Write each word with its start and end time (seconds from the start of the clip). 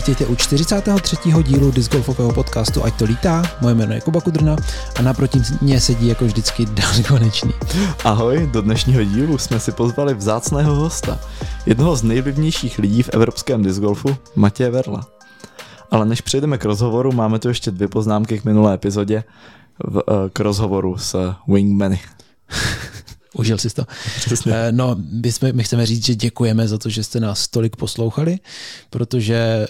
Vítejte 0.00 0.26
u 0.26 0.36
43. 0.36 1.16
dílu 1.42 1.70
discgolfového 1.70 2.32
podcastu 2.32 2.84
Ať 2.84 2.98
to 2.98 3.04
lítá. 3.04 3.42
Moje 3.60 3.74
jméno 3.74 3.92
je 3.92 4.00
Kuba 4.00 4.20
Kudrna 4.20 4.56
a 4.98 5.02
naproti 5.02 5.40
mě 5.60 5.80
sedí 5.80 6.08
jako 6.08 6.24
vždycky 6.24 6.66
Dan 6.66 7.02
Konečný. 7.08 7.52
Ahoj, 8.04 8.48
do 8.52 8.62
dnešního 8.62 9.04
dílu 9.04 9.38
jsme 9.38 9.60
si 9.60 9.72
pozvali 9.72 10.14
vzácného 10.14 10.74
hosta, 10.74 11.20
jednoho 11.66 11.96
z 11.96 12.02
nejvlivnějších 12.02 12.78
lidí 12.78 13.02
v 13.02 13.08
evropském 13.08 13.62
discgolfu, 13.62 14.16
Matěje 14.36 14.70
Verla. 14.70 15.06
Ale 15.90 16.06
než 16.06 16.20
přejdeme 16.20 16.58
k 16.58 16.64
rozhovoru, 16.64 17.12
máme 17.12 17.38
tu 17.38 17.48
ještě 17.48 17.70
dvě 17.70 17.88
poznámky 17.88 18.38
k 18.38 18.44
minulé 18.44 18.74
epizodě 18.74 19.24
v, 19.84 19.98
eh, 19.98 20.30
k 20.32 20.40
rozhovoru 20.40 20.98
s 20.98 21.34
Wingmany. 21.48 22.00
Užil 23.40 23.58
jsi 23.58 23.70
to. 23.70 23.86
Přesně. 24.24 24.52
Eh, 24.54 24.72
no, 24.72 24.96
my, 25.22 25.32
jsme, 25.32 25.52
my 25.52 25.64
chceme 25.64 25.86
říct, 25.86 26.06
že 26.06 26.14
děkujeme 26.14 26.68
za 26.68 26.78
to, 26.78 26.88
že 26.88 27.04
jste 27.04 27.20
nás 27.20 27.48
tolik 27.48 27.76
poslouchali, 27.76 28.38
protože 28.90 29.66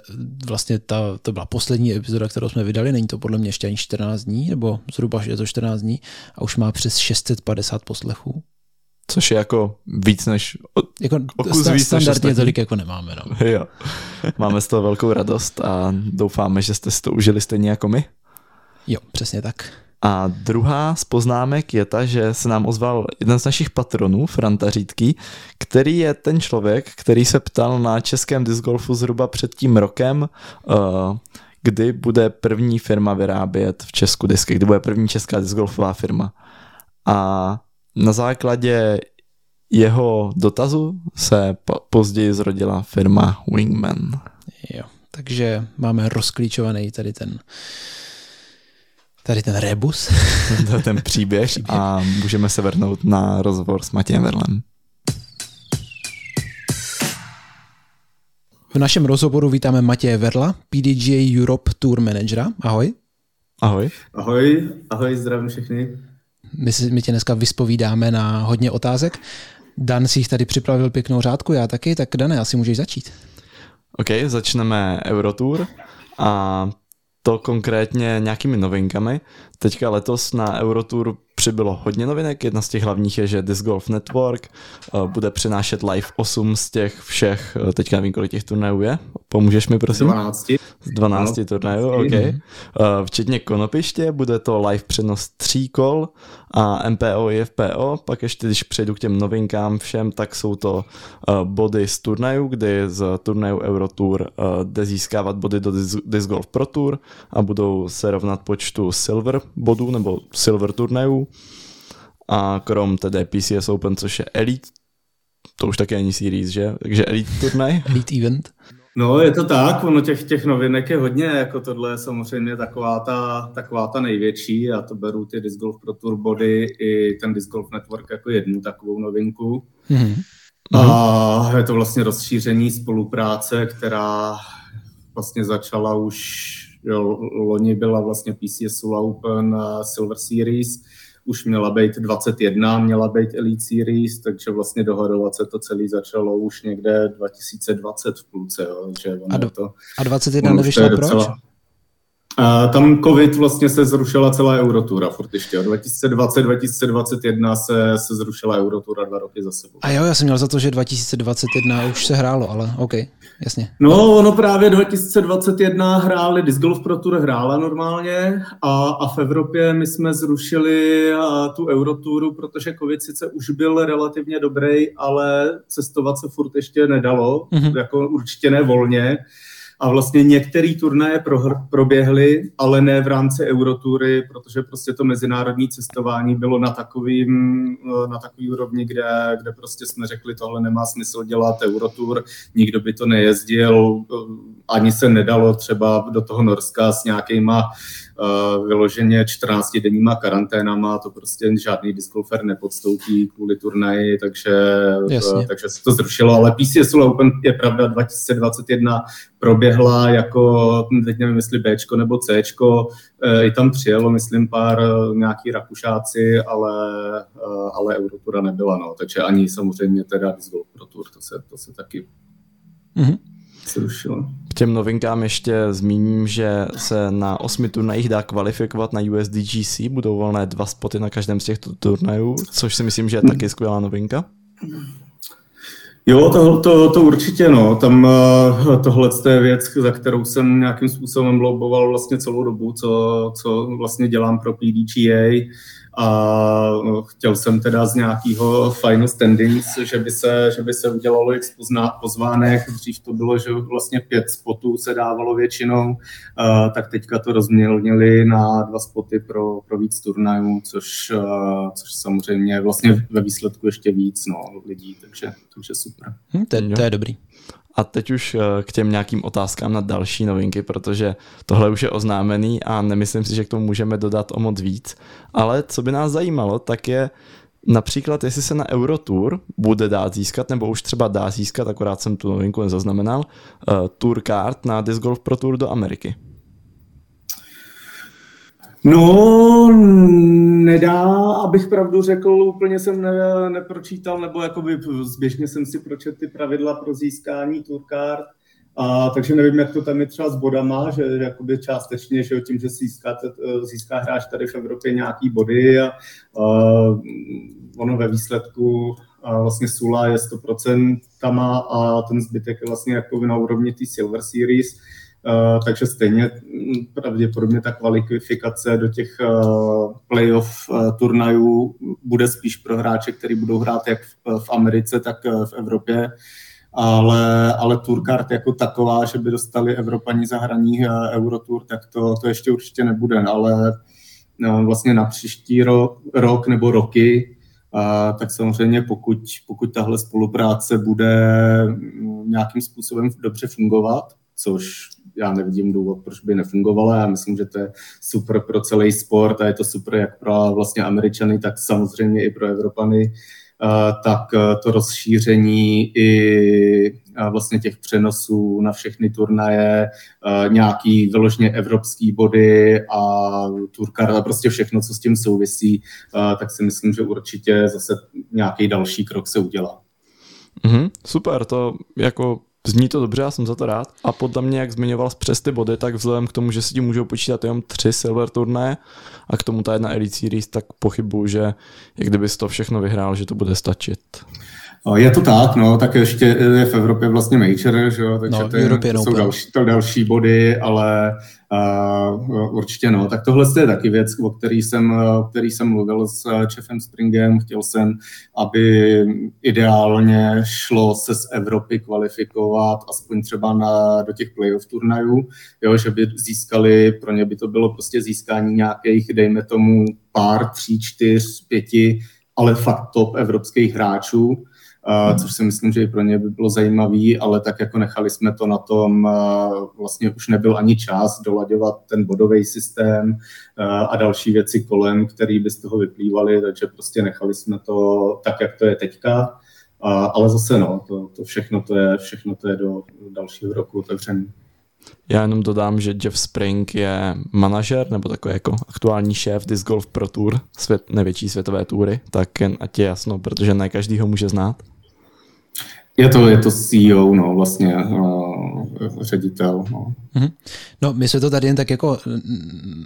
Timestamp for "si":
16.90-17.02, 66.72-66.91, 70.09-70.21, 232.75-232.83, 273.25-273.34, 295.67-295.79, 366.50-366.62, 376.62-376.75, 415.32-415.44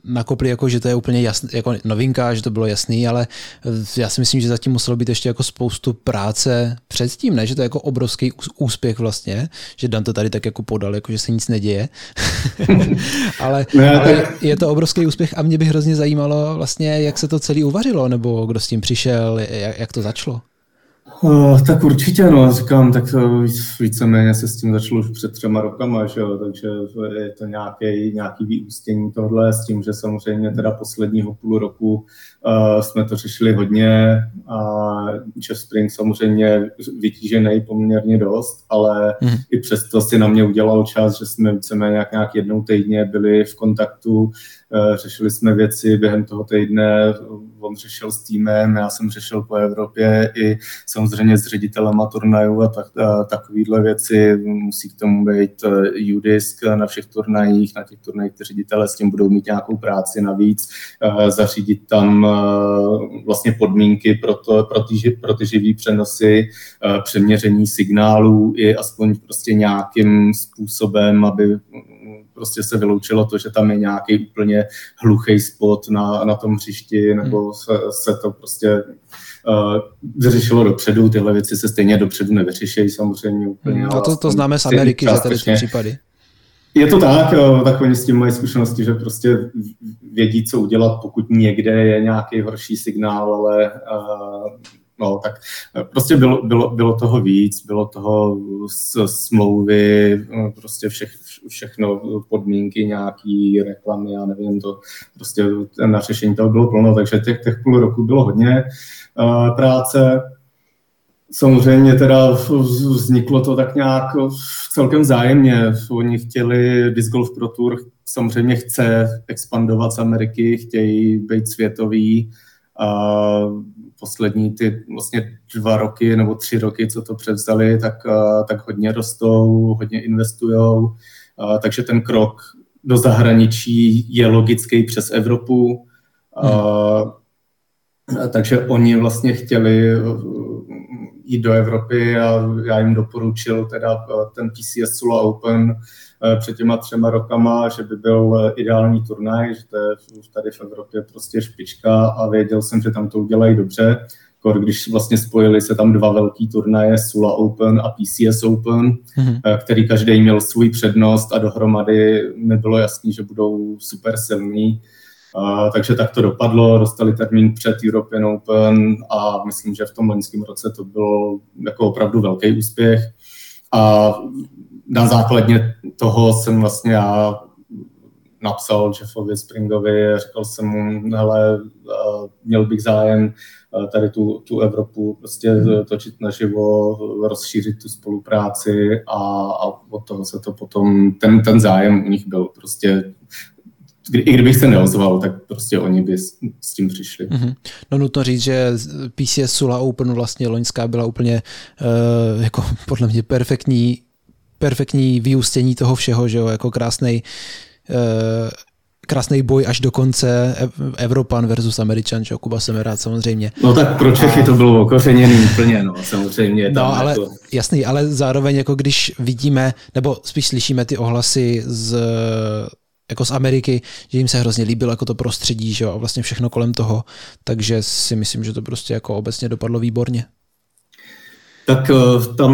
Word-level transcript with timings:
nakopli, 0.04 0.48
jako, 0.48 0.68
že 0.68 0.80
to 0.80 0.88
je 0.88 0.94
úplně 0.94 1.22
jasný, 1.22 1.48
jako 1.52 1.74
novinka, 1.84 2.34
že 2.34 2.42
to 2.42 2.50
bylo 2.50 2.66
jasný, 2.66 3.08
ale 3.08 3.26
já 3.96 4.08
si 4.08 4.20
myslím, 4.20 4.40
že 4.40 4.48
zatím 4.48 4.72
muselo 4.72 4.96
být 4.96 5.08
ještě 5.08 5.28
jako 5.28 5.42
spoustu 5.42 5.92
práce 5.92 6.76
předtím, 6.88 7.36
ne? 7.36 7.46
Že 7.46 7.54
to 7.54 7.62
je 7.62 7.64
jako 7.64 7.80
obrovský 7.80 8.32
úspěch 8.58 8.98
vlastně, 8.98 9.48
že 9.76 9.88
Dan 9.88 10.04
to 10.04 10.12
tady 10.12 10.30
tak 10.30 10.44
jako 10.46 10.62
podal, 10.62 10.94
jako 10.94 11.12
že 11.12 11.18
se 11.18 11.32
nic 11.32 11.48
neděje. 11.48 11.88
ale, 13.40 13.66
ne, 13.74 13.90
ale 13.90 14.16
tak... 14.16 14.42
je 14.42 14.56
to 14.56 14.68
obrovský 14.68 15.06
úspěch 15.06 15.38
a 15.38 15.42
mě 15.42 15.58
by 15.58 15.64
hrozně 15.64 15.96
zajímalo 15.96 16.54
vlastně, 16.54 17.02
jak 17.02 17.18
se 17.18 17.28
to 17.28 17.40
celý 17.40 17.64
uvařilo, 17.64 18.08
nebo 18.08 18.46
kdo 18.46 18.60
s 18.60 18.68
tím 18.68 18.80
přišel, 18.80 19.38
jak, 19.38 19.78
jak 19.78 19.92
to 19.92 20.02
začalo. 20.02 20.40
Uh, 21.22 21.62
tak 21.66 21.84
určitě, 21.84 22.24
no, 22.30 22.52
říkám, 22.52 22.92
tak 22.92 23.10
to 23.10 23.44
víceméně 23.80 24.34
se 24.34 24.48
s 24.48 24.56
tím 24.56 24.72
začalo 24.72 25.00
už 25.00 25.10
před 25.10 25.32
třema 25.32 25.60
rokama, 25.60 26.06
že 26.06 26.20
jo, 26.20 26.38
takže 26.38 26.68
je 27.18 27.30
to 27.30 27.46
nějaký, 27.46 28.14
nějaký 28.14 28.46
vyústění 28.46 29.12
tohle 29.12 29.52
s 29.52 29.66
tím, 29.66 29.82
že 29.82 29.92
samozřejmě 29.92 30.50
teda 30.50 30.70
posledního 30.70 31.34
půl 31.34 31.58
roku 31.58 31.94
uh, 31.94 32.80
jsme 32.80 33.04
to 33.04 33.16
řešili 33.16 33.52
hodně 33.52 34.22
a 34.46 34.58
Jeff 35.48 35.60
Spring 35.60 35.90
samozřejmě 35.90 36.70
vytížený 37.00 37.60
poměrně 37.60 38.18
dost, 38.18 38.64
ale 38.70 39.14
mm. 39.20 39.36
i 39.50 39.60
přesto 39.60 40.00
si 40.00 40.18
na 40.18 40.28
mě 40.28 40.44
udělal 40.44 40.84
čas, 40.84 41.18
že 41.18 41.26
jsme 41.26 41.52
víceméně 41.52 41.96
jak 41.96 42.12
nějak 42.12 42.34
jednou 42.34 42.62
týdně 42.62 43.04
byli 43.04 43.44
v 43.44 43.54
kontaktu, 43.54 44.22
uh, 44.22 44.30
řešili 44.96 45.30
jsme 45.30 45.54
věci 45.54 45.96
během 45.96 46.24
toho 46.24 46.44
týdne, 46.44 47.14
on 47.60 47.76
řešil 47.76 48.12
s 48.12 48.22
týmem, 48.22 48.76
já 48.76 48.90
jsem 48.90 49.10
řešil 49.10 49.42
po 49.42 49.54
Evropě 49.54 50.32
i 50.36 50.58
samozřejmě 50.86 51.03
s 51.06 51.46
ředitelema 51.46 52.06
turnajů 52.06 52.62
a, 52.62 52.68
tak, 52.68 52.86
a 52.96 53.24
takovýhle 53.24 53.82
věci. 53.82 54.36
Musí 54.36 54.90
k 54.90 54.98
tomu 54.98 55.24
být 55.24 55.64
eh, 55.64 56.14
UDISK 56.16 56.62
na 56.74 56.86
všech 56.86 57.06
turnajích, 57.06 57.72
na 57.76 57.82
těch 57.82 57.98
turnajích 57.98 58.32
ty 58.32 58.44
ředitele 58.44 58.88
s 58.88 58.94
tím 58.94 59.10
budou 59.10 59.30
mít 59.30 59.46
nějakou 59.46 59.76
práci 59.76 60.20
navíc, 60.20 60.68
eh, 61.02 61.30
zařídit 61.30 61.86
tam 61.86 62.26
eh, 62.26 63.24
vlastně 63.24 63.52
podmínky 63.52 64.14
pro, 64.14 64.34
to, 64.34 64.64
pro, 64.64 64.82
ty, 64.82 65.10
pro 65.10 65.34
ty 65.34 65.46
živý 65.46 65.74
přenosy, 65.74 66.48
přeměření 67.04 67.66
signálů 67.66 68.52
i 68.56 68.76
aspoň 68.76 69.14
prostě 69.14 69.54
nějakým 69.54 70.34
způsobem, 70.34 71.24
aby 71.24 71.58
prostě 72.34 72.62
se 72.62 72.78
vyloučilo 72.78 73.24
to, 73.24 73.38
že 73.38 73.50
tam 73.50 73.70
je 73.70 73.76
nějaký 73.76 74.26
úplně 74.26 74.64
hluchý 74.96 75.40
spot 75.40 75.90
na, 75.90 76.24
na 76.24 76.34
tom 76.34 76.54
hřišti, 76.54 77.14
nebo 77.14 77.42
hmm. 77.42 77.54
se, 77.54 77.72
se 77.90 78.18
to 78.22 78.30
prostě 78.30 78.82
vyřešilo 80.16 80.64
dopředu. 80.64 81.08
Tyhle 81.08 81.32
věci 81.32 81.56
se 81.56 81.68
stejně 81.68 81.96
dopředu 81.96 82.34
nevyřešejí 82.34 82.88
samozřejmě 82.88 83.48
úplně. 83.48 83.80
Hmm. 83.80 83.92
A 83.92 84.00
to, 84.00 84.16
to 84.16 84.30
známe 84.30 84.58
z 84.58 84.66
Ameriky, 84.66 85.06
že 85.06 85.20
tady 85.20 85.38
ty 85.38 85.54
případy. 85.54 85.98
Je 86.74 86.86
to 86.86 86.98
tak, 86.98 87.32
jo, 87.32 87.60
tak 87.64 87.80
oni 87.80 87.94
s 87.94 88.04
tím 88.04 88.16
mají 88.16 88.32
zkušenosti, 88.32 88.84
že 88.84 88.94
prostě 88.94 89.50
vědí, 90.12 90.44
co 90.44 90.60
udělat, 90.60 90.98
pokud 91.02 91.30
někde 91.30 91.70
je 91.70 92.00
nějaký 92.00 92.40
horší 92.40 92.76
signál, 92.76 93.34
ale 93.34 93.72
uh, 93.72 94.52
No, 95.00 95.20
tak 95.22 95.32
eh, 95.76 95.84
prostě 95.84 96.16
bylo, 96.16 96.46
bylo, 96.46 96.70
bylo 96.70 96.96
toho 96.96 97.20
víc, 97.20 97.66
bylo 97.66 97.86
toho 97.86 98.40
smlouvy, 99.06 100.26
no, 100.36 100.52
prostě 100.52 100.88
všech, 100.88 101.10
všechno, 101.48 102.00
podmínky, 102.28 102.86
nějaký 102.86 103.62
reklamy, 103.62 104.12
já 104.12 104.26
nevím, 104.26 104.60
to 104.60 104.80
prostě 105.14 105.44
na 105.86 106.00
řešení 106.00 106.36
toho 106.36 106.50
bylo 106.50 106.70
plno, 106.70 106.94
takže 106.94 107.18
těch, 107.18 107.40
těch 107.44 107.60
půl 107.64 107.80
roku 107.80 108.04
bylo 108.04 108.24
hodně 108.24 108.64
uh, 109.18 109.56
práce. 109.56 110.22
Samozřejmě 111.30 111.94
teda 111.94 112.30
vzniklo 112.90 113.40
to 113.40 113.56
tak 113.56 113.74
nějak 113.74 114.04
celkem 114.72 115.00
vzájemně. 115.00 115.72
Oni 115.90 116.18
chtěli 116.18 116.90
Disc 116.94 117.10
Golf 117.10 117.34
Pro 117.34 117.48
Tour, 117.48 117.76
samozřejmě 118.04 118.56
chce 118.56 119.08
expandovat 119.28 119.92
z 119.92 119.98
Ameriky, 119.98 120.56
chtějí 120.56 121.18
být 121.18 121.48
světový. 121.48 122.30
Poslední 124.04 124.52
ty 124.52 124.84
vlastně 124.94 125.38
dva 125.54 125.76
roky 125.76 126.16
nebo 126.16 126.34
tři 126.34 126.58
roky, 126.58 126.88
co 126.88 127.02
to 127.02 127.14
převzali, 127.14 127.78
tak, 127.78 127.94
tak 128.48 128.66
hodně 128.66 128.92
rostou, 128.92 129.74
hodně 129.74 130.04
investují. 130.04 130.88
Takže 131.62 131.82
ten 131.82 132.02
krok 132.02 132.40
do 132.84 132.96
zahraničí 132.96 134.14
je 134.14 134.26
logický 134.26 134.84
přes 134.84 135.10
Evropu. 135.10 135.86
Hmm. 136.36 137.10
Takže 138.32 138.66
oni 138.66 138.96
vlastně 138.96 139.32
chtěli 139.32 139.96
jít 141.24 141.40
do 141.40 141.52
Evropy 141.52 142.18
a 142.18 142.42
já 142.66 142.78
jim 142.78 142.94
doporučil 142.94 143.66
teda 143.66 143.94
eh, 143.94 144.24
ten 144.34 144.50
PCS 144.50 144.98
Sula 144.98 145.20
Open 145.20 145.70
eh, 145.70 145.76
před 146.40 146.56
těma 146.56 146.76
třema 146.76 147.10
rokama, 147.10 147.68
že 147.68 147.82
by 147.82 147.96
byl 147.96 148.40
eh, 148.40 148.52
ideální 148.56 149.02
turnaj, 149.02 149.54
že 149.54 149.60
to 149.70 149.76
je 149.76 149.82
tady 150.34 150.50
v 150.50 150.60
Evropě 150.60 151.02
prostě 151.02 151.42
špička 151.42 152.06
a 152.06 152.28
věděl 152.28 152.62
jsem, 152.62 152.82
že 152.82 152.90
tam 152.90 153.08
to 153.08 153.18
udělají 153.18 153.56
dobře. 153.56 154.06
Kor, 154.40 154.60
když 154.60 154.88
vlastně 154.88 155.18
spojili 155.18 155.60
se 155.60 155.74
tam 155.74 155.92
dva 155.92 156.12
velký 156.12 156.48
turnaje, 156.48 156.98
Sula 156.98 157.32
Open 157.32 157.80
a 157.80 157.88
PCS 157.88 158.42
Open, 158.42 158.92
mm-hmm. 158.92 159.58
který 159.58 159.88
každý 159.88 160.20
měl 160.20 160.40
svůj 160.40 160.70
přednost 160.70 161.32
a 161.32 161.38
dohromady 161.38 162.32
mi 162.36 162.56
bylo 162.56 162.78
jasný, 162.78 163.12
že 163.12 163.22
budou 163.22 163.76
super 163.78 164.16
silní 164.16 164.80
takže 165.72 165.94
tak 165.94 166.10
to 166.10 166.22
dopadlo, 166.22 166.78
dostali 166.78 167.12
termín 167.12 167.54
před 167.54 167.76
European 167.86 168.24
Open 168.24 168.96
a 169.10 169.44
myslím, 169.44 169.74
že 169.74 169.84
v 169.84 169.94
tom 169.94 170.08
loňském 170.08 170.42
roce 170.42 170.72
to 170.76 170.84
byl 170.84 171.38
jako 171.66 171.88
opravdu 171.88 172.20
velký 172.20 172.58
úspěch. 172.58 173.00
A 173.72 174.14
na 174.88 175.06
základně 175.06 175.74
toho 175.96 176.32
jsem 176.32 176.60
vlastně 176.60 176.92
já 176.92 177.40
napsal 178.42 178.92
Jeffovi 179.00 179.36
Springovi, 179.36 180.18
řekl 180.18 180.44
jsem 180.44 180.66
mu, 180.66 181.10
hele, 181.16 181.60
měl 182.44 182.66
bych 182.66 182.82
zájem 182.82 183.34
tady 183.92 184.10
tu, 184.10 184.38
tu 184.38 184.60
Evropu 184.60 185.14
prostě 185.14 185.54
točit 185.88 186.14
naživo, 186.20 186.96
rozšířit 187.28 187.82
tu 187.82 187.88
spolupráci 187.88 189.00
a, 189.06 189.18
a 189.50 189.90
od 189.90 190.06
toho 190.06 190.24
se 190.24 190.40
to 190.40 190.52
potom, 190.52 191.12
ten, 191.12 191.42
ten 191.42 191.60
zájem 191.60 192.04
u 192.06 192.08
nich 192.08 192.26
byl 192.26 192.44
prostě 192.44 193.14
i 194.12 194.32
kdybych 194.32 194.56
se 194.56 194.66
neozval, 194.66 195.20
tak 195.20 195.42
prostě 195.42 195.78
oni 195.78 196.02
by 196.02 196.18
s, 196.18 196.38
s 196.60 196.74
tím 196.74 196.88
přišli. 196.88 197.28
Mm-hmm. 197.28 197.54
No 197.90 197.98
nutno 197.98 198.22
říct, 198.22 198.42
že 198.42 198.72
PCS 199.14 199.52
Sula 199.52 199.78
Open 199.78 200.12
vlastně 200.12 200.48
loňská 200.48 200.88
byla 200.88 201.04
úplně 201.04 201.42
uh, 202.36 202.42
jako 202.42 202.64
podle 202.88 203.08
mě 203.08 203.22
perfektní, 203.22 204.02
perfektní 204.64 205.20
vyústění 205.20 205.74
toho 205.74 205.94
všeho, 205.94 206.28
že 206.28 206.38
jo, 206.38 206.46
jako 206.46 206.70
krásný 206.70 207.22
eh, 207.90 208.50
krásný 209.06 209.42
boj 209.42 209.64
až 209.68 209.80
do 209.80 209.90
konce 209.90 210.56
Evropan 210.96 211.46
versus 211.46 211.78
Američan, 211.78 212.24
že 212.24 212.34
Kuba 212.40 212.58
rád 212.82 213.00
samozřejmě. 213.00 213.52
No 213.62 213.74
tak 213.74 213.98
pro 213.98 214.16
Čechy 214.16 214.42
to 214.42 214.54
bylo 214.54 214.82
okořeněný 214.82 215.44
úplně, 215.52 215.82
no 215.82 215.94
samozřejmě. 216.02 216.70
No 216.70 216.96
ale 216.96 217.10
jako... 217.10 217.28
jasný, 217.52 217.84
ale 217.84 218.08
zároveň 218.08 218.56
jako 218.56 218.74
když 218.74 219.12
vidíme, 219.18 219.74
nebo 219.94 220.16
spíš 220.24 220.46
slyšíme 220.46 220.84
ty 220.84 220.96
ohlasy 220.96 221.62
z 221.66 221.96
jako 223.10 223.24
z 223.24 223.30
Ameriky, 223.30 223.82
že 224.08 224.18
jim 224.18 224.28
se 224.28 224.40
hrozně 224.40 224.64
líbilo 224.64 224.92
jako 224.92 225.04
to 225.04 225.14
prostředí 225.14 225.74
že 225.74 225.84
jo, 225.84 225.92
a 225.92 225.96
vlastně 225.96 226.22
všechno 226.22 226.50
kolem 226.50 226.72
toho, 226.72 227.04
takže 227.44 227.82
si 227.82 228.16
myslím, 228.16 228.44
že 228.44 228.52
to 228.52 228.62
prostě 228.62 228.94
jako 228.94 229.16
obecně 229.16 229.48
dopadlo 229.48 229.80
výborně. 229.80 230.24
Tak 231.66 231.90
eh, 231.90 232.34
tam 232.36 232.52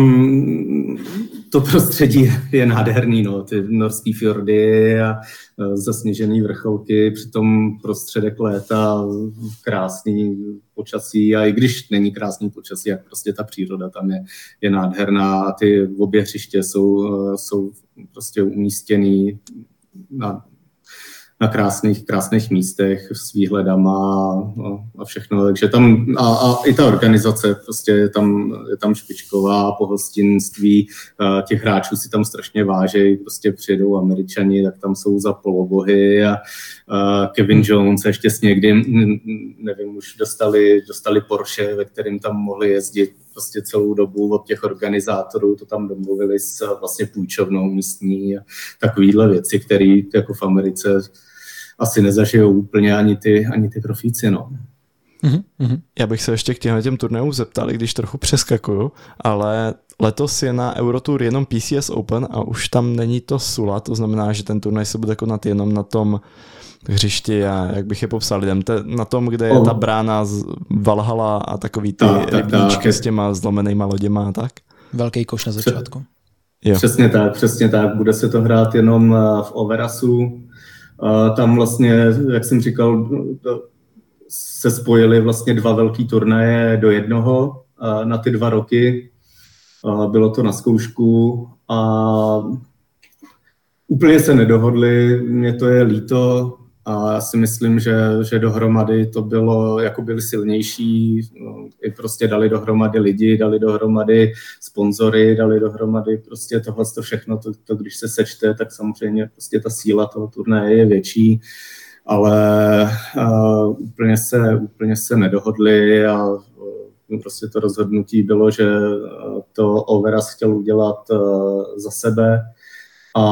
to 1.50 1.60
prostředí 1.60 2.32
je 2.52 2.66
nádherný, 2.66 3.22
no, 3.22 3.42
ty 3.42 3.64
norský 3.68 4.12
fjordy 4.12 5.00
a 5.00 5.14
eh, 5.14 5.76
zasněžený 5.76 6.42
vrcholky, 6.42 7.10
přitom 7.10 7.78
prostředek 7.82 8.40
léta, 8.40 9.04
krásný 9.64 10.44
počasí 10.74 11.36
a 11.36 11.44
i 11.44 11.52
když 11.52 11.90
není 11.90 12.12
krásný 12.12 12.50
počasí, 12.50 12.88
jak 12.88 13.04
prostě 13.04 13.32
ta 13.32 13.44
příroda 13.44 13.88
tam 13.88 14.10
je, 14.10 14.24
je 14.60 14.70
nádherná 14.70 15.40
a 15.42 15.52
ty 15.52 15.88
obě 15.98 16.22
hřiště 16.22 16.62
jsou, 16.62 17.06
eh, 17.06 17.38
jsou 17.38 17.72
prostě 18.12 18.42
umístěný 18.42 19.38
na, 20.10 20.44
na 21.40 21.48
krásných, 21.48 22.06
krásných 22.06 22.50
místech 22.50 23.08
s 23.12 23.32
výhledama 23.32 24.32
a, 24.64 25.00
a 25.02 25.04
všechno. 25.04 25.44
Takže 25.44 25.68
tam 25.68 26.06
a, 26.18 26.26
a 26.26 26.64
i 26.66 26.74
ta 26.74 26.86
organizace 26.86 27.54
prostě 27.64 27.92
je 27.92 28.08
tam, 28.08 28.54
je 28.70 28.76
tam 28.76 28.94
špičková, 28.94 29.72
pohostinství, 29.72 30.88
těch 31.48 31.62
hráčů 31.62 31.96
si 31.96 32.10
tam 32.10 32.24
strašně 32.24 32.64
vážejí, 32.64 33.16
prostě 33.16 33.52
přijedou 33.52 33.96
američani, 33.96 34.64
tak 34.64 34.78
tam 34.78 34.94
jsou 34.94 35.18
za 35.18 35.32
polobohy 35.32 36.24
a, 36.24 36.36
a 36.88 37.26
Kevin 37.26 37.62
Jones 37.64 38.04
ještě 38.04 38.30
s 38.30 38.40
někdy, 38.40 38.74
nevím, 39.58 39.96
už 39.96 40.16
dostali, 40.16 40.82
dostali 40.88 41.20
Porsche, 41.20 41.74
ve 41.74 41.84
kterým 41.84 42.18
tam 42.18 42.36
mohli 42.36 42.70
jezdit 42.70 43.10
prostě 43.32 43.62
celou 43.62 43.94
dobu 43.94 44.34
od 44.34 44.46
těch 44.46 44.64
organizátorů, 44.64 45.56
to 45.56 45.66
tam 45.66 45.88
domluvili 45.88 46.38
s 46.38 46.78
vlastně 46.80 47.06
půjčovnou 47.06 47.64
místní 47.64 48.38
a 48.38 48.40
takovýhle 48.80 49.28
věci, 49.28 49.60
které 49.60 49.96
jako 50.14 50.34
v 50.34 50.42
Americe 50.42 51.00
asi 51.80 52.02
nezažijou 52.02 52.50
úplně 52.50 52.96
ani 52.96 53.16
ty, 53.16 53.46
ani 53.46 53.68
ty 53.68 53.80
profíci. 53.80 54.30
No. 54.30 54.50
Mm-hmm. 55.22 55.80
Já 55.98 56.06
bych 56.06 56.22
se 56.22 56.32
ještě 56.32 56.54
k 56.54 56.58
těm, 56.58 56.82
těm 56.82 56.96
turnajům 56.96 57.32
zeptal, 57.32 57.68
když 57.68 57.94
trochu 57.94 58.18
přeskakuju, 58.18 58.92
ale 59.20 59.74
letos 60.00 60.42
je 60.42 60.52
na 60.52 60.76
Eurotour 60.76 61.22
jenom 61.22 61.46
PCS 61.46 61.90
Open 61.90 62.28
a 62.30 62.42
už 62.42 62.68
tam 62.68 62.96
není 62.96 63.20
to 63.20 63.38
Sula, 63.38 63.80
to 63.80 63.94
znamená, 63.94 64.32
že 64.32 64.42
ten 64.42 64.60
turnaj 64.60 64.86
se 64.86 64.98
bude 64.98 65.16
konat 65.16 65.46
jenom 65.46 65.72
na 65.72 65.82
tom 65.82 66.20
hřišti 66.88 67.46
a 67.46 67.70
jak 67.76 67.86
bych 67.86 68.02
je 68.02 68.08
popsal 68.08 68.40
lidem, 68.40 68.62
te, 68.62 68.82
na 68.84 69.04
tom, 69.04 69.26
kde 69.26 69.46
je 69.46 69.52
oh. 69.52 69.64
ta 69.64 69.74
brána 69.74 70.24
z 70.24 70.44
Valhalla 70.70 71.36
a 71.36 71.56
takový 71.56 71.92
ty 71.92 72.04
tak, 72.04 72.32
rybníčky 72.32 72.84
tak. 72.84 72.92
s 72.92 73.00
těma 73.00 73.34
zlomenýma 73.34 73.86
loděma 73.86 74.28
a 74.28 74.32
tak. 74.32 74.52
Velký 74.92 75.24
koš 75.24 75.46
na 75.46 75.52
začátku. 75.52 76.02
Jo. 76.64 76.76
Přesně 76.76 77.08
tak, 77.08 77.32
přesně 77.32 77.68
tak. 77.68 77.96
Bude 77.96 78.12
se 78.12 78.28
to 78.28 78.42
hrát 78.42 78.74
jenom 78.74 79.14
eh, 79.14 79.42
v 79.42 79.50
Overasu. 79.52 80.40
Tam 81.36 81.56
vlastně, 81.56 82.06
jak 82.32 82.44
jsem 82.44 82.60
říkal, 82.60 83.10
se 84.28 84.70
spojily 84.70 85.20
vlastně 85.20 85.54
dva 85.54 85.72
velký 85.72 86.06
turnaje 86.06 86.76
do 86.76 86.90
jednoho 86.90 87.62
na 88.04 88.18
ty 88.18 88.30
dva 88.30 88.50
roky. 88.50 89.10
Bylo 90.10 90.30
to 90.30 90.42
na 90.42 90.52
zkoušku 90.52 91.48
a 91.68 92.42
úplně 93.88 94.20
se 94.20 94.34
nedohodli. 94.34 95.22
Mně 95.22 95.54
to 95.54 95.66
je 95.66 95.82
líto, 95.82 96.56
a 96.84 97.12
já 97.12 97.20
si 97.20 97.36
myslím, 97.36 97.78
že, 97.78 97.94
že 98.30 98.38
dohromady 98.38 99.06
to 99.06 99.22
bylo, 99.22 99.80
jako 99.80 100.02
byli 100.02 100.22
silnější, 100.22 101.20
no, 101.40 101.68
i 101.82 101.90
prostě 101.90 102.28
dali 102.28 102.48
dohromady 102.48 102.98
lidi, 102.98 103.38
dali 103.38 103.58
dohromady 103.58 104.32
sponzory, 104.60 105.36
dali 105.36 105.60
dohromady 105.60 106.16
prostě 106.18 106.60
tohle 106.60 106.84
to 106.94 107.02
všechno, 107.02 107.38
to, 107.38 107.52
to, 107.64 107.74
když 107.74 107.96
se 107.96 108.08
sečte, 108.08 108.54
tak 108.54 108.72
samozřejmě 108.72 109.26
prostě 109.26 109.60
ta 109.60 109.70
síla 109.70 110.06
toho 110.06 110.28
turnaje 110.28 110.76
je 110.76 110.86
větší, 110.86 111.40
ale 112.06 112.88
uh, 113.16 113.76
úplně, 113.80 114.16
se, 114.16 114.56
úplně 114.56 114.96
se 114.96 115.16
nedohodli 115.16 116.06
a 116.06 116.26
uh, 116.26 117.20
prostě 117.22 117.46
to 117.46 117.60
rozhodnutí 117.60 118.22
bylo, 118.22 118.50
že 118.50 118.64
to 119.52 119.74
Overas 119.74 120.34
chtěl 120.34 120.56
udělat 120.56 121.10
uh, 121.10 121.64
za 121.76 121.90
sebe, 121.90 122.40
a, 123.14 123.22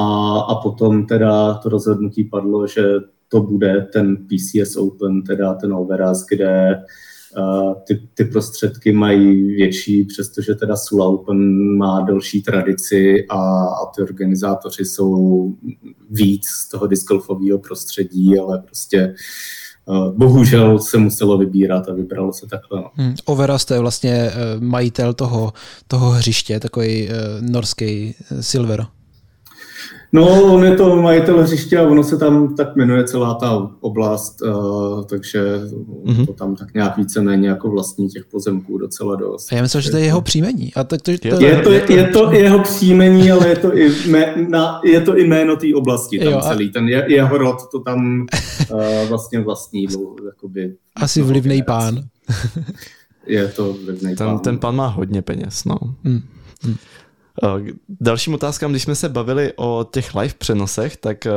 a 0.40 0.54
potom 0.54 1.06
teda 1.06 1.54
to 1.54 1.68
rozhodnutí 1.68 2.24
padlo, 2.24 2.66
že 2.66 2.82
to 3.28 3.40
bude 3.40 3.88
ten 3.92 4.16
PCS 4.16 4.76
Open, 4.76 5.22
teda 5.22 5.54
ten 5.54 5.72
Overas, 5.72 6.26
kde 6.30 6.82
uh, 7.38 7.74
ty, 7.86 8.08
ty 8.14 8.24
prostředky 8.24 8.92
mají 8.92 9.54
větší, 9.54 10.04
přestože 10.04 10.54
teda 10.54 10.76
Sula 10.76 11.06
Open 11.06 11.38
má 11.76 12.00
delší 12.00 12.42
tradici 12.42 13.26
a, 13.28 13.64
a 13.64 13.86
ty 13.96 14.02
organizátoři 14.02 14.84
jsou 14.84 15.54
víc 16.10 16.46
z 16.46 16.68
toho 16.68 16.86
discgolfového 16.86 17.58
prostředí, 17.58 18.38
ale 18.38 18.62
prostě 18.66 19.14
uh, 19.86 20.12
bohužel 20.16 20.78
se 20.78 20.98
muselo 20.98 21.38
vybírat 21.38 21.88
a 21.88 21.92
vybralo 21.92 22.32
se 22.32 22.46
takhle. 22.46 22.80
No. 22.80 22.90
Hmm, 22.94 23.14
Overas 23.24 23.64
to 23.64 23.74
je 23.74 23.80
vlastně 23.80 24.30
uh, 24.30 24.62
majitel 24.62 25.14
toho, 25.14 25.52
toho 25.88 26.10
hřiště, 26.10 26.60
takový 26.60 27.08
norský 27.40 28.14
Silver. 28.40 28.86
No, 30.12 30.54
on 30.54 30.64
je 30.64 30.76
to 30.76 30.96
majitel 30.96 31.42
hřiště 31.42 31.78
a 31.78 31.88
ono 31.88 32.04
se 32.04 32.16
tam 32.16 32.54
tak 32.54 32.76
jmenuje 32.76 33.04
celá 33.04 33.34
ta 33.34 33.70
oblast, 33.80 34.42
uh, 34.42 35.04
takže 35.04 35.42
mm-hmm. 36.04 36.26
to 36.26 36.32
tam 36.32 36.56
tak 36.56 36.74
nějak 36.74 36.96
víceméně 36.96 37.48
jako 37.48 37.70
vlastní 37.70 38.08
těch 38.08 38.24
pozemků 38.24 38.78
docela 38.78 39.16
dost. 39.16 39.52
A 39.52 39.56
já 39.56 39.62
myslím, 39.62 39.80
že 39.80 39.90
to 39.90 39.96
je 39.96 40.04
jeho 40.04 40.20
příjmení. 40.20 40.74
A 40.74 40.84
to, 40.84 40.96
to, 40.96 41.18
to, 41.18 41.28
je, 41.28 41.36
to, 41.62 41.70
je, 41.70 41.80
to, 41.82 41.92
je 41.92 42.06
to 42.06 42.32
jeho 42.32 42.58
příjmení, 42.58 43.32
ale 43.32 43.48
je 43.48 43.56
to 43.56 43.76
i, 43.76 43.92
mé, 44.08 44.34
na, 44.48 44.80
je 44.84 45.00
to 45.00 45.18
i 45.18 45.26
jméno 45.26 45.56
té 45.56 45.66
oblasti 45.74 46.18
tam 46.18 46.32
jo, 46.32 46.40
celý. 46.42 46.72
Ten 46.72 46.88
je, 46.88 47.04
jeho 47.08 47.38
rod 47.38 47.56
to 47.72 47.80
tam 47.80 48.26
uh, 48.72 48.80
vlastně 49.08 49.40
vlastní. 49.40 49.86
Jakoby, 50.26 50.74
Asi 50.96 51.22
vlivný 51.22 51.62
pán. 51.62 52.00
je 53.26 53.48
to 53.48 53.76
ten, 54.00 54.16
pán. 54.16 54.38
Ten 54.38 54.58
pán 54.58 54.76
má 54.76 54.86
hodně 54.86 55.22
peněz, 55.22 55.64
no. 55.64 55.76
Hmm. 56.04 56.20
Hmm. 56.62 56.76
Dalším 58.00 58.34
otázkám, 58.34 58.70
když 58.70 58.82
jsme 58.82 58.94
se 58.94 59.08
bavili 59.08 59.52
o 59.56 59.86
těch 59.92 60.14
live 60.14 60.34
přenosech, 60.38 60.96
tak 60.96 61.26
eh, 61.26 61.32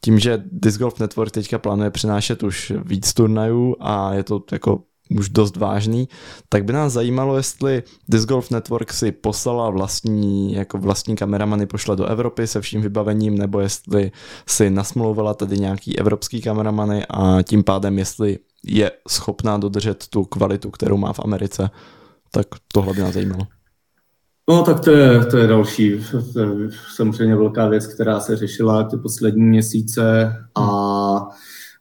tím, 0.00 0.18
že 0.18 0.42
Disc 0.52 0.78
Golf 0.78 0.98
Network 0.98 1.32
teďka 1.32 1.58
plánuje 1.58 1.90
přenášet 1.90 2.42
už 2.42 2.72
víc 2.84 3.14
turnajů 3.14 3.76
a 3.80 4.14
je 4.14 4.22
to 4.22 4.44
jako 4.52 4.82
už 5.10 5.28
dost 5.28 5.56
vážný, 5.56 6.08
tak 6.48 6.64
by 6.64 6.72
nás 6.72 6.92
zajímalo, 6.92 7.36
jestli 7.36 7.82
Disc 8.08 8.26
Golf 8.26 8.50
Network 8.50 8.92
si 8.92 9.12
poslala 9.12 9.70
vlastní, 9.70 10.54
jako 10.54 10.78
vlastní 10.78 11.16
kameramany 11.16 11.66
pošle 11.66 11.96
do 11.96 12.06
Evropy 12.06 12.46
se 12.46 12.60
vším 12.60 12.82
vybavením, 12.82 13.38
nebo 13.38 13.60
jestli 13.60 14.12
si 14.46 14.70
nasmlouvala 14.70 15.34
tady 15.34 15.58
nějaký 15.58 15.98
evropský 15.98 16.42
kameramany 16.42 17.06
a 17.10 17.42
tím 17.42 17.64
pádem, 17.64 17.98
jestli 17.98 18.38
je 18.64 18.90
schopná 19.08 19.58
dodržet 19.58 20.06
tu 20.10 20.24
kvalitu, 20.24 20.70
kterou 20.70 20.96
má 20.96 21.12
v 21.12 21.20
Americe, 21.20 21.70
tak 22.30 22.46
tohle 22.72 22.94
by 22.94 23.00
nás 23.00 23.14
zajímalo. 23.14 23.46
No 24.48 24.62
tak 24.62 24.80
to 24.80 24.90
je, 24.90 25.26
to 25.26 25.36
je 25.36 25.46
další, 25.46 26.04
to 26.32 26.40
je 26.40 26.70
samozřejmě 26.94 27.36
velká 27.36 27.68
věc, 27.68 27.86
která 27.86 28.20
se 28.20 28.36
řešila 28.36 28.82
ty 28.82 28.96
poslední 28.96 29.42
měsíce 29.42 30.32
a 30.54 31.26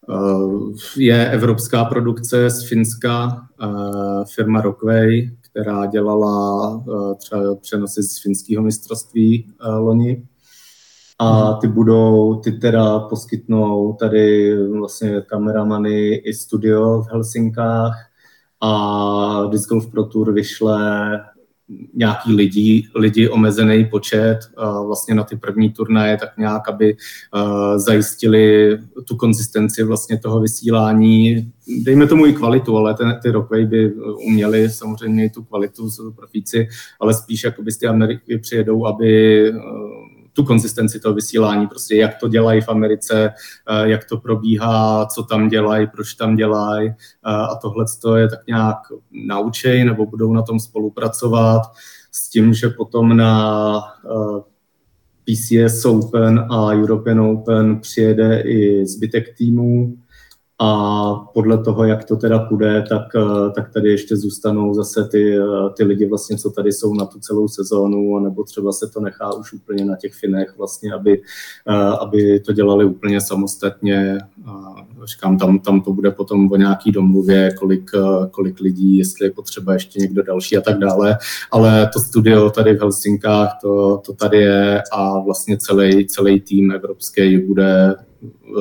uh, 0.07 0.75
je 0.97 1.29
evropská 1.31 1.85
produkce 1.85 2.49
z 2.49 2.67
Finska, 2.69 3.47
uh, 3.63 4.23
firma 4.35 4.61
Rockway, 4.61 5.31
která 5.41 5.85
dělala 5.85 6.75
uh, 6.75 7.15
třeba 7.15 7.55
přenosy 7.55 8.03
z 8.03 8.21
finského 8.21 8.63
mistrovství 8.63 9.53
loni. 9.79 10.27
A 11.19 11.53
ty 11.53 11.67
budou, 11.67 12.35
ty 12.35 12.51
teda 12.51 12.99
poskytnou 12.99 13.93
tady 13.93 14.55
vlastně 14.67 15.21
kameramany 15.21 16.15
i 16.15 16.33
studio 16.33 17.01
v 17.01 17.11
Helsinkách 17.11 17.95
a 18.61 19.45
Disc 19.51 19.69
Golf 19.69 19.91
Pro 19.91 20.03
Tour 20.03 20.33
vyšle 20.33 20.77
nějaký 21.93 22.33
lidi, 22.33 22.87
lidi 22.95 23.29
omezený 23.29 23.85
počet 23.85 24.39
vlastně 24.85 25.15
na 25.15 25.23
ty 25.23 25.35
první 25.35 25.69
turnaje, 25.69 26.17
tak 26.17 26.37
nějak, 26.37 26.69
aby 26.69 26.97
zajistili 27.75 28.77
tu 29.07 29.15
konzistenci 29.15 29.83
vlastně 29.83 30.17
toho 30.17 30.41
vysílání. 30.41 31.51
Dejme 31.83 32.07
tomu 32.07 32.25
i 32.25 32.33
kvalitu, 32.33 32.77
ale 32.77 32.93
ten, 32.93 33.19
ty 33.23 33.31
by 33.65 33.93
uměli 34.27 34.69
samozřejmě 34.69 35.29
tu 35.29 35.43
kvalitu, 35.43 35.89
profíci, 36.15 36.67
ale 36.99 37.13
spíš 37.13 37.43
jako 37.43 37.63
z 37.63 37.77
ty 37.77 37.87
Ameriky 37.87 38.37
přijedou, 38.37 38.85
aby 38.85 39.43
tu 40.37 40.43
konzistenci 40.43 40.99
toho 40.99 41.15
vysílání, 41.15 41.67
prostě 41.67 41.95
jak 41.95 42.19
to 42.19 42.27
dělají 42.27 42.61
v 42.61 42.69
Americe, 42.69 43.29
eh, 43.69 43.89
jak 43.89 44.05
to 44.05 44.17
probíhá, 44.17 45.05
co 45.05 45.23
tam 45.23 45.47
dělají, 45.49 45.87
proč 45.87 46.13
tam 46.13 46.35
dělají 46.35 46.89
eh, 46.89 46.95
a 47.23 47.55
tohle 47.55 47.85
je 48.17 48.29
tak 48.29 48.47
nějak 48.47 48.77
naučej 49.11 49.85
nebo 49.85 50.05
budou 50.05 50.33
na 50.33 50.41
tom 50.41 50.59
spolupracovat 50.59 51.61
s 52.11 52.29
tím, 52.29 52.53
že 52.53 52.69
potom 52.69 53.17
na 53.17 53.81
eh, 54.05 54.41
PCS 55.25 55.85
Open 55.85 56.45
a 56.49 56.67
European 56.73 57.19
Open 57.19 57.79
přijede 57.79 58.41
i 58.41 58.85
zbytek 58.85 59.37
týmů, 59.37 59.97
a 60.59 61.15
podle 61.33 61.63
toho, 61.63 61.83
jak 61.83 62.05
to 62.05 62.15
teda 62.15 62.39
půjde, 62.39 62.83
tak, 62.89 63.01
eh, 63.15 63.51
tak 63.55 63.73
tady 63.73 63.89
ještě 63.89 64.15
zůstanou 64.15 64.73
zase 64.73 65.07
ty, 65.11 65.37
eh, 65.37 65.43
ty 65.77 65.83
lidi 65.83 66.05
vlastně, 66.05 66.37
co 66.37 66.49
tady 66.49 66.71
jsou 66.71 66.93
na 66.93 67.05
tu 67.05 67.19
celou 67.19 67.47
sezónu, 67.47 68.19
nebo 68.19 68.43
třeba 68.43 68.71
se 68.71 68.87
to 68.87 68.99
nechá 68.99 69.33
už 69.33 69.53
úplně 69.53 69.85
na 69.85 69.95
těch 69.95 70.13
Finech 70.13 70.57
vlastně, 70.57 70.93
aby, 70.93 71.21
eh, 71.69 71.73
aby 71.73 72.39
to 72.39 72.53
dělali 72.53 72.85
úplně 72.85 73.21
samostatně. 73.21 74.17
Říkám, 75.03 75.37
tam, 75.37 75.59
tam 75.59 75.81
to 75.81 75.93
bude 75.93 76.11
potom 76.11 76.51
o 76.51 76.55
nějaký 76.55 76.91
domluvě, 76.91 77.53
kolik, 77.59 77.91
kolik 78.31 78.59
lidí, 78.59 78.97
jestli 78.97 79.25
je 79.25 79.31
potřeba 79.31 79.73
ještě 79.73 79.99
někdo 79.99 80.23
další 80.23 80.57
a 80.57 80.61
tak 80.61 80.79
dále. 80.79 81.17
Ale 81.51 81.89
to 81.93 81.99
studio 81.99 82.49
tady 82.49 82.73
v 82.73 82.79
Helsinkách, 82.79 83.57
to, 83.61 84.01
to 84.05 84.13
tady 84.13 84.37
je 84.37 84.83
a 84.93 85.19
vlastně 85.19 85.57
celý, 85.57 86.07
celý 86.07 86.41
tým 86.41 86.71
evropský 86.71 87.37
bude 87.37 87.95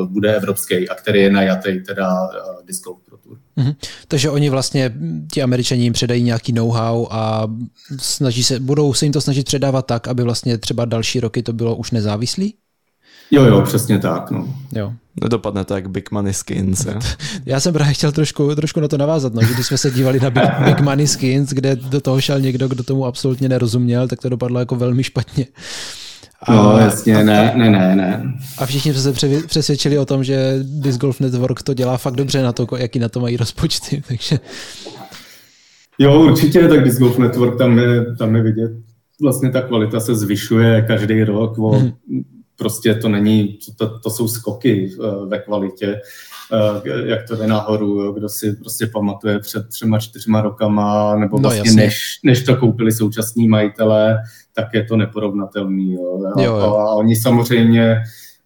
bude 0.07 0.37
evropský 0.37 0.89
a 0.89 0.95
který 0.95 1.21
je 1.21 1.31
najatý 1.31 1.81
teda 1.81 2.23
uh, 2.23 2.67
Disc 2.67 2.83
Golf 2.83 2.99
Pro 3.07 3.17
Tour. 3.17 3.39
Mm-hmm. 3.59 3.77
Takže 4.09 4.31
oni 4.31 4.51
vlastně, 4.51 4.95
ti 5.33 5.43
američani 5.43 5.83
jim 5.83 5.93
předají 5.93 6.23
nějaký 6.23 6.53
know-how 6.53 7.07
a 7.11 7.47
snaží 7.99 8.45
se, 8.45 8.61
budou 8.61 8.95
se 8.95 9.05
jim 9.05 9.13
to 9.13 9.21
snažit 9.21 9.47
předávat 9.47 9.87
tak, 9.87 10.09
aby 10.09 10.23
vlastně 10.23 10.59
třeba 10.59 10.85
další 10.85 11.21
roky 11.21 11.43
to 11.43 11.53
bylo 11.53 11.77
už 11.77 11.91
nezávislý? 11.91 12.55
Jo, 13.31 13.45
jo, 13.45 13.63
přesně 13.63 13.99
tak. 13.99 14.31
No. 14.31 14.55
Jo. 14.73 14.93
Nedopadne 15.23 15.65
to 15.65 15.75
jak 15.75 15.91
Big 15.91 16.11
Money 16.11 16.35
Skins. 16.35 16.85
Je? 16.85 16.95
Já 17.47 17.61
jsem 17.61 17.73
právě 17.73 17.95
chtěl 17.95 18.13
trošku, 18.13 18.55
trošku 18.55 18.81
na 18.81 18.89
to 18.89 18.99
navázat, 18.99 19.35
no, 19.35 19.43
že 19.43 19.55
když 19.55 19.67
jsme 19.67 19.79
se 19.79 19.91
dívali 19.91 20.21
na 20.21 20.31
Big, 20.31 20.51
Big 20.65 20.81
Money 20.81 21.07
Skins, 21.07 21.51
kde 21.51 21.77
do 21.77 22.01
toho 22.01 22.21
šel 22.21 22.41
někdo, 22.41 22.69
kdo 22.69 22.83
tomu 22.83 23.07
absolutně 23.07 23.49
nerozuměl, 23.49 24.09
tak 24.09 24.21
to 24.21 24.29
dopadlo 24.29 24.61
jako 24.61 24.77
velmi 24.77 25.05
špatně. 25.05 25.47
A, 26.43 26.55
no 26.55 26.79
jasně, 26.79 27.25
ne, 27.25 27.53
ne, 27.57 27.71
ne, 27.71 27.97
ne. 27.97 28.35
A 28.59 28.67
všichni 28.67 28.95
jsme 28.95 29.15
se 29.15 29.47
přesvědčili 29.47 29.99
o 29.99 30.05
tom, 30.05 30.25
že 30.25 30.59
Disc 30.63 30.99
Golf 30.99 31.21
Network 31.21 31.63
to 31.63 31.75
dělá 31.75 31.97
fakt 31.97 32.17
dobře 32.17 32.43
na 32.43 32.53
to, 32.53 32.67
jaký 32.77 32.99
na 32.99 33.09
to 33.09 33.21
mají 33.21 33.37
rozpočty, 33.37 34.03
takže... 34.09 34.39
Jo, 35.99 36.21
určitě, 36.21 36.69
tak 36.69 36.85
Disc 36.85 36.99
Golf 36.99 37.19
Network, 37.19 37.59
tam 37.59 37.79
je, 37.79 38.17
tam 38.17 38.37
je 38.37 38.43
vidět, 38.43 38.71
vlastně 39.23 39.51
ta 39.51 39.63
kvalita 39.63 40.01
se 40.01 40.15
zvyšuje 40.15 40.83
každý 40.83 41.25
rok, 41.25 41.59
o, 41.59 41.71
hmm. 41.71 41.93
prostě 42.57 42.95
to 42.95 43.09
není, 43.09 43.59
to, 43.79 43.99
to 43.99 44.11
jsou 44.11 44.29
skoky 44.29 44.91
uh, 44.99 45.29
ve 45.29 45.39
kvalitě, 45.39 46.01
uh, 46.53 46.87
jak 47.07 47.29
to 47.29 47.37
jde 47.37 47.47
nahoru, 47.47 48.03
jo, 48.03 48.13
kdo 48.13 48.29
si 48.29 48.53
prostě 48.53 48.87
pamatuje 48.87 49.39
před 49.39 49.69
třema, 49.69 49.99
čtyřma 49.99 50.41
rokama, 50.41 51.17
nebo 51.17 51.37
no, 51.37 51.43
vlastně 51.43 51.73
než, 51.73 52.01
než 52.25 52.45
to 52.45 52.57
koupili 52.57 52.93
současní 52.93 53.49
majitelé, 53.49 54.19
tak 54.57 54.75
je 54.75 54.85
to 54.85 54.97
neporovnatelný. 54.97 55.93
Jo. 55.93 56.21
jo, 56.39 56.57
jo. 56.57 56.77
A 56.77 56.95
oni 56.95 57.17
samozřejmě 57.17 57.97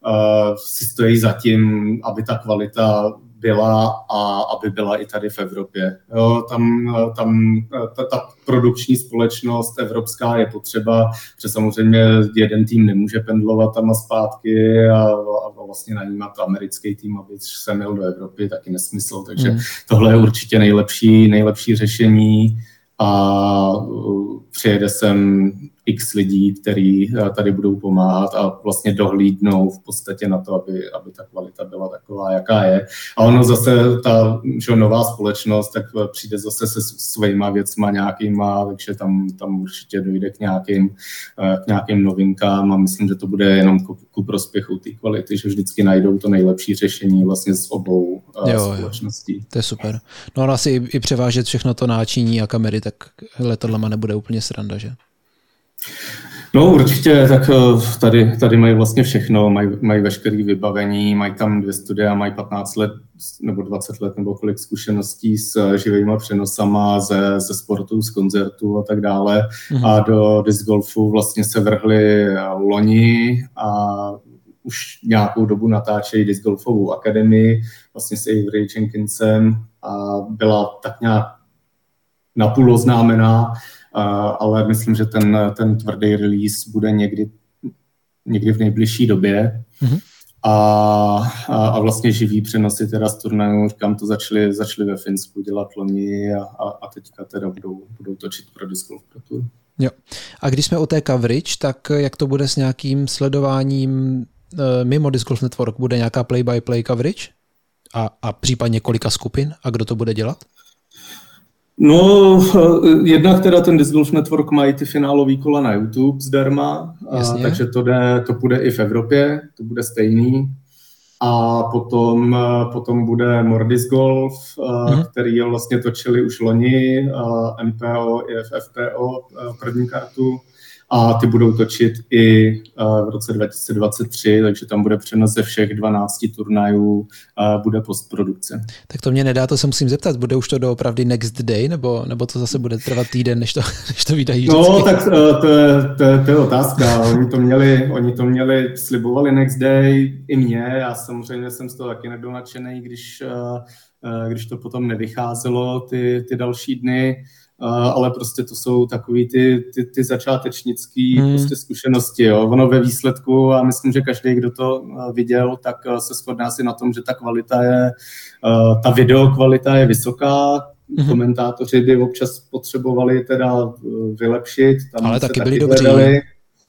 uh, 0.06 0.56
si 0.56 0.84
stojí 0.84 1.18
za 1.18 1.32
tím, 1.32 2.00
aby 2.04 2.22
ta 2.22 2.38
kvalita 2.38 3.12
byla 3.40 4.04
a 4.10 4.40
aby 4.40 4.70
byla 4.70 4.96
i 4.96 5.06
tady 5.06 5.28
v 5.28 5.38
Evropě. 5.38 5.98
Jo, 6.16 6.46
tam 6.48 6.62
tam 7.16 7.60
ta, 7.96 8.04
ta 8.04 8.28
produkční 8.46 8.96
společnost 8.96 9.78
evropská 9.78 10.36
je 10.36 10.46
potřeba, 10.46 11.10
protože 11.36 11.48
samozřejmě 11.48 12.06
jeden 12.36 12.64
tým 12.64 12.86
nemůže 12.86 13.20
pendlovat 13.20 13.74
tam 13.74 13.90
a 13.90 13.94
zpátky 13.94 14.88
a, 14.88 15.02
a 15.46 15.64
vlastně 15.66 15.94
najímat 15.94 16.38
americký 16.46 16.96
tým, 16.96 17.18
aby 17.18 17.34
se 17.38 17.74
měl 17.74 17.94
do 17.94 18.02
Evropy, 18.02 18.48
taky 18.48 18.70
nesmysl. 18.70 19.22
Takže 19.22 19.50
mm. 19.50 19.58
tohle 19.88 20.12
je 20.12 20.16
určitě 20.16 20.58
nejlepší, 20.58 21.28
nejlepší 21.28 21.76
řešení 21.76 22.58
a 22.98 23.72
přijede 24.50 24.88
sem 24.88 25.52
x 25.90 26.14
lidí, 26.14 26.54
kteří 26.54 27.14
eh, 27.16 27.30
tady 27.30 27.52
budou 27.52 27.76
pomáhat 27.76 28.34
a 28.34 28.58
vlastně 28.64 28.94
dohlídnou 28.94 29.70
v 29.70 29.78
podstatě 29.78 30.28
na 30.28 30.38
to, 30.38 30.54
aby, 30.54 30.90
aby 30.90 31.10
ta 31.10 31.24
kvalita 31.24 31.64
byla 31.64 31.88
taková, 31.88 32.32
jaká 32.32 32.64
je. 32.64 32.86
A 33.16 33.24
ono 33.24 33.44
zase, 33.44 34.00
ta 34.04 34.40
že 34.58 34.76
nová 34.76 35.04
společnost, 35.04 35.70
tak 35.72 35.84
eh, 35.96 36.08
přijde 36.12 36.38
zase 36.38 36.66
se 36.66 36.80
svýma 36.82 37.50
věcma 37.50 37.90
nějakýma, 37.90 38.64
takže 38.64 38.94
tam, 38.94 39.28
tam 39.38 39.60
určitě 39.60 40.00
dojde 40.00 40.30
k 40.30 40.40
nějakým, 40.40 40.90
eh, 41.42 41.56
k 41.64 41.66
nějakým 41.66 42.02
novinkám 42.02 42.72
a 42.72 42.76
myslím, 42.76 43.08
že 43.08 43.14
to 43.14 43.26
bude 43.26 43.56
jenom 43.56 43.80
ku, 43.80 43.98
ku 44.10 44.24
prospěchu 44.24 44.76
té 44.76 44.90
kvality, 44.90 45.38
že 45.38 45.48
vždycky 45.48 45.82
najdou 45.82 46.18
to 46.18 46.28
nejlepší 46.28 46.74
řešení 46.74 47.24
vlastně 47.24 47.54
z 47.54 47.70
obou 47.70 48.22
jo, 48.46 48.74
společností. 48.74 49.34
Jo, 49.34 49.40
to 49.52 49.58
je 49.58 49.62
super. 49.62 50.00
No 50.36 50.42
a 50.42 50.54
asi 50.54 50.70
i, 50.70 50.96
i 50.96 51.00
převážet 51.00 51.46
všechno 51.46 51.74
to 51.74 51.86
náčiní 51.86 52.42
a 52.42 52.46
kamery, 52.46 52.80
tak 52.80 52.94
letadlama 53.38 53.88
nebude 53.88 54.14
úplně 54.14 54.40
sranda, 54.40 54.78
že? 54.78 54.92
No 56.54 56.74
určitě, 56.74 57.26
tak 57.28 57.50
eh, 57.50 57.98
tady, 58.00 58.36
tady 58.36 58.56
mají 58.56 58.74
vlastně 58.74 59.02
všechno, 59.02 59.50
mají, 59.50 59.68
mají 59.80 60.02
veškeré 60.02 60.36
vybavení, 60.36 61.14
mají 61.14 61.34
tam 61.34 61.60
dvě 61.60 61.72
studia, 61.72 62.14
mají 62.14 62.34
15 62.34 62.76
let 62.76 62.90
nebo 63.42 63.62
20 63.62 64.00
let 64.00 64.16
nebo 64.16 64.34
kolik 64.34 64.58
zkušeností 64.58 65.38
s 65.38 65.56
eh, 65.56 65.78
živými 65.78 66.12
přenosama 66.18 67.00
ze, 67.00 67.40
ze 67.40 67.54
sportu, 67.54 68.02
z 68.02 68.10
koncertů 68.10 68.78
a 68.78 68.82
tak 68.82 69.00
dále. 69.00 69.48
Mm-hmm. 69.70 69.86
A 69.86 70.00
do 70.00 70.42
disc 70.46 70.64
golfu 70.64 71.10
vlastně 71.10 71.44
se 71.44 71.60
vrhli 71.60 72.24
eh, 72.24 72.48
loni 72.48 73.42
a 73.56 73.86
už 74.62 74.98
nějakou 75.04 75.46
dobu 75.46 75.68
natáčejí 75.68 76.24
disc 76.24 76.42
golfovou 76.42 76.92
akademii 76.92 77.62
vlastně 77.94 78.16
s 78.16 78.26
Avery 78.26 78.66
Jenkinsem 78.76 79.54
a 79.82 80.20
byla 80.30 80.78
tak 80.82 81.00
nějak 81.00 81.26
napůl 82.36 82.74
oznámená, 82.74 83.52
ale 83.92 84.68
myslím, 84.68 84.94
že 84.94 85.06
ten, 85.06 85.38
ten 85.56 85.78
tvrdý 85.78 86.16
release 86.16 86.70
bude 86.70 86.92
někdy, 86.92 87.30
někdy 88.26 88.52
v 88.52 88.58
nejbližší 88.58 89.06
době. 89.06 89.64
Mm-hmm. 89.82 90.00
A, 90.42 90.52
a, 91.48 91.68
a 91.68 91.80
vlastně 91.80 92.12
živý 92.12 92.42
přenosy 92.42 92.88
teda 92.88 93.08
z 93.08 93.22
turnajů, 93.22 93.68
říkám, 93.68 93.96
to 93.96 94.06
začali, 94.06 94.54
začali 94.54 94.90
ve 94.90 94.96
Finsku 94.96 95.42
dělat 95.42 95.68
loni 95.76 96.34
a, 96.34 96.42
a, 96.42 96.68
a 96.68 96.88
teďka 96.94 97.24
teda 97.24 97.48
budou, 97.48 97.82
budou 97.96 98.14
točit 98.14 98.46
pro 98.54 98.68
Disc 98.68 98.88
Pro. 98.88 99.38
Jo. 99.78 99.90
A 100.40 100.50
když 100.50 100.66
jsme 100.66 100.78
u 100.78 100.86
té 100.86 101.02
coverage, 101.02 101.52
tak 101.58 101.88
jak 101.96 102.16
to 102.16 102.26
bude 102.26 102.48
s 102.48 102.56
nějakým 102.56 103.08
sledováním 103.08 104.24
e, 104.58 104.84
mimo 104.84 105.10
Disc 105.10 105.26
Golf 105.26 105.42
Network? 105.42 105.78
Bude 105.78 105.96
nějaká 105.96 106.24
play-by-play 106.24 106.82
coverage? 106.82 107.28
A, 107.94 108.10
a 108.22 108.32
případně 108.32 108.80
kolika 108.80 109.10
skupin? 109.10 109.54
A 109.62 109.70
kdo 109.70 109.84
to 109.84 109.96
bude 109.96 110.14
dělat? 110.14 110.44
No, 111.82 112.40
jednak 113.04 113.42
teda 113.42 113.60
ten 113.60 113.76
Disc 113.76 113.92
Golf 113.92 114.12
Network 114.12 114.50
mají 114.50 114.72
ty 114.74 114.84
finálový 114.84 115.38
kola 115.38 115.60
na 115.60 115.72
YouTube 115.72 116.20
zdarma, 116.20 116.94
a, 117.10 117.22
takže 117.42 117.66
to, 117.66 117.82
jde, 117.82 118.24
to 118.26 118.32
bude 118.32 118.56
i 118.56 118.70
v 118.70 118.78
Evropě, 118.78 119.40
to 119.56 119.64
bude 119.64 119.82
stejný. 119.82 120.54
A 121.22 121.62
potom, 121.62 122.36
potom 122.72 123.06
bude 123.06 123.42
Mordis 123.42 123.88
Golf, 123.88 124.34
mm-hmm. 124.58 125.06
který 125.10 125.40
vlastně 125.40 125.78
točili 125.78 126.22
už 126.22 126.40
loni, 126.40 127.10
MPO 127.64 128.22
i 128.30 128.34
FFPO 128.42 129.20
první 129.60 129.88
kartu 129.88 130.40
a 130.92 131.14
ty 131.14 131.26
budou 131.26 131.52
točit 131.52 131.92
i 132.10 132.50
eh, 132.50 132.84
v 133.06 133.08
roce 133.12 133.32
2023, 133.32 134.40
takže 134.42 134.66
tam 134.66 134.82
bude 134.82 134.96
přenos 134.96 135.30
ze 135.30 135.42
všech 135.42 135.74
12 135.74 136.18
turnajů, 136.36 137.06
bude 137.62 137.80
postprodukce. 137.80 138.60
Tak 138.86 139.00
to 139.00 139.10
mě 139.10 139.24
nedá, 139.24 139.46
to 139.46 139.56
se 139.56 139.66
musím 139.66 139.88
zeptat, 139.88 140.16
bude 140.16 140.36
už 140.36 140.48
to 140.48 140.58
doopravdy 140.58 141.04
next 141.04 141.42
day, 141.42 141.68
nebo, 141.68 142.04
nebo 142.08 142.26
to 142.26 142.38
zase 142.38 142.58
bude 142.58 142.78
trvat 142.78 143.06
týden, 143.12 143.38
než 143.38 143.52
to, 143.52 143.60
než 143.88 144.04
to 144.04 144.14
vydají 144.14 144.46
no, 144.46 144.54
vždycky? 144.54 144.72
No, 144.72 144.84
tak 144.84 145.06
eh, 145.06 145.40
to 145.40 145.48
je, 145.48 145.94
to, 145.98 146.04
je, 146.04 146.24
to 146.24 146.30
je 146.30 146.36
otázka. 146.36 147.00
Oni 147.00 147.28
to, 147.28 147.36
měli, 147.36 147.90
oni 147.92 148.12
to 148.12 148.24
měli, 148.24 148.76
slibovali 148.76 149.32
next 149.32 149.58
day 149.58 150.18
i 150.28 150.36
mě, 150.36 150.64
já 150.78 150.94
samozřejmě 150.94 151.50
jsem 151.50 151.68
z 151.68 151.76
toho 151.76 151.88
taky 151.88 152.08
nebyl 152.08 152.32
nadšený, 152.32 152.80
když, 152.80 153.22
eh, 153.26 154.28
když 154.28 154.46
to 154.46 154.56
potom 154.56 154.88
nevycházelo 154.88 155.80
ty, 155.80 156.24
ty 156.28 156.36
další 156.36 156.74
dny 156.74 157.16
ale 157.66 158.10
prostě 158.10 158.42
to 158.42 158.54
jsou 158.54 158.86
takový 158.86 159.28
ty, 159.28 159.64
ty, 159.74 159.84
ty 159.84 160.04
začátečnický 160.04 161.18
hmm. 161.18 161.30
prostě 161.30 161.56
zkušenosti. 161.56 162.24
Jo. 162.24 162.48
Ono 162.48 162.68
ve 162.68 162.80
výsledku, 162.80 163.52
a 163.52 163.62
myslím, 163.62 163.92
že 163.92 164.00
každý, 164.00 164.34
kdo 164.34 164.50
to 164.50 164.84
viděl, 165.12 165.56
tak 165.62 165.76
se 165.98 166.14
shodná 166.14 166.46
asi 166.46 166.62
na 166.62 166.72
tom, 166.72 166.92
že 166.92 167.02
ta 167.02 167.14
kvalita 167.14 167.62
je, 167.62 167.90
ta 168.82 168.90
video 168.90 169.30
kvalita 169.34 169.76
je 169.76 169.86
vysoká, 169.86 170.60
hmm. 170.98 171.08
komentátoři 171.08 171.80
by 171.80 171.96
občas 171.96 172.38
potřebovali 172.38 173.20
teda 173.20 173.72
vylepšit. 174.20 174.78
Tam 174.96 175.06
ale 175.06 175.20
taky 175.20 175.40
byli 175.40 175.58
dobří. 175.58 175.84
Hledali. 175.84 176.20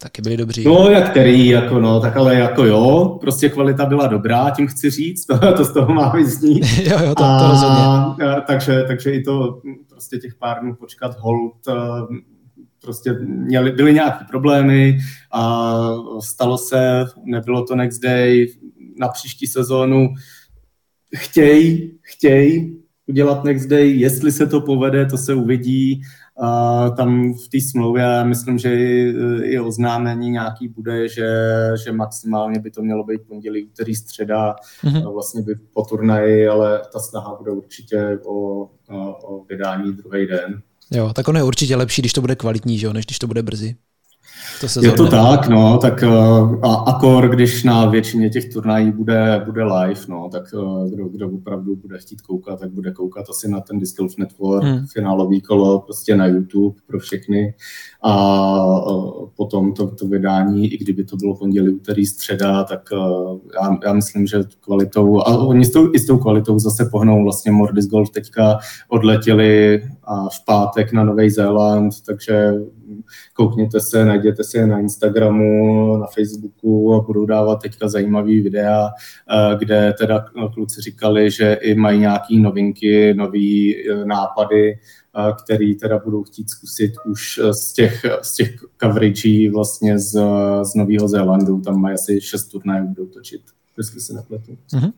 Taky 0.01 0.21
byli 0.21 0.37
dobří. 0.37 0.63
No, 0.63 0.89
jak 0.89 1.09
který, 1.09 1.47
jako 1.47 1.79
no, 1.79 1.99
tak 1.99 2.17
ale 2.17 2.35
jako 2.35 2.65
jo, 2.65 3.17
prostě 3.21 3.49
kvalita 3.49 3.85
byla 3.85 4.07
dobrá, 4.07 4.49
tím 4.49 4.67
chci 4.67 4.89
říct, 4.89 5.25
to, 5.27 5.53
to 5.53 5.65
z 5.65 5.73
toho 5.73 5.93
má 5.93 6.09
vyznít. 6.09 6.65
jo, 6.83 6.97
jo, 7.03 7.15
to, 7.15 7.23
to 7.23 7.47
rozhodně. 7.49 7.83
A, 7.83 8.41
takže, 8.47 8.83
takže 8.87 9.11
i 9.11 9.23
to 9.23 9.61
prostě 9.89 10.17
těch 10.17 10.35
pár 10.35 10.59
dnů 10.61 10.75
počkat 10.75 11.19
hold, 11.19 11.53
prostě 12.81 13.13
měli, 13.23 13.71
byly 13.71 13.93
nějaké 13.93 14.25
problémy 14.29 14.97
a 15.31 15.81
stalo 16.19 16.57
se, 16.57 17.05
nebylo 17.25 17.65
to 17.65 17.75
next 17.75 18.01
day, 18.01 18.47
na 18.99 19.07
příští 19.07 19.47
sezónu 19.47 20.09
chtěj, 21.15 21.91
chtěj 22.01 22.75
udělat 23.07 23.43
next 23.43 23.69
day, 23.69 23.99
jestli 23.99 24.31
se 24.31 24.47
to 24.47 24.61
povede, 24.61 25.05
to 25.05 25.17
se 25.17 25.33
uvidí, 25.33 26.01
a 26.01 26.20
tam 26.97 27.33
v 27.33 27.47
té 27.51 27.61
smlouvě 27.71 28.23
myslím, 28.23 28.57
že 28.57 28.75
i, 28.75 29.13
i 29.43 29.59
oznámení 29.59 30.29
nějaký 30.29 30.67
bude, 30.67 31.09
že, 31.09 31.27
že 31.83 31.91
maximálně 31.91 32.59
by 32.59 32.71
to 32.71 32.81
mělo 32.81 33.03
být 33.03 33.21
pondělí, 33.27 33.63
úterý, 33.65 33.95
středa, 33.95 34.55
mm-hmm. 34.83 35.13
vlastně 35.13 35.41
by 35.41 35.55
po 35.73 35.81
turnaji, 35.81 36.47
ale 36.47 36.81
ta 36.93 36.99
snaha 36.99 37.35
bude 37.35 37.51
určitě 37.51 38.19
o, 38.25 38.69
o 39.23 39.45
vydání 39.49 39.93
druhý 39.93 40.27
den. 40.27 40.61
Jo, 40.91 41.13
tak 41.13 41.27
ono 41.27 41.39
je 41.39 41.43
určitě 41.43 41.75
lepší, 41.75 42.01
když 42.01 42.13
to 42.13 42.21
bude 42.21 42.35
kvalitní, 42.35 42.77
že 42.79 42.85
jo, 42.85 42.93
než 42.93 43.05
když 43.05 43.19
to 43.19 43.27
bude 43.27 43.43
brzy. 43.43 43.75
To 44.61 44.67
se 44.67 44.85
je 44.85 44.91
to 44.91 45.07
tak, 45.07 45.47
no, 45.47 45.77
tak 45.77 46.03
uh, 46.03 46.65
a 46.65 46.73
akor, 46.73 47.29
když 47.29 47.63
na 47.63 47.85
většině 47.85 48.29
těch 48.29 48.53
turnají 48.53 48.91
bude, 48.91 49.41
bude 49.45 49.63
live, 49.63 50.01
no, 50.07 50.29
tak 50.31 50.43
uh, 50.53 50.89
kdo, 50.89 51.07
kdo 51.07 51.29
opravdu 51.29 51.75
bude 51.75 51.97
chtít 51.97 52.21
koukat, 52.21 52.59
tak 52.59 52.71
bude 52.71 52.91
koukat 52.91 53.25
asi 53.29 53.49
na 53.49 53.61
ten 53.61 53.79
Disc 53.79 53.97
Golf 53.97 54.17
Network, 54.17 54.63
hmm. 54.63 54.85
finálový 54.93 55.41
kolo 55.41 55.79
prostě 55.79 56.15
na 56.15 56.25
YouTube 56.25 56.79
pro 56.87 56.99
všechny 56.99 57.53
a 58.01 58.13
uh, 58.91 59.27
potom 59.37 59.73
to, 59.73 59.87
to 59.87 60.07
vydání, 60.07 60.73
i 60.73 60.77
kdyby 60.77 61.03
to 61.03 61.15
bylo 61.15 61.35
pondělí, 61.35 61.69
úterý, 61.69 62.05
středa, 62.05 62.63
tak 62.63 62.89
já, 63.61 63.77
já 63.85 63.93
myslím, 63.93 64.27
že 64.27 64.43
kvalitou, 64.59 65.19
a 65.19 65.37
oni 65.37 65.65
s 65.65 65.71
tou, 65.71 65.91
i 65.93 65.99
s 65.99 66.05
tou 66.05 66.17
kvalitou 66.17 66.59
zase 66.59 66.89
pohnou 66.91 67.23
vlastně 67.23 67.51
Mordis 67.51 67.87
Golf 67.87 68.09
teďka 68.09 68.57
odletěli 68.89 69.83
a 70.03 70.29
v 70.29 70.45
pátek 70.45 70.93
na 70.93 71.03
Nový 71.03 71.29
Zéland, 71.29 71.93
takže 72.05 72.53
koukněte 73.33 73.79
se, 73.79 74.05
najděte 74.11 74.43
si 74.43 74.57
je 74.57 74.67
na 74.67 74.79
Instagramu, 74.79 75.97
na 75.97 76.07
Facebooku 76.07 76.93
a 76.93 76.99
budou 76.99 77.25
dávat 77.25 77.61
teďka 77.61 77.87
zajímavý 77.87 78.41
videa, 78.41 78.89
eh, 78.89 79.55
kde 79.57 79.93
teda 79.99 80.25
kluci 80.53 80.81
říkali, 80.81 81.31
že 81.31 81.53
i 81.53 81.75
mají 81.75 81.99
nějaké 81.99 82.35
novinky, 82.35 83.13
nové 83.13 83.39
eh, 83.39 84.05
nápady, 84.05 84.71
eh, 84.71 85.33
který 85.43 85.75
teda 85.75 85.99
budou 85.99 86.23
chtít 86.23 86.49
zkusit 86.49 86.93
už 87.05 87.39
z 87.51 87.73
těch, 87.73 88.05
z 88.21 88.35
těch 88.35 88.55
coveragí 88.83 89.49
vlastně 89.49 89.99
z, 89.99 90.11
z 90.63 90.75
Nového 90.75 91.07
Zélandu. 91.07 91.61
Tam 91.61 91.81
mají 91.81 91.93
asi 91.93 92.21
šest 92.21 92.45
turnajů, 92.45 92.87
budou 92.87 93.05
točit, 93.05 93.41
jestli 93.77 94.01
se 94.01 94.13
nepletu. 94.13 94.51
Mm-hmm. 94.51 94.91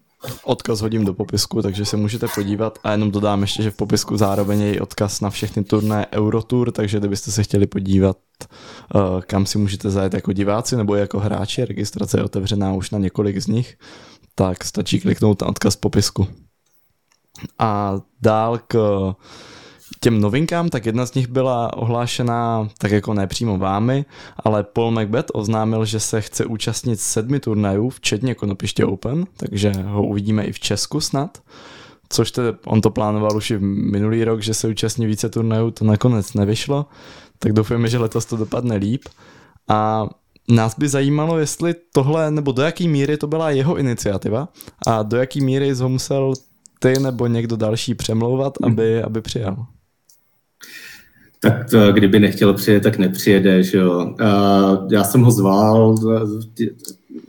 Odkaz 0.44 0.82
hodím 0.82 1.06
do 1.06 1.14
popisku, 1.14 1.62
takže 1.62 1.86
se 1.86 1.98
můžete 1.98 2.28
podívat 2.36 2.80
a 2.84 2.92
jenom 2.92 3.12
dodám 3.12 3.42
ještě, 3.42 3.64
že 3.64 3.72
v 3.72 3.76
popisku 3.76 4.18
zároveň 4.18 4.62
je 4.62 4.74
i 4.74 4.80
odkaz 4.80 5.22
na 5.22 5.30
všechny 5.30 5.64
turné 5.64 6.08
Eurotour, 6.14 6.72
takže 6.72 7.00
kdybyste 7.00 7.32
se 7.32 7.44
chtěli 7.44 7.68
podívat, 7.68 8.18
eh, 8.42 9.00
kam 9.22 9.46
si 9.46 9.58
můžete 9.58 9.90
zajet 9.90 10.14
jako 10.14 10.34
diváci 10.34 10.76
nebo 10.76 10.96
jako 10.96 11.20
hráči, 11.20 11.66
registrace 11.66 12.20
je 12.20 12.24
otevřená 12.24 12.74
už 12.74 12.92
na 12.92 13.00
několik 13.00 13.42
z 13.42 13.48
nich, 13.48 13.78
tak 14.36 14.64
stačí 14.64 15.00
kliknout 15.00 15.42
na 15.42 15.48
odkaz 15.48 15.76
v 15.76 15.80
popisku. 15.80 16.28
A 17.60 18.00
dál 18.22 18.60
k 18.68 18.78
těm 20.04 20.22
novinkám, 20.22 20.70
tak 20.70 20.86
jedna 20.86 21.06
z 21.06 21.14
nich 21.14 21.28
byla 21.28 21.78
ohlášená 21.78 22.70
tak 22.78 22.92
jako 22.92 23.14
nepřímo 23.14 23.58
vámi, 23.58 24.06
ale 24.44 24.64
Paul 24.64 24.92
Macbeth 24.92 25.32
oznámil, 25.34 25.86
že 25.86 26.00
se 26.00 26.22
chce 26.22 26.46
účastnit 26.46 27.00
sedmi 27.00 27.40
turnajů, 27.40 27.90
včetně 27.90 28.36
Konopiště 28.36 28.86
Open, 28.86 29.26
takže 29.38 29.72
ho 29.72 30.04
uvidíme 30.04 30.44
i 30.44 30.52
v 30.52 30.60
Česku 30.60 31.00
snad. 31.00 31.38
Což 32.10 32.32
te, 32.32 32.42
on 32.66 32.82
to 32.82 32.90
plánoval 32.90 33.38
už 33.38 33.52
i 33.52 33.60
minulý 33.60 34.24
rok, 34.24 34.42
že 34.42 34.54
se 34.54 34.68
účastní 34.68 35.06
více 35.06 35.30
turnajů, 35.30 35.72
to 35.72 35.86
nakonec 35.86 36.34
nevyšlo, 36.34 36.86
tak 37.40 37.54
doufujeme, 37.54 37.88
že 37.88 37.98
letos 37.98 38.26
to 38.26 38.38
dopadne 38.38 38.76
líp. 38.76 39.02
A 39.68 40.08
nás 40.50 40.78
by 40.78 40.90
zajímalo, 40.90 41.38
jestli 41.38 41.76
tohle, 41.94 42.32
nebo 42.32 42.52
do 42.52 42.62
jaký 42.62 42.88
míry 42.88 43.18
to 43.18 43.28
byla 43.28 43.50
jeho 43.50 43.78
iniciativa 43.78 44.48
a 44.88 45.04
do 45.04 45.18
jaký 45.18 45.42
míry 45.42 45.74
ho 45.74 45.90
musel 45.90 46.34
ty 46.80 47.00
nebo 47.00 47.28
někdo 47.28 47.56
další 47.56 47.96
přemlouvat, 47.96 48.54
aby, 48.64 49.04
aby 49.04 49.22
přijal 49.22 49.66
tak 51.44 51.70
to, 51.70 51.94
kdyby 51.94 52.20
nechtěl 52.20 52.54
přijet, 52.54 52.84
tak 52.84 52.98
nepřijede, 52.98 53.64
že 53.64 53.78
jo. 53.78 54.16
Já 54.92 55.04
jsem 55.04 55.22
ho 55.22 55.32
zval, 55.32 55.96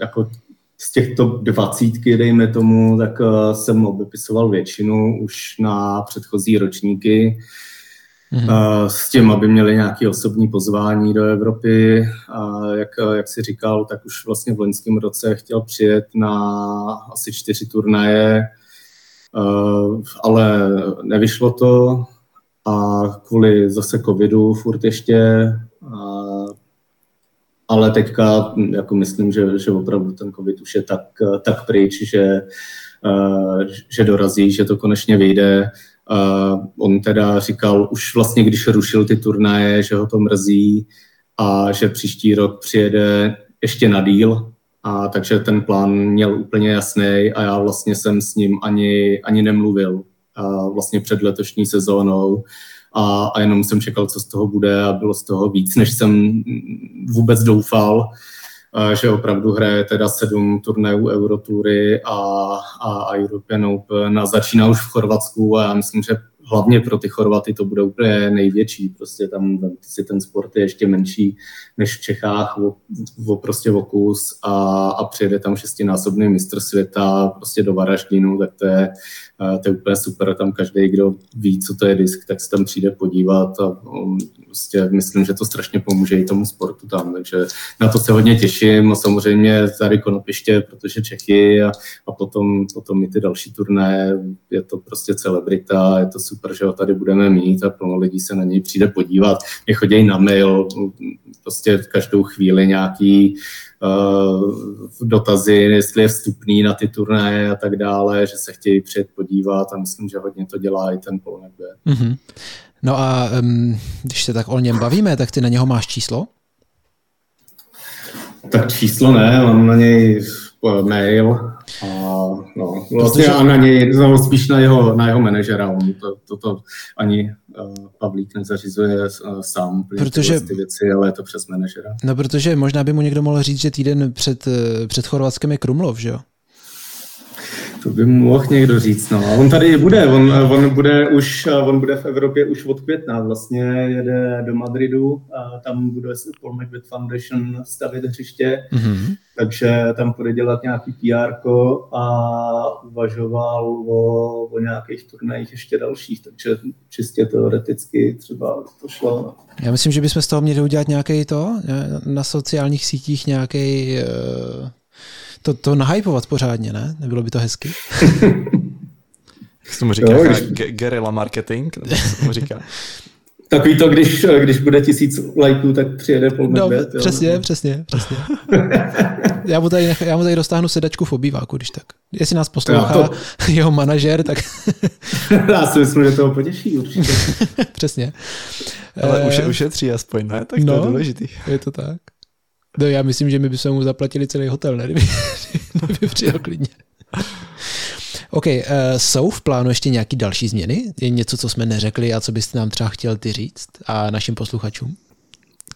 jako 0.01 0.31
z 0.79 0.93
těchto 0.93 1.41
dvacítky, 1.43 2.17
dejme 2.17 2.47
tomu, 2.47 2.99
tak 2.99 3.19
jsem 3.53 3.87
obepisoval 3.87 4.49
většinu 4.49 5.23
už 5.23 5.59
na 5.61 6.03
předchozí 6.03 6.59
ročníky, 6.59 7.39
mm-hmm. 8.33 8.87
s 8.87 9.11
tím, 9.11 9.31
aby 9.31 9.49
měli 9.49 9.75
nějaké 9.75 10.09
osobní 10.09 10.49
pozvání 10.49 11.15
do 11.15 11.25
Evropy. 11.25 12.09
A 12.33 12.67
jak, 12.75 12.89
jak 13.15 13.29
si 13.29 13.43
říkal, 13.43 13.85
tak 13.85 14.07
už 14.07 14.27
vlastně 14.27 14.55
v 14.55 14.61
loňském 14.61 14.99
roce 14.99 15.35
chtěl 15.35 15.61
přijet 15.61 16.05
na 16.15 16.55
asi 17.13 17.33
čtyři 17.33 17.67
turnaje, 17.67 18.43
ale 20.23 20.69
nevyšlo 21.03 21.51
to, 21.51 22.05
a 22.65 23.03
kvůli 23.27 23.71
zase 23.71 23.99
covidu 23.99 24.55
furt 24.55 24.85
ještě, 24.85 25.45
a, 25.95 26.45
ale 27.69 27.91
teďka 27.91 28.55
jako 28.71 28.95
myslím, 28.95 29.33
že, 29.33 29.59
že 29.59 29.71
opravdu 29.71 30.13
ten 30.13 30.33
covid 30.33 30.61
už 30.61 30.75
je 30.75 30.83
tak, 30.83 31.01
tak 31.45 31.67
pryč, 31.67 32.03
že, 32.03 32.43
že 33.89 34.05
dorazí, 34.05 34.51
že 34.51 34.65
to 34.65 34.77
konečně 34.77 35.17
vyjde. 35.17 35.71
On 36.79 37.01
teda 37.01 37.39
říkal 37.39 37.89
už 37.93 38.15
vlastně, 38.15 38.45
když 38.45 38.69
rušil 38.69 39.05
ty 39.05 39.17
turnaje, 39.17 39.83
že 39.83 39.97
ho 39.97 40.07
to 40.07 40.19
mrzí 40.19 40.87
a 41.39 41.73
že 41.73 41.89
příští 41.89 42.35
rok 42.35 42.61
přijede 42.61 43.37
ještě 43.63 43.89
na 43.89 44.01
díl, 44.01 44.53
a 44.83 45.09
takže 45.09 45.39
ten 45.39 45.61
plán 45.61 45.91
měl 45.91 46.41
úplně 46.41 46.71
jasný 46.71 47.33
a 47.35 47.43
já 47.43 47.59
vlastně 47.59 47.95
jsem 47.95 48.21
s 48.21 48.35
ním 48.35 48.59
ani, 48.63 49.23
ani 49.23 49.43
nemluvil 49.43 50.03
vlastně 50.75 51.01
před 51.01 51.23
letošní 51.23 51.67
sezónou 51.67 52.45
a, 52.93 53.27
a 53.27 53.41
jenom 53.41 53.65
jsem 53.65 53.81
čekal, 53.81 54.07
co 54.07 54.21
z 54.21 54.25
toho 54.25 54.47
bude 54.47 54.83
a 54.83 54.93
bylo 54.93 55.15
z 55.15 55.23
toho 55.23 55.51
víc, 55.51 55.77
než 55.77 55.93
jsem 55.93 56.43
vůbec 57.09 57.43
doufal, 57.43 58.09
že 59.01 59.11
opravdu 59.11 59.53
hraje 59.53 59.85
teda 59.85 60.09
sedm 60.09 60.61
turnajů 60.61 61.09
Eurotury 61.09 62.03
a, 62.03 62.15
a 62.81 63.15
European 63.15 63.67
Open 63.67 64.19
a 64.19 64.27
začíná 64.27 64.69
už 64.69 64.81
v 64.81 64.91
Chorvatsku 64.91 65.59
a 65.59 65.63
já 65.63 65.75
myslím, 65.75 66.03
že 66.03 66.17
hlavně 66.51 66.81
pro 66.81 66.99
ty 66.99 67.09
Chorvaty 67.09 67.55
to 67.55 67.65
bude 67.65 67.83
úplně 67.83 68.31
největší. 68.31 68.89
Prostě 68.89 69.29
tam 69.29 69.59
si 69.81 70.05
ten 70.05 70.21
sport 70.21 70.57
je 70.57 70.63
ještě 70.63 70.87
menší 70.87 71.37
než 71.77 71.97
v 71.97 72.01
Čechách 72.01 72.59
o, 72.59 72.77
o 73.27 73.37
prostě 73.37 73.71
o 73.71 73.83
kus 73.83 74.39
a, 74.43 74.89
a 74.89 75.05
přijede 75.05 75.39
tam 75.39 75.57
šestinásobný 75.57 76.29
mistr 76.29 76.61
světa 76.61 77.29
prostě 77.29 77.63
do 77.63 77.75
Varaždinu, 77.75 78.39
tak 78.39 78.55
to 78.55 78.67
je, 78.67 78.93
to 79.63 79.69
je 79.69 79.77
úplně 79.77 79.97
super. 79.97 80.35
Tam 80.35 80.53
každý, 80.53 80.89
kdo 80.89 81.15
ví, 81.37 81.61
co 81.61 81.75
to 81.75 81.87
je 81.87 81.95
disk, 81.95 82.27
tak 82.29 82.41
se 82.41 82.51
tam 82.51 82.65
přijde 82.65 82.91
podívat 82.91 83.61
a 83.61 83.67
um, 83.69 84.19
prostě 84.45 84.89
myslím, 84.91 85.25
že 85.25 85.35
to 85.35 85.45
strašně 85.45 85.81
pomůže 85.81 86.17
i 86.17 86.25
tomu 86.25 86.47
sportu 86.47 86.87
tam. 86.87 87.13
Takže 87.13 87.37
na 87.81 87.89
to 87.89 87.99
se 87.99 88.13
hodně 88.13 88.37
těším 88.37 88.93
a 88.93 88.95
samozřejmě 88.95 89.69
tady 89.79 89.99
Konopiště, 89.99 90.61
protože 90.61 91.03
Čechy 91.03 91.63
a, 91.63 91.73
a 92.07 92.13
potom, 92.13 92.67
potom 92.75 93.05
i 93.05 93.09
ty 93.09 93.21
další 93.21 93.53
turné, 93.53 94.19
je 94.51 94.63
to 94.63 94.79
prostě 94.79 95.15
celebrita, 95.15 95.99
je 95.99 96.07
to 96.07 96.19
super, 96.21 96.55
že 96.55 96.65
ho 96.65 96.73
tady 96.73 96.95
budeme 96.95 97.31
mít 97.31 97.65
a 97.65 97.71
plno 97.71 97.97
lidí 97.97 98.21
se 98.21 98.35
na 98.35 98.45
něj 98.45 98.61
přijde 98.61 98.89
podívat. 98.89 99.39
Mě 99.67 99.75
chodí 99.75 100.05
na 100.05 100.19
mail 100.19 100.69
prostě 101.43 101.79
každou 101.79 102.23
chvíli 102.23 102.67
nějaký 102.67 103.37
dotazy, 105.03 105.53
jestli 105.53 106.03
je 106.03 106.09
vstupný 106.09 106.63
na 106.63 106.75
ty 106.75 106.89
turnaje 106.89 107.51
a 107.51 107.55
tak 107.55 107.77
dále, 107.77 108.27
že 108.27 108.37
se 108.37 108.53
chtějí 108.53 108.81
přijet 108.81 109.09
podívat 109.17 109.73
a 109.73 109.79
myslím, 109.79 110.09
že 110.09 110.19
hodně 110.19 110.47
to 110.47 110.59
dělá 110.59 110.93
i 110.93 110.99
ten 110.99 111.19
Polnek 111.25 111.53
mm-hmm. 111.87 112.17
No 112.83 112.99
a 112.99 113.31
um, 113.41 113.81
když 114.03 114.25
se 114.25 114.33
tak 114.33 114.49
o 114.49 114.59
něm 114.59 114.79
bavíme, 114.79 115.17
tak 115.17 115.31
ty 115.31 115.41
na 115.41 115.49
něho 115.49 115.67
máš 115.67 115.87
číslo? 115.87 116.27
Tak 118.51 118.73
číslo 118.73 119.13
ne, 119.13 119.43
mám 119.43 119.67
na 119.67 119.77
něj 119.77 120.25
mail 120.83 121.55
a 121.83 121.87
no, 122.57 122.87
vlastně 123.01 123.25
Protože... 123.25 123.27
a 123.27 123.43
na 123.43 123.57
něj, 123.57 123.93
no, 123.95 124.19
spíš 124.19 124.49
na 124.49 124.59
jeho, 124.59 124.97
na 124.97 125.07
jeho 125.07 125.21
manažera, 125.21 125.71
on 125.71 125.93
to, 125.93 126.17
to, 126.29 126.37
to 126.37 126.61
ani 126.97 127.35
uh, 127.59 127.75
Pavlík 127.99 128.37
nezařizuje 128.37 128.99
uh, 128.99 129.41
sám 129.41 129.85
protože, 129.99 130.41
ty 130.41 130.55
věci, 130.55 130.93
ale 130.97 131.09
je 131.09 131.13
to 131.13 131.23
přes 131.23 131.47
manažera. 131.47 131.97
No 132.05 132.17
protože 132.17 132.57
možná 132.57 132.85
by 132.85 132.93
mu 132.93 133.01
někdo 133.01 133.23
mohl 133.23 133.43
říct, 133.43 133.61
že 133.61 133.71
týden 133.71 134.13
před, 134.13 134.47
eh, 134.47 134.87
před 134.87 135.07
Chorvatskem 135.07 135.53
je 135.53 135.59
Krumlov, 135.59 135.99
že 135.99 136.09
jo? 136.09 136.19
To 137.85 137.91
by 137.91 138.07
mu 138.07 138.25
mohl 138.25 138.45
někdo 138.51 138.81
říct, 138.81 139.11
no. 139.11 139.19
A 139.19 139.31
on 139.31 139.51
tady 139.51 139.77
bude, 139.77 140.07
on, 140.07 140.33
on, 140.33 140.75
bude 140.75 141.09
už, 141.09 141.49
on 141.65 141.81
bude 141.81 141.97
v 141.97 142.07
Evropě 142.07 142.47
už 142.47 142.67
od 142.67 142.81
května, 142.81 143.21
vlastně 143.21 143.63
jede 143.89 144.43
do 144.47 144.55
Madridu 144.55 145.23
a 145.37 145.59
tam 145.59 145.91
bude 145.91 146.09
Paul 146.41 146.55
McBeth 146.55 146.89
Foundation 146.89 147.65
stavit 147.65 148.05
hřiště, 148.05 148.63
mm-hmm. 148.73 149.17
takže 149.39 149.85
tam 149.97 150.15
bude 150.17 150.33
dělat 150.33 150.63
nějaký 150.63 150.93
PR 150.93 151.33
a 151.93 152.83
uvažoval 152.85 153.67
o, 153.69 154.45
o 154.47 154.61
nějakých 154.61 155.05
turnajích 155.11 155.51
ještě 155.51 155.79
dalších, 155.79 156.23
takže 156.23 156.57
čistě 156.89 157.27
teoreticky 157.27 158.17
třeba 158.21 158.65
to 158.81 158.89
šlo. 158.89 159.23
No. 159.23 159.35
Já 159.63 159.71
myslím, 159.71 159.93
že 159.93 160.01
bychom 160.01 160.23
z 160.23 160.27
toho 160.27 160.43
měli 160.43 160.61
udělat 160.61 160.89
nějaký 160.89 161.25
to, 161.25 161.61
na 162.07 162.25
sociálních 162.25 162.87
sítích 162.87 163.27
nějaký 163.27 163.97
uh 164.63 164.69
to, 165.45 165.55
to 165.55 165.75
nahypovat 165.75 166.27
pořádně, 166.27 166.73
ne? 166.73 166.97
Nebylo 166.99 167.23
by 167.23 167.31
to 167.31 167.39
hezky? 167.39 167.73
Jak 169.65 169.73
se 169.73 169.79
tomu 169.79 169.93
říká? 169.93 170.13
Jo, 170.13 170.25
když... 170.25 170.41
Guerilla 170.71 171.11
marketing? 171.11 171.77
Nebo 171.83 171.97
se 171.97 172.17
tomu 172.17 172.33
říká? 172.33 172.61
Takový 173.49 173.79
to, 173.79 173.89
když, 173.89 174.27
když 174.43 174.59
bude 174.59 174.81
tisíc 174.81 175.21
lajků, 175.37 175.73
tak 175.73 175.97
přijede 175.97 176.31
Paul 176.31 176.49
no, 176.49 176.69
Medved, 176.69 176.89
Přesně, 176.99 177.29
jo? 177.29 177.41
přesně, 177.41 177.85
přesně. 177.87 178.17
já, 179.45 179.61
mu 179.61 179.69
tady, 179.69 179.97
já 180.01 180.17
mu 180.17 180.23
tady 180.23 180.37
dostáhnu 180.37 180.69
sedačku 180.69 181.05
v 181.05 181.13
obýváku, 181.13 181.57
když 181.57 181.71
tak. 181.71 181.85
Jestli 182.13 182.37
nás 182.37 182.49
poslouchá 182.49 182.93
to... 182.93 183.11
jeho 183.53 183.71
manažer, 183.71 184.23
tak... 184.23 184.39
já 185.49 185.67
si 185.67 185.79
myslím, 185.79 186.05
že 186.05 186.13
toho 186.13 186.35
potěší 186.35 186.79
určitě. 186.79 187.13
přesně. 187.73 188.13
Ale 189.03 189.25
už 189.25 189.39
eh, 189.39 189.47
ušetří 189.47 189.93
aspoň, 189.93 190.27
ne? 190.27 190.45
Tak 190.45 190.61
to 190.61 190.67
no, 190.67 190.75
je 190.75 190.81
důležitý. 190.81 191.29
Je 191.47 191.59
to 191.59 191.71
tak. 191.71 191.97
No 192.79 192.87
já 192.87 193.03
myslím, 193.03 193.31
že 193.31 193.39
my 193.39 193.49
bychom 193.49 193.73
mu 193.73 193.83
zaplatili 193.83 194.27
celý 194.27 194.49
hotel, 194.49 194.77
ne? 194.77 194.85
Kdyby, 194.89 195.07
kdyby 195.87 196.07
přijel 196.07 196.39
klidně. 196.39 196.69
OK, 198.31 198.47
uh, 198.47 198.53
jsou 198.97 199.31
v 199.31 199.41
plánu 199.41 199.69
ještě 199.69 199.91
nějaký 199.91 200.17
další 200.17 200.49
změny? 200.49 200.93
Je 201.01 201.11
něco, 201.11 201.37
co 201.37 201.49
jsme 201.49 201.67
neřekli 201.67 202.15
a 202.15 202.21
co 202.21 202.33
byste 202.33 202.59
nám 202.59 202.71
třeba 202.71 202.89
chtěl 202.89 203.17
ty 203.17 203.33
říct 203.33 203.69
a 203.87 204.11
našim 204.11 204.35
posluchačům? 204.35 204.97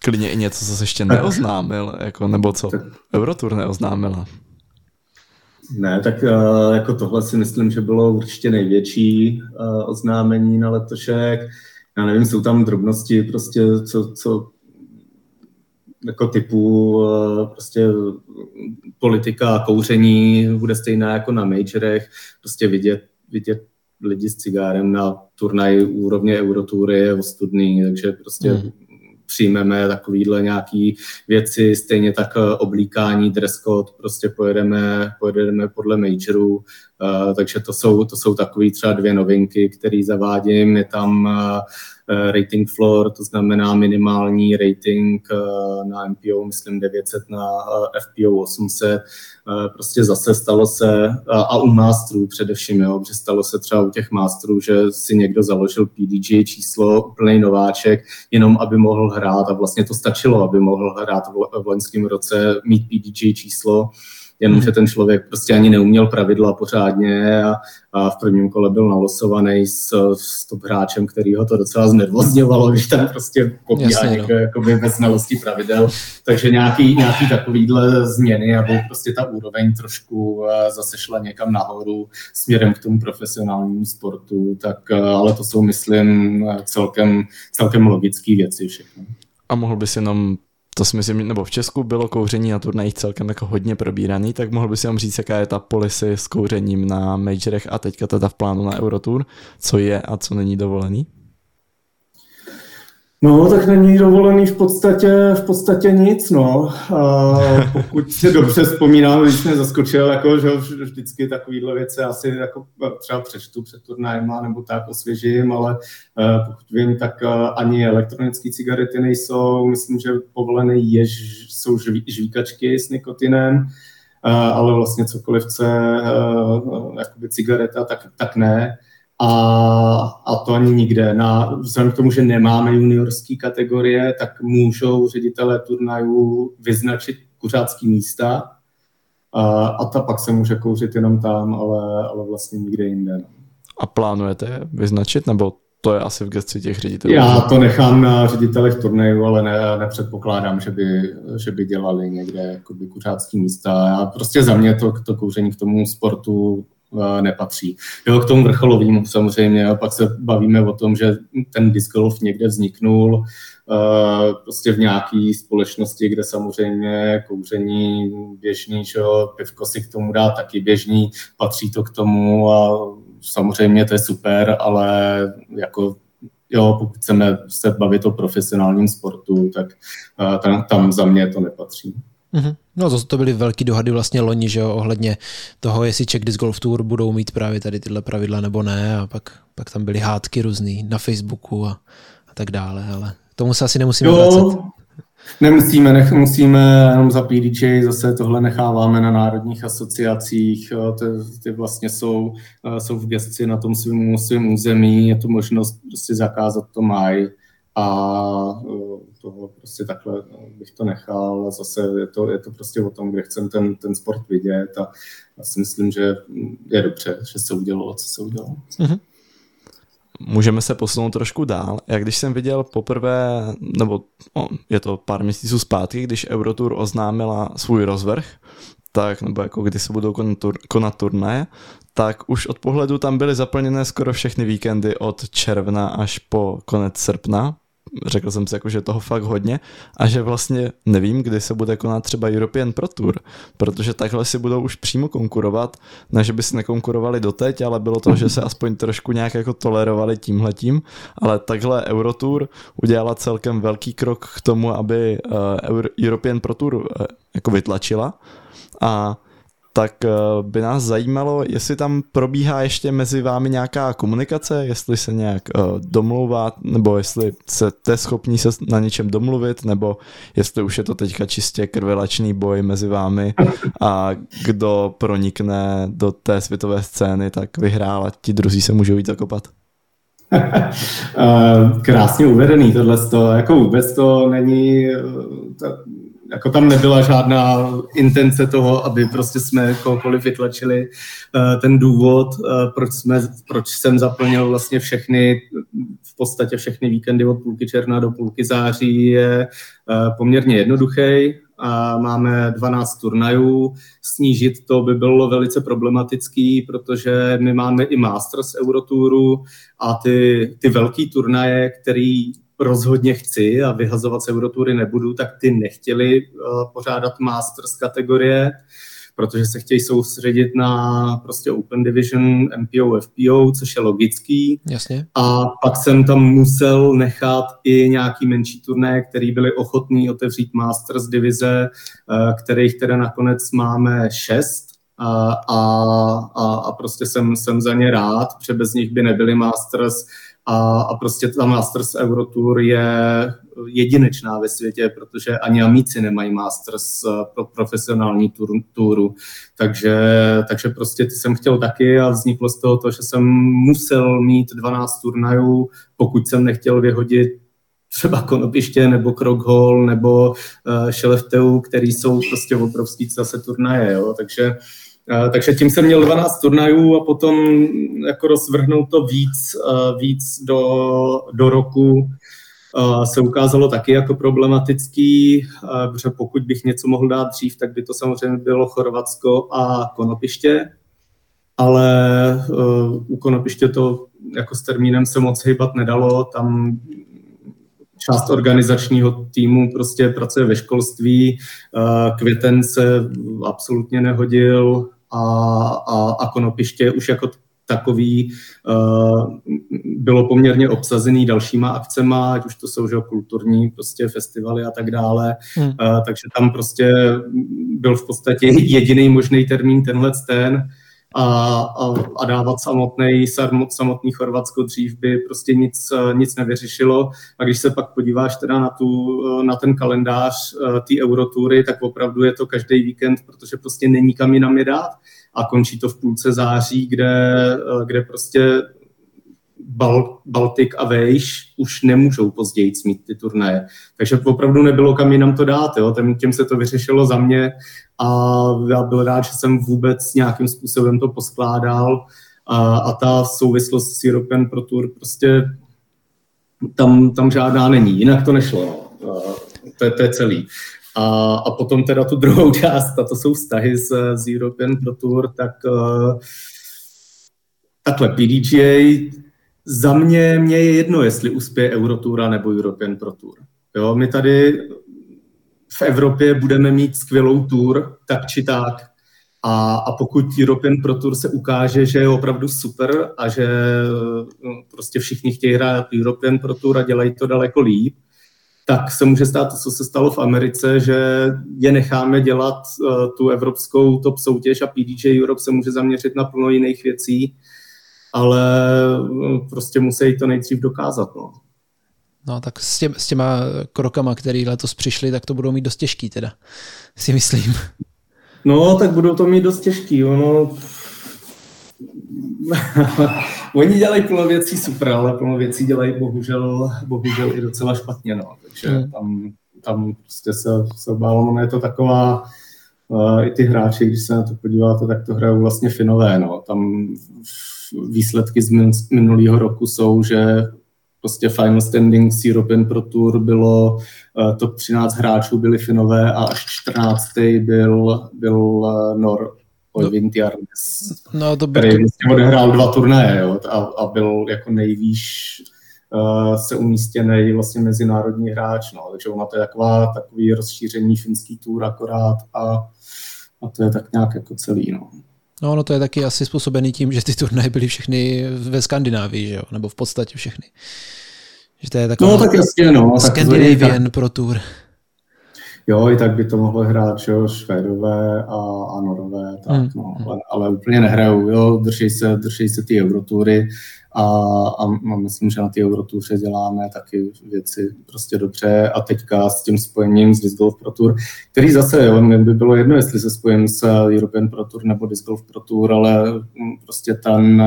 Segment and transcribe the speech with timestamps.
[0.01, 2.71] Klidně i něco, co se ještě neoznámil, jako, nebo co
[3.15, 4.27] Eurotour neoznámila.
[5.79, 11.41] Ne, tak uh, jako tohle si myslím, že bylo určitě největší uh, oznámení na letošek.
[11.99, 14.47] Já nevím, jsou tam drobnosti, prostě co, co
[16.07, 17.89] jako typu eh, prostě
[18.99, 22.09] politika a kouření bude stejná jako na majorech,
[22.41, 23.67] prostě vidět, vidět
[24.03, 28.71] lidi s cigárem na turnaj úrovně Eurotury je ostudný, takže prostě hmm.
[29.27, 30.97] přijmeme takovýhle nějaký
[31.29, 37.73] věci, stejně tak eh, oblíkání, dress code, prostě pojedeme, pojedeme podle majorů, uh, takže to
[37.73, 41.63] jsou, to jsou takové třeba dvě novinky, které zavádím, je tam uh, Eh,
[42.09, 47.47] rating floor, to znamená minimální rating eh, na MPO, myslím 900 na
[47.97, 49.03] eh, FPO 800.
[49.75, 54.11] Prostě zase stalo se, a u masterů především, jo, že stalo se třeba u těch
[54.11, 59.85] masterů, že si někdo založil PDG číslo, úplný nováček, jenom aby mohl hrát a vlastně
[59.85, 61.25] to stačilo, aby mohl hrát
[61.63, 63.91] v loňském roce, mít PDG číslo
[64.41, 67.55] jenomže ten člověk prostě ani neuměl pravidla pořádně a,
[67.93, 72.71] a v prvním kole byl nalosovaný s, s top hráčem, který ho to docela znervozňovalo,
[72.71, 74.11] když tam prostě pobíhá no.
[74.11, 75.89] někdo jakoby bez znalosti pravidel.
[76.25, 82.09] Takže nějaký, nějaký takovýhle změny, aby prostě ta úroveň trošku eh, zase šla někam nahoru
[82.35, 87.23] směrem k tomu profesionálnímu sportu, tak eh, ale to jsou, myslím, celkem,
[87.53, 89.05] celkem logické věci všechno.
[89.49, 90.37] A mohl bys jenom
[90.79, 94.53] to si myslím, nebo v Česku bylo kouření na turnajích celkem jako hodně probíraný, tak
[94.53, 98.29] mohl bys jenom říct, jaká je ta policy s kouřením na majorech a teďka teda
[98.29, 99.27] v plánu na Eurotour,
[99.59, 101.07] co je a co není dovolený?
[103.23, 106.69] No, tak není dovolený v podstatě, v podstatě nic, no.
[106.97, 107.35] A
[107.73, 110.51] pokud si dobře vzpomínám, když mě zaskočil, jako, že
[110.85, 112.67] vždycky takovýhle věci asi jako
[113.01, 118.51] třeba přečtu před turnajem nebo tak osvěžím, ale uh, pokud vím, tak uh, ani elektronické
[118.51, 119.67] cigarety nejsou.
[119.67, 121.05] Myslím, že povolené je,
[121.49, 123.67] jsou žví, žvíkačky s nikotinem,
[124.23, 128.79] ale vlastně cokoliv uh, jakoby cigareta, tak, tak ne
[129.19, 129.31] a,
[130.27, 131.15] a to ani nikde.
[131.15, 138.51] Na, vzhledem k tomu, že nemáme juniorské kategorie, tak můžou ředitelé turnajů vyznačit kuřácký místa
[139.33, 143.19] a, a ta pak se může kouřit jenom tam, ale, ale vlastně nikde jinde.
[143.19, 143.25] No.
[143.81, 147.15] A plánujete vyznačit, nebo to je asi v gesci těch ředitelů?
[147.15, 150.85] Já to nechám na ředitelech turnajů, ale ne, nepředpokládám, že by,
[151.45, 153.89] že by dělali někde jakoby, kuřácký místa.
[153.89, 156.67] Já prostě za mě to, to kouření k tomu sportu
[157.21, 157.77] nepatří.
[158.07, 161.17] Jo, k tomu vrcholovému samozřejmě, a pak se bavíme o tom, že
[161.53, 163.25] ten disc golf někde vzniknul,
[164.45, 170.31] prostě v nějaké společnosti, kde samozřejmě kouření běžný, že jo, pivko si k tomu dá
[170.31, 172.89] taky běžný, patří to k tomu a
[173.21, 175.21] samozřejmě to je super, ale
[175.57, 175.97] jako
[176.51, 179.67] jo, pokud chceme se bavit o profesionálním sportu, tak
[180.43, 181.95] tam, tam za mě to nepatří.
[182.35, 182.57] Mm-hmm.
[182.77, 185.17] No to, to byly velký dohady vlastně loni, že jo, ohledně
[185.61, 189.07] toho, jestli Czech Disc Golf Tour budou mít právě tady tyhle pravidla nebo ne a
[189.07, 191.71] pak, pak tam byly hádky různý na Facebooku a,
[192.29, 194.59] a tak dále, ale tomu se asi nemusíme jo, vracet.
[195.41, 201.05] Nemusíme, nech, musíme jenom za PDJ, zase tohle necháváme na národních asociacích, ty,
[201.43, 202.33] ty vlastně jsou,
[202.77, 206.83] eh, jsou v gesti na tom svém, svém území, je tu možnost prostě zakázat to
[206.83, 207.29] mají
[207.79, 210.23] a eh, toho prostě takhle
[210.59, 213.95] bych to nechal zase je to, je to prostě o tom, kde chcem ten, ten
[213.95, 214.93] sport vidět a
[215.39, 216.17] já si myslím, že
[216.67, 218.57] je dobře, že se udělalo, co se udělalo.
[218.79, 219.01] Mm-hmm.
[220.21, 221.79] Můžeme se posunout trošku dál.
[221.87, 224.01] Jak když jsem viděl poprvé, nebo
[224.35, 228.27] o, je to pár měsíců zpátky, když Eurotour oznámila svůj rozvrh,
[228.93, 231.47] tak, nebo jako kdy se budou konat, tur, konat turnaje,
[231.95, 236.97] tak už od pohledu tam byly zaplněné skoro všechny víkendy od června až po konec
[236.97, 237.57] srpna,
[238.07, 239.61] řekl jsem si jako, že toho fakt hodně
[239.97, 243.15] a že vlastně nevím, kdy se bude konat třeba European Pro Tour,
[243.57, 245.77] protože takhle si budou už přímo konkurovat,
[246.13, 249.53] ne, že by si nekonkurovali doteď, ale bylo to, že se aspoň trošku nějak jako
[249.53, 250.83] tolerovali tímhletím,
[251.23, 252.49] ale takhle Eurotour
[252.83, 255.19] udělala celkem velký krok k tomu, aby
[255.71, 256.83] uh, European Pro Tour uh,
[257.35, 258.21] jako vytlačila
[258.81, 259.17] a
[259.79, 260.09] tak eh,
[260.43, 265.81] by nás zajímalo, jestli tam probíhá ještě mezi vámi nějaká komunikace, jestli se nějak uh,
[265.81, 269.97] domlouvá, nebo jestli jste schopni se na něčem domluvit, nebo
[270.37, 273.35] jestli už je to teďka čistě krvelačný boj mezi vámi
[273.81, 274.11] a
[274.45, 279.49] kdo pronikne do té světové scény, tak vyhrál a ti druzí se můžou jít zakopat.
[281.19, 282.99] Eh, krásně uvedený tohle,
[283.37, 284.89] jako vůbec to není,
[286.33, 290.89] jako tam nebyla žádná intence toho, aby prostě jsme kohokoliv vytlačili.
[291.37, 295.41] Eh, ten důvod, eh, proč, jsme, proč jsem zaplnil vlastně všechny,
[296.03, 299.49] v podstatě všechny víkendy od půlky června do půlky září je
[299.91, 301.35] eh, poměrně jednoduchý.
[301.99, 309.43] Máme 12 turnajů, snížit to by bylo velice problematický, protože my máme i Masters Eurotouru
[309.81, 315.51] a ty, ty velký turnaje, který rozhodně chci a vyhazovat z Eurotury nebudu, tak ty
[315.51, 318.51] nechtěli uh, pořádat Masters kategorie,
[319.17, 324.61] protože se chtějí soustředit na prostě Open Division, MPO, FPO, což je logický.
[324.71, 325.07] Jasně.
[325.15, 331.05] A pak jsem tam musel nechat i nějaký menší turné, který byli ochotní otevřít Masters
[331.05, 331.69] divize,
[332.11, 334.69] uh, kterých teda nakonec máme šest.
[335.01, 335.61] A, a,
[336.37, 339.95] a, a prostě jsem, jsem za ně rád, protože bez nich by nebyly Masters
[340.51, 342.87] a, a prostě ta Masters Eurotour je
[343.67, 348.33] jedinečná ve světě, protože ani amici nemají Masters eh, pro profesionální
[348.73, 349.11] tur.
[349.59, 349.99] Takže,
[350.49, 353.25] takže prostě ty jsem chtěl taky a vzniklo z toho to, že jsem
[353.67, 357.29] musel mít 12 turnajů, pokud jsem nechtěl vyhodit
[357.95, 364.15] třeba Konopiště nebo Krockhall nebo uh, Šelefteu, který jsou prostě obrovský zase turnaje, jo?
[364.19, 364.57] takže
[365.33, 367.35] takže tím jsem měl 12 turnajů a potom
[368.07, 369.57] jako rozvrhnout to víc,
[369.99, 370.61] víc do,
[371.33, 372.11] do roku
[373.05, 375.47] se ukázalo taky jako problematický,
[375.93, 380.71] protože pokud bych něco mohl dát dřív, tak by to samozřejmě bylo Chorvatsko a Konopiště,
[381.57, 382.45] ale
[383.09, 386.79] u Konopiště to jako s termínem se moc hýbat nedalo, tam
[387.99, 391.39] část organizačního týmu prostě pracuje ve školství,
[392.19, 393.11] květen se
[393.45, 395.23] absolutně nehodil, a,
[395.89, 397.31] a, a konopiště už jako
[397.67, 398.33] takový
[398.69, 399.39] uh,
[399.85, 404.91] bylo poměrně obsazený dalšíma akcema, ať už to jsou že, kulturní prostě festivaly a tak
[404.91, 405.37] dále.
[405.55, 405.69] Hmm.
[405.69, 405.75] Uh,
[406.07, 406.95] takže tam prostě
[407.79, 410.69] byl v podstatě jediný možný termín tenhle ten
[411.19, 413.25] a, a, a dávat samotný,
[413.69, 417.11] samotný Chorvatsko dřív by prostě nic, nic nevyřešilo.
[417.39, 421.83] A když se pak podíváš teda na, tu, na ten kalendář eh, té eurotury, tak
[421.83, 424.91] opravdu je to každý víkend, protože prostě není kam jinam je dát
[425.35, 427.35] a končí to v půlce září, kde,
[427.87, 428.63] kde prostě
[429.71, 433.67] Bal, Baltik a Vejš už nemůžou později mít ty turnaje.
[433.97, 435.77] Takže opravdu nebylo kam jinam to dát.
[435.77, 435.95] Jo.
[436.21, 437.53] Tím se to vyřešilo za mě
[437.99, 442.07] a já byl rád, že jsem vůbec nějakým způsobem to poskládal
[442.47, 445.45] a, a ta souvislost s European Pro Tour prostě
[446.75, 447.99] tam, tam žádná není.
[447.99, 448.91] Jinak to nešlo.
[449.05, 449.23] No.
[449.79, 450.47] To, je, to je celý.
[450.97, 454.95] A, a potom teda tu druhou část, a to jsou vztahy s, s European Pro
[454.95, 456.19] Tour, tak uh,
[457.83, 459.11] takhle PDGA
[459.71, 463.35] za mě, mě je jedno, jestli uspěje Eurotour nebo European Pro Tour.
[463.77, 464.59] Jo, my tady
[465.79, 468.75] v Evropě budeme mít skvělou tour, tak či tak.
[469.43, 473.49] A, a pokud European Pro Tour se ukáže, že je opravdu super a že
[474.45, 477.97] no, prostě všichni chtějí hrát European Pro Tour a dělají to daleko líp,
[478.67, 481.27] tak se může stát to, co se stalo v Americe, že
[481.59, 486.25] je necháme dělat uh, tu evropskou top soutěž a PDJ Europe se může zaměřit na
[486.25, 487.35] plno jiných věcí,
[488.15, 488.41] ale
[489.01, 491.17] uh, prostě musí to nejdřív dokázat.
[491.17, 491.33] No.
[492.29, 493.41] No tak s, tě, s těma
[493.73, 496.33] krokama, který letos přišli, tak to budou mít dost těžký teda,
[496.97, 497.55] si myslím.
[498.45, 500.05] No, tak budou to mít dost těžký.
[500.05, 500.51] Ono...
[503.55, 508.17] Oni dělají plno věcí super, ale plno věcí dělají bohužel, bohužel i docela špatně.
[508.17, 508.37] No.
[508.43, 508.91] Takže hmm.
[508.91, 512.23] tam, tam prostě se, se obávám, ono je to taková,
[512.89, 516.19] uh, i ty hráči, když se na to podíváte, tak to hrajou vlastně Finové.
[516.19, 516.43] No.
[516.47, 516.89] Tam
[517.91, 518.51] výsledky z
[518.91, 520.45] minulého roku jsou, že
[521.01, 526.25] prostě final standing z European Pro Tour bylo uh, top 13 hráčů byli Finové a
[526.25, 527.03] až 14.
[527.41, 529.37] byl, byl uh, Nor
[529.73, 530.31] Oyvind no,
[531.21, 535.35] no, to který vlastně odehrál dva turnaje jo, a, a byl jako nejvýš
[535.91, 538.73] uh, se umístěný vlastně mezinárodní hráč.
[538.73, 538.89] No.
[538.91, 542.43] Takže ona to je taková, takový rozšíření finský tour akorát a,
[543.43, 544.73] a to je tak nějak jako celý.
[544.73, 544.91] No.
[545.43, 549.27] No, no to je taky asi způsobený tím, že ty turnaje byly všechny ve Skandinávii,
[549.27, 549.43] že jo?
[549.53, 550.47] nebo v podstatě všechny.
[551.63, 553.01] Že to je taková no, tak jasně, no.
[553.01, 554.41] Scandinavian tak, Pro Tour.
[555.67, 558.37] Jo, i tak by to mohlo hrát, že jo, Švédové a,
[558.77, 559.69] a Norové, tak, hmm.
[559.77, 563.49] no, ale, ale, úplně nehrajou, jo, drží se, drží se ty Eurotury
[563.93, 564.03] a,
[564.59, 564.67] a,
[564.97, 568.71] myslím, že na ty Eurotuře děláme taky věci prostě dobře.
[568.71, 570.95] A teďka s tím spojením s Disc Golf Pro Tour,
[571.33, 574.87] který zase, jo, mě by bylo jedno, jestli se spojím s European Pro Tour nebo
[574.87, 577.43] Disc Golf Pro Tour, ale mm, prostě ten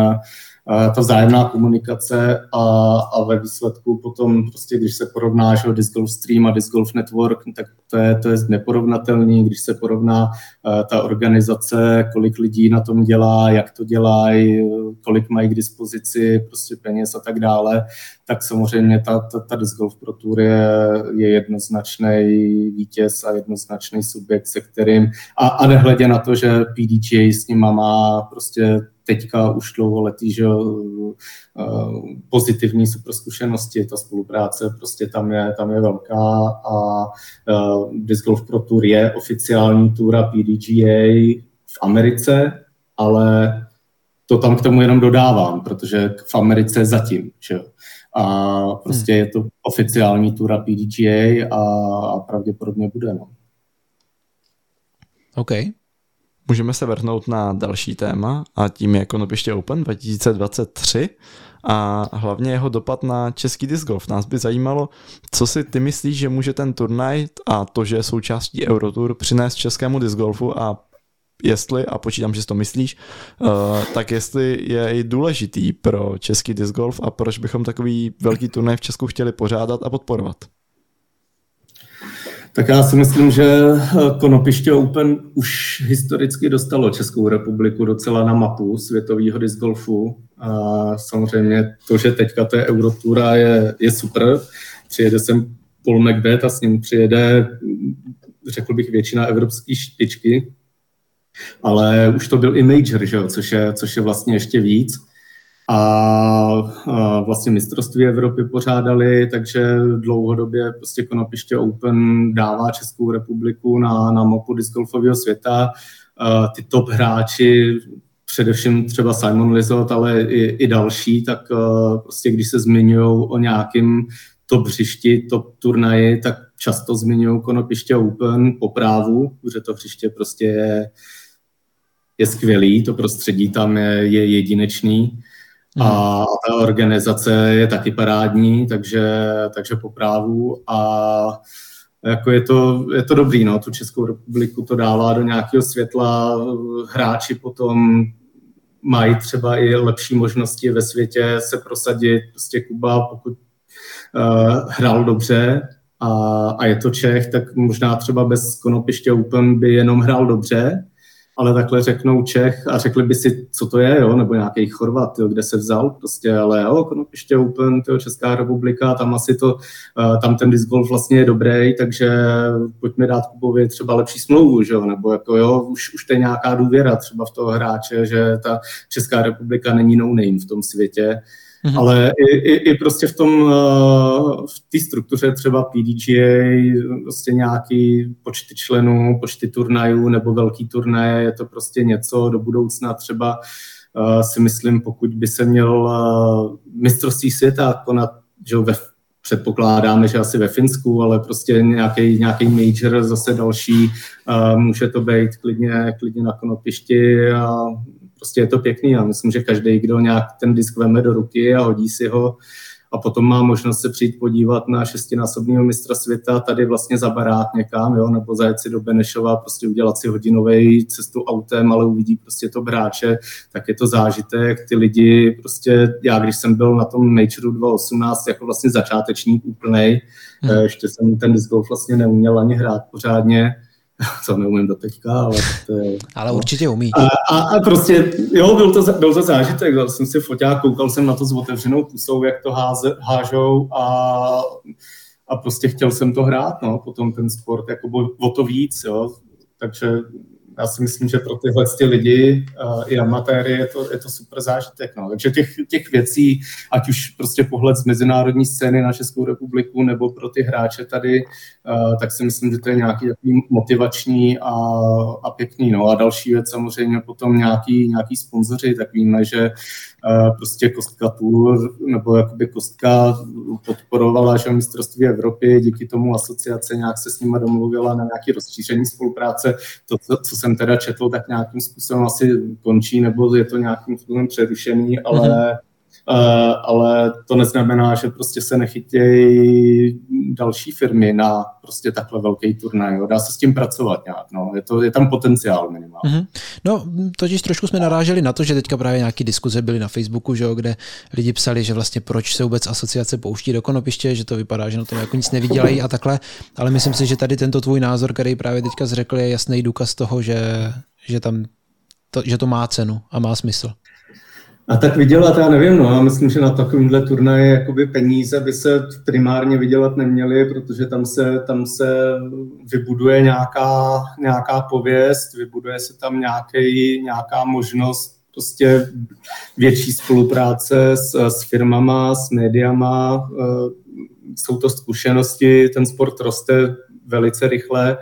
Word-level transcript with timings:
ta 0.66 1.02
vzájemná 1.02 1.50
komunikace 1.50 2.48
a, 2.54 2.96
a 3.00 3.24
ve 3.24 3.40
výsledku 3.40 3.98
potom 3.98 4.50
prostě, 4.50 4.78
když 4.78 4.96
se 4.96 5.06
porovná 5.06 5.56
že, 5.56 5.74
Disc 5.74 5.94
Golf 5.94 6.12
Stream 6.12 6.46
a 6.46 6.52
Disc 6.52 6.72
Golf 6.72 6.94
Network, 6.94 7.40
tak 7.56 7.66
to 7.92 7.98
je, 7.98 8.16
to 8.16 8.30
je 8.30 8.38
neporovnatelný, 8.50 9.46
když 9.46 9.60
se 9.60 9.74
porovná 9.74 10.26
uh, 10.26 10.84
ta 10.90 11.04
organizace, 11.04 12.10
kolik 12.14 12.40
lidí 12.40 12.70
na 12.70 12.82
tom 12.82 13.04
dělá, 13.04 13.52
jak 13.52 13.72
to 13.72 13.84
dělají, 13.84 14.70
kolik 15.04 15.30
mají 15.30 15.50
k 15.50 15.56
dispozici 15.56 16.40
prostě 16.40 16.76
peněz 16.82 17.16
a 17.16 17.20
tak 17.20 17.40
dále, 17.40 17.86
tak 18.26 18.44
samozřejmě 18.44 19.02
ta, 19.06 19.20
ta, 19.20 19.40
ta 19.40 19.56
Disc 19.56 19.78
Golf 19.78 19.96
Pro 19.96 20.14
Tour 20.14 20.40
je, 20.40 20.68
je 21.16 21.30
jednoznačný 21.30 22.10
vítěz 22.76 23.24
a 23.24 23.32
jednoznačný 23.32 24.04
subjekt, 24.04 24.48
se 24.48 24.62
kterým, 24.62 25.12
a, 25.38 25.48
a 25.48 25.68
nehledě 25.68 26.08
na 26.08 26.20
to, 26.20 26.36
že 26.36 26.66
PDGA 26.66 27.22
s 27.32 27.48
nima 27.48 27.72
má 27.72 28.22
prostě 28.22 28.80
teďka 29.04 29.52
už 29.52 29.74
dlouholetý, 29.74 30.34
že 30.34 30.46
eh, 30.46 31.14
pozitivní 32.30 32.88
super 32.88 33.14
zkušenosti, 33.14 33.86
ta 33.86 33.98
spolupráce 33.98 34.76
prostě 34.78 35.08
tam 35.08 35.32
je, 35.32 35.54
tam 35.58 35.72
je 35.72 35.82
velká 35.82 36.48
a 36.66 37.06
uh, 37.06 37.96
Disc 37.96 38.26
Golf 38.26 38.48
Pro 38.48 38.60
Tour 38.60 38.86
je 38.86 39.14
oficiální 39.14 39.92
tura 39.94 40.24
PDGA 40.24 41.42
v 41.66 41.78
Americe, 41.82 42.64
ale 42.98 43.58
to 44.26 44.38
tam 44.38 44.56
k 44.56 44.62
tomu 44.62 44.82
jenom 44.82 45.00
dodávám, 45.00 45.62
protože 45.62 46.16
v 46.28 46.36
Americe 46.36 46.86
zatím, 46.86 47.32
že 47.40 47.60
A 48.16 48.76
prostě 48.76 49.14
hmm. 49.14 49.20
je 49.20 49.28
to 49.28 49.48
oficiální 49.64 50.32
tura 50.32 50.58
PDGA 50.58 51.48
a, 51.52 51.62
a 52.08 52.20
pravděpodobně 52.20 52.90
bude, 52.94 53.14
no. 53.14 53.30
OK. 55.36 55.52
Můžeme 56.52 56.74
se 56.74 56.86
vrhnout 56.86 57.28
na 57.28 57.54
další 57.54 57.96
téma 57.96 58.44
a 58.56 58.70
tím 58.70 58.96
je 58.96 59.06
Konopiště 59.06 59.54
Open 59.54 59.84
2023 59.84 61.10
a 61.64 62.10
hlavně 62.14 62.52
jeho 62.52 62.70
dopad 62.70 63.04
na 63.04 63.32
český 63.32 63.68
disc 63.68 63.84
golf. 63.84 64.08
Nás 64.08 64.26
by 64.26 64.38
zajímalo, 64.38 64.90
co 65.32 65.48
si 65.48 65.64
ty 65.64 65.80
myslíš, 65.80 66.18
že 66.18 66.30
může 66.30 66.54
ten 66.54 66.74
turnaj 66.74 67.28
a 67.48 67.66
to, 67.66 67.86
že 67.86 67.96
je 67.96 68.04
součástí 68.04 68.68
Eurotour 68.68 69.16
přinést 69.16 69.56
českému 69.56 70.00
disc 70.00 70.16
golfu 70.16 70.60
a 70.60 70.86
jestli, 71.44 71.86
a 71.86 71.98
počítám, 71.98 72.34
že 72.34 72.42
si 72.42 72.48
to 72.48 72.56
myslíš, 72.56 72.98
uh, 73.40 73.50
tak 73.94 74.12
jestli 74.12 74.60
je 74.62 75.00
i 75.00 75.04
důležitý 75.04 75.74
pro 75.74 76.18
český 76.20 76.54
disc 76.54 76.72
golf 76.72 77.00
a 77.04 77.12
proč 77.12 77.38
bychom 77.38 77.64
takový 77.64 78.14
velký 78.22 78.50
turnaj 78.50 78.78
v 78.78 78.82
Česku 78.82 79.08
chtěli 79.08 79.32
pořádat 79.32 79.84
a 79.84 79.90
podporovat. 79.90 80.38
Tak 82.54 82.68
já 82.68 82.84
si 82.84 82.96
myslím, 82.96 83.32
že 83.32 83.44
eh, 83.44 84.20
Konopiště 84.20 84.74
Open 84.74 85.20
už 85.34 85.82
historicky 85.88 86.50
dostalo 86.50 86.90
Českou 86.90 87.30
republiku 87.30 87.86
docela 87.86 88.24
na 88.24 88.34
mapu 88.34 88.78
světového 88.78 89.40
disc 89.40 89.60
golfu. 89.60 90.18
A 90.38 90.98
samozřejmě 90.98 91.76
to, 91.88 91.98
že 91.98 92.12
teďka 92.12 92.46
to 92.46 92.58
je 92.58 92.68
Eurotura, 92.68 93.36
je, 93.36 93.76
je 93.80 93.92
super. 93.92 94.40
Přijede 94.90 95.20
sem 95.20 95.56
Paul 95.86 96.00
Macbeth 96.00 96.44
a 96.44 96.50
s 96.50 96.62
ním 96.62 96.82
přijede, 96.82 97.50
řekl 98.54 98.74
bych, 98.74 98.90
většina 98.90 99.26
evropské 99.26 99.76
špičky. 99.76 100.54
Ale 101.64 102.14
už 102.16 102.28
to 102.28 102.38
byl 102.38 102.58
i 102.58 102.64
major, 102.64 103.06
že 103.06 103.16
jo? 103.16 103.28
Což, 103.28 103.52
je, 103.52 103.74
což 103.74 103.96
je 103.96 104.02
vlastně 104.02 104.36
ještě 104.36 104.62
víc 104.62 105.11
a, 105.70 107.22
vlastně 107.26 107.52
mistrovství 107.52 108.06
Evropy 108.06 108.44
pořádali, 108.44 109.28
takže 109.28 109.76
dlouhodobě 109.98 110.72
prostě 110.72 111.04
Konopiště 111.04 111.58
Open 111.58 112.34
dává 112.34 112.72
Českou 112.72 113.12
republiku 113.12 113.80
na, 113.80 114.12
na 114.12 114.24
mapu 114.24 114.54
discgolfového 114.54 115.16
světa. 115.16 115.72
Ty 116.56 116.64
top 116.64 116.90
hráči, 116.90 117.80
především 118.26 118.86
třeba 118.86 119.14
Simon 119.14 119.52
Lizot, 119.52 119.92
ale 119.92 120.22
i, 120.22 120.40
i 120.42 120.68
další, 120.68 121.24
tak 121.24 121.40
prostě 122.04 122.32
když 122.32 122.50
se 122.50 122.60
zmiňují 122.60 123.26
o 123.30 123.38
nějakém 123.38 124.08
top 124.46 124.68
hřišti, 124.68 125.28
top 125.30 125.56
turnaji, 125.60 126.22
tak 126.22 126.36
často 126.58 126.96
zmiňují 126.96 127.42
Konopiště 127.42 127.96
Open 127.96 128.58
po 128.60 128.70
právu, 128.70 129.38
protože 129.42 129.62
to 129.62 129.74
hřiště 129.74 130.10
prostě 130.10 130.46
je, 130.46 130.90
je 132.18 132.26
skvělý, 132.26 132.84
to 132.84 132.94
prostředí 132.94 133.50
tam 133.50 133.78
je, 133.78 134.08
je 134.08 134.26
jedinečný. 134.26 135.20
A 135.80 136.18
mhm. 136.18 136.26
ta 136.48 136.56
organizace 136.56 137.54
je 137.54 137.68
taky 137.68 137.92
parádní, 137.92 138.68
takže, 138.68 139.26
takže 139.56 139.76
po 139.76 139.90
právu. 139.90 140.64
A 140.68 141.42
jako 142.06 142.32
je 142.32 142.42
to, 142.42 142.88
je 142.96 143.04
to 143.04 143.16
dobrý, 143.16 143.44
no, 143.44 143.60
tu 143.60 143.72
Českou 143.72 144.06
republiku 144.06 144.62
to 144.62 144.76
dává 144.76 145.14
do 145.14 145.24
nějakého 145.24 145.64
světla, 145.64 146.42
hráči 146.90 147.36
potom 147.36 148.04
mají 148.82 149.16
třeba 149.16 149.58
i 149.58 149.76
lepší 149.76 150.16
možnosti 150.16 150.72
ve 150.72 150.82
světě 150.82 151.36
se 151.40 151.58
prosadit, 151.58 152.22
prostě 152.32 152.62
Kuba, 152.62 153.08
pokud 153.08 153.34
uh, 153.34 154.66
hrál 154.70 155.04
dobře 155.04 155.62
a, 156.00 156.10
a 156.60 156.66
je 156.66 156.76
to 156.76 156.90
Čech, 156.90 157.28
tak 157.28 157.56
možná 157.56 157.96
třeba 157.96 158.26
bez 158.26 158.60
Konopiště 158.60 159.12
Open 159.12 159.60
by 159.60 159.74
jenom 159.74 160.00
hrál 160.00 160.26
dobře, 160.26 160.86
ale 161.42 161.54
takhle 161.54 161.84
řeknou 161.84 162.24
Čech 162.24 162.68
a 162.68 162.78
řekli 162.78 163.04
by 163.04 163.16
si, 163.16 163.48
co 163.52 163.68
to 163.68 163.80
je, 163.80 164.02
jo, 164.02 164.16
nebo 164.16 164.34
nějaký 164.34 164.70
Chorvat, 164.70 165.20
jo, 165.20 165.28
kde 165.28 165.44
se 165.44 165.58
vzal, 165.58 165.90
prostě, 165.90 166.38
ale 166.38 166.62
jo, 166.62 166.84
Konopiště 166.84 167.38
Open, 167.38 167.82
tyjo, 167.82 167.98
Česká 167.98 168.36
republika, 168.36 168.94
tam 168.94 169.14
asi 169.14 169.36
to, 169.36 169.54
uh, 169.54 170.20
tam 170.22 170.38
ten 170.38 170.50
disc 170.50 170.70
golf 170.70 170.90
vlastně 170.90 171.18
je 171.18 171.26
dobrý, 171.26 171.76
takže 171.78 172.12
pojďme 172.80 173.08
dát 173.08 173.28
Kubovi 173.28 173.68
třeba 173.68 173.96
lepší 173.96 174.20
smlouvu, 174.20 174.64
že 174.64 174.74
jo, 174.74 174.86
nebo 174.86 175.12
jako 175.12 175.38
jo, 175.38 175.62
už, 175.62 175.94
už 175.94 176.06
to 176.06 176.14
je 176.14 176.20
nějaká 176.20 176.56
důvěra 176.56 176.96
třeba 176.96 177.26
v 177.26 177.32
toho 177.32 177.52
hráče, 177.52 178.06
že 178.06 178.38
ta 178.44 178.60
Česká 178.90 179.22
republika 179.22 179.74
není 179.74 179.96
no 179.96 180.08
name 180.08 180.40
v 180.40 180.46
tom 180.46 180.64
světě, 180.64 181.22
Mm-hmm. 181.66 181.78
Ale 181.80 182.12
i, 182.18 182.38
i, 182.38 182.54
i 182.72 182.78
prostě 182.78 183.08
v 183.08 183.16
tom, 183.16 183.42
uh, 183.42 184.46
v 184.46 184.60
té 184.72 184.80
struktuře 184.80 185.32
třeba 185.32 185.64
PDGA, 185.64 186.74
prostě 187.04 187.32
nějaký 187.32 188.16
počty 188.24 188.56
členů, 188.56 189.18
počty 189.20 189.48
turnajů 189.48 190.10
nebo 190.10 190.34
velký 190.34 190.68
turnaje, 190.68 191.24
je 191.24 191.32
to 191.32 191.46
prostě 191.46 191.84
něco 191.84 192.30
do 192.30 192.40
budoucna 192.40 192.94
třeba 192.94 193.40
uh, 193.96 194.22
si 194.22 194.40
myslím, 194.40 194.82
pokud 194.82 195.14
by 195.14 195.28
se 195.28 195.46
měl 195.46 195.84
uh, 195.84 196.58
mistrovství 196.82 197.32
světa 197.32 197.82
konat 197.86 198.22
že 198.48 198.58
ve, 198.58 198.74
předpokládáme, 199.22 200.08
že 200.08 200.18
asi 200.18 200.38
ve 200.38 200.48
Finsku, 200.48 201.04
ale 201.04 201.20
prostě 201.20 201.62
nějaký, 201.62 202.20
nějaký 202.20 202.48
major 202.48 203.04
zase 203.04 203.34
další, 203.34 203.92
může 204.56 204.88
to 204.88 205.02
být 205.02 205.38
klidně, 205.38 205.94
klidně 206.00 206.24
na 206.24 206.32
konopišti 206.32 207.32
a 207.32 207.56
prostě 208.22 208.42
je 208.42 208.48
to 208.48 208.60
pěkný 208.60 208.96
a 208.96 209.04
myslím, 209.04 209.32
že 209.32 209.44
každý, 209.44 209.80
kdo 209.80 210.00
nějak 210.00 210.24
ten 210.40 210.54
disk 210.54 210.78
veme 210.78 211.02
do 211.02 211.14
ruky 211.14 211.56
a 211.56 211.62
hodí 211.62 211.90
si 211.90 212.08
ho 212.08 212.38
a 212.94 212.98
potom 212.98 213.26
má 213.26 213.44
možnost 213.44 213.82
se 213.82 213.90
přijít 213.90 214.20
podívat 214.20 214.68
na 214.68 214.86
šestinásobného 214.86 215.64
mistra 215.64 215.96
světa 215.96 216.40
tady 216.40 216.66
vlastně 216.66 216.98
za 216.98 217.10
barát 217.10 217.48
někam, 217.56 217.96
jo, 217.96 218.08
nebo 218.08 218.36
zajet 218.36 218.60
si 218.60 218.70
do 218.70 218.80
Benešova, 218.80 219.38
prostě 219.38 219.68
udělat 219.68 219.98
si 219.98 220.08
hodinový 220.08 220.86
cestu 220.86 221.24
autem, 221.24 221.72
ale 221.72 221.86
uvidí 221.86 222.16
prostě 222.16 222.50
to 222.50 222.62
bráče, 222.62 223.18
tak 223.52 223.68
je 223.68 223.76
to 223.76 223.88
zážitek, 223.88 224.58
ty 224.70 224.76
lidi, 224.76 225.32
prostě 225.32 225.94
já, 226.04 226.20
když 226.20 226.36
jsem 226.38 226.56
byl 226.56 226.76
na 226.76 226.86
tom 226.86 227.16
Nature 227.16 227.52
2018 227.52 228.28
jako 228.28 228.46
vlastně 228.46 228.70
začátečník 228.70 229.46
úplnej, 229.46 230.02
hmm. 230.42 230.52
Eh, 230.52 230.64
ještě 230.64 230.88
jsem 230.88 231.18
ten 231.18 231.34
disc 231.34 231.50
golf 231.50 231.70
vlastně 231.70 231.98
neuměl 231.98 232.40
ani 232.40 232.56
hrát 232.56 232.82
pořádně, 232.92 233.56
co 234.26 234.38
neumím 234.38 234.68
do 234.68 234.76
teďka, 234.76 235.14
ale 235.14 235.38
to 235.68 235.78
je... 235.78 235.98
Ale 236.16 236.32
no. 236.32 236.38
určitě 236.38 236.70
umí. 236.70 236.90
A, 236.94 237.36
a, 237.36 237.58
a, 237.58 237.60
prostě, 237.60 238.14
jo, 238.34 238.56
byl 238.56 238.74
to, 238.74 238.94
byl 238.94 239.14
to 239.14 239.22
zážitek, 239.22 239.76
dal 239.76 239.90
jsem 239.90 240.06
si 240.06 240.20
foťák, 240.20 240.62
koukal 240.62 240.90
jsem 240.90 241.06
na 241.06 241.16
to 241.16 241.26
s 241.26 241.34
otevřenou 241.34 241.84
pusou, 241.84 242.24
jak 242.24 242.44
to 242.44 242.52
háze, 242.52 242.98
hážou 243.02 243.70
a, 243.74 244.42
a 245.28 245.38
prostě 245.38 245.68
chtěl 245.68 245.92
jsem 245.92 246.14
to 246.14 246.24
hrát, 246.24 246.62
no, 246.62 246.80
potom 246.80 247.14
ten 247.14 247.30
sport, 247.30 247.70
jako 247.70 247.88
o 248.20 248.30
to 248.30 248.44
víc, 248.44 248.84
jo, 248.86 249.16
takže 249.60 249.98
já 250.60 250.68
si 250.68 250.82
myslím, 250.82 251.10
že 251.10 251.20
pro 251.20 251.36
tyhle 251.36 251.66
ty 251.78 251.86
lidi 251.86 252.46
uh, 252.66 252.84
i 252.88 253.00
amatéry 253.00 253.52
je 253.52 253.68
to, 253.68 253.92
je 253.92 253.98
to 253.98 254.10
super 254.10 254.42
zážitek. 254.42 254.92
No. 254.98 255.10
Takže 255.10 255.32
těch, 255.32 255.56
těch 255.70 255.92
věcí, 255.92 256.42
ať 256.72 256.90
už 256.90 257.10
prostě 257.10 257.44
pohled 257.44 257.78
z 257.78 257.86
mezinárodní 257.86 258.46
scény 258.46 258.82
na 258.82 258.94
Českou 258.94 259.26
republiku 259.26 259.84
nebo 259.84 260.10
pro 260.10 260.30
ty 260.30 260.42
hráče 260.42 260.86
tady, 260.86 261.24
uh, 261.26 262.00
tak 262.00 262.12
si 262.12 262.26
myslím, 262.26 262.52
že 262.52 262.58
to 262.58 262.70
je 262.70 262.76
nějaký 262.76 263.08
takový 263.08 263.42
motivační 263.50 264.40
a, 264.40 264.54
a 265.24 265.32
pěkný. 265.32 265.72
No. 265.72 265.88
A 265.88 265.96
další 265.96 266.34
věc 266.34 266.50
samozřejmě 266.50 267.02
potom 267.06 267.38
nějaký, 267.38 267.88
nějaký 267.88 268.16
sponzoři, 268.16 268.74
tak 268.74 268.94
víme, 268.94 269.26
že 269.26 269.52
prostě 270.38 270.70
Kostka 270.70 271.10
Tour, 271.10 271.76
nebo 271.88 272.18
jakoby 272.18 272.48
Kostka 272.48 273.18
podporovala 273.66 274.38
že 274.38 274.50
mistrovství 274.50 275.08
Evropy, 275.08 275.62
díky 275.62 275.88
tomu 275.88 276.16
asociace 276.16 276.76
nějak 276.76 276.98
se 276.98 277.12
s 277.12 277.20
nimi 277.20 277.38
domluvila 277.40 277.94
na 277.94 278.04
nějaké 278.04 278.32
rozšíření 278.36 278.86
spolupráce. 278.86 279.54
To, 279.90 279.98
co, 279.98 280.18
co 280.18 280.36
jsem 280.42 280.56
teda 280.56 280.76
četl, 280.76 281.10
tak 281.10 281.28
nějakým 281.28 281.62
způsobem 281.62 282.04
asi 282.04 282.42
končí, 282.62 283.02
nebo 283.02 283.36
je 283.36 283.46
to 283.46 283.58
nějakým 283.58 283.98
způsobem 283.98 284.28
přerušený, 284.28 285.00
ale 285.00 285.30
mm-hmm 285.30 285.71
ale 286.64 287.14
to 287.28 287.36
neznamená, 287.36 287.96
že 287.96 288.10
prostě 288.10 288.42
se 288.42 288.58
nechytějí 288.58 290.00
další 290.34 290.72
firmy 290.72 291.14
na 291.14 291.46
prostě 291.62 291.92
takhle 291.92 292.22
velký 292.22 292.56
turnaj. 292.56 293.00
Dá 293.10 293.20
se 293.20 293.32
s 293.32 293.38
tím 293.38 293.54
pracovat 293.54 294.04
nějak. 294.06 294.26
No. 294.34 294.52
Je, 294.56 294.62
to, 294.62 294.82
je 294.82 294.92
tam 294.92 295.10
potenciál 295.10 295.72
minimálně. 295.72 296.10
Mm-hmm. 296.10 296.28
No, 296.66 296.86
totiž 297.18 297.42
trošku 297.42 297.68
jsme 297.68 297.80
naráželi 297.80 298.22
na 298.22 298.34
to, 298.34 298.44
že 298.44 298.54
teďka 298.54 298.78
právě 298.78 299.00
nějaké 299.00 299.24
diskuze 299.24 299.62
byly 299.62 299.80
na 299.80 299.88
Facebooku, 299.88 300.36
že 300.36 300.44
jo, 300.44 300.56
kde 300.56 300.76
lidi 301.14 301.34
psali, 301.34 301.64
že 301.64 301.74
vlastně 301.74 302.02
proč 302.02 302.36
se 302.36 302.44
vůbec 302.44 302.68
asociace 302.68 303.18
pouští 303.18 303.54
do 303.54 303.62
konopiště, 303.62 304.16
že 304.16 304.26
to 304.26 304.36
vypadá, 304.36 304.70
že 304.70 304.78
na 304.78 304.86
tom 304.86 305.00
jako 305.00 305.16
nic 305.16 305.32
nevydělají 305.32 305.82
a 305.82 305.88
takhle. 305.88 306.20
Ale 306.58 306.72
myslím 306.72 306.94
si, 306.94 307.06
že 307.06 307.18
tady 307.18 307.38
tento 307.38 307.62
tvůj 307.62 307.80
názor, 307.80 308.14
který 308.14 308.36
právě 308.36 308.62
teďka 308.62 308.86
zřekl, 308.86 309.18
je 309.18 309.30
jasný 309.30 309.64
důkaz 309.64 309.96
toho, 309.96 310.22
že, 310.22 310.42
že 311.06 311.20
tam 311.20 311.46
to, 312.12 312.22
že 312.26 312.38
to 312.38 312.48
má 312.48 312.68
cenu 312.68 313.02
a 313.12 313.20
má 313.20 313.36
smysl. 313.36 313.72
A 314.68 314.78
tak 314.78 314.98
vydělat, 314.98 315.38
já 315.38 315.50
nevím, 315.50 315.78
no, 315.78 315.94
já 315.94 316.02
myslím, 316.02 316.30
že 316.30 316.42
na 316.42 316.50
takovýmhle 316.50 317.02
turnaji 317.02 317.52
jakoby 317.52 317.88
peníze 317.88 318.40
by 318.40 318.54
se 318.54 318.88
primárně 319.06 319.58
vydělat 319.58 319.98
neměly, 319.98 320.54
protože 320.54 320.86
tam 320.86 321.06
se, 321.06 321.40
tam 321.48 321.66
se 321.66 322.12
vybuduje 322.72 323.22
nějaká, 323.22 324.04
nějaká 324.20 324.62
pověst, 324.62 325.34
vybuduje 325.34 325.80
se 325.80 325.98
tam 325.98 326.20
nějaký, 326.20 327.02
nějaká 327.02 327.46
možnost 327.46 328.22
prostě 328.34 328.90
větší 329.58 329.94
spolupráce 329.94 330.92
s, 330.92 331.28
s 331.28 331.44
firmama, 331.44 332.16
s 332.16 332.30
médiama, 332.30 333.30
eh, 333.40 333.44
jsou 334.36 334.58
to 334.58 334.70
zkušenosti, 334.70 335.70
ten 335.70 335.86
sport 335.86 336.20
roste 336.20 336.76
velice 337.08 337.48
rychle, 337.48 337.98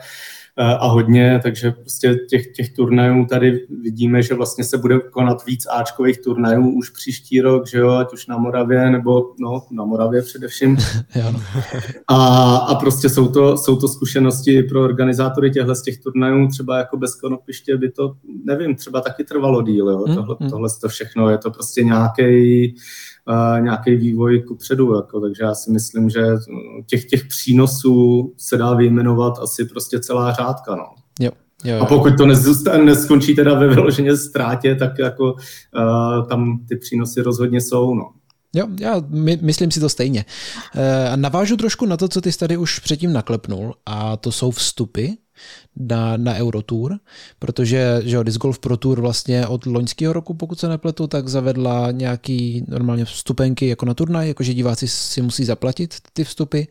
a 0.64 0.88
hodně, 0.88 1.40
takže 1.44 1.72
prostě 1.72 2.16
těch, 2.30 2.48
těch 2.48 2.74
turnajů 2.74 3.26
tady 3.26 3.66
vidíme, 3.82 4.24
že 4.24 4.34
vlastně 4.34 4.64
se 4.64 4.78
bude 4.78 5.00
konat 5.00 5.46
víc 5.46 5.66
Ačkových 5.66 6.22
turnajů 6.22 6.70
už 6.70 6.90
příští 6.90 7.42
rok, 7.42 7.68
že 7.68 7.78
jo, 7.78 7.90
ať 7.90 8.14
už 8.14 8.28
na 8.28 8.38
Moravě, 8.38 8.90
nebo 8.90 9.34
no, 9.40 9.64
na 9.72 9.86
Moravě 9.86 10.22
především. 10.22 10.78
No. 11.34 11.42
a, 12.08 12.56
a 12.56 12.76
prostě 12.76 13.10
jsou 13.10 13.28
to, 13.28 13.58
jsou 13.58 13.76
to 13.76 13.88
zkušenosti 13.88 14.64
pro 14.64 14.84
organizátory 14.84 15.52
těchto 15.52 15.76
z 15.76 15.82
těch 15.82 16.00
turnajů, 16.00 16.48
třeba 16.48 16.78
jako 16.78 16.98
bez 16.98 17.16
konopiště 17.16 17.78
by 17.78 17.92
to, 17.92 18.14
nevím, 18.46 18.76
třeba 18.76 19.02
taky 19.02 19.24
trvalo 19.24 19.62
díl, 19.62 19.90
jo, 19.90 20.04
mm, 20.08 20.16
tohle, 20.16 20.36
mm. 20.40 20.50
tohle 20.50 20.70
to 20.82 20.88
všechno, 20.88 21.30
je 21.30 21.38
to 21.38 21.52
prostě 21.52 21.84
nějaký 21.84 22.76
nějaký 23.60 23.96
vývoj 23.96 24.42
ku 24.42 24.56
předu. 24.56 24.96
Jako, 24.96 25.20
takže 25.22 25.44
já 25.44 25.56
si 25.56 25.72
myslím, 25.72 26.10
že 26.10 26.22
těch, 26.86 27.06
těch 27.06 27.26
přínosů 27.26 28.34
se 28.38 28.58
dá 28.58 28.74
vyjmenovat 28.74 29.40
asi 29.40 29.66
prostě 29.66 30.00
celá 30.00 30.34
řádka. 30.34 30.76
No. 30.76 30.86
Jo. 31.20 31.32
Jo, 31.64 31.76
jo. 31.76 31.82
A 31.82 31.86
pokud 31.86 32.14
to 32.18 32.26
neskončí 32.78 33.36
teda 33.36 33.54
ve 33.54 33.68
vyloženě 33.68 34.18
ztrátě, 34.18 34.76
tak 34.76 35.00
jako 35.00 35.34
uh, 35.34 36.28
tam 36.28 36.60
ty 36.70 36.76
přínosy 36.76 37.22
rozhodně 37.22 37.62
jsou. 37.62 37.96
No. 37.96 38.04
Jo, 38.56 38.68
já 38.80 39.02
my, 39.10 39.40
myslím 39.42 39.72
si 39.72 39.80
to 39.80 39.90
stejně. 39.90 40.26
Uh, 40.76 40.82
navážu 41.18 41.58
trošku 41.58 41.86
na 41.86 41.98
to, 41.98 42.08
co 42.08 42.22
ty 42.22 42.32
tady 42.32 42.58
už 42.58 42.80
předtím 42.80 43.14
naklepnul, 43.14 43.74
a 43.86 44.18
to 44.18 44.32
jsou 44.32 44.52
vstupy 44.52 45.08
na, 45.76 46.18
na 46.18 46.36
Eurotour, 46.36 47.00
protože 47.40 48.02
že 48.04 48.16
jo, 48.16 48.24
Disc 48.24 48.38
Golf 48.38 48.60
Pro 48.60 48.78
Tour 48.78 49.02
vlastně 49.02 49.48
od 49.48 49.66
loňského 49.66 50.14
roku, 50.14 50.34
pokud 50.34 50.60
se 50.60 50.68
nepletu, 50.68 51.08
tak 51.08 51.28
zavedla 51.28 51.92
nějaký 51.92 52.66
normálně 52.68 53.06
vstupenky 53.06 53.68
jako 53.68 53.86
na 53.86 53.94
turnaj, 53.94 54.28
jakože 54.28 54.54
diváci 54.54 54.88
si 54.88 55.22
musí 55.22 55.46
zaplatit 55.46 55.96
ty 56.14 56.24
vstupy. 56.24 56.62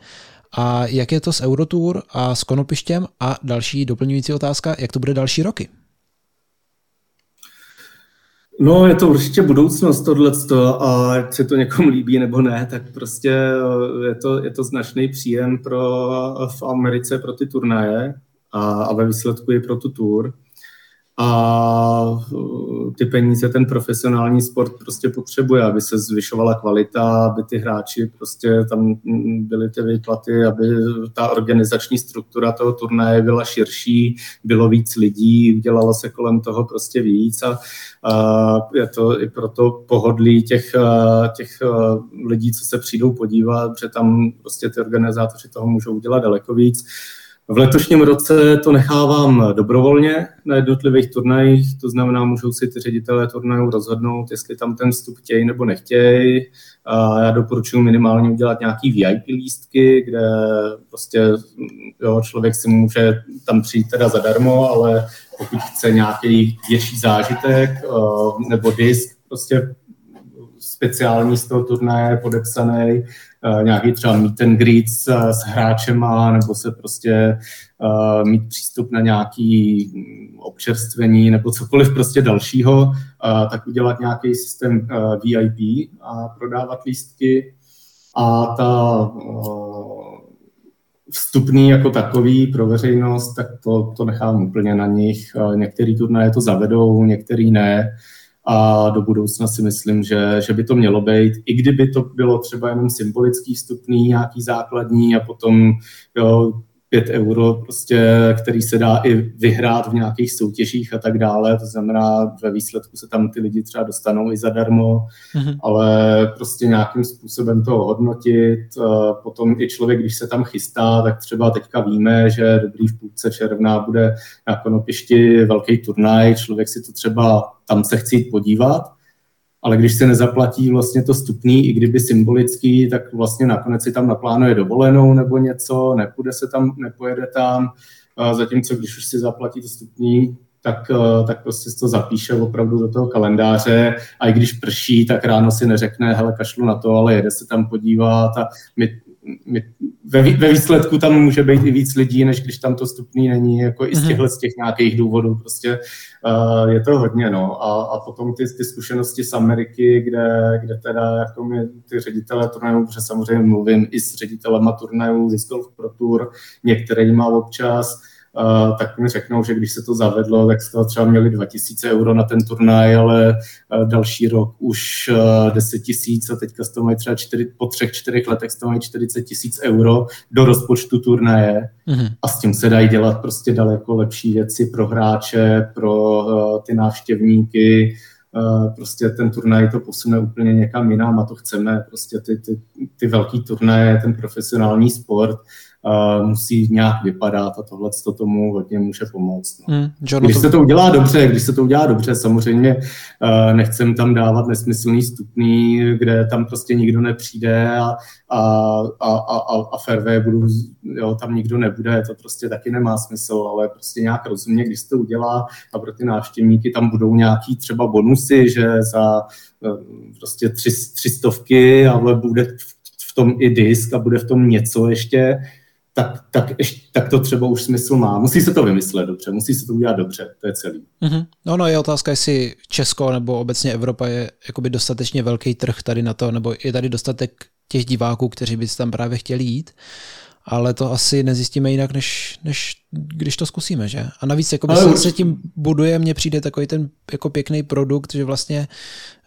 A 0.53 0.87
jak 0.87 1.13
je 1.13 1.21
to 1.21 1.33
s 1.33 1.41
Eurotour 1.41 2.03
a 2.11 2.35
s 2.35 2.45
Konopištěm? 2.45 3.07
A 3.21 3.37
další 3.43 3.85
doplňující 3.85 4.33
otázka, 4.33 4.77
jak 4.79 4.93
to 4.93 4.99
bude 4.99 5.15
další 5.15 5.43
roky? 5.43 5.69
No, 8.61 8.87
je 8.87 8.95
to 8.95 9.09
určitě 9.09 9.43
budoucnost 9.43 10.01
tohleto 10.01 10.83
a 10.83 11.13
ať 11.13 11.35
se 11.35 11.45
to 11.45 11.57
někomu 11.57 11.89
líbí 11.89 12.19
nebo 12.19 12.43
ne, 12.43 12.67
tak 12.71 12.93
prostě 12.93 13.29
je 14.07 14.15
to, 14.15 14.45
je 14.45 14.51
to 14.51 14.65
značný 14.65 15.09
příjem 15.09 15.59
pro, 15.59 16.09
v 16.59 16.63
Americe 16.63 17.19
pro 17.19 17.33
ty 17.33 17.47
turnaje 17.47 18.15
a, 18.53 18.83
a 18.85 18.95
ve 18.95 19.07
výsledku 19.07 19.53
i 19.53 19.61
pro 19.61 19.77
tu 19.77 19.89
tour. 19.89 20.35
A 21.21 22.11
uh, 22.33 22.93
ty 22.95 23.07
peníze 23.07 23.49
ten 23.49 23.67
profesionální 23.67 24.43
sport 24.43 24.73
prostě 24.79 25.09
potřebuje, 25.09 25.63
aby 25.63 25.81
se 25.81 25.99
zvyšovala 25.99 26.55
kvalita, 26.55 27.25
aby 27.25 27.43
ty 27.43 27.59
hráči 27.59 28.13
prostě 28.19 28.65
tam 28.69 28.95
byly 29.41 29.71
ty 29.71 29.83
výplaty, 29.83 30.45
aby 30.45 30.69
ta 31.13 31.29
organizační 31.29 31.99
struktura 31.99 32.53
toho 32.53 32.73
turnaje 32.73 33.23
byla 33.23 33.45
širší, 33.45 34.17
bylo 34.45 34.69
víc 34.69 34.97
lidí, 34.97 35.57
udělalo 35.57 35.95
se 35.95 36.09
kolem 36.09 36.41
toho 36.41 36.65
prostě 36.65 37.03
víc 37.03 37.43
a, 37.43 37.59
a 38.05 38.57
je 38.75 38.87
to 38.87 39.21
i 39.21 39.31
proto 39.31 39.85
pohodlí 39.89 40.43
těch, 40.43 40.73
těch 41.37 41.59
lidí, 42.27 42.53
co 42.53 42.65
se 42.65 42.79
přijdou 42.79 43.13
podívat, 43.13 43.73
že 43.81 43.89
tam 43.89 44.33
prostě 44.43 44.69
ty 44.69 44.81
organizátoři 44.81 45.49
toho 45.49 45.67
můžou 45.67 45.95
udělat 45.95 46.19
daleko 46.19 46.55
víc 46.55 46.85
V 47.51 47.59
letošním 47.59 48.01
roce 48.01 48.57
to 48.57 48.73
nechávám 48.73 49.53
dobrovolně 49.57 50.27
na 50.45 50.57
jednotlivých 50.57 51.11
turnajích, 51.11 51.81
to 51.81 51.91
znamená, 51.91 52.25
můžou 52.25 52.53
si 52.53 52.69
ty 52.69 52.81
ředitelé 52.81 53.27
turnajů 53.27 53.71
rozhodnout, 53.71 54.31
jestli 54.31 54.57
tam 54.57 54.77
ten 54.77 54.91
vstup 54.91 55.19
chtějí 55.19 55.45
nebo 55.45 55.65
nechtějí. 55.65 56.47
Já 57.23 57.31
doporučuji 57.31 57.83
minimálně 57.83 58.31
udělat 58.31 58.61
nějaký 58.61 58.93
VIP 58.93 59.27
lístky, 59.27 60.03
kde 60.03 60.21
prostě 60.89 61.29
jo, 62.03 62.21
člověk 62.25 62.55
si 62.55 62.69
může 62.69 63.23
tam 63.47 63.63
přijít 63.63 63.91
teda 63.91 64.09
zadarmo, 64.09 64.71
ale 64.71 65.07
pokud 65.39 65.59
chce 65.59 65.91
nějaký 65.91 66.59
větší 66.69 66.99
zážitek 66.99 67.71
uh, 67.89 68.41
nebo 68.49 68.71
disk, 68.71 69.17
prostě 69.29 69.75
speciální 70.59 71.37
z 71.37 71.47
toho 71.47 71.65
turnaje 71.65 72.17
podepsaný, 72.17 73.05
nějaký 73.63 73.93
třeba 73.93 74.17
meet 74.17 74.41
and 74.41 74.59
greet 74.59 74.89
s, 74.89 75.09
s 75.31 75.45
hráčema, 75.45 76.33
nebo 76.33 76.55
se 76.55 76.71
prostě 76.71 77.39
uh, 77.79 78.29
mít 78.29 78.49
přístup 78.49 78.91
na 78.91 79.01
nějaký 79.01 79.91
občerstvení 80.39 81.31
nebo 81.31 81.51
cokoliv 81.51 81.95
prostě 81.95 82.23
dalšího, 82.23 82.83
uh, 82.83 83.51
tak 83.51 83.67
udělat 83.67 84.01
nějaký 84.01 84.35
systém 84.35 84.89
uh, 84.91 85.15
VIP 85.25 85.91
a 86.01 86.29
prodávat 86.29 86.85
lístky. 86.87 87.55
A 88.17 88.47
ta 88.47 88.99
uh, 89.07 90.19
vstupný 91.11 91.69
jako 91.69 91.91
takový 91.91 92.47
pro 92.47 92.67
veřejnost, 92.67 93.35
tak 93.35 93.47
to, 93.65 93.93
to 93.97 94.05
nechám 94.05 94.43
úplně 94.43 94.75
na 94.75 94.87
nich. 94.87 95.37
Některý 95.55 95.97
turnaje 95.97 96.31
to 96.31 96.41
zavedou, 96.41 97.05
některý 97.05 97.51
ne 97.51 97.97
a 98.51 98.91
do 98.91 99.03
budoucna 99.03 99.47
si 99.47 99.63
myslím, 99.63 100.03
že, 100.03 100.41
že 100.47 100.53
by 100.53 100.65
to 100.65 100.77
mělo 100.77 101.01
být, 101.01 101.33
i 101.47 101.55
kdyby 101.55 101.89
to 101.89 102.03
bylo 102.03 102.39
třeba 102.39 102.69
jenom 102.69 102.91
symbolický 102.91 103.55
vstupný, 103.55 104.09
nějaký 104.09 104.43
základní 104.43 105.17
a 105.17 105.21
potom 105.21 105.73
jo, 106.17 106.53
5 106.91 107.09
euro, 107.09 107.55
prostě, 107.55 108.35
který 108.43 108.63
se 108.63 108.79
dá 108.79 108.97
i 108.97 109.15
vyhrát 109.15 109.89
v 109.89 109.95
nějakých 109.95 110.33
soutěžích 110.33 110.95
a 110.95 110.99
tak 110.99 111.19
dále. 111.19 111.59
To 111.59 111.67
znamená, 111.67 112.37
ve 112.43 112.51
výsledku 112.51 112.97
se 112.97 113.09
tam 113.09 113.31
ty 113.31 113.41
lidi 113.41 113.63
třeba 113.63 113.85
dostanou 113.85 114.33
i 114.33 114.37
zadarmo, 114.37 115.07
mm-hmm. 115.35 115.57
ale 115.63 116.27
prostě 116.37 116.67
nějakým 116.67 117.05
způsobem 117.05 117.65
to 117.65 117.71
hodnotit. 117.71 118.61
Potom 119.23 119.61
i 119.61 119.69
člověk, 119.69 120.01
když 120.01 120.19
se 120.19 120.27
tam 120.27 120.45
chystá, 120.45 121.03
tak 121.03 121.19
třeba 121.19 121.51
teďka 121.51 121.81
víme, 121.81 122.31
že 122.31 122.61
dobrý 122.63 122.89
v 122.89 122.99
půlce 122.99 123.31
června 123.31 123.81
bude 123.81 124.15
na 124.49 124.57
Konopišti 124.57 125.45
velký 125.45 125.79
turnaj, 125.79 126.35
člověk 126.35 126.69
si 126.69 126.83
to 126.83 126.93
třeba 126.93 127.53
tam 127.69 127.85
se 127.85 127.97
chce 127.97 128.17
jít 128.17 128.31
podívat, 128.31 128.98
ale 129.63 129.77
když 129.77 129.95
se 129.95 130.07
nezaplatí 130.07 130.71
vlastně 130.71 131.03
to 131.03 131.15
stupný, 131.15 131.69
i 131.69 131.73
kdyby 131.73 132.01
symbolický, 132.01 132.91
tak 132.91 133.13
vlastně 133.13 133.47
nakonec 133.47 133.83
si 133.83 133.93
tam 133.93 134.07
naplánuje 134.07 134.55
dovolenou 134.55 135.15
nebo 135.15 135.39
něco, 135.39 135.95
nepůjde 135.95 136.33
se 136.33 136.49
tam, 136.49 136.75
nepojede 136.79 137.27
tam, 137.35 137.69
zatímco 138.33 138.77
když 138.77 138.99
už 138.99 139.07
si 139.07 139.19
zaplatí 139.19 139.63
to 139.63 139.69
stupný, 139.69 140.37
tak, 140.63 140.91
tak 141.27 141.43
prostě 141.43 141.71
to 141.81 141.89
zapíše 141.89 142.35
opravdu 142.35 142.79
do 142.79 142.89
toho 142.89 143.07
kalendáře. 143.07 143.97
A 144.21 144.29
i 144.29 144.33
když 144.33 144.53
prší, 144.53 145.07
tak 145.07 145.25
ráno 145.25 145.51
si 145.51 145.67
neřekne, 145.67 146.15
hele, 146.15 146.35
kašlu 146.39 146.65
na 146.65 146.75
to, 146.75 146.91
ale 146.91 147.15
jede 147.15 147.31
se 147.31 147.47
tam 147.47 147.69
podívat 147.69 148.37
a 148.39 148.49
my 148.77 149.01
ve, 150.05 150.23
ve 150.23 150.53
výsledku 150.53 150.99
tam 150.99 151.23
může 151.23 151.43
být 151.43 151.65
i 151.65 151.71
víc 151.71 151.95
lidí, 151.95 152.25
než 152.25 152.43
když 152.43 152.59
tam 152.59 152.75
to 152.75 152.87
stupný 152.87 153.29
není, 153.29 153.59
jako 153.59 153.87
i 153.87 153.95
z 153.95 153.99
mhm. 153.99 154.09
těchhle 154.09 154.29
z 154.29 154.39
těch 154.39 154.53
nějakých 154.59 154.99
důvodů, 154.99 155.35
prostě 155.35 155.79
uh, 156.27 156.71
je 156.71 156.81
to 156.81 156.99
hodně, 156.99 157.31
no. 157.31 157.63
A, 157.63 157.83
a 157.83 158.01
potom 158.01 158.35
ty, 158.35 158.45
ty 158.57 158.65
zkušenosti 158.65 159.25
z 159.25 159.33
Ameriky, 159.33 160.01
kde, 160.01 160.61
kde 160.65 160.79
teda 160.79 161.17
jako 161.17 161.45
mi 161.45 161.69
ty 161.91 162.01
ředitele 162.01 162.49
turnajů, 162.49 162.87
protože 162.87 163.01
samozřejmě 163.01 163.45
mluvím 163.45 163.87
i 163.91 164.01
s 164.01 164.15
ředitelema 164.15 164.73
turnajů, 164.73 165.31
z 165.31 165.49
Golf 165.49 165.67
Pro 165.77 165.89
Tour, 165.89 166.31
některýma 166.65 167.27
občas, 167.27 168.03
tak 168.79 168.99
mi 168.99 169.09
řeknou, 169.09 169.45
že 169.45 169.55
když 169.55 169.73
se 169.73 169.83
to 169.83 169.95
zavedlo, 169.95 170.47
tak 170.47 170.63
z 170.63 170.73
toho 170.73 170.85
třeba 170.85 171.07
měli 171.07 171.31
2000 171.31 171.91
euro 171.91 172.15
na 172.15 172.23
ten 172.23 172.41
turnaj, 172.41 172.97
ale 172.97 173.37
další 173.85 174.29
rok 174.29 174.55
už 174.59 175.11
10 175.55 175.79
tisíc 175.79 176.31
a 176.31 176.37
teďka 176.37 176.65
z 176.65 176.71
toho 176.71 176.85
mají 176.85 176.97
třeba 176.97 177.17
čtyři, 177.17 177.53
po 177.59 177.67
třech, 177.67 177.93
čtyřech 177.93 178.27
letech 178.27 178.51
z 178.51 178.59
toho 178.59 178.71
mají 178.71 178.81
40 178.81 179.23
tisíc 179.23 179.61
euro 179.63 180.07
do 180.31 180.45
rozpočtu 180.45 180.99
turnaje. 180.99 181.69
Mm-hmm. 181.89 182.09
a 182.23 182.29
s 182.29 182.41
tím 182.41 182.55
se 182.55 182.69
dají 182.69 182.89
dělat 182.89 183.21
prostě 183.21 183.53
daleko 183.53 183.95
lepší 183.95 184.33
věci 184.33 184.67
pro 184.67 184.87
hráče, 184.87 185.71
pro 185.75 186.25
ty 186.67 186.75
návštěvníky, 186.75 187.97
prostě 188.77 189.09
ten 189.09 189.31
turnaj 189.31 189.71
to 189.71 189.81
posune 189.81 190.19
úplně 190.19 190.55
někam 190.55 190.91
jinam 190.91 191.19
a 191.19 191.25
to 191.25 191.35
chceme, 191.35 191.85
prostě 191.89 192.21
ty, 192.21 192.39
ty, 192.39 192.61
ty 192.97 193.07
velký 193.07 193.45
turnaje, 193.45 194.01
ten 194.03 194.15
profesionální 194.15 194.91
sport, 194.91 195.39
musí 196.23 196.69
nějak 196.71 197.05
vypadat 197.05 197.53
a 197.59 197.63
tohle 197.63 197.91
to 198.05 198.13
tomu 198.13 198.53
hodně 198.53 198.79
může 198.79 199.05
pomoct. 199.13 199.61
No. 199.69 199.75
Mm, 199.79 200.19
když 200.21 200.37
se 200.37 200.51
to 200.51 200.61
udělá 200.61 200.91
dobře, 200.91 201.27
když 201.27 201.43
se 201.43 201.53
to 201.53 201.63
udělá 201.63 201.87
dobře, 201.87 202.15
samozřejmě 202.15 202.77
uh, 202.77 203.57
nechcem 203.57 203.95
tam 203.95 204.15
dávat 204.15 204.47
nesmyslný 204.47 205.03
stupný, 205.03 205.81
kde 205.99 206.27
tam 206.27 206.47
prostě 206.47 206.75
nikdo 206.75 207.01
nepřijde 207.01 207.79
a, 207.79 207.97
a, 208.29 208.41
a, 209.01 209.17
a, 209.37 209.65
a 209.73 209.79
fairway 209.85 210.21
budu, 210.21 210.47
jo, 210.83 211.15
tam 211.15 211.35
nikdo 211.35 211.59
nebude, 211.59 212.03
to 212.07 212.15
prostě 212.15 212.49
taky 212.49 212.71
nemá 212.71 212.99
smysl, 212.99 213.35
ale 213.35 213.69
prostě 213.69 214.01
nějak 214.01 214.27
rozumně, 214.27 214.65
když 214.65 214.81
se 214.81 214.89
to 214.89 214.99
udělá 214.99 215.47
a 215.75 215.79
pro 215.79 215.93
ty 215.93 216.05
návštěvníky 216.05 216.71
tam 216.71 216.91
budou 216.91 217.15
nějaký 217.15 217.57
třeba 217.57 217.87
bonusy, 217.87 218.51
že 218.51 218.83
za 218.83 219.23
uh, 219.61 219.79
prostě 220.19 220.49
tři, 220.49 220.71
tři 220.95 221.11
stovky, 221.11 221.87
ale 221.87 222.15
bude 222.15 222.57
v 223.11 223.15
tom 223.15 223.35
i 223.39 223.51
disk 223.51 223.93
a 223.93 223.99
bude 223.99 224.19
v 224.19 224.27
tom 224.27 224.49
něco 224.49 224.89
ještě, 224.89 225.39
tak, 225.99 226.25
tak, 226.31 226.53
tak 226.93 227.09
to 227.09 227.21
třeba 227.21 227.47
už 227.47 227.63
smysl 227.63 227.97
má. 227.97 228.19
Musí 228.19 228.41
se 228.41 228.55
to 228.55 228.63
vymyslet 228.63 229.07
dobře, 229.07 229.31
musí 229.31 229.55
se 229.55 229.67
to 229.67 229.75
udělat 229.75 229.93
dobře, 229.93 230.35
to 230.41 230.47
je 230.47 230.53
celý. 230.53 230.83
Mm-hmm. 231.03 231.27
No, 231.47 231.57
no, 231.57 231.67
je 231.67 231.79
otázka, 231.79 232.11
jestli 232.11 232.55
Česko 232.69 233.13
nebo 233.13 233.39
obecně 233.41 233.73
Evropa 233.73 234.07
je 234.07 234.31
jakoby 234.49 234.71
dostatečně 234.71 235.23
velký 235.23 235.55
trh 235.55 235.83
tady 235.83 236.03
na 236.03 236.15
to, 236.15 236.31
nebo 236.31 236.55
je 236.65 236.73
tady 236.73 236.89
dostatek 236.89 237.47
těch 237.69 237.85
diváků, 237.85 238.29
kteří 238.29 238.57
by 238.57 238.67
tam 238.67 238.91
právě 238.91 239.19
chtěli 239.19 239.45
jít, 239.45 239.71
ale 240.45 240.75
to 240.75 240.93
asi 240.93 241.23
nezjistíme 241.23 241.71
jinak, 241.71 241.93
než, 241.93 242.39
než 242.45 242.77
když 242.91 243.37
to 243.37 243.47
zkusíme, 243.47 243.89
že? 243.89 244.07
A 244.21 244.27
navíc 244.27 244.53
jakoby 244.53 244.73
ale 244.73 244.97
se, 244.97 244.99
se 244.99 245.13
tím 245.13 245.41
buduje, 245.57 245.99
mně 245.99 246.15
přijde 246.15 246.41
takový 246.41 246.67
ten 246.67 246.91
jako 247.13 247.31
pěkný 247.31 247.63
produkt, 247.63 248.15
že 248.15 248.25
vlastně 248.25 248.69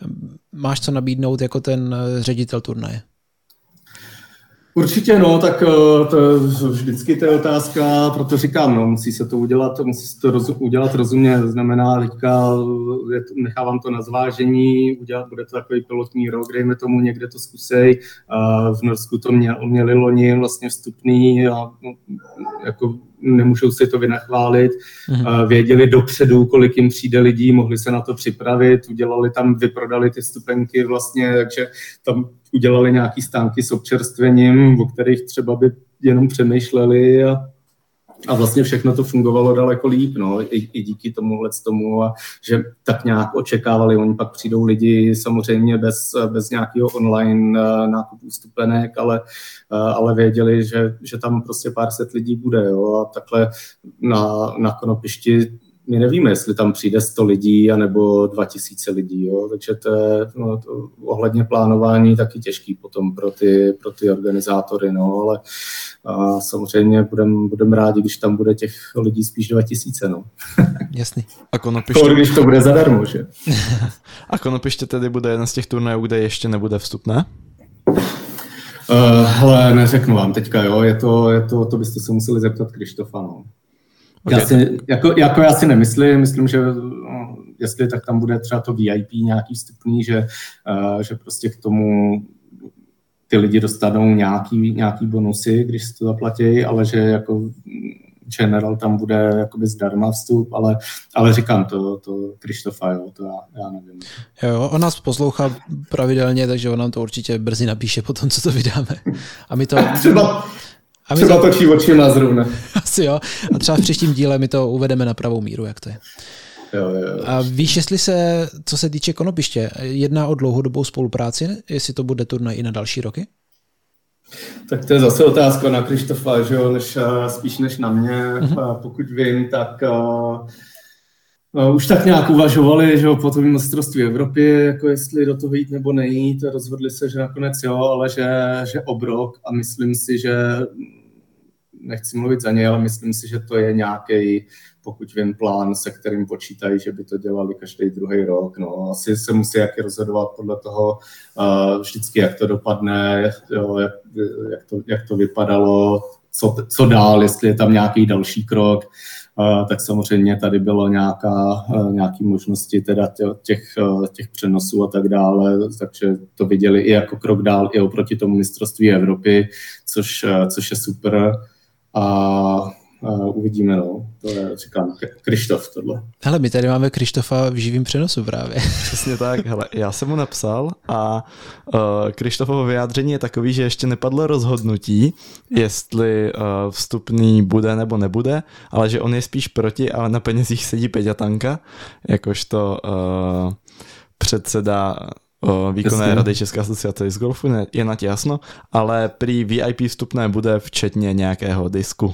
hm, 0.02 0.38
máš 0.52 0.80
co 0.80 0.92
nabídnout 0.92 1.42
jako 1.42 1.62
ten 1.62 1.96
eh, 1.96 2.24
ředitel 2.24 2.62
turnaje. 2.62 3.02
Určitě 4.74 5.20
no, 5.20 5.40
tak 5.40 5.64
eh, 5.64 5.66
to 6.10 6.70
vždycky 6.70 7.16
to 7.16 7.26
je 7.26 7.40
otázka, 7.40 8.10
proto 8.10 8.38
říkám, 8.38 8.76
no, 8.76 8.88
musí 8.88 9.12
se 9.12 9.26
to 9.26 9.38
udělat, 9.38 9.80
musí 9.80 10.08
se 10.08 10.20
to 10.20 10.32
roz, 10.32 10.50
udělat 10.50 10.96
rozumně, 10.96 11.42
to 11.42 11.48
znamená, 11.48 12.02
teďka 12.02 12.50
je, 13.14 13.22
nechávám 13.36 13.80
to 13.80 13.92
na 13.92 14.02
zvážení, 14.02 14.98
udělat, 14.98 15.30
bude 15.30 15.46
to 15.46 15.52
takový 15.52 15.82
pilotní 15.82 16.30
rok, 16.30 16.54
dejme 16.54 16.76
tomu, 16.76 17.00
někde 17.00 17.28
to 17.28 17.40
zkusej, 17.40 18.00
a 18.30 18.70
v 18.74 18.84
Norsku 18.84 19.18
to 19.18 19.32
měl, 19.32 19.68
měli 19.68 19.94
loni 19.94 20.38
vlastně 20.38 20.70
vstupný 20.70 21.48
a 21.48 21.72
no, 21.82 21.94
jako 22.66 22.96
nemůžou 23.22 23.72
si 23.72 23.88
to 23.88 24.00
vynachválit, 24.00 24.72
mm-hmm. 25.10 25.48
věděli 25.48 25.88
dopředu, 25.88 26.46
kolik 26.46 26.78
jim 26.78 26.90
přijde 26.90 27.20
lidí, 27.20 27.52
mohli 27.52 27.78
se 27.78 27.92
na 27.92 28.02
to 28.02 28.14
připravit, 28.14 28.82
udělali 28.90 29.32
tam, 29.32 29.56
vyprodali 29.56 30.12
ty 30.12 30.22
stupenky 30.22 30.84
vlastně, 30.84 31.34
takže 31.34 31.68
tam 32.06 32.30
udělali 32.54 32.92
nějaký 32.92 33.22
stánky 33.22 33.64
s 33.64 33.72
občerstvením, 33.72 34.82
o 34.82 34.86
kterých 34.86 35.26
třeba 35.26 35.56
by 35.56 35.72
jenom 36.02 36.28
přemýšleli 36.28 37.24
a, 37.24 37.51
a 38.28 38.36
vlastně 38.36 38.64
všechno 38.64 38.96
to 38.96 39.04
fungovalo 39.04 39.56
daleko 39.56 39.88
líp, 39.88 40.18
no, 40.18 40.42
i, 40.42 40.70
i 40.74 40.84
díky 40.84 41.12
tomuhle 41.12 41.50
tomu 41.66 42.04
a 42.04 42.14
že 42.48 42.64
tak 42.84 43.06
nějak 43.06 43.36
očekávali, 43.36 43.98
oni 43.98 44.16
pak 44.16 44.32
přijdou 44.32 44.66
lidi 44.66 45.16
samozřejmě 45.16 45.78
bez, 45.78 46.12
bez 46.28 46.50
nějakého 46.50 46.88
online 46.90 47.62
uh, 47.62 47.88
nákupu 47.88 48.30
stupenek, 48.30 48.98
ale, 48.98 49.22
uh, 49.72 49.78
ale 49.78 50.16
věděli, 50.16 50.64
že, 50.64 50.98
že 51.02 51.18
tam 51.18 51.42
prostě 51.42 51.72
pár 51.72 51.92
set 51.92 52.12
lidí 52.14 52.36
bude, 52.36 52.64
jo, 52.70 52.96
a 52.96 53.06
takhle 53.06 53.50
na, 54.02 54.54
na 54.58 54.72
Konopišti 54.72 55.60
my 55.92 56.00
nevíme, 56.00 56.30
jestli 56.30 56.54
tam 56.54 56.74
přijde 56.74 57.02
100 57.02 57.24
lidí 57.24 57.72
anebo 57.72 58.28
2000 58.28 58.92
lidí, 58.92 59.26
jo? 59.26 59.48
takže 59.50 59.76
to 59.76 59.96
je 59.96 60.26
no, 60.36 60.58
to 60.58 60.90
ohledně 61.06 61.44
plánování 61.44 62.16
taky 62.16 62.40
těžký 62.40 62.76
potom 62.76 63.16
pro 63.16 63.32
ty, 63.32 63.74
pro 63.82 63.92
ty 63.92 64.12
organizátory, 64.12 64.92
no, 64.92 65.16
ale 65.22 65.40
a 66.06 66.40
samozřejmě 66.40 67.04
budeme 67.04 67.48
budem 67.48 67.74
rádi, 67.74 68.02
když 68.02 68.18
tam 68.18 68.38
bude 68.38 68.56
těch 68.56 68.74
lidí 68.96 69.24
spíš 69.24 69.48
2000. 69.48 70.10
No. 70.10 70.24
Jasný. 70.96 71.26
A 71.52 71.60
Konopiště... 71.60 72.14
Když 72.14 72.36
to 72.36 72.44
bude 72.44 72.62
zadarmo, 72.62 73.06
že? 73.06 73.28
A 74.30 74.38
Konopiště 74.38 74.86
tedy 74.86 75.10
bude 75.10 75.30
jeden 75.30 75.48
z 75.48 75.54
těch 75.54 75.68
turnajů, 75.68 76.02
kde 76.02 76.20
ještě 76.20 76.48
nebude 76.48 76.80
vstupné? 76.80 77.26
Uh, 77.88 79.26
hele, 79.26 79.76
neřeknu 79.76 80.16
vám 80.16 80.34
teďka, 80.34 80.64
jo, 80.64 80.82
je 80.82 80.96
to, 80.96 81.32
je 81.32 81.42
to, 81.42 81.66
to 81.66 81.78
byste 81.78 82.00
se 82.00 82.12
museli 82.12 82.40
zeptat 82.40 82.72
Krištofa, 82.72 83.22
no. 83.22 83.44
Okay. 84.24 84.40
Já 84.40 84.46
si, 84.46 84.78
jako, 84.90 85.14
jako 85.18 85.42
já 85.42 85.54
si 85.54 85.66
nemyslím, 85.66 86.20
myslím, 86.20 86.48
že 86.48 86.66
no, 86.66 87.38
jestli 87.60 87.88
tak 87.88 88.06
tam 88.06 88.20
bude 88.20 88.40
třeba 88.40 88.62
to 88.62 88.74
VIP 88.74 89.14
nějaký 89.14 89.56
vstupný, 89.56 90.04
že, 90.04 90.28
uh, 90.96 91.02
že 91.02 91.16
prostě 91.16 91.50
k 91.50 91.58
tomu 91.58 92.22
ty 93.28 93.38
lidi 93.38 93.60
dostanou 93.60 94.16
nějaký, 94.16 94.72
nějaký 94.72 95.06
bonusy, 95.06 95.64
když 95.64 95.84
si 95.84 95.94
to 95.94 96.06
zaplatí, 96.06 96.66
ale 96.66 96.86
že 96.86 96.98
jako 96.98 97.50
General 98.38 98.76
tam 98.76 98.98
bude 98.98 99.34
jakoby 99.38 99.68
zdarma 99.68 100.12
vstup, 100.12 100.54
ale, 100.54 100.78
ale 101.16 101.34
říkám 101.34 101.66
to, 101.66 101.98
to 101.98 102.34
Krištofa, 102.40 102.92
jo, 102.92 103.12
to 103.14 103.26
já, 103.26 103.62
já 103.62 103.70
nevím. 103.70 104.00
Jo, 104.44 104.50
jo, 104.50 104.70
on 104.74 104.82
nás 104.82 105.00
poslouchá 105.00 105.56
pravidelně, 105.90 106.48
takže 106.48 106.70
on 106.70 106.80
nám 106.80 106.92
to 106.92 107.02
určitě 107.02 107.40
brzy 107.40 107.66
napíše 107.66 108.02
po 108.02 108.14
tom, 108.14 108.30
co 108.30 108.42
to 108.42 108.52
vydáme. 108.52 108.96
A 109.50 109.56
my 109.56 109.68
to... 109.68 109.78
třeba, 110.00 110.46
a 111.12 111.16
my 111.16 111.22
třeba 111.22 111.42
to... 111.42 111.48
točí 111.48 111.68
očima 111.68 112.10
zrovna. 112.10 112.46
Asi 112.84 113.04
jo. 113.04 113.20
A 113.56 113.60
třeba 113.60 113.78
v 113.78 113.82
příštím 113.82 114.14
díle 114.14 114.38
my 114.38 114.48
to 114.48 114.68
uvedeme 114.68 115.06
na 115.06 115.14
pravou 115.14 115.42
míru, 115.42 115.66
jak 115.66 115.80
to 115.80 115.90
je. 115.90 115.98
Jo, 116.74 116.90
jo. 116.90 117.24
A 117.26 117.42
víš, 117.42 117.76
jestli 117.76 117.98
se, 117.98 118.48
co 118.66 118.78
se 118.78 118.90
týče 118.90 119.14
konopiště, 119.14 119.70
jedná 119.82 120.28
o 120.28 120.36
dlouhodobou 120.36 120.84
spolupráci, 120.84 121.48
jestli 121.70 121.94
to 121.94 122.04
bude 122.04 122.26
turnaj 122.26 122.58
i 122.58 122.64
na 122.64 122.72
další 122.72 123.02
roky? 123.02 123.28
Tak 124.70 124.86
to 124.86 124.94
je 124.94 125.00
zase 125.00 125.26
otázka 125.26 125.70
na 125.70 125.82
Krištofa, 125.82 126.42
že 126.42 126.56
jo, 126.56 126.72
než, 126.72 126.98
eh, 126.98 127.30
spíš 127.30 127.58
než 127.58 127.78
na 127.78 127.92
mě. 127.92 128.24
Mm-hmm. 128.24 128.80
Pokud 128.82 129.10
vím, 129.10 129.48
tak 129.50 129.82
uh, 129.82 130.48
uh, 131.52 131.76
už 131.76 131.88
tak 131.88 132.06
nějak 132.06 132.30
uvažovali, 132.30 133.00
že 133.00 133.06
jo, 133.06 133.16
po 133.16 133.32
tom 133.32 133.44
mistrovství 133.44 134.04
Evropy, 134.04 134.50
jako 134.50 134.88
jestli 134.88 135.26
do 135.26 135.38
toho 135.38 135.54
jít 135.54 135.72
nebo 135.72 135.94
nejít. 135.94 136.44
Rozhodli 136.44 136.90
se, 136.90 137.10
že 137.10 137.20
nakonec 137.20 137.54
jo, 137.64 137.76
ale 137.76 138.10
že, 138.10 138.28
že 138.72 138.82
obrok 138.82 139.40
a 139.46 139.52
myslím 139.52 139.96
si, 139.96 140.18
že 140.20 140.34
nechci 141.84 142.18
mluvit 142.18 142.42
za 142.42 142.52
ně, 142.52 142.68
ale 142.68 142.80
myslím 142.80 143.14
si, 143.14 143.28
že 143.28 143.40
to 143.40 143.58
je 143.58 143.74
nějaký 143.74 144.46
pokud 144.84 145.16
vím, 145.16 145.34
plán, 145.34 145.76
se 145.76 145.92
kterým 145.92 146.26
počítají, 146.26 146.80
že 146.80 146.92
by 146.92 147.04
to 147.04 147.18
dělali 147.18 147.56
každý 147.56 147.90
druhý 147.90 148.26
rok. 148.26 148.58
No, 148.58 148.92
asi 148.92 149.18
se 149.18 149.34
musí 149.34 149.58
jaký 149.58 149.82
rozhodovat 149.82 150.28
podle 150.36 150.58
toho 150.60 151.00
uh, 151.38 151.82
vždycky, 151.82 152.20
jak 152.20 152.36
to 152.36 152.48
dopadne, 152.48 153.32
jo, 153.52 153.78
jak, 153.78 153.92
jak, 154.52 154.64
to, 154.70 154.82
jak 154.88 155.08
to 155.08 155.16
vypadalo, 155.18 156.02
co, 156.32 156.56
co 156.70 156.86
dál, 156.86 157.24
jestli 157.24 157.48
je 157.48 157.54
tam 157.54 157.74
nějaký 157.74 158.06
další 158.06 158.46
krok. 158.46 158.86
Uh, 159.36 159.68
tak 159.68 159.82
samozřejmě 159.82 160.38
tady 160.38 160.60
bylo 160.60 160.88
nějaká, 160.88 161.66
uh, 161.70 161.94
nějaký 161.94 162.24
možnosti 162.24 162.82
teda 162.82 163.14
těch, 163.42 163.64
uh, 163.82 164.08
těch 164.08 164.28
přenosů 164.28 164.84
a 164.84 164.88
tak 164.88 165.10
dále, 165.10 165.60
takže 165.80 166.16
to 166.36 166.46
viděli 166.46 166.82
i 166.82 166.92
jako 166.92 167.18
krok 167.18 167.42
dál 167.42 167.70
i 167.74 167.80
oproti 167.80 168.16
tomu 168.16 168.36
mistrovství 168.36 168.92
Evropy, 168.92 169.48
což, 169.86 170.26
což 170.50 170.72
je 170.72 170.78
super. 170.78 171.34
A 171.94 172.82
Uh, 173.04 173.38
uvidíme, 173.38 173.76
no. 173.76 174.08
To 174.22 174.30
je, 174.30 174.58
říkám, 174.58 174.96
Krištof 175.22 175.74
tohle. 175.74 176.04
Hele, 176.24 176.40
my 176.40 176.50
tady 176.50 176.68
máme 176.68 176.90
Krištofa 176.90 177.50
v 177.50 177.56
živém 177.56 177.84
přenosu 177.84 178.24
právě. 178.24 178.56
Přesně 178.84 179.18
tak, 179.18 179.46
hele, 179.46 179.66
já 179.74 179.92
jsem 179.92 180.10
mu 180.10 180.16
napsal 180.16 180.72
a 180.88 181.26
uh, 181.74 181.80
Krištofovo 182.12 182.66
vyjádření 182.66 183.12
je 183.12 183.20
takový, 183.20 183.54
že 183.54 183.64
ještě 183.64 183.88
nepadlo 183.88 184.28
rozhodnutí, 184.28 185.14
jestli 185.50 186.34
uh, 186.34 186.72
vstupný 186.72 187.44
bude 187.44 187.76
nebo 187.76 187.98
nebude, 187.98 188.44
ale 188.72 188.90
že 188.90 189.02
on 189.02 189.16
je 189.16 189.22
spíš 189.22 189.48
proti, 189.48 189.92
ale 189.92 190.10
na 190.10 190.20
penězích 190.20 190.66
sedí 190.66 190.90
Peťatanka, 190.90 191.60
jakožto 192.08 192.80
uh, 192.84 193.54
předseda 194.18 194.96
výkonné 195.72 196.04
Jasně. 196.04 196.16
rady 196.16 196.36
České 196.36 196.60
asociace 196.60 197.10
z 197.10 197.18
golfu, 197.18 197.48
je 197.74 197.86
na 197.86 197.96
tě 197.96 198.06
jasno, 198.06 198.40
ale 198.72 199.10
prý 199.10 199.44
VIP 199.44 199.82
vstupné 199.88 200.30
bude 200.30 200.60
včetně 200.60 201.14
nějakého 201.14 201.70
disku. 201.70 202.14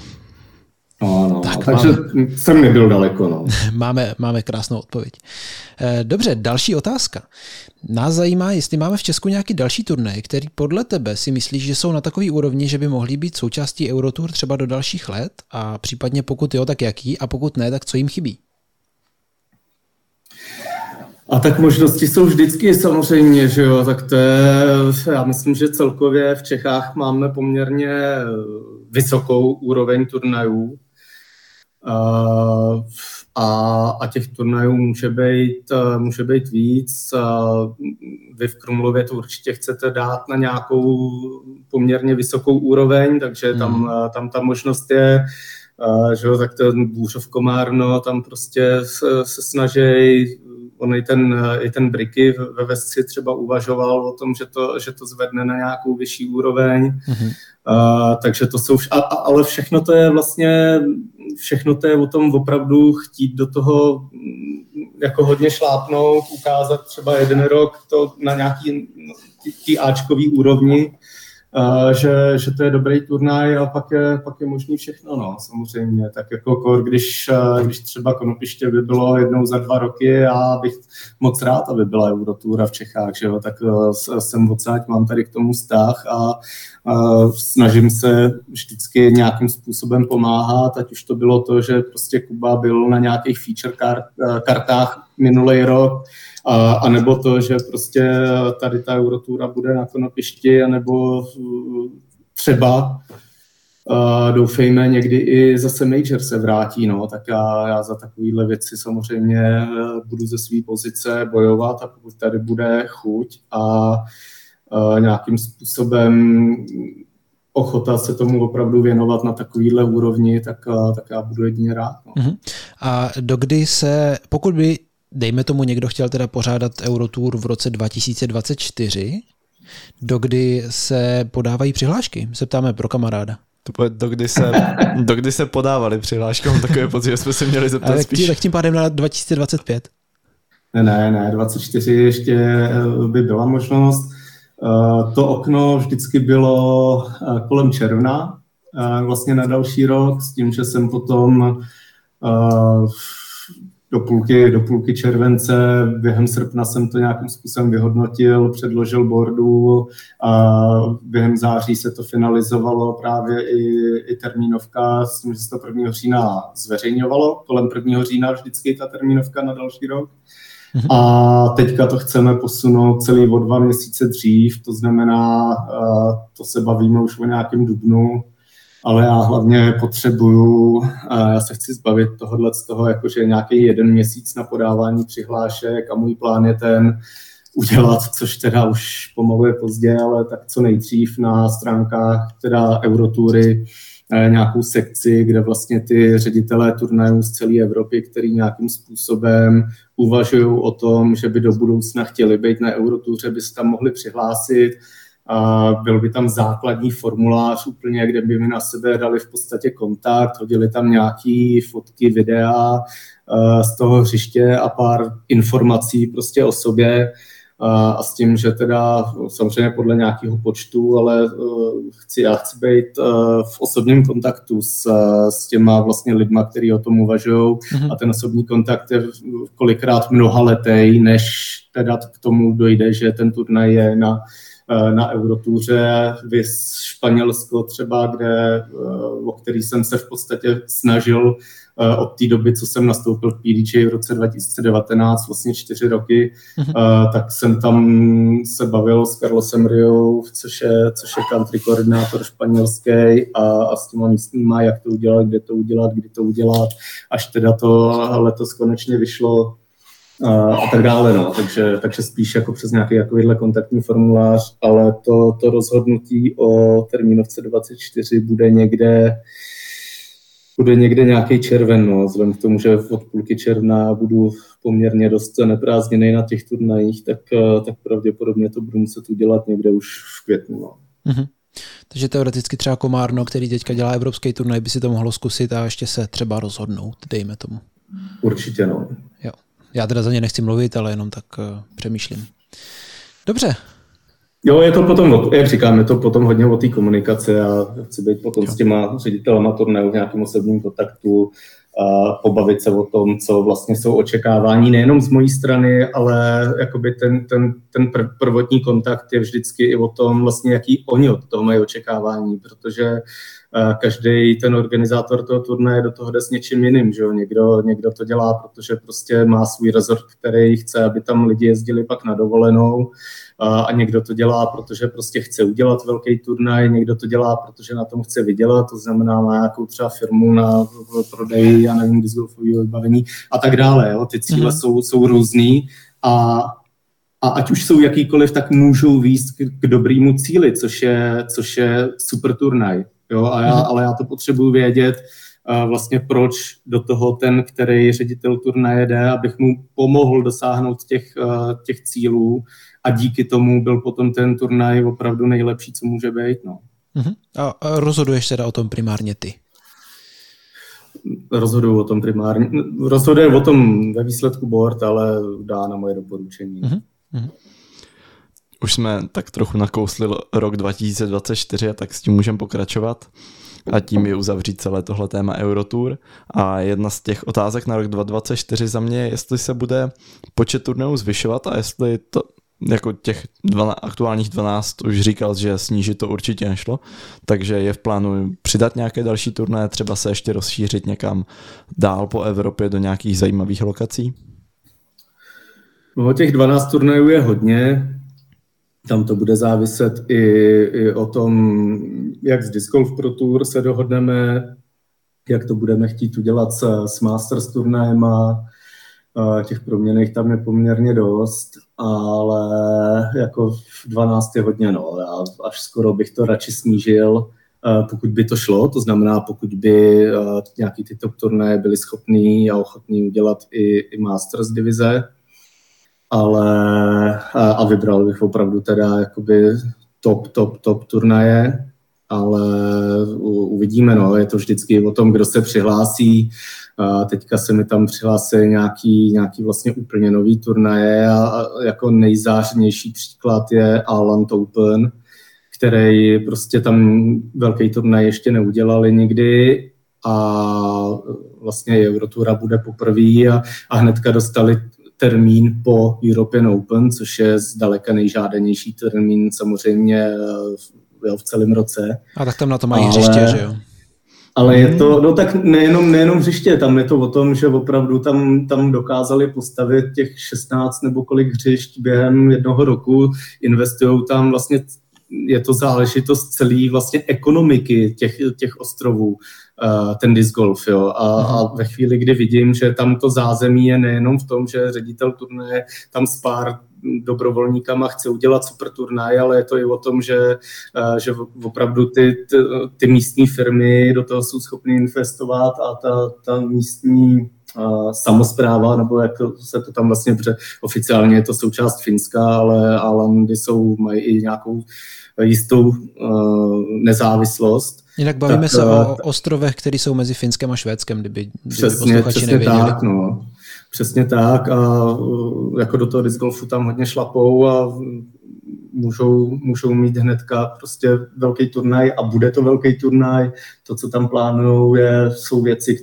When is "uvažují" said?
199.95-200.45, 226.99-227.55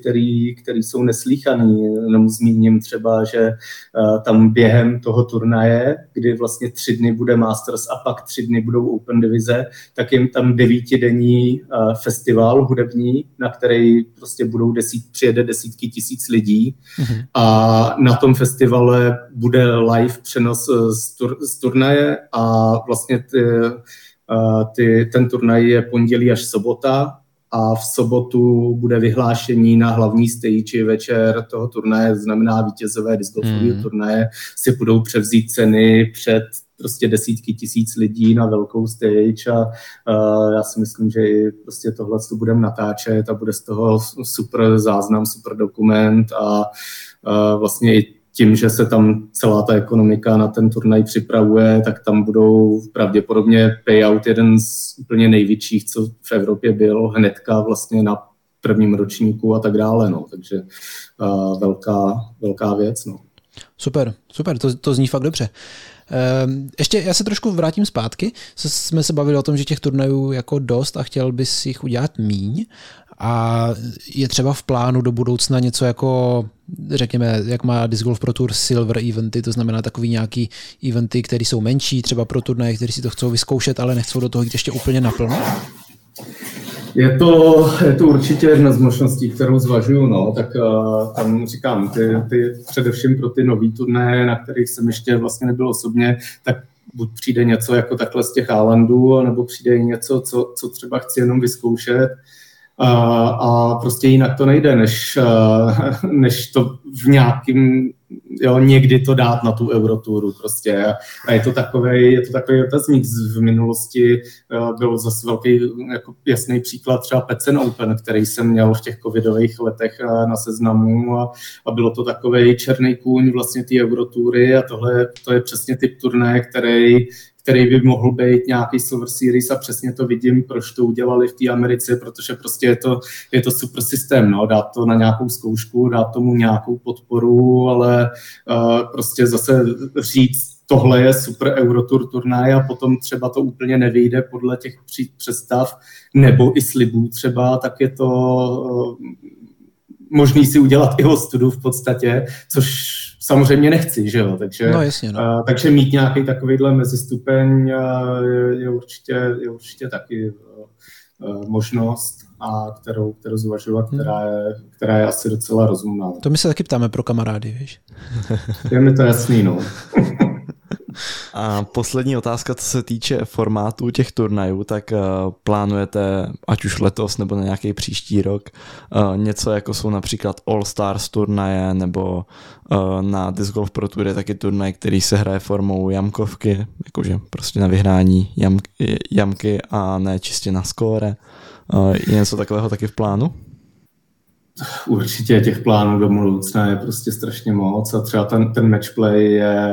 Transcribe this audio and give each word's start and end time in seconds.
které 0.63 0.79
jsou 0.79 1.03
neslíchané. 1.03 1.73
Jenom 2.05 2.29
zmíním 2.29 2.81
třeba, 2.81 3.25
že 3.25 3.49
uh, 3.49 4.23
tam 4.23 4.53
během 4.53 5.01
toho 5.01 5.25
turnaje, 5.25 5.97
kdy 6.13 6.37
vlastně 6.37 6.71
tři 6.71 6.97
dny 6.97 7.13
bude 7.13 7.37
Masters 7.37 7.87
a 7.91 7.97
pak 8.05 8.23
tři 8.23 8.47
dny 8.47 8.61
budou 8.61 8.87
Open 8.87 9.21
divize, 9.21 9.67
tak 9.97 10.13
jim 10.13 10.29
tam 10.29 10.57
devítidenní 10.57 11.63
uh, 11.63 11.95
festival 11.95 12.65
hudební, 12.65 13.25
na 13.39 13.51
který 13.51 14.05
prostě 14.05 14.45
budou 14.45 14.73
desít, 14.73 15.05
přijede 15.13 15.45
desítky 15.45 15.89
tisíc 15.89 16.29
lidí 16.29 16.77
mm-hmm. 16.99 17.25
a 17.35 17.97
na 17.99 18.17
tom 18.17 18.35
festivale 18.35 19.19
bude 19.35 19.77
live 19.77 20.15
přenos 20.23 20.67
z, 20.91 21.17
tur, 21.17 21.37
z 21.41 21.59
turnaje 21.59 22.19
a 22.33 22.75
vlastně 22.87 23.19
ty, 23.19 23.39
ty, 24.77 25.11
ten 25.13 25.29
turnaj 25.29 25.69
je 25.69 25.83
pondělí 25.83 26.33
až 26.33 26.45
sobota 26.45 27.19
a 27.51 27.75
v 27.75 27.85
sobotu 27.85 28.75
bude 28.75 29.01
vyhlášení 29.01 29.77
na 29.77 29.91
hlavní 29.91 30.29
stage 30.29 30.85
večer 30.85 31.47
toho 31.51 31.69
turnaje, 31.69 32.17
znamená 32.17 32.63
vítězové 32.63 33.17
discgolfového 33.17 33.77
mm. 33.77 33.83
turnaje 33.83 34.29
si 34.57 34.77
budou 34.77 35.03
převzít 35.03 35.51
ceny 35.51 36.11
před 36.13 36.43
prostě 36.79 37.09
desítky 37.09 37.55
tisíc 37.55 37.97
lidí 37.97 38.35
na 38.35 38.47
velkou 38.47 38.87
stage 38.87 39.51
a 39.53 39.65
uh, 39.65 40.55
já 40.55 40.63
si 40.63 40.81
myslím, 40.81 41.11
že 41.11 41.21
i 41.21 41.53
prostě 41.53 41.93
tohle 41.93 42.19
to 42.29 42.37
budeme 42.37 42.61
natáčet 42.61 43.29
a 43.29 43.35
bude 43.35 43.53
z 43.53 43.61
toho 43.61 43.99
super 44.23 44.79
záznam, 44.79 45.27
super 45.27 45.57
dokument 45.57 46.33
a 46.33 46.61
uh, 46.61 47.61
vlastně 47.61 47.95
i 47.95 48.14
tím, 48.37 48.57
že 48.57 48.71
se 48.71 48.87
tam 48.87 49.29
celá 49.33 49.63
ta 49.63 49.75
ekonomika 49.75 50.37
na 50.37 50.49
ten 50.49 50.71
turnaj 50.71 51.05
připravuje, 51.05 51.83
tak 51.85 52.05
tam 52.05 52.23
budou 52.23 52.81
pravděpodobně 52.93 53.71
payout 53.85 54.27
jeden 54.27 54.61
z 54.61 54.95
úplně 54.99 55.29
největších, 55.29 55.85
co 55.85 56.07
v 56.23 56.33
Evropě 56.33 56.73
byl, 56.73 57.09
hnedka 57.09 57.61
vlastně 57.61 58.03
na 58.03 58.17
prvním 58.61 58.95
ročníku 58.95 59.55
a 59.55 59.59
tak 59.59 59.73
dále. 59.73 60.11
No. 60.11 60.27
Takže 60.31 60.63
uh, 61.21 61.61
velká, 61.61 62.15
velká 62.41 62.75
věc. 62.75 63.05
No. 63.05 63.19
Super, 63.79 64.15
super, 64.33 64.59
to, 64.59 64.75
to 64.75 64.95
zní 64.95 65.07
fakt 65.07 65.23
dobře. 65.23 65.49
Ehm, 66.11 66.69
ještě 66.79 66.99
já 66.99 67.15
se 67.15 67.25
trošku 67.25 67.51
vrátím 67.51 67.87
zpátky. 67.87 68.33
Jsme 68.57 69.03
se 69.03 69.13
bavili 69.13 69.39
o 69.39 69.43
tom, 69.43 69.57
že 69.57 69.65
těch 69.65 69.81
turnajů 69.81 70.33
jako 70.33 70.59
dost 70.59 70.97
a 70.97 71.03
chtěl 71.03 71.33
bys 71.33 71.67
jich 71.67 71.85
udělat 71.85 72.19
míň. 72.19 72.67
A 73.19 73.69
je 74.15 74.29
třeba 74.29 74.53
v 74.53 74.63
plánu 74.63 75.01
do 75.01 75.13
budoucna 75.13 75.61
něco 75.61 75.85
jako, 75.85 76.45
řekněme, 76.91 77.43
jak 77.47 77.65
má 77.65 77.87
Disc 77.87 78.03
Golf 78.03 78.21
Pro 78.21 78.33
Tour 78.33 78.53
Silver 78.53 78.99
eventy, 79.09 79.43
to 79.43 79.53
znamená 79.53 79.83
takový 79.83 80.09
nějaký 80.09 80.51
eventy, 80.89 81.23
které 81.23 81.45
jsou 81.45 81.61
menší, 81.61 82.03
třeba 82.03 82.25
pro 82.25 82.41
turnaje, 82.41 82.77
kteří 82.77 82.93
si 82.93 83.03
to 83.03 83.11
chcou 83.11 83.31
vyzkoušet, 83.31 83.81
ale 83.81 83.95
nechcou 83.95 84.21
do 84.21 84.29
toho 84.29 84.43
jít 84.43 84.55
ještě 84.55 84.71
úplně 84.71 85.01
naplno? 85.01 85.39
Je 86.95 87.19
to, 87.19 87.71
je 87.87 87.93
to 87.93 88.07
určitě 88.07 88.47
jedna 88.47 88.73
z 88.73 88.79
možností, 88.79 89.31
kterou 89.31 89.59
zvažuju. 89.59 90.07
No. 90.07 90.33
Tak 90.33 90.55
uh, 90.55 91.15
tam 91.15 91.47
říkám, 91.47 91.89
ty, 91.89 92.01
ty, 92.29 92.55
především 92.69 93.17
pro 93.17 93.29
ty 93.29 93.45
nový 93.45 93.73
turné, 93.73 94.27
na 94.27 94.37
kterých 94.39 94.69
jsem 94.69 94.87
ještě 94.87 95.17
vlastně 95.17 95.47
nebyl 95.47 95.69
osobně, 95.69 96.19
tak 96.45 96.57
buď 96.95 97.11
přijde 97.15 97.45
něco 97.45 97.75
jako 97.75 97.97
takhle 97.97 98.23
z 98.23 98.33
těch 98.33 98.45
Islandů, 98.45 99.23
nebo 99.23 99.45
přijde 99.45 99.79
něco, 99.79 100.21
co, 100.21 100.53
co 100.57 100.69
třeba 100.69 100.99
chci 100.99 101.21
jenom 101.21 101.41
vyzkoušet. 101.41 102.11
A, 102.79 103.29
a 103.29 103.79
prostě 103.79 104.09
jinak 104.09 104.37
to 104.37 104.47
nejde, 104.47 104.77
než, 104.77 105.19
než 106.11 106.53
to 106.53 106.79
v 107.05 107.09
nějakým, 107.09 107.93
jo, 108.41 108.59
někdy 108.59 109.01
to 109.01 109.15
dát 109.15 109.45
na 109.45 109.53
tu 109.53 109.71
Euroturu 109.71 110.33
prostě. 110.33 110.85
A 111.29 111.33
je 111.33 111.41
to 111.41 111.53
takový, 111.53 112.13
je 112.13 112.21
to 112.21 112.33
takový 112.33 112.63
otazník 112.63 113.05
v 113.37 113.41
minulosti, 113.41 114.23
byl 114.79 114.99
zase 114.99 115.27
velký 115.27 115.61
jako 115.93 116.15
jasný 116.27 116.61
příklad 116.61 116.99
třeba 116.99 117.21
Pecen 117.21 117.59
Open, 117.59 117.97
který 118.03 118.27
jsem 118.27 118.49
měl 118.49 118.75
v 118.75 118.81
těch 118.81 118.99
covidových 118.99 119.61
letech 119.61 120.01
na 120.29 120.37
seznamu 120.37 121.19
a, 121.19 121.33
a 121.67 121.71
bylo 121.71 121.91
to 121.91 122.05
takový 122.05 122.57
černý 122.57 122.97
kůň 122.97 123.33
vlastně 123.33 123.65
té 123.65 123.75
Eurotury 123.83 124.57
a 124.57 124.63
tohle 124.63 125.07
to 125.25 125.33
je 125.33 125.41
přesně 125.41 125.77
typ 125.77 126.01
turné, 126.01 126.41
který 126.41 127.07
který 127.45 127.67
by 127.67 127.81
mohl 127.81 128.13
být 128.13 128.47
nějaký 128.47 128.81
Silver 128.81 129.09
Series 129.09 129.51
a 129.51 129.57
přesně 129.57 129.93
to 129.93 130.07
vidím, 130.07 130.43
proč 130.43 130.73
to 130.73 130.85
udělali 130.85 131.29
v 131.29 131.33
té 131.33 131.49
Americe, 131.49 131.97
protože 131.97 132.35
prostě 132.35 132.67
je 132.67 132.77
to, 132.77 133.01
je 133.33 133.43
to 133.43 133.51
super 133.51 133.83
systém, 133.83 134.31
no, 134.31 134.47
dát 134.47 134.63
to 134.75 134.87
na 134.87 134.95
nějakou 134.95 135.29
zkoušku, 135.29 135.89
dát 135.89 136.05
tomu 136.05 136.35
nějakou 136.35 136.79
podporu, 136.79 137.69
ale 137.69 138.11
uh, 138.51 138.93
prostě 138.93 139.27
zase 139.27 139.65
říct, 140.01 140.55
tohle 140.67 141.03
je 141.03 141.15
super 141.15 141.55
Eurotour 141.59 142.07
turnaj 142.07 142.53
a 142.53 142.61
potom 142.61 142.97
třeba 142.97 143.29
to 143.29 143.41
úplně 143.41 143.79
nevyjde 143.79 144.23
podle 144.23 144.57
těch 144.57 144.75
představ 145.17 145.79
nebo 146.15 146.59
i 146.59 146.63
slibů 146.63 147.09
třeba, 147.09 147.59
tak 147.59 147.75
je 147.81 147.89
to 147.89 148.07
uh, 148.07 148.97
možný 150.11 150.47
si 150.47 150.59
udělat 150.59 150.95
i 150.99 151.05
ostudu 151.05 151.51
v 151.51 151.63
podstatě, 151.63 152.27
což 152.49 152.95
samozřejmě 153.27 153.71
nechci, 153.71 154.11
že 154.11 154.19
jo, 154.19 154.37
takže, 154.37 154.71
no, 154.71 154.83
jasně, 154.83 155.13
no. 155.13 155.21
uh, 155.21 155.45
takže 155.45 155.71
mít 155.71 155.93
nějaký 155.93 156.25
takovýhle 156.25 156.75
mezistupeň 156.75 157.73
uh, 157.73 158.25
je, 158.25 158.63
je, 158.63 158.71
určitě, 158.71 159.13
je 159.43 159.51
určitě 159.51 159.89
taky 159.89 160.31
uh, 160.31 161.49
možnost, 161.49 162.17
a 162.41 162.71
kterou, 162.81 163.13
kterou 163.13 163.37
zvažuji 163.37 163.79
a 163.79 163.81
hmm. 163.81 163.89
která 163.89 164.21
je, 164.21 164.55
která 164.77 164.99
je 164.99 165.07
asi 165.07 165.31
docela 165.31 165.67
rozumná. 165.67 166.13
To 166.23 166.31
my 166.31 166.39
se 166.39 166.49
taky 166.49 166.65
ptáme 166.65 166.89
pro 166.89 167.03
kamarády, 167.03 167.57
víš. 167.61 167.81
Je 168.71 168.81
mi 168.81 168.95
to 168.95 169.03
jasný, 169.03 169.43
no. 169.43 169.59
A 171.35 171.63
poslední 171.63 172.17
otázka, 172.17 172.55
co 172.55 172.65
se 172.65 172.83
týče 172.83 173.25
formátu 173.25 173.91
těch 173.91 174.13
turnajů, 174.13 174.65
tak 174.65 174.93
uh, 174.93 175.33
plánujete, 175.45 176.33
ať 176.49 176.65
už 176.65 176.81
letos 176.81 177.19
nebo 177.19 177.37
na 177.37 177.43
nějaký 177.43 177.73
příští 177.73 178.23
rok, 178.23 178.43
uh, 178.97 179.17
něco 179.17 179.51
jako 179.51 179.75
jsou 179.75 179.91
například 179.91 180.41
All 180.47 180.65
Stars 180.65 181.09
turnaje 181.09 181.75
nebo 181.75 182.27
uh, 182.71 183.03
na 183.03 183.31
Disc 183.31 183.53
Golf 183.53 183.71
Pro 183.71 183.89
Tour 183.89 184.07
je 184.07 184.15
taky 184.15 184.35
turnaj, 184.35 184.73
který 184.73 185.01
se 185.01 185.17
hraje 185.17 185.39
formou 185.39 185.91
jamkovky, 185.91 186.67
jakože 186.87 187.19
prostě 187.31 187.61
na 187.61 187.67
vyhrání 187.67 188.33
jam, 188.37 188.59
jamky 189.11 189.63
a 189.71 189.99
ne 189.99 190.19
čistě 190.19 190.53
na 190.53 190.63
skóre. 190.63 191.17
Je 192.09 192.15
něco 192.15 192.37
takového 192.37 192.69
taky 192.69 192.87
v 192.87 192.95
plánu? 192.95 193.35
Určitě 194.87 195.41
těch 195.41 195.59
plánů 195.59 195.99
do 195.99 196.09
budoucna 196.09 196.67
je 196.67 196.77
prostě 196.77 197.13
strašně 197.13 197.53
moc 197.53 197.95
a 197.95 198.01
třeba 198.01 198.25
ten, 198.25 198.53
ten 198.53 198.71
matchplay 198.71 199.25
je 199.25 199.71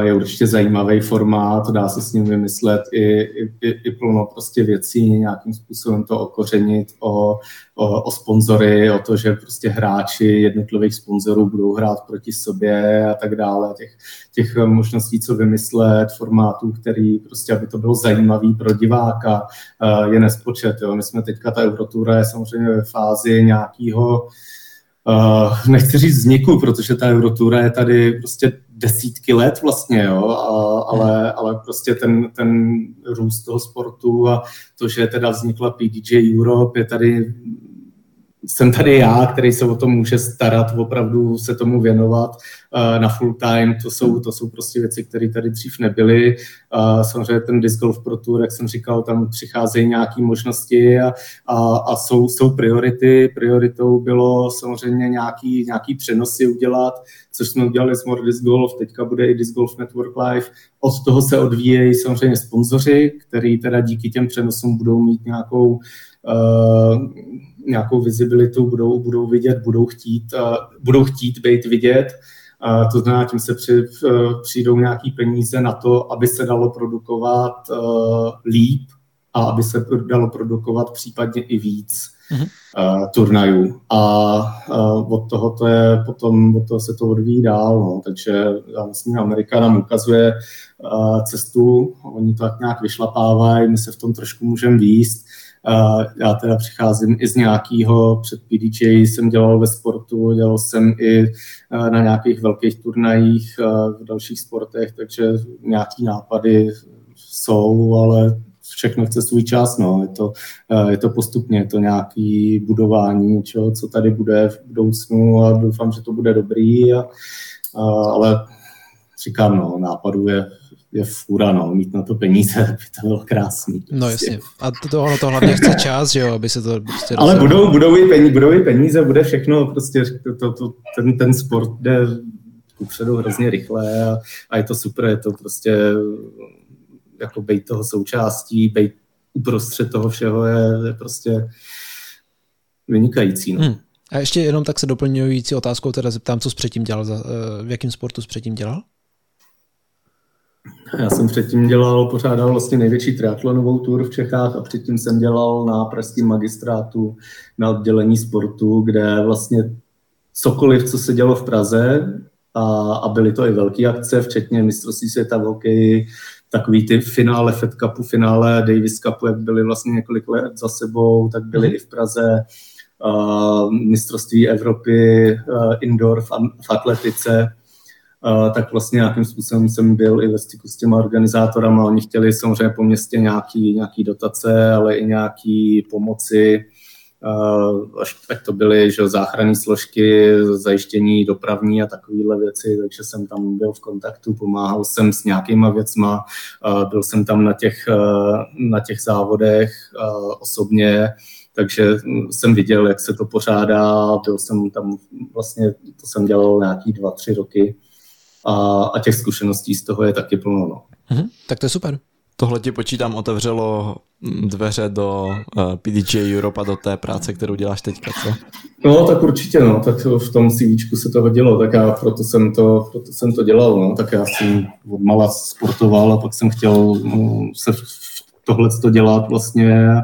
je 0.00 0.14
určitě 0.14 0.46
zajímavý 0.46 1.00
formát, 1.00 1.70
dá 1.70 1.88
se 1.88 2.02
s 2.02 2.12
ním 2.12 2.24
vymyslet 2.24 2.82
i, 2.92 3.20
i, 3.60 3.70
i 3.84 3.90
plno 3.90 4.28
prostě 4.32 4.62
věcí, 4.62 5.10
nějakým 5.10 5.54
způsobem 5.54 6.04
to 6.04 6.20
okořenit 6.20 6.88
o, 7.00 7.38
o, 7.74 8.02
o 8.02 8.10
sponzory, 8.10 8.90
o 8.90 8.98
to, 8.98 9.16
že 9.16 9.32
prostě 9.32 9.68
hráči 9.68 10.26
jednotlivých 10.26 10.94
sponzorů 10.94 11.50
budou 11.50 11.74
hrát 11.74 11.98
proti 12.06 12.32
sobě 12.32 13.06
a 13.06 13.14
tak 13.14 13.36
dále. 13.36 13.74
Těch, 13.78 13.90
těch 14.34 14.56
možností, 14.56 15.20
co 15.20 15.34
vymyslet, 15.34 16.08
formátů, 16.18 16.72
který 16.72 17.18
prostě, 17.18 17.56
aby 17.56 17.66
to 17.66 17.78
bylo 17.78 17.94
zajímavý 17.94 18.54
pro 18.54 18.72
diváka, 18.72 19.42
je 20.10 20.20
nespočet. 20.20 20.76
Jo. 20.82 20.96
My 20.96 21.02
jsme 21.02 21.22
teďka, 21.22 21.50
ta 21.50 21.62
Eurotura 21.62 22.18
je 22.18 22.24
samozřejmě 22.24 22.70
ve 22.70 22.82
fázi 22.84 23.44
nějakého 23.44 24.28
Uh, 25.08 25.68
nechci 25.68 25.98
říct 25.98 26.18
vzniku, 26.18 26.60
protože 26.60 26.94
ta 26.94 27.06
Eurotura 27.06 27.60
je 27.60 27.70
tady 27.70 28.12
prostě 28.12 28.52
desítky 28.76 29.32
let 29.32 29.62
vlastně, 29.62 30.04
jo, 30.04 30.28
a, 30.28 30.80
ale, 30.80 31.32
ale 31.32 31.60
prostě 31.64 31.94
ten, 31.94 32.30
ten 32.30 32.78
růst 33.06 33.42
toho 33.42 33.58
sportu 33.60 34.28
a 34.28 34.42
to, 34.78 34.88
že 34.88 35.06
teda 35.06 35.30
vznikla 35.30 35.70
PDJ 35.70 36.38
Europe, 36.38 36.78
je 36.78 36.84
tady 36.84 37.34
jsem 38.46 38.72
tady 38.72 38.98
já, 38.98 39.26
který 39.26 39.52
se 39.52 39.64
o 39.64 39.76
tom 39.76 39.90
může 39.90 40.18
starat, 40.18 40.66
opravdu 40.78 41.38
se 41.38 41.54
tomu 41.54 41.80
věnovat 41.80 42.30
uh, 42.30 43.00
na 43.02 43.08
full 43.08 43.34
time. 43.34 43.74
To 43.82 43.90
jsou, 43.90 44.20
to 44.20 44.32
jsou 44.32 44.48
prostě 44.48 44.80
věci, 44.80 45.04
které 45.04 45.28
tady 45.28 45.50
dřív 45.50 45.72
nebyly. 45.80 46.36
Uh, 46.76 47.02
samozřejmě 47.02 47.40
ten 47.40 47.60
Disc 47.60 47.80
Golf 47.80 48.04
Pro 48.04 48.16
Tour, 48.16 48.40
jak 48.40 48.52
jsem 48.52 48.68
říkal, 48.68 49.02
tam 49.02 49.28
přicházejí 49.30 49.88
nějaké 49.88 50.22
možnosti 50.22 51.00
a, 51.00 51.12
a, 51.46 51.76
a 51.76 51.96
jsou, 51.96 52.28
jsou 52.28 52.50
priority. 52.50 53.32
Prioritou 53.34 54.00
bylo 54.00 54.50
samozřejmě 54.50 55.08
nějaký, 55.08 55.64
nějaký 55.64 55.94
přenosy 55.94 56.46
udělat, 56.46 56.94
což 57.32 57.48
jsme 57.48 57.64
udělali 57.64 57.96
s 57.96 58.04
More 58.04 58.22
Disc 58.22 58.42
Golf, 58.42 58.74
teďka 58.78 59.04
bude 59.04 59.26
i 59.26 59.34
Disc 59.34 59.54
Golf 59.54 59.78
Network 59.78 60.16
Live. 60.16 60.46
Od 60.80 60.92
toho 61.04 61.22
se 61.22 61.38
odvíjejí 61.38 61.94
samozřejmě 61.94 62.36
sponzoři, 62.36 63.12
který 63.28 63.58
teda 63.58 63.80
díky 63.80 64.10
těm 64.10 64.26
přenosům 64.26 64.78
budou 64.78 65.02
mít 65.02 65.24
nějakou 65.24 65.68
uh, 65.68 66.96
nějakou 67.66 68.00
vizibilitu, 68.00 68.66
budou, 68.66 68.98
budou 68.98 69.26
vidět, 69.26 69.62
budou 69.64 69.86
chtít, 69.86 70.24
uh, 70.34 70.56
budou 70.80 71.04
chtít 71.04 71.38
být 71.38 71.66
vidět. 71.66 72.06
Uh, 72.66 72.90
to 72.92 73.00
znamená, 73.00 73.24
tím 73.24 73.38
se 73.38 73.54
při, 73.54 73.84
uh, 74.04 74.42
přijdou 74.42 74.76
nějaký 74.76 75.10
peníze 75.10 75.60
na 75.60 75.72
to, 75.72 76.12
aby 76.12 76.26
se 76.26 76.46
dalo 76.46 76.70
produkovat 76.70 77.52
uh, 77.70 78.30
líp 78.44 78.82
a 79.34 79.44
aby 79.44 79.62
se 79.62 79.86
dalo 80.08 80.30
produkovat 80.30 80.92
případně 80.92 81.42
i 81.42 81.58
víc 81.58 82.10
uh-huh. 82.32 82.48
uh, 82.98 83.06
turnajů. 83.14 83.80
A 83.90 84.36
uh, 84.70 85.12
od 85.12 85.30
toho 85.30 85.50
to 85.50 85.66
je 85.66 86.02
potom, 86.06 86.56
od 86.56 86.68
toho 86.68 86.80
se 86.80 86.94
to 86.94 87.08
odvíjí 87.08 87.42
dál. 87.42 87.80
No. 87.80 88.00
Takže 88.04 88.44
já 88.76 88.86
myslím, 88.86 89.18
Amerika 89.18 89.60
nám 89.60 89.76
ukazuje 89.76 90.34
uh, 90.92 91.22
cestu, 91.24 91.94
oni 92.14 92.34
to 92.34 92.44
tak 92.44 92.60
nějak 92.60 92.82
vyšlapávají, 92.82 93.70
my 93.70 93.78
se 93.78 93.92
v 93.92 93.96
tom 93.96 94.12
trošku 94.12 94.46
můžeme 94.46 94.78
výst. 94.78 95.26
Já 96.20 96.34
teda 96.34 96.56
přicházím 96.56 97.16
i 97.20 97.28
z 97.28 97.36
nějakého, 97.36 98.20
před 98.20 98.40
PDJ 98.42 99.06
jsem 99.06 99.28
dělal 99.28 99.58
ve 99.58 99.66
sportu, 99.66 100.32
dělal 100.32 100.58
jsem 100.58 100.94
i 101.00 101.24
eh, 101.26 101.90
na 101.90 102.02
nějakých 102.02 102.42
velkých 102.42 102.82
turnajích 102.82 103.56
eh, 103.60 103.64
v 104.00 104.04
dalších 104.04 104.40
sportech, 104.40 104.92
takže 104.92 105.32
nějaký 105.60 106.04
nápady 106.04 106.68
jsou, 107.14 107.94
ale 107.94 108.40
všechno 108.62 109.06
chce 109.06 109.22
svůj 109.22 109.42
čas, 109.42 109.78
no. 109.78 110.02
je, 110.02 110.08
to, 110.08 110.32
eh, 110.70 110.90
je 110.90 110.96
to 110.96 111.10
postupně, 111.10 111.58
je 111.58 111.66
to 111.66 111.78
nějaký 111.78 112.58
budování 112.58 113.26
něčeho, 113.26 113.72
co 113.72 113.88
tady 113.88 114.10
bude 114.10 114.48
v 114.48 114.60
budoucnu 114.66 115.42
a 115.42 115.52
doufám, 115.52 115.92
že 115.92 116.02
to 116.02 116.12
bude 116.12 116.34
dobrý, 116.34 116.92
a, 116.92 117.00
a, 117.74 117.82
ale 117.84 118.46
říkám, 119.24 119.56
no, 119.56 119.78
nápadů 119.78 120.28
je 120.28 120.46
je 120.96 121.04
fura, 121.04 121.52
no, 121.52 121.74
mít 121.74 121.94
na 121.94 122.02
to 122.02 122.14
peníze, 122.14 122.60
by 122.70 123.00
to 123.00 123.06
bylo 123.06 123.24
krásný. 123.24 123.80
Prostě. 123.80 123.96
No 123.96 124.10
jasně. 124.10 124.38
A 124.60 124.70
to, 124.90 125.02
ono 125.02 125.18
to 125.18 125.28
hlavně 125.28 125.56
chce 125.56 125.74
čas, 125.82 126.12
že 126.12 126.20
jo, 126.20 126.34
aby 126.34 126.48
se 126.48 126.62
to 126.62 126.80
prostě 126.80 127.14
Ale 127.16 127.38
budou, 127.38 127.70
budou, 127.70 127.96
i 127.96 128.08
peníze, 128.08 128.32
budou 128.32 128.52
i 128.52 128.60
peníze, 128.60 129.04
bude 129.04 129.22
všechno, 129.22 129.66
prostě 129.66 130.02
to, 130.40 130.52
to, 130.52 130.74
ten, 130.96 131.18
ten 131.18 131.34
sport 131.34 131.70
jde 131.80 132.06
kupředu 132.78 133.16
hrozně 133.16 133.50
rychle 133.50 134.04
a, 134.04 134.18
a, 134.50 134.56
je 134.56 134.62
to 134.62 134.74
super, 134.74 135.04
je 135.04 135.16
to 135.16 135.32
prostě 135.32 135.92
jako 137.20 137.42
být 137.42 137.64
toho 137.64 137.84
součástí, 137.84 138.68
být 138.68 138.92
uprostřed 139.32 139.90
toho 139.90 140.08
všeho 140.08 140.44
je, 140.44 140.86
je 140.86 140.92
prostě 140.92 141.48
vynikající. 142.88 143.52
No. 143.52 143.60
Hmm. 143.60 143.74
A 144.12 144.18
ještě 144.18 144.40
jenom 144.40 144.64
tak 144.64 144.78
se 144.78 144.86
doplňující 144.86 145.54
otázkou 145.54 145.92
teda 145.92 146.10
zeptám, 146.10 146.40
co 146.40 146.50
jsi 146.50 146.56
předtím 146.56 146.84
dělal, 146.84 147.06
eh, 147.10 147.64
v 147.64 147.70
jakém 147.70 147.90
sportu 147.90 148.22
jsi 148.22 148.28
předtím 148.28 148.54
dělal? 148.54 148.82
Já 150.98 151.10
jsem 151.10 151.26
předtím 151.26 151.68
dělal, 151.68 152.10
pořádal 152.10 152.50
vlastně 152.50 152.78
největší 152.78 153.16
triatlonovou 153.16 153.78
tour 153.78 154.04
v 154.04 154.10
Čechách 154.10 154.56
a 154.56 154.60
předtím 154.60 154.98
jsem 154.98 155.18
dělal 155.18 155.64
na 155.64 155.84
pražském 155.84 156.26
magistrátu 156.26 157.16
na 157.58 157.70
oddělení 157.70 158.16
sportu, 158.16 158.80
kde 158.80 159.22
vlastně 159.24 159.76
cokoliv, 160.32 160.90
co 160.90 160.98
se 160.98 161.12
dělo 161.12 161.34
v 161.34 161.44
Praze, 161.44 162.12
a, 162.54 162.94
a 162.94 163.08
byly 163.08 163.32
to 163.32 163.46
i 163.46 163.52
velké 163.52 163.86
akce, 163.86 164.22
včetně 164.22 164.62
mistrovství 164.62 165.08
světa 165.08 165.38
v 165.38 165.42
hokeji, 165.42 166.06
takový 166.50 166.86
ty 166.86 167.00
finále 167.00 167.52
Fed 167.52 167.70
Cupu, 167.74 168.02
finále 168.02 168.64
Davis 168.66 169.00
Cupu, 169.00 169.26
jak 169.26 169.38
byly 169.38 169.64
vlastně 169.64 169.92
několik 169.92 170.28
let 170.28 170.52
za 170.58 170.68
sebou, 170.68 171.28
tak 171.28 171.44
byly 171.44 171.68
mm. 171.68 171.74
i 171.74 171.78
v 171.78 171.86
Praze. 171.86 172.44
Uh, 173.04 173.72
mistrovství 173.72 174.48
Evropy 174.48 175.32
uh, 175.32 175.74
indoor 175.80 176.20
v, 176.20 176.28
v 176.66 176.70
atletice, 176.70 177.48
tak 178.54 178.72
vlastně 178.72 178.96
nějakým 178.96 179.24
způsobem 179.24 179.68
jsem 179.68 179.96
byl 179.96 180.22
i 180.22 180.28
ve 180.28 180.38
styku 180.38 180.68
s 180.68 180.76
těma 180.76 180.96
organizátorama. 180.96 181.84
Oni 181.84 182.00
chtěli 182.00 182.32
samozřejmě 182.32 182.74
po 182.76 182.82
městě 182.82 183.18
nějaký, 183.18 183.74
nějaký 183.74 184.04
dotace, 184.04 184.72
ale 184.72 184.96
i 184.96 185.06
nějaký 185.06 185.86
pomoci, 185.90 186.64
až 188.00 188.16
ať 188.30 188.44
to 188.44 188.52
byly 188.52 188.90
že, 188.90 189.08
záchranné 189.08 189.54
složky, 189.54 190.30
zajištění 190.44 191.24
dopravní 191.24 191.82
a 191.82 191.86
takovéhle 191.86 192.38
věci, 192.38 192.78
takže 192.80 193.04
jsem 193.04 193.26
tam 193.26 193.58
byl 193.58 193.72
v 193.72 193.80
kontaktu, 193.80 194.34
pomáhal 194.34 194.84
jsem 194.84 195.12
s 195.12 195.24
nějakýma 195.24 195.70
věcma, 195.70 196.24
byl 196.90 197.02
jsem 197.02 197.24
tam 197.24 197.44
na 197.44 197.52
těch, 197.52 197.84
na 198.58 198.80
těch 198.80 199.00
závodech 199.00 199.72
osobně, 200.40 201.08
takže 201.54 201.96
jsem 202.30 202.54
viděl, 202.54 202.86
jak 202.86 203.00
se 203.00 203.14
to 203.14 203.24
pořádá, 203.24 204.16
byl 204.24 204.38
jsem 204.38 204.70
tam 204.70 204.96
vlastně, 205.34 205.72
to 205.72 206.06
jsem 206.06 206.26
dělal 206.26 206.60
nějaký 206.60 206.92
dva, 206.92 207.10
tři 207.10 207.34
roky, 207.34 207.76
a, 208.46 208.84
a 208.94 208.98
těch 208.98 209.14
zkušeností 209.14 209.74
z 209.74 209.84
toho 209.84 210.02
je 210.02 210.12
taky 210.12 210.36
plno. 210.36 210.66
No. 210.68 210.82
Mm-hmm, 211.10 211.28
tak 211.48 211.58
to 211.58 211.66
je 211.66 211.70
super. 211.70 211.98
Tohle 212.36 212.60
ti 212.60 212.72
počítám 212.72 213.14
otevřelo 213.14 213.96
dveře 214.46 214.88
do 214.88 215.24
uh, 215.24 215.34
eh, 215.72 215.76
PDJ 215.76 216.36
Europa, 216.36 216.62
do 216.62 216.76
té 216.76 216.96
práce, 216.96 217.32
kterou 217.32 217.54
děláš 217.54 217.82
teďka, 217.82 218.10
co? 218.22 218.34
No, 218.84 219.06
tak 219.06 219.22
určitě, 219.22 219.60
no, 219.60 219.80
tak 219.80 219.98
v 219.98 220.32
tom 220.32 220.50
CV 220.50 221.00
se 221.00 221.08
to 221.08 221.20
hodilo, 221.20 221.58
tak 221.58 221.72
já 221.72 221.92
proto 221.92 222.24
jsem 222.24 222.52
to, 222.52 222.88
proto 222.92 223.12
jsem 223.12 223.32
to 223.32 223.42
dělal, 223.42 223.80
no, 223.80 223.94
tak 223.96 224.12
já 224.12 224.24
jsem 224.26 224.66
od 224.90 225.00
mala 225.00 225.28
sportoval 225.28 226.12
a 226.12 226.16
pak 226.16 226.34
jsem 226.34 226.50
chtěl 226.50 226.94
no, 226.94 227.50
se 227.56 227.72
tohle 228.44 228.68
to 228.82 228.90
dělat 228.90 229.28
vlastně 229.28 229.94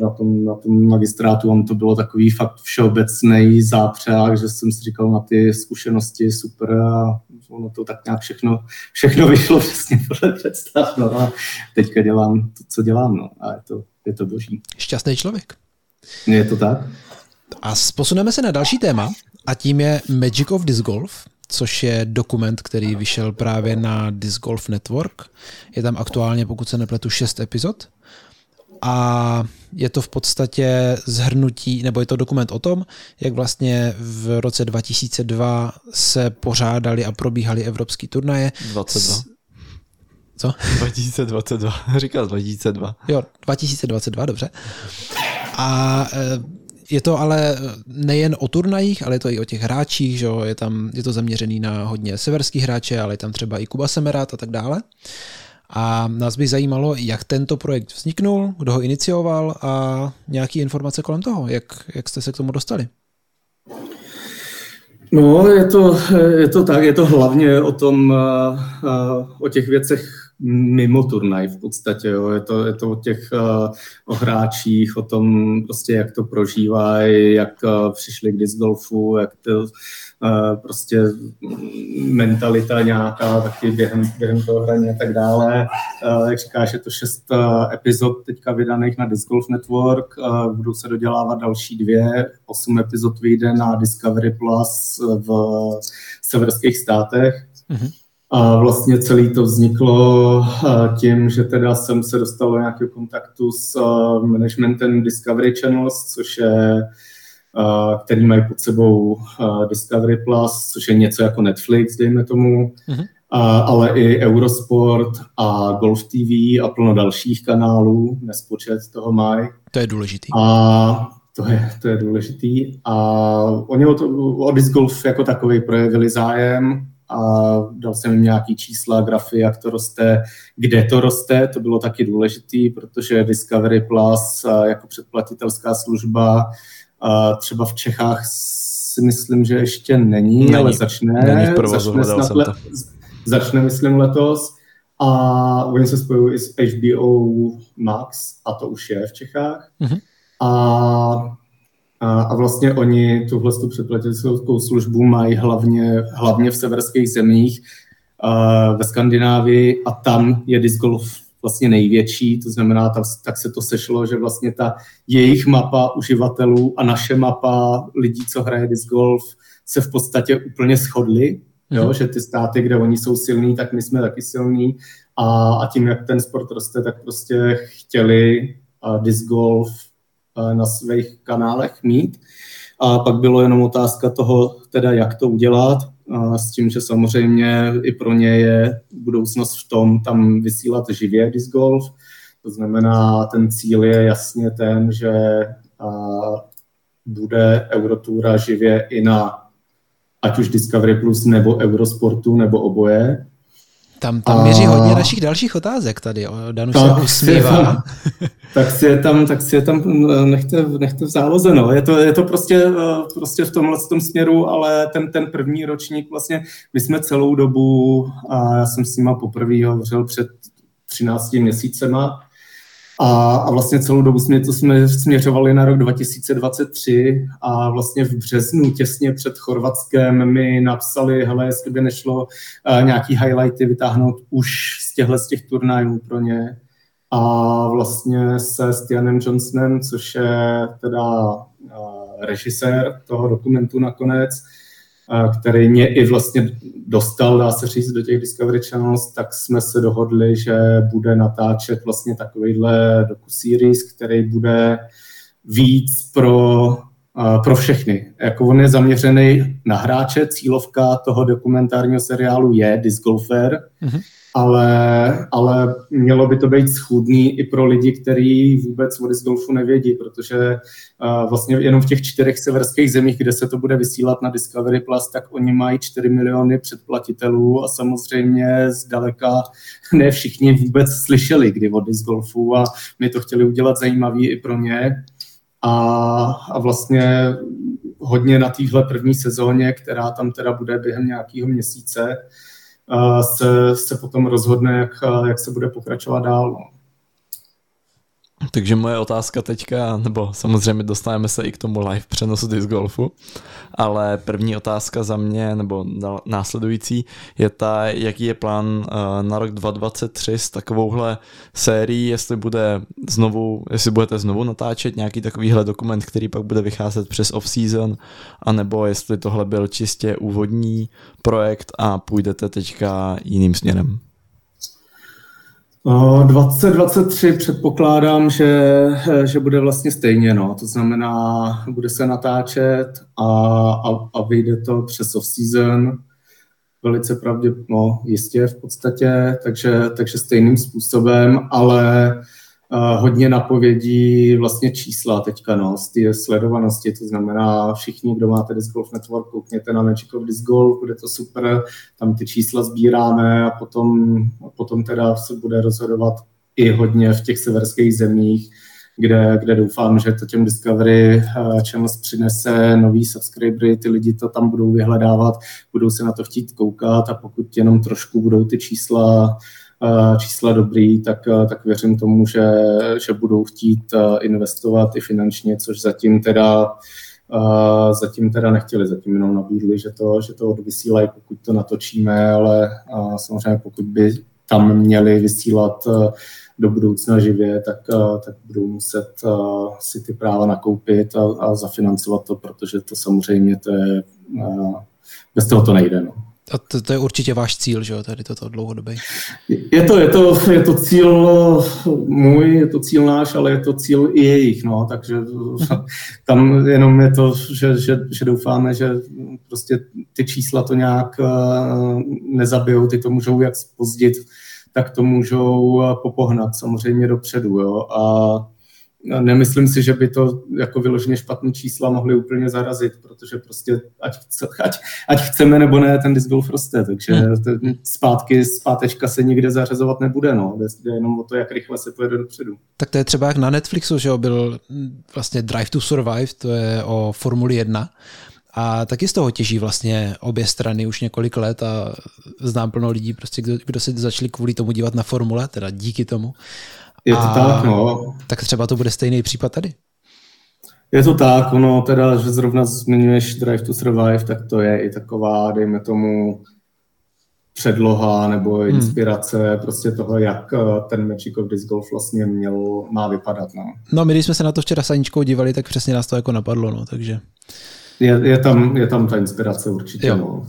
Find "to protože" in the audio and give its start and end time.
392.24-392.80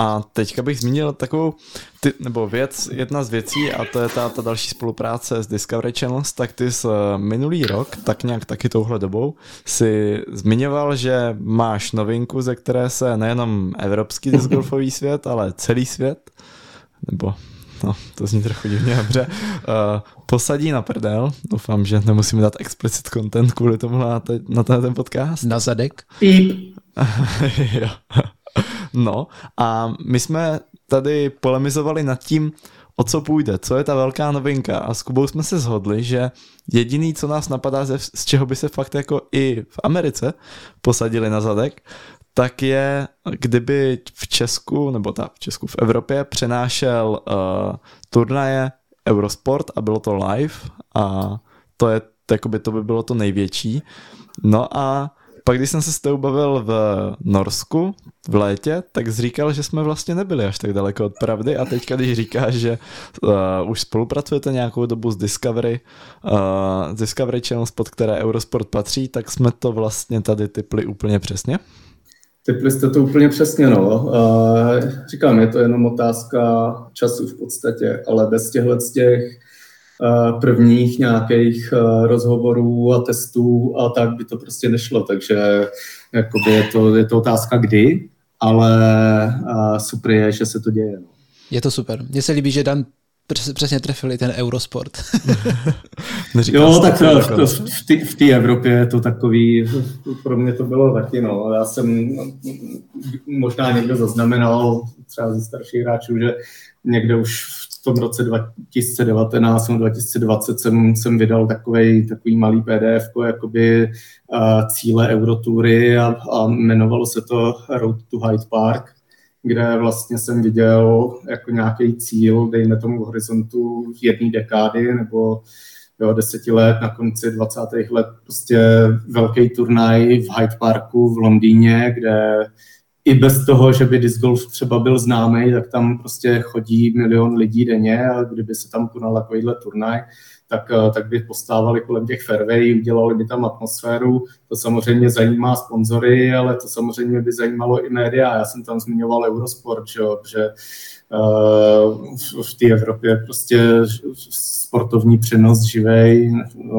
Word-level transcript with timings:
A 0.00 0.22
teďka 0.32 0.62
bych 0.62 0.80
zmínil 0.80 1.12
takovou, 1.12 1.54
ty, 2.00 2.12
nebo 2.20 2.46
věc, 2.46 2.88
jedna 2.92 3.24
z 3.24 3.30
věcí, 3.30 3.72
a 3.72 3.84
to 3.84 4.00
je 4.00 4.08
ta, 4.08 4.28
ta 4.28 4.42
další 4.42 4.68
spolupráce 4.68 5.42
s 5.42 5.46
Discovery 5.46 5.92
Channels, 5.98 6.32
tak 6.32 6.52
ty 6.52 6.70
z 6.70 6.84
eh, 6.84 7.18
minulý 7.18 7.62
rok, 7.64 7.96
tak 7.96 8.24
nějak 8.24 8.44
taky 8.44 8.68
touhle 8.68 8.98
dobou, 8.98 9.34
si 9.64 10.22
zmiňoval, 10.32 10.96
že 10.96 11.36
máš 11.40 11.92
novinku, 11.92 12.42
ze 12.42 12.56
které 12.56 12.90
se 12.90 13.16
nejenom 13.16 13.72
evropský 13.78 14.30
discgolfový 14.30 14.90
svět, 14.90 15.26
ale 15.26 15.52
celý 15.52 15.86
svět, 15.86 16.30
nebo 17.10 17.34
no, 17.84 17.96
to 18.14 18.26
zní 18.26 18.42
trochu 18.42 18.68
divně 18.68 18.96
dobře, 18.96 19.26
uh, 19.26 20.00
posadí 20.26 20.72
na 20.72 20.82
prdel. 20.82 21.32
Doufám, 21.50 21.84
že 21.84 22.00
nemusíme 22.04 22.42
dát 22.42 22.56
explicit 22.58 23.08
content 23.08 23.52
kvůli 23.52 23.78
tomu 23.78 23.98
na, 23.98 24.20
te, 24.20 24.40
na 24.48 24.62
ten 24.62 24.94
podcast. 24.94 25.44
Na 25.44 25.58
zadek? 25.58 26.02
Píp. 26.18 26.74
jo. 27.72 27.88
No 28.94 29.26
a 29.56 29.92
my 30.06 30.20
jsme 30.20 30.60
tady 30.88 31.30
polemizovali 31.30 32.02
nad 32.02 32.24
tím, 32.24 32.52
o 32.96 33.04
co 33.04 33.20
půjde, 33.20 33.58
co 33.58 33.76
je 33.76 33.84
ta 33.84 33.94
velká 33.94 34.32
novinka 34.32 34.78
a 34.78 34.94
s 34.94 35.02
Kubou 35.02 35.26
jsme 35.26 35.42
se 35.42 35.58
zhodli, 35.58 36.02
že 36.02 36.30
jediný, 36.72 37.14
co 37.14 37.28
nás 37.28 37.48
napadá, 37.48 37.84
ze, 37.84 37.98
z 37.98 38.24
čeho 38.24 38.46
by 38.46 38.56
se 38.56 38.68
fakt 38.68 38.94
jako 38.94 39.20
i 39.32 39.62
v 39.68 39.80
Americe 39.84 40.34
posadili 40.80 41.30
na 41.30 41.40
zadek, 41.40 41.82
tak 42.34 42.62
je, 42.62 43.08
kdyby 43.30 43.98
v 44.14 44.28
Česku, 44.28 44.90
nebo 44.90 45.12
tak 45.12 45.32
v 45.34 45.38
Česku, 45.38 45.66
v 45.66 45.76
Evropě 45.78 46.24
přenášel 46.24 47.20
uh, 47.28 47.76
turnaje 48.10 48.72
Eurosport 49.08 49.70
a 49.76 49.80
bylo 49.80 50.00
to 50.00 50.14
live 50.14 50.54
a 50.94 51.36
to 51.76 51.88
je, 51.88 52.02
jakoby 52.30 52.58
to 52.58 52.72
by 52.72 52.82
bylo 52.82 53.02
to 53.02 53.14
největší. 53.14 53.82
No 54.42 54.76
a 54.76 55.16
pak 55.44 55.56
když 55.58 55.70
jsem 55.70 55.82
se 55.82 55.92
s 55.92 56.00
tebou 56.00 56.16
bavil 56.16 56.62
v 56.66 56.72
Norsku 57.20 57.94
v 58.28 58.34
létě, 58.34 58.82
tak 58.92 59.08
říkal, 59.08 59.52
že 59.52 59.62
jsme 59.62 59.82
vlastně 59.82 60.14
nebyli 60.14 60.44
až 60.44 60.58
tak 60.58 60.72
daleko 60.72 61.04
od 61.04 61.12
pravdy 61.20 61.56
a 61.56 61.64
teďka, 61.64 61.96
když 61.96 62.16
říkáš, 62.16 62.54
že 62.54 62.78
uh, 63.22 63.70
už 63.70 63.80
spolupracujete 63.80 64.52
nějakou 64.52 64.86
dobu 64.86 65.10
s 65.10 65.16
Discovery, 65.16 65.80
uh, 66.24 66.96
Discovery 66.98 67.40
Channels, 67.48 67.70
pod 67.70 67.88
které 67.88 68.18
Eurosport 68.18 68.68
patří, 68.68 69.08
tak 69.08 69.30
jsme 69.30 69.50
to 69.58 69.72
vlastně 69.72 70.20
tady 70.20 70.48
typli 70.48 70.86
úplně 70.86 71.18
přesně? 71.18 71.58
Typli 72.46 72.70
jste 72.70 72.90
to 72.90 73.02
úplně 73.02 73.28
přesně, 73.28 73.66
no. 73.66 74.04
Uh, 74.04 74.14
říkám, 75.10 75.38
je 75.38 75.46
to 75.46 75.58
jenom 75.58 75.86
otázka 75.86 76.40
času 76.92 77.26
v 77.26 77.38
podstatě, 77.38 78.02
ale 78.08 78.26
bez 78.26 78.50
těchto 78.50 78.78
těch 78.94 79.40
prvních 80.40 80.98
nějakých 80.98 81.72
eh, 81.72 82.06
rozhovorů 82.06 82.92
a 82.92 83.02
testů 83.02 83.74
a 83.78 83.88
tak 83.88 84.16
by 84.16 84.24
to 84.24 84.36
prostě 84.36 84.68
nešlo, 84.68 85.02
takže 85.02 85.68
jakoby 86.12 86.50
je, 86.50 86.62
to, 86.72 86.96
je 86.96 87.04
to 87.04 87.18
otázka 87.18 87.56
kdy, 87.56 88.08
ale 88.40 88.72
eh, 89.26 89.80
super 89.80 90.10
je, 90.10 90.32
že 90.32 90.46
se 90.46 90.60
to 90.60 90.70
děje. 90.70 91.00
No. 91.00 91.06
Je 91.50 91.60
to 91.60 91.70
super. 91.70 92.04
Mně 92.10 92.22
se 92.22 92.32
líbí, 92.32 92.50
že 92.50 92.64
Dan 92.64 92.84
přesně 93.54 93.80
trefili 93.80 94.18
ten 94.18 94.30
Eurosport. 94.30 94.98
jo, 96.52 96.80
tak 96.80 96.98
to, 96.98 97.36
to, 97.36 97.46
v 98.06 98.14
té 98.18 98.30
Evropě 98.30 98.72
je 98.72 98.86
to 98.86 99.00
takový, 99.00 99.70
pro 100.22 100.36
mě 100.36 100.52
to 100.52 100.64
bylo 100.64 100.94
taky, 100.94 101.20
no. 101.20 101.52
Já 101.54 101.64
jsem 101.64 102.16
možná 103.26 103.72
někdo 103.72 103.96
zaznamenal, 103.96 104.82
třeba 105.06 105.34
ze 105.34 105.40
starších 105.40 105.82
hráčů, 105.82 106.18
že 106.18 106.34
někde 106.84 107.16
už 107.16 107.59
v 107.80 107.84
tom 107.84 107.96
roce 107.96 108.24
2019 108.24 109.68
nebo 109.68 109.78
2020 109.78 110.60
jsem, 110.60 110.96
jsem 110.96 111.18
vydal 111.18 111.46
takový, 111.46 112.08
takový 112.08 112.36
malý 112.36 112.62
PDF, 112.62 113.04
jakoby 113.26 113.90
uh, 114.32 114.66
cíle 114.66 115.08
Eurotury 115.08 115.98
a, 115.98 116.16
a 116.32 116.46
jmenovalo 116.46 117.06
se 117.06 117.20
to 117.22 117.54
Road 117.68 117.96
to 118.10 118.18
Hyde 118.18 118.44
Park, 118.50 118.84
kde 119.42 119.78
vlastně 119.78 120.18
jsem 120.18 120.42
viděl 120.42 121.14
jako 121.30 121.50
nějaký 121.50 121.96
cíl, 121.96 122.50
dejme 122.50 122.76
tomu 122.76 123.02
v 123.02 123.06
horizontu 123.06 123.92
jedné 124.02 124.30
dekády 124.30 124.94
nebo 124.94 125.42
jo, 126.00 126.12
deseti 126.12 126.52
let, 126.52 126.76
na 126.82 126.94
konci 126.94 127.32
20. 127.32 127.60
let 127.90 128.06
prostě 128.24 128.58
velký 129.08 129.50
turnaj 129.50 130.20
v 130.20 130.38
Hyde 130.38 130.56
Parku 130.58 131.14
v 131.14 131.18
Londýně, 131.18 131.94
kde 131.98 132.44
i 133.04 133.14
bez 133.14 133.46
toho, 133.46 133.72
že 133.72 133.84
by 133.84 133.98
disc 133.98 134.20
golf 134.20 134.46
třeba 134.46 134.78
byl 134.78 134.98
známý, 134.98 135.52
tak 135.52 135.70
tam 135.70 135.98
prostě 135.98 136.40
chodí 136.40 136.98
milion 136.98 137.34
lidí 137.34 137.64
denně 137.64 138.08
a 138.08 138.22
kdyby 138.22 138.54
se 138.54 138.70
tam 138.70 138.88
konal 138.88 139.14
takovýhle 139.14 139.54
turnaj, 139.62 140.02
tak, 140.48 140.70
eh, 140.70 140.90
tak 140.94 141.08
by 141.08 141.20
postávali 141.20 141.80
kolem 141.80 142.06
těch 142.06 142.22
fairway, 142.22 142.74
udělali 142.74 143.14
by 143.14 143.26
tam 143.26 143.44
atmosféru. 143.44 144.24
To 144.48 144.56
samozřejmě 144.56 145.10
zajímá 145.10 145.56
sponzory, 145.56 146.34
ale 146.34 146.56
to 146.56 146.68
samozřejmě 146.68 147.22
by 147.22 147.32
zajímalo 147.32 147.86
i 147.86 147.90
média. 147.90 148.38
Já 148.38 148.44
jsem 148.44 148.64
tam 148.64 148.80
zmiňoval 148.80 149.24
Eurosport, 149.24 149.88
že, 149.88 150.00
že 150.30 150.48
v 152.42 152.54
té 152.58 152.66
Evropě 152.72 153.16
prostě 153.16 153.80
sportovní 154.30 155.18
přenos 155.18 155.62
živej 155.62 156.32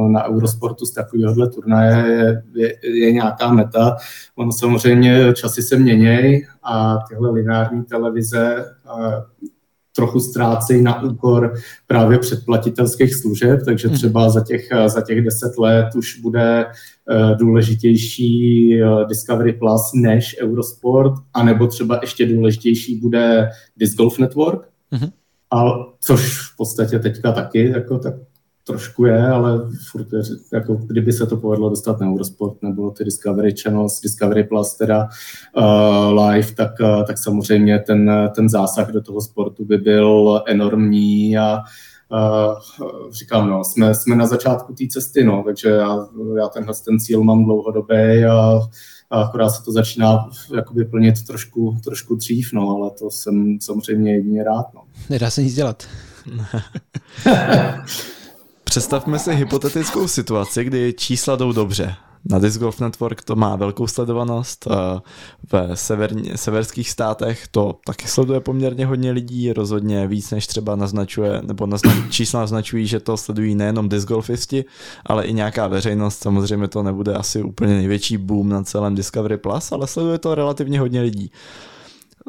na 0.07 0.27
Eurosportu 0.27 0.85
z 0.85 0.91
takovéhohle 0.91 1.49
turnaje 1.49 2.07
je, 2.07 2.43
je, 2.55 2.75
je 3.05 3.11
nějaká 3.11 3.53
meta. 3.53 3.97
Ono 4.35 4.51
samozřejmě 4.51 5.33
časy 5.33 5.61
se 5.61 5.77
měnějí 5.77 6.45
a 6.63 6.97
tyhle 7.09 7.31
lineární 7.31 7.83
televize 7.83 8.65
trochu 9.95 10.19
ztrácejí 10.19 10.81
na 10.81 11.03
úkor 11.03 11.53
právě 11.87 12.19
předplatitelských 12.19 13.15
služeb, 13.15 13.59
takže 13.65 13.87
hmm. 13.87 13.97
třeba 13.97 14.29
za 14.29 14.43
těch, 14.43 14.69
za 14.87 15.01
těch 15.01 15.21
deset 15.21 15.57
let 15.57 15.95
už 15.95 16.19
bude 16.19 16.65
eh, 16.65 17.35
důležitější 17.35 18.73
eh, 18.81 19.05
Discovery 19.09 19.53
Plus 19.53 19.91
než 19.95 20.35
Eurosport, 20.41 21.13
anebo 21.33 21.67
třeba 21.67 21.99
ještě 22.01 22.25
důležitější 22.25 22.99
bude 22.99 23.49
Disc 23.77 23.95
Golf 23.95 24.19
Network, 24.19 24.69
mm-hmm. 24.91 25.11
a 25.51 25.63
což 25.99 26.39
v 26.39 26.57
podstatě 26.57 26.99
teďka 26.99 27.31
taky 27.31 27.69
jako, 27.69 27.99
tak 27.99 28.13
trošku 28.63 29.05
je, 29.05 29.27
ale 29.27 29.59
furt 29.91 30.13
je, 30.13 30.21
jako 30.53 30.73
kdyby 30.73 31.13
se 31.13 31.25
to 31.25 31.37
povedlo 31.37 31.69
dostat 31.69 31.99
na 31.99 32.07
Eurosport 32.07 32.61
nebo 32.61 32.91
ty 32.91 33.03
Discovery 33.03 33.53
Channels, 33.63 34.01
Discovery 34.01 34.43
Plus 34.43 34.77
teda 34.77 35.07
uh, 35.57 36.21
live, 36.21 36.53
tak, 36.55 36.71
uh, 36.79 37.05
tak 37.05 37.17
samozřejmě 37.17 37.79
ten, 37.79 38.11
ten 38.35 38.49
zásah 38.49 38.91
do 38.91 39.01
toho 39.01 39.21
sportu 39.21 39.65
by 39.65 39.77
byl 39.77 40.43
enormní 40.47 41.37
a 41.37 41.59
uh, 42.09 42.55
říkám, 43.11 43.49
no, 43.49 43.63
jsme, 43.63 43.95
jsme 43.95 44.15
na 44.15 44.27
začátku 44.27 44.73
té 44.73 44.83
cesty, 44.89 45.23
no, 45.23 45.43
takže 45.45 45.69
já, 45.69 46.07
já 46.37 46.47
tenhle 46.47 46.73
ten 46.85 46.99
cíl 46.99 47.23
mám 47.23 47.45
dlouhodobý 47.45 48.25
a, 48.29 48.59
a 49.09 49.21
akorát 49.21 49.49
se 49.49 49.63
to 49.63 49.71
začíná 49.71 50.29
jakoby 50.55 50.85
plnit 50.85 51.15
trošku, 51.27 51.77
trošku 51.83 52.15
dřív, 52.15 52.49
no, 52.53 52.69
ale 52.69 52.91
to 52.99 53.11
jsem 53.11 53.57
samozřejmě 53.61 54.13
jedině 54.13 54.43
rád, 54.43 54.65
no. 54.73 54.81
Nedá 55.09 55.29
se 55.29 55.43
nic 55.43 55.55
dělat. 55.55 55.83
Představme 58.71 59.19
si 59.19 59.35
hypotetickou 59.35 60.07
situaci, 60.07 60.63
kdy 60.63 60.93
čísla 60.97 61.35
jdou 61.35 61.51
dobře. 61.51 61.95
na 62.29 62.39
Disc 62.39 62.57
Golf 62.57 62.79
Network 62.79 63.23
to 63.23 63.35
má 63.35 63.55
velkou 63.55 63.87
sledovanost, 63.87 64.67
ve 65.51 65.75
severní, 65.75 66.31
severských 66.35 66.89
státech 66.89 67.47
to 67.47 67.79
taky 67.85 68.07
sleduje 68.07 68.39
poměrně 68.39 68.85
hodně 68.85 69.11
lidí, 69.11 69.53
rozhodně 69.53 70.07
víc 70.07 70.31
než 70.31 70.47
třeba 70.47 70.75
naznačuje, 70.75 71.41
nebo 71.41 71.65
nazna, 71.65 71.93
čísla 72.09 72.39
naznačují, 72.39 72.87
že 72.87 72.99
to 72.99 73.17
sledují 73.17 73.55
nejenom 73.55 73.89
disc 73.89 74.07
golfisti, 74.07 74.65
ale 75.05 75.25
i 75.25 75.33
nějaká 75.33 75.67
veřejnost, 75.67 76.23
samozřejmě 76.23 76.67
to 76.67 76.83
nebude 76.83 77.13
asi 77.13 77.43
úplně 77.43 77.73
největší 77.75 78.17
boom 78.17 78.49
na 78.49 78.63
celém 78.63 78.95
Discovery 78.95 79.37
Plus, 79.37 79.71
ale 79.71 79.87
sleduje 79.87 80.17
to 80.17 80.35
relativně 80.35 80.79
hodně 80.79 81.01
lidí. 81.01 81.31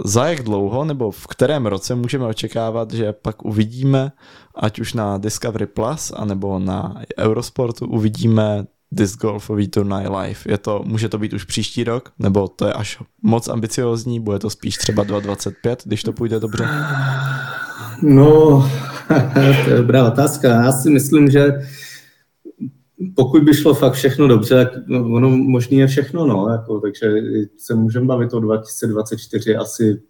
Za 0.04 0.26
jak 0.26 0.42
dlouho 0.42 0.84
nebo 0.84 1.10
v 1.10 1.26
kterém 1.26 1.66
roce 1.66 1.94
můžeme 1.94 2.26
očekávat, 2.26 2.92
že 2.92 3.12
pak 3.12 3.44
uvidíme, 3.44 4.12
ať 4.54 4.78
už 4.78 4.92
na 4.94 5.18
Discovery 5.18 5.66
Plus, 5.66 6.12
anebo 6.16 6.58
na 6.58 7.02
Eurosportu, 7.18 7.86
uvidíme 7.86 8.64
disc 8.92 9.16
golfový 9.16 9.68
turnaj 9.68 10.08
live. 10.08 10.40
Je 10.46 10.58
to, 10.58 10.82
může 10.84 11.08
to 11.08 11.18
být 11.18 11.32
už 11.32 11.44
příští 11.44 11.84
rok, 11.84 12.12
nebo 12.18 12.48
to 12.48 12.66
je 12.66 12.72
až 12.72 12.98
moc 13.22 13.48
ambiciozní, 13.48 14.20
bude 14.20 14.38
to 14.38 14.50
spíš 14.50 14.76
třeba 14.76 15.04
2025, 15.04 15.82
když 15.84 16.02
to 16.02 16.12
půjde 16.12 16.40
dobře? 16.40 16.68
No, 18.02 18.70
to 19.34 19.70
je 19.70 19.76
dobrá 19.76 20.06
otázka. 20.06 20.48
Já 20.48 20.72
si 20.72 20.90
myslím, 20.90 21.30
že 21.30 21.62
pokud 23.16 23.42
by 23.42 23.54
šlo 23.54 23.74
fakt 23.74 23.92
všechno 23.92 24.28
dobře, 24.28 24.70
tak 24.72 24.82
ono 24.90 25.30
možný 25.30 25.78
je 25.78 25.86
všechno, 25.86 26.26
no, 26.26 26.48
jako, 26.48 26.80
takže 26.80 27.14
se 27.56 27.74
můžeme 27.74 28.06
bavit 28.06 28.34
o 28.34 28.40
2024 28.40 29.56
asi 29.56 30.02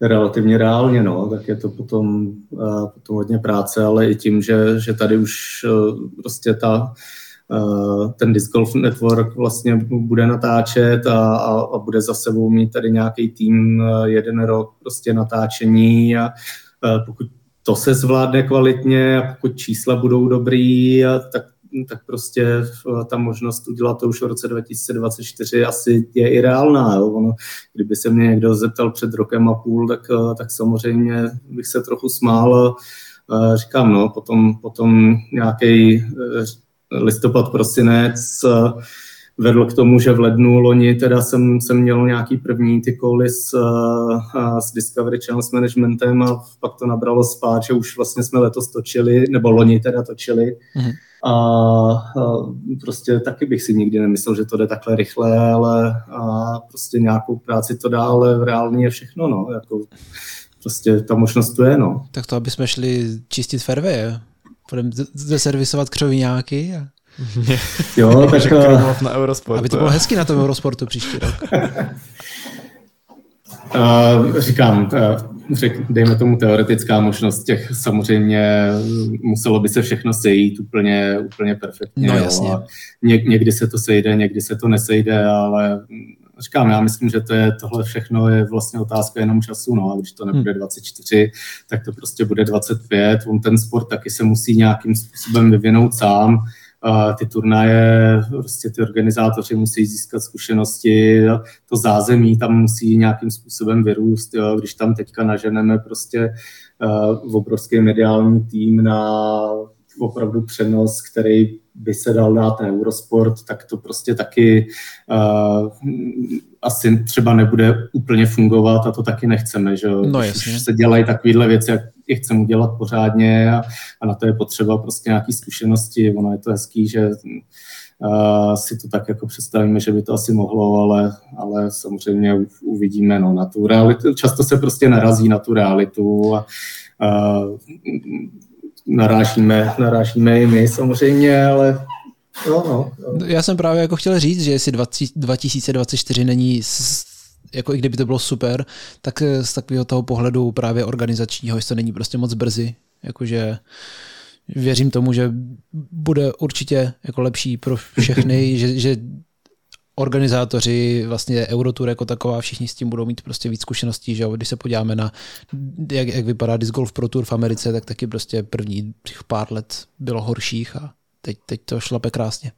relativně 0.00 0.58
reálně, 0.58 1.02
no, 1.02 1.28
tak 1.28 1.48
je 1.48 1.56
to 1.56 1.68
potom, 1.68 2.26
uh, 2.50 2.88
potom 2.88 3.16
hodně 3.16 3.38
práce, 3.38 3.84
ale 3.84 4.10
i 4.10 4.14
tím, 4.14 4.42
že, 4.42 4.80
že 4.80 4.94
tady 4.94 5.16
už 5.16 5.34
uh, 5.64 6.10
prostě 6.22 6.54
ta, 6.54 6.92
uh, 7.48 8.12
ten 8.12 8.32
Disc 8.32 8.52
Golf 8.52 8.74
Network 8.74 9.36
vlastně 9.36 9.86
bude 9.90 10.26
natáčet 10.26 11.06
a, 11.06 11.36
a, 11.36 11.60
a 11.60 11.78
bude 11.78 12.00
za 12.00 12.14
sebou 12.14 12.50
mít 12.50 12.72
tady 12.72 12.90
nějaký 12.90 13.28
tým 13.28 13.82
jeden 14.04 14.44
rok 14.44 14.74
prostě 14.80 15.12
natáčení 15.12 16.16
a 16.16 16.30
pokud 17.06 17.26
to 17.62 17.76
se 17.76 17.94
zvládne 17.94 18.42
kvalitně 18.42 19.18
a 19.18 19.34
pokud 19.34 19.56
čísla 19.56 19.96
budou 19.96 20.28
dobrý, 20.28 21.02
tak 21.32 21.44
tak 21.84 22.06
prostě 22.06 22.44
eh, 22.44 23.04
ta 23.04 23.16
možnost 23.16 23.68
udělat 23.68 24.00
to 24.00 24.08
už 24.08 24.22
v 24.22 24.26
roce 24.26 24.48
2024 24.48 25.64
asi 25.64 26.08
je 26.14 26.30
i 26.30 26.40
reálná. 26.40 26.94
Jo. 26.94 27.06
Ono, 27.06 27.34
kdyby 27.74 27.96
se 27.96 28.10
mě 28.10 28.26
někdo 28.26 28.54
zeptal 28.54 28.90
před 28.90 29.14
rokem 29.14 29.48
a 29.48 29.54
půl, 29.54 29.88
tak, 29.88 30.00
eh, 30.10 30.34
tak 30.38 30.50
samozřejmě 30.50 31.30
bych 31.48 31.66
se 31.66 31.80
trochu 31.80 32.08
smál. 32.08 32.76
Eh, 33.32 33.56
říkám, 33.56 33.92
no, 33.92 34.08
potom, 34.08 34.54
potom 34.54 35.16
nějaký 35.32 36.04
listopad, 36.90 37.50
prosinec 37.50 38.44
vedl 39.38 39.66
k 39.66 39.74
tomu, 39.74 40.00
že 40.00 40.12
v 40.12 40.20
lednu 40.20 40.58
loni 40.58 40.94
teda 40.94 41.22
jsem, 41.22 41.60
jsem 41.60 41.76
měl 41.76 42.06
nějaký 42.06 42.36
první 42.36 42.80
ty 42.80 42.96
koly 42.96 43.30
s, 43.30 43.50
s 44.60 44.72
Discovery 44.72 45.18
Channels 45.26 45.50
Managementem 45.50 46.22
a 46.22 46.44
pak 46.60 46.74
to 46.78 46.86
nabralo 46.86 47.24
spát, 47.24 47.62
že 47.62 47.72
už 47.72 47.96
vlastně 47.96 48.22
jsme 48.22 48.38
letos 48.38 48.72
točili, 48.72 49.24
nebo 49.30 49.50
loni 49.50 49.80
teda 49.80 50.02
točili. 50.02 50.56
Mm-hmm 50.76 50.92
a, 51.26 52.12
prostě 52.80 53.20
taky 53.20 53.46
bych 53.46 53.62
si 53.62 53.74
nikdy 53.74 53.98
nemyslel, 53.98 54.36
že 54.36 54.44
to 54.44 54.56
jde 54.56 54.66
takhle 54.66 54.96
rychle, 54.96 55.38
ale 55.38 56.02
a 56.08 56.52
prostě 56.68 56.98
nějakou 56.98 57.36
práci 57.36 57.76
to 57.76 57.88
dá, 57.88 58.02
ale 58.02 58.44
reálně 58.44 58.84
je 58.86 58.90
všechno, 58.90 59.28
no, 59.28 59.46
jako 59.54 59.80
prostě 60.62 61.00
ta 61.00 61.14
možnost 61.14 61.54
tu 61.54 61.62
je, 61.62 61.78
no. 61.78 62.06
Tak 62.10 62.26
to, 62.26 62.36
aby 62.36 62.50
jsme 62.50 62.66
šli 62.66 63.08
čistit 63.28 63.58
fairway, 63.58 64.14
budeme 64.70 64.90
zeservisovat 65.14 65.90
křovináky 65.90 66.74
a... 66.76 66.86
jo, 67.96 68.30
tak... 68.30 69.02
na 69.02 69.12
Eurosport. 69.12 69.58
Aby 69.58 69.68
to 69.68 69.76
bylo 69.76 69.90
hezky 69.90 70.16
na 70.16 70.24
tom 70.24 70.40
Eurosportu 70.40 70.86
příští 70.86 71.18
rok. 71.18 71.34
Uh, 73.74 74.38
říkám, 74.38 74.88
řek, 75.52 75.92
dejme 75.92 76.16
tomu 76.16 76.36
teoretická 76.36 77.00
možnost 77.00 77.44
těch 77.44 77.68
samozřejmě 77.74 78.68
muselo 79.22 79.60
by 79.60 79.68
se 79.68 79.82
všechno 79.82 80.12
sejít 80.12 80.60
úplně, 80.60 81.18
úplně 81.18 81.54
perfektně. 81.54 82.08
No 82.08 82.16
jasně. 82.16 82.48
Jo. 82.48 82.62
Ně, 83.02 83.16
někdy 83.16 83.52
se 83.52 83.66
to 83.66 83.78
sejde, 83.78 84.16
někdy 84.16 84.40
se 84.40 84.56
to 84.56 84.68
nesejde, 84.68 85.24
ale 85.24 85.80
říkám, 86.38 86.70
já 86.70 86.80
myslím, 86.80 87.08
že 87.08 87.20
to 87.20 87.34
je, 87.34 87.52
tohle 87.60 87.84
všechno 87.84 88.28
je 88.28 88.44
vlastně 88.44 88.80
otázka 88.80 89.20
jenom 89.20 89.42
času, 89.42 89.74
no 89.74 89.92
a 89.92 89.96
když 89.96 90.12
to 90.12 90.24
nebude 90.24 90.54
24, 90.54 91.16
hmm. 91.16 91.30
tak 91.68 91.84
to 91.84 91.92
prostě 91.92 92.24
bude 92.24 92.44
25, 92.44 93.20
on 93.26 93.40
ten 93.40 93.58
sport 93.58 93.88
taky 93.88 94.10
se 94.10 94.24
musí 94.24 94.56
nějakým 94.56 94.94
způsobem 94.94 95.50
vyvinout 95.50 95.94
sám, 95.94 96.38
ty 97.18 97.26
turnaje, 97.26 98.20
prostě 98.30 98.70
ty 98.70 98.82
organizátoři 98.82 99.54
musí 99.54 99.86
získat 99.86 100.20
zkušenosti, 100.20 101.26
to 101.68 101.76
zázemí 101.76 102.38
tam 102.38 102.56
musí 102.56 102.98
nějakým 102.98 103.30
způsobem 103.30 103.84
vyrůst, 103.84 104.34
jo. 104.34 104.56
když 104.58 104.74
tam 104.74 104.94
teďka 104.94 105.24
naženeme 105.24 105.78
prostě 105.78 106.34
uh, 106.84 107.36
obrovský 107.36 107.80
mediální 107.80 108.44
tým 108.46 108.82
na 108.84 109.40
opravdu 109.98 110.42
přenos, 110.42 111.02
který 111.02 111.58
by 111.74 111.94
se 111.94 112.12
dal 112.12 112.34
dát 112.34 112.60
na 112.60 112.68
Eurosport, 112.68 113.44
tak 113.44 113.64
to 113.64 113.76
prostě 113.76 114.14
taky 114.14 114.66
uh, 115.10 115.68
asi 116.66 117.04
třeba 117.04 117.34
nebude 117.34 117.88
úplně 117.92 118.26
fungovat 118.26 118.86
a 118.86 118.92
to 118.92 119.02
taky 119.02 119.26
nechceme, 119.26 119.76
že 119.76 119.88
no, 119.88 120.22
jasně. 120.22 120.56
Už 120.56 120.62
se 120.62 120.72
dělají 120.72 121.04
takovéhle 121.04 121.48
věci, 121.48 121.70
jak 121.70 121.80
je 122.06 122.16
chceme 122.16 122.40
udělat 122.40 122.70
pořádně 122.78 123.52
a, 123.52 123.62
a 124.00 124.06
na 124.06 124.14
to 124.14 124.26
je 124.26 124.32
potřeba 124.32 124.78
prostě 124.78 125.10
nějaký 125.10 125.32
zkušenosti. 125.32 126.14
Ono 126.16 126.32
je 126.32 126.38
to 126.38 126.50
hezký, 126.50 126.88
že 126.88 127.10
uh, 127.98 128.54
si 128.54 128.78
to 128.78 128.88
tak 128.88 129.08
jako 129.08 129.26
představíme, 129.26 129.80
že 129.80 129.92
by 129.92 130.02
to 130.02 130.12
asi 130.12 130.32
mohlo, 130.32 130.80
ale, 130.80 131.12
ale 131.36 131.70
samozřejmě 131.70 132.34
uvidíme 132.62 133.18
no, 133.18 133.32
na 133.32 133.46
tu 133.46 133.66
realitu. 133.66 134.14
Často 134.14 134.44
se 134.44 134.56
prostě 134.56 134.88
narazí 134.88 135.28
na 135.28 135.38
tu 135.38 135.54
realitu 135.54 136.34
a 136.36 136.46
uh, 137.02 137.58
narážíme, 138.86 139.72
narážíme 139.78 140.40
i 140.40 140.46
my 140.46 140.68
samozřejmě, 140.68 141.46
ale 141.46 141.86
No, 142.48 142.64
no, 142.66 142.92
no. 143.18 143.26
Já 143.26 143.42
jsem 143.42 143.56
právě 143.56 143.82
jako 143.82 143.96
chtěl 143.96 144.20
říct, 144.20 144.42
že 144.42 144.52
jestli 144.52 144.72
20, 144.72 145.10
2024 145.16 146.24
není 146.24 146.60
jako 147.54 147.74
i 147.74 147.78
kdyby 147.78 147.96
to 147.96 148.06
bylo 148.06 148.18
super, 148.18 148.66
tak 149.02 149.22
z 149.42 149.52
takového 149.52 149.84
toho 149.84 150.02
pohledu 150.02 150.52
právě 150.52 150.84
organizačního, 150.84 151.58
jestli 151.58 151.68
to 151.68 151.74
není 151.74 151.92
prostě 151.92 152.18
moc 152.18 152.34
brzy, 152.34 152.74
jakože 153.02 153.58
věřím 154.48 154.90
tomu, 154.90 155.12
že 155.12 155.32
bude 155.92 156.32
určitě 156.32 156.92
jako 157.04 157.22
lepší 157.22 157.56
pro 157.56 157.76
všechny, 157.76 158.58
že, 158.58 158.78
že 158.80 158.96
organizátoři, 159.94 161.04
vlastně 161.06 161.46
Eurotour 161.46 161.88
jako 161.88 162.04
taková, 162.04 162.40
všichni 162.40 162.68
s 162.68 162.74
tím 162.74 162.88
budou 162.88 163.06
mít 163.06 163.20
prostě 163.20 163.48
víc 163.48 163.60
zkušeností, 163.60 164.14
že 164.14 164.26
když 164.34 164.48
se 164.48 164.56
podíváme 164.56 164.96
na, 164.96 165.12
jak, 165.92 166.08
jak 166.08 166.24
vypadá 166.24 166.56
Disc 166.56 166.72
Golf 166.72 166.92
Pro 166.92 167.08
Tour 167.08 167.24
v 167.24 167.32
Americe, 167.32 167.72
tak 167.72 167.84
taky 167.84 168.06
prostě 168.06 168.42
první 168.42 168.94
pár 169.26 169.52
let 169.52 169.86
bylo 169.98 170.22
horších 170.22 170.76
a 170.76 170.94
teď, 171.26 171.38
teď 171.46 171.60
to 171.64 171.80
šlape 171.80 172.10
krásně. 172.10 172.52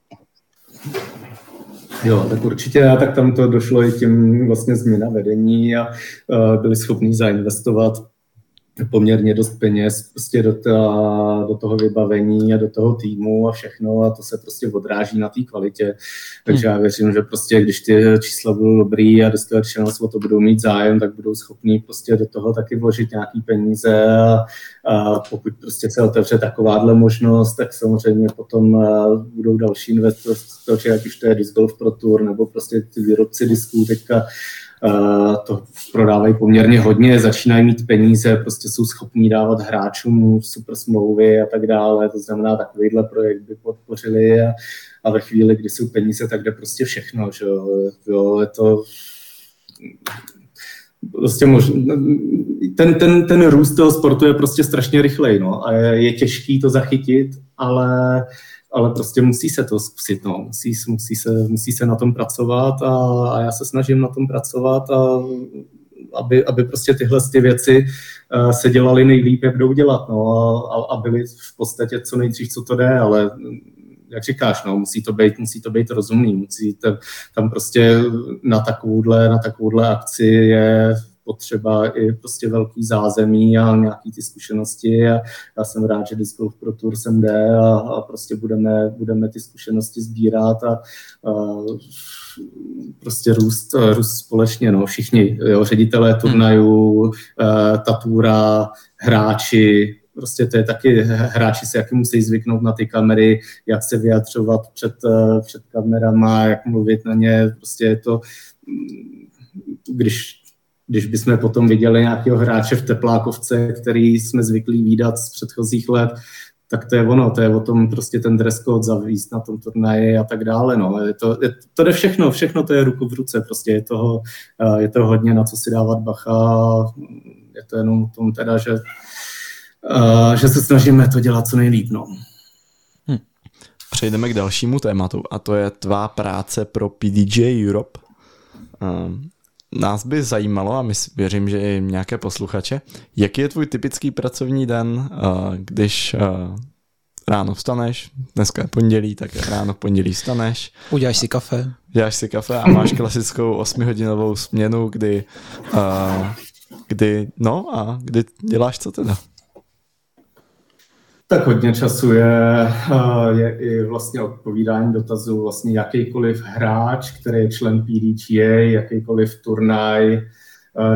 Jo, 2.05 2.27
tak 2.31 2.45
určitě, 2.45 2.89
a 2.89 2.97
tak 2.97 3.15
tam 3.15 3.33
to 3.33 3.47
došlo 3.47 3.83
i 3.83 3.93
tím 3.93 4.47
vlastně 4.47 4.77
změna 4.77 5.09
vedení 5.09 5.77
a 5.77 5.87
uh, 5.87 6.63
byli 6.63 6.77
schopni 6.77 7.15
zainvestovat 7.15 7.93
poměrně 8.85 9.35
dost 9.35 9.59
peněz 9.59 10.03
prostě 10.13 10.43
do, 10.43 10.53
ta, 10.53 10.71
do 11.49 11.57
toho 11.57 11.77
vybavení 11.77 12.55
a 12.55 12.57
do 12.57 12.71
toho 12.71 12.95
týmu 12.95 13.49
a 13.49 13.53
všechno 13.53 14.03
a 14.03 14.11
to 14.11 14.23
se 14.23 14.39
prostě 14.39 14.69
odráží 14.69 15.19
na 15.19 15.29
té 15.29 15.43
kvalitě. 15.43 15.95
Takže 16.47 16.69
hmm. 16.69 16.77
já 16.77 16.81
věřím, 16.81 17.13
že 17.13 17.23
prostě 17.23 17.61
když 17.61 17.81
ty 17.81 18.05
čísla 18.23 18.53
budou 18.53 18.79
dobrý 18.79 19.25
a 19.25 19.29
Discovery 19.29 19.69
Channels 19.75 20.01
o 20.01 20.09
to 20.09 20.19
budou 20.19 20.41
mít 20.41 20.61
zájem, 20.61 21.01
tak 21.01 21.15
budou 21.15 21.35
schopní 21.35 21.79
prostě 21.79 22.17
do 22.17 22.27
toho 22.27 22.53
taky 22.53 22.77
vložit 22.77 23.11
nějaký 23.11 23.41
peníze 23.41 24.07
a, 24.07 24.45
a 24.85 25.21
pokud 25.31 25.53
prostě 25.61 25.91
se 25.91 26.03
otevře 26.03 26.39
takováhle 26.39 26.95
možnost, 26.95 27.57
tak 27.57 27.73
samozřejmě 27.73 28.27
potom 28.37 28.87
budou 29.35 29.57
další 29.57 29.93
investoři, 29.93 30.91
ať 30.91 31.07
už 31.07 31.17
to 31.17 31.27
je 31.27 31.35
Disc 31.35 31.55
Golf 31.55 31.79
Pro 31.79 31.91
Tour 31.91 32.23
nebo 32.23 32.47
prostě 32.47 32.81
ty 32.81 33.01
výrobci 33.01 33.49
disků 33.49 33.85
teďka 33.85 34.27
to 35.47 35.65
prodávají 35.93 36.35
poměrně 36.35 36.81
hodně, 36.81 37.21
začínají 37.21 37.65
mít 37.65 37.87
peníze, 37.87 38.37
prostě 38.37 38.69
jsou 38.69 38.85
schopní 38.85 39.29
dávat 39.29 39.61
hráčům 39.61 40.43
super 40.43 40.75
smlouvy 40.75 41.41
a 41.41 41.47
tak 41.47 41.67
dále, 41.67 42.09
to 42.09 42.19
znamená 42.19 42.57
takovýhle 42.57 43.03
projekt 43.03 43.43
by 43.43 43.55
podpořili 43.55 44.41
a, 44.41 44.53
a 45.05 45.11
ve 45.11 45.21
chvíli, 45.21 45.57
kdy 45.57 45.69
jsou 45.69 45.89
peníze, 45.89 46.29
tak 46.29 46.43
jde 46.43 46.53
prostě 46.53 46.85
všechno, 46.85 47.31
že 47.33 47.45
jo, 48.07 48.41
je 48.41 48.47
to 48.47 48.83
prostě 51.13 51.47
možná, 51.47 51.95
ten, 52.77 52.95
ten, 52.95 53.27
ten 53.27 53.47
růst 53.47 53.75
toho 53.75 53.91
sportu 53.91 54.27
je 54.27 54.35
prostě 54.35 54.65
strašně 54.65 55.03
rychlej, 55.03 55.39
no, 55.39 55.67
a 55.67 55.73
je, 55.73 56.05
je 56.05 56.13
těžký 56.13 56.61
to 56.61 56.71
zachytit, 56.71 57.31
ale 57.57 58.25
ale 58.73 58.91
prostě 58.91 59.23
musí 59.23 59.49
se 59.49 59.65
to 59.65 59.79
zkusit, 59.79 60.25
no. 60.25 60.39
musí, 60.39 60.73
musí, 60.89 61.17
se, 61.17 61.31
musí 61.49 61.73
se 61.73 61.87
na 61.87 61.97
tom 61.97 62.15
pracovat 62.15 62.83
a, 62.83 62.97
a 63.31 63.41
já 63.41 63.53
se 63.53 63.65
snažím 63.65 64.01
na 64.01 64.09
tom 64.09 64.27
pracovat 64.27 64.91
a 64.91 65.23
aby, 66.15 66.45
aby 66.45 66.65
prostě 66.65 66.95
tyhle 66.95 67.21
ty 67.33 67.41
věci 67.41 67.87
uh, 68.35 68.51
se 68.51 68.71
dělaly 68.71 69.05
nejlíp, 69.05 69.45
jak 69.45 69.59
jdou 69.59 69.73
dělat, 69.73 70.09
no, 70.09 70.27
a, 70.73 70.95
a 70.95 71.01
byly 71.01 71.25
v 71.27 71.57
podstatě 71.57 72.01
co 72.01 72.17
nejdřív, 72.17 72.49
co 72.49 72.63
to 72.63 72.77
jde, 72.77 72.99
ale 72.99 73.31
jak 74.11 74.23
říkáš, 74.23 74.65
no, 74.65 74.79
musí 74.79 75.03
to 75.03 75.13
být, 75.13 75.39
musí 75.39 75.61
to 75.61 75.71
být 75.71 75.91
rozumný, 75.91 76.37
musí 76.37 76.75
to, 76.75 76.99
tam 77.35 77.51
prostě 77.51 78.01
na 78.43 78.61
takovouhle, 78.61 79.29
na 79.29 79.39
takovouhle 79.39 79.89
akci 79.89 80.25
je 80.25 80.95
potřeba 81.29 81.87
i 81.87 82.13
prostě 82.13 82.49
velký 82.49 82.85
zázemí 82.85 83.59
a 83.59 83.77
nějaký 83.77 84.13
ty 84.13 84.23
zkušenosti 84.23 85.09
a 85.09 85.21
já 85.59 85.65
jsem 85.65 85.85
rád, 85.85 86.07
že 86.07 86.17
Disc 86.17 86.37
Golf 86.37 86.55
Pro 86.55 86.73
Tour 86.73 86.97
sem 86.97 87.21
jde 87.21 87.57
a, 87.57 87.79
a 87.79 88.01
prostě 88.01 88.37
budeme, 88.37 88.95
budeme 88.99 89.29
ty 89.29 89.41
zkušenosti 89.41 90.03
sbírat 90.03 90.65
a, 90.65 90.73
a 90.73 90.83
prostě 92.99 93.35
růst, 93.35 93.75
růst 93.93 94.17
společně, 94.19 94.73
no, 94.73 94.87
všichni, 94.87 95.39
jo, 95.45 95.65
ředitelé 95.65 96.15
turnajů, 96.15 97.03
hmm. 97.03 97.13
tatura, 97.87 98.69
hráči, 98.97 99.97
prostě 100.15 100.47
to 100.47 100.57
je 100.57 100.65
taky, 100.65 101.03
hráči 101.03 101.67
se 101.67 101.79
jaký 101.79 101.97
musí 101.97 102.23
zvyknout 102.23 102.63
na 102.63 102.73
ty 102.73 102.87
kamery, 102.87 103.41
jak 103.67 103.83
se 103.83 103.99
vyjadřovat 103.99 104.61
před, 104.75 104.95
před 105.47 105.63
kamerama, 105.69 106.45
jak 106.45 106.67
mluvit 106.67 107.05
na 107.05 107.15
ně, 107.15 107.55
prostě 107.59 107.85
je 107.85 107.97
to, 107.97 108.21
když 109.93 110.48
když 110.89 111.07
bychom 111.07 111.39
potom 111.39 111.69
viděli 111.69 112.01
nějakého 112.01 112.39
hráče 112.39 112.77
v 112.77 112.87
teplákovce, 112.87 113.73
který 113.73 114.15
jsme 114.15 114.43
zvyklí 114.43 114.83
výdat 114.83 115.19
z 115.19 115.33
předchozích 115.33 115.89
let, 115.89 116.11
tak 116.71 116.85
to 116.85 116.97
je 116.97 117.07
ono, 117.07 117.31
to 117.31 117.41
je 117.41 117.57
o 117.57 117.61
tom 117.61 117.91
prostě 117.91 118.21
ten 118.21 118.37
dress 118.37 118.61
code 118.61 118.83
zavíst 118.83 119.33
na 119.33 119.41
tom 119.41 119.59
turnaji 119.59 120.19
a 120.19 120.25
tak 120.25 120.45
dále. 120.45 120.77
No. 120.77 121.07
Je 121.07 121.15
to, 121.15 121.39
je, 121.43 121.55
to 121.75 121.85
jde 121.85 121.93
všechno, 121.93 122.31
všechno 122.31 122.63
to 122.63 122.75
je 122.75 122.85
ruku 122.85 123.09
v 123.09 123.13
ruce, 123.13 123.41
prostě 123.41 123.71
je 123.71 123.83
toho, 123.83 124.23
eh, 124.61 124.83
je 124.83 124.89
to 124.89 125.07
hodně 125.07 125.35
na 125.35 125.45
co 125.45 125.57
si 125.57 125.71
dávat 125.71 125.99
bacha, 125.99 126.85
je 127.57 127.65
to 127.65 127.77
jenom 127.77 128.05
o 128.05 128.11
tom 128.17 128.33
teda, 128.33 128.59
že, 128.59 128.73
uh, 128.73 130.33
že 130.35 130.49
se 130.49 130.63
snažíme 130.63 131.09
to 131.09 131.21
dělat 131.21 131.47
co 131.47 131.57
nejlíp. 131.57 131.91
No. 131.91 132.07
Hm. 133.11 133.19
Přejdeme 133.91 134.29
k 134.29 134.35
dalšímu 134.35 134.79
tématu 134.79 135.23
a 135.31 135.39
to 135.39 135.55
je 135.55 135.71
tvá 135.71 136.09
práce 136.09 136.65
pro 136.65 136.89
PDJ 136.89 137.69
Europe. 137.69 138.01
Um, 138.81 139.31
nás 139.75 140.07
by 140.07 140.23
zajímalo, 140.23 140.73
a 140.73 140.83
my 140.83 140.95
věřím, 141.17 141.49
že 141.49 141.61
i 141.61 141.81
nějaké 141.81 142.19
posluchače, 142.19 142.81
jaký 143.17 143.41
je 143.41 143.49
tvůj 143.49 143.67
typický 143.67 144.11
pracovní 144.11 144.67
den, 144.67 145.09
eh, 145.13 145.19
když 145.57 146.15
eh, 146.15 146.19
ráno 147.29 147.55
vstaneš, 147.55 148.11
dneska 148.35 148.63
je 148.63 148.69
pondělí, 148.69 149.15
tak 149.15 149.37
ráno 149.37 149.75
v 149.75 149.77
pondělí 149.77 150.13
vstaneš. 150.13 150.73
Uděláš 150.91 151.19
si 151.19 151.29
kafe. 151.29 151.73
Uděláš 151.89 152.15
si 152.15 152.29
kafe 152.29 152.61
a 152.61 152.69
máš 152.71 152.93
klasickou 152.93 153.55
osmihodinovou 153.55 154.37
směnu, 154.37 154.89
kdy, 154.89 155.25
uh, 155.75 156.27
kdy, 156.89 157.29
no 157.37 157.77
a 157.77 157.99
kdy 158.03 158.25
děláš 158.51 158.79
co 158.79 158.93
teda? 158.93 159.19
Tak 161.31 161.47
hodně 161.47 161.73
času 161.75 162.13
je, 162.13 162.73
je 163.39 163.59
i 163.59 163.85
vlastně 163.85 164.23
odpovídání 164.23 164.93
dotazů 164.93 165.43
vlastně 165.43 165.79
jakýkoliv 165.79 166.43
hráč, 166.43 167.11
který 167.21 167.39
je 167.39 167.51
člen 167.51 167.83
PDGA, 167.83 168.61
jakýkoliv 168.61 169.43
turnaj, 169.43 170.23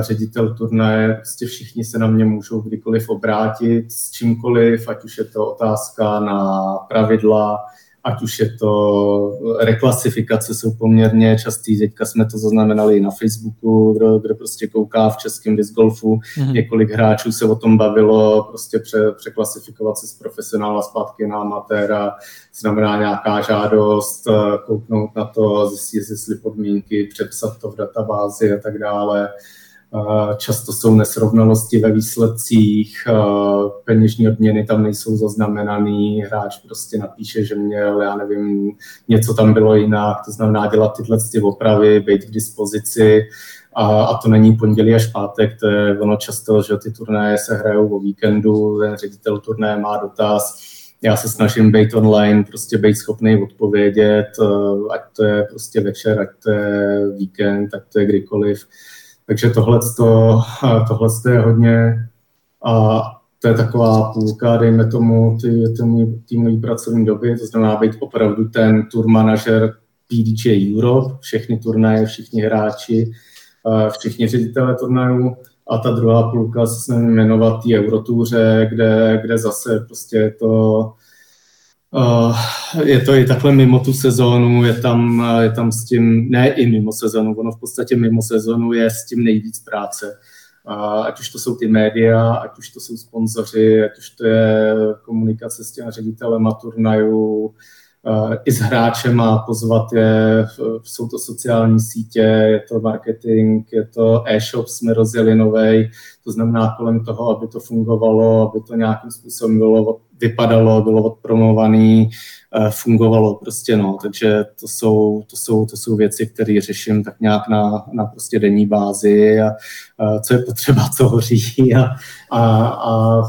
ředitel 0.01 0.55
turnaje, 0.55 1.15
prostě 1.15 1.47
všichni 1.47 1.85
se 1.85 1.99
na 1.99 2.07
mě 2.07 2.25
můžou 2.25 2.61
kdykoliv 2.61 3.09
obrátit 3.09 3.93
s 3.93 4.11
čímkoliv, 4.11 4.89
ať 4.89 5.05
už 5.05 5.19
je 5.19 5.25
to 5.25 5.53
otázka 5.53 6.21
na 6.21 6.75
pravidla, 6.89 7.59
ať 8.05 8.23
už 8.23 8.39
je 8.39 8.51
to 8.51 9.39
reklasifikace, 9.61 10.55
jsou 10.55 10.73
poměrně 10.73 11.39
častý. 11.39 11.79
Teďka 11.79 12.05
jsme 12.05 12.25
to 12.25 12.39
zaznamenali 12.39 12.97
i 12.97 13.01
na 13.01 13.11
Facebooku, 13.11 13.93
kdo, 13.93 14.19
kdo 14.19 14.35
prostě 14.35 14.67
kouká 14.67 15.11
v 15.11 15.17
českém 15.17 15.57
disc 15.57 15.75
golfu. 15.75 16.17
Mm-hmm. 16.17 16.53
Několik 16.53 16.91
hráčů 16.91 17.33
se 17.33 17.45
o 17.45 17.57
tom 17.57 17.79
bavilo, 17.79 18.45
prostě 18.45 18.79
pře, 18.79 19.13
překlasifikovat 19.17 19.99
se 19.99 20.07
z 20.07 20.15
profesionála 20.15 20.83
zpátky 20.83 21.27
na 21.27 21.37
amatéra, 21.41 22.15
znamená 22.61 22.99
nějaká 22.99 23.41
žádost, 23.41 24.29
kouknout 24.67 25.11
na 25.17 25.25
to, 25.25 25.69
zjistit, 25.69 26.11
jestli 26.11 26.35
podmínky, 26.35 27.09
přepsat 27.13 27.59
to 27.59 27.71
v 27.71 27.77
databázi 27.77 28.53
a 28.53 28.61
tak 28.63 28.79
dále. 28.79 29.29
Často 30.37 30.73
jsou 30.73 30.95
nesrovnalosti 30.95 31.79
ve 31.79 31.93
výsledcích, 31.93 32.97
peněžní 33.85 34.29
odměny 34.29 34.65
tam 34.65 34.83
nejsou 34.83 35.17
zaznamenaný, 35.17 36.23
hráč 36.23 36.59
prostě 36.59 36.99
napíše, 36.99 37.45
že 37.45 37.55
měl, 37.55 38.03
já 38.03 38.17
nevím, 38.17 38.73
něco 39.09 39.35
tam 39.35 39.55
bylo 39.55 39.75
jinak, 39.75 40.17
to 40.25 40.33
znamená 40.33 40.67
dělat 40.67 40.97
tyhle 40.97 41.19
ty 41.33 41.41
opravy, 41.41 42.01
být 42.01 42.25
k 42.25 42.31
dispozici 42.31 43.23
a, 43.75 44.05
a 44.05 44.19
to 44.19 44.29
není 44.29 44.57
pondělí 44.57 44.95
až 44.95 45.07
pátek, 45.07 45.61
to 45.61 45.69
je 45.69 46.01
ono 46.01 46.17
často, 46.17 46.63
že 46.63 46.77
ty 46.77 46.91
turnaje 46.91 47.39
se 47.39 47.57
hrajou 47.57 47.97
o 47.97 48.01
víkendu, 48.01 48.81
ten 48.81 48.97
ředitel 48.97 49.39
turnaje 49.39 49.77
má 49.77 49.97
dotaz, 49.97 50.59
já 51.03 51.17
se 51.17 51.29
snažím 51.29 51.73
být 51.73 51.95
online, 51.95 52.45
prostě 52.45 52.79
být 52.79 52.95
schopný 52.95 53.43
odpovědět, 53.43 54.29
ať 54.91 55.01
to 55.17 55.25
je 55.25 55.43
prostě 55.51 55.81
večer, 55.81 56.21
ať 56.21 56.29
to 56.43 56.51
je 56.51 57.09
víkend, 57.19 57.75
ať 57.75 57.83
to 57.93 57.99
je 58.01 58.07
kdykoliv. 58.07 58.67
Takže 59.27 59.51
tohle 59.51 59.81
tohle 60.89 61.09
je 61.31 61.41
hodně 61.41 62.09
a 62.65 63.03
to 63.39 63.49
je 63.49 63.55
taková 63.55 64.13
půlka, 64.13 64.57
dejme 64.57 64.87
tomu, 64.87 65.39
ty, 65.41 65.65
ty 66.29 66.37
mojí 66.37 66.61
pracovní 66.61 67.05
doby, 67.05 67.39
to 67.39 67.47
znamená 67.47 67.77
být 67.77 67.93
opravdu 68.01 68.49
ten 68.49 68.87
tour 68.93 69.09
manažer 69.09 69.75
PDJ 70.09 70.75
Europe, 70.77 71.15
všechny 71.21 71.59
turnaje, 71.59 72.07
všichni 72.07 72.43
hráči, 72.43 73.13
všichni 73.99 74.29
ředitele 74.29 74.75
turnajů 74.75 75.37
a 75.69 75.79
ta 75.79 75.91
druhá 75.91 76.31
půlka 76.31 76.67
se 76.67 76.95
jmenovat 76.95 77.63
ty 77.63 77.79
Eurotouře, 77.79 78.69
kde, 78.71 79.21
kde 79.25 79.39
zase 79.39 79.85
prostě 79.87 80.35
to 80.39 80.93
je 82.85 83.01
to 83.01 83.15
i 83.15 83.27
takhle 83.27 83.53
mimo 83.53 83.79
tu 83.79 83.93
sezónu, 83.93 84.65
je 84.65 84.75
tam, 84.75 85.25
je 85.41 85.51
tam 85.51 85.73
s 85.73 85.85
tím, 85.85 86.31
ne 86.31 86.49
i 86.49 86.67
mimo 86.67 86.93
sezónu, 86.93 87.35
ono 87.35 87.53
v 87.53 87.61
podstatě 87.61 87.97
mimo 87.97 88.23
sezónu 88.23 88.73
je 88.73 88.91
s 88.91 89.07
tím 89.07 89.25
nejvíc 89.25 89.61
práce. 89.61 90.19
Uh, 90.69 91.07
ať 91.07 91.21
už 91.21 91.29
to 91.29 91.39
jsou 91.39 91.55
ty 91.55 91.69
média, 91.69 92.35
ať 92.35 92.59
už 92.59 92.71
to 92.71 92.81
jsou 92.81 92.97
sponzoři, 92.97 93.85
ať 93.85 93.99
už 93.99 94.11
to 94.11 94.27
je 94.27 94.75
komunikace 95.05 95.65
s 95.65 95.73
těmi 95.73 95.91
ředitelem 95.91 96.49
turnajů, 96.61 97.55
i 98.45 98.53
s 98.53 98.59
hráčem 98.59 99.21
a 99.21 99.39
pozvat 99.39 99.93
je, 99.93 100.47
jsou 100.83 101.09
to 101.09 101.19
sociální 101.19 101.81
sítě, 101.81 102.21
je 102.21 102.61
to 102.69 102.81
marketing, 102.81 103.67
je 103.73 103.87
to 103.87 104.25
e-shop, 104.27 104.69
jsme 104.69 104.95
rozjeli 104.95 105.35
novej, 105.35 105.91
to 106.25 106.33
znamená 106.33 106.75
kolem 106.79 107.05
toho, 107.05 107.37
aby 107.37 107.49
to 107.49 107.61
fungovalo, 107.61 108.51
aby 108.51 108.61
to 108.61 108.75
nějakým 108.75 109.11
způsobem 109.11 109.59
bylo 109.59 110.01
vypadalo, 110.21 110.83
bylo 110.83 111.03
odpromovaný, 111.03 112.11
eh, 112.57 112.71
fungovalo 112.71 113.35
prostě, 113.35 113.77
no, 113.77 113.99
takže 114.03 114.45
to 114.61 114.69
jsou, 114.69 115.23
to 115.31 115.37
jsou, 115.37 115.67
to 115.67 115.77
jsou 115.77 115.97
věci, 115.97 116.27
které 116.27 116.61
řeším 116.61 117.05
tak 117.05 117.21
nějak 117.21 117.49
na, 117.49 117.85
na 117.93 118.05
prostě 118.05 118.39
denní 118.39 118.67
bázi 118.67 119.41
a, 119.41 119.51
a 119.99 120.21
co 120.21 120.35
je 120.35 120.43
potřeba, 120.43 120.89
co 120.97 121.09
hoří 121.09 121.75
a, 121.75 121.85
a, 122.31 122.67
a 122.67 123.23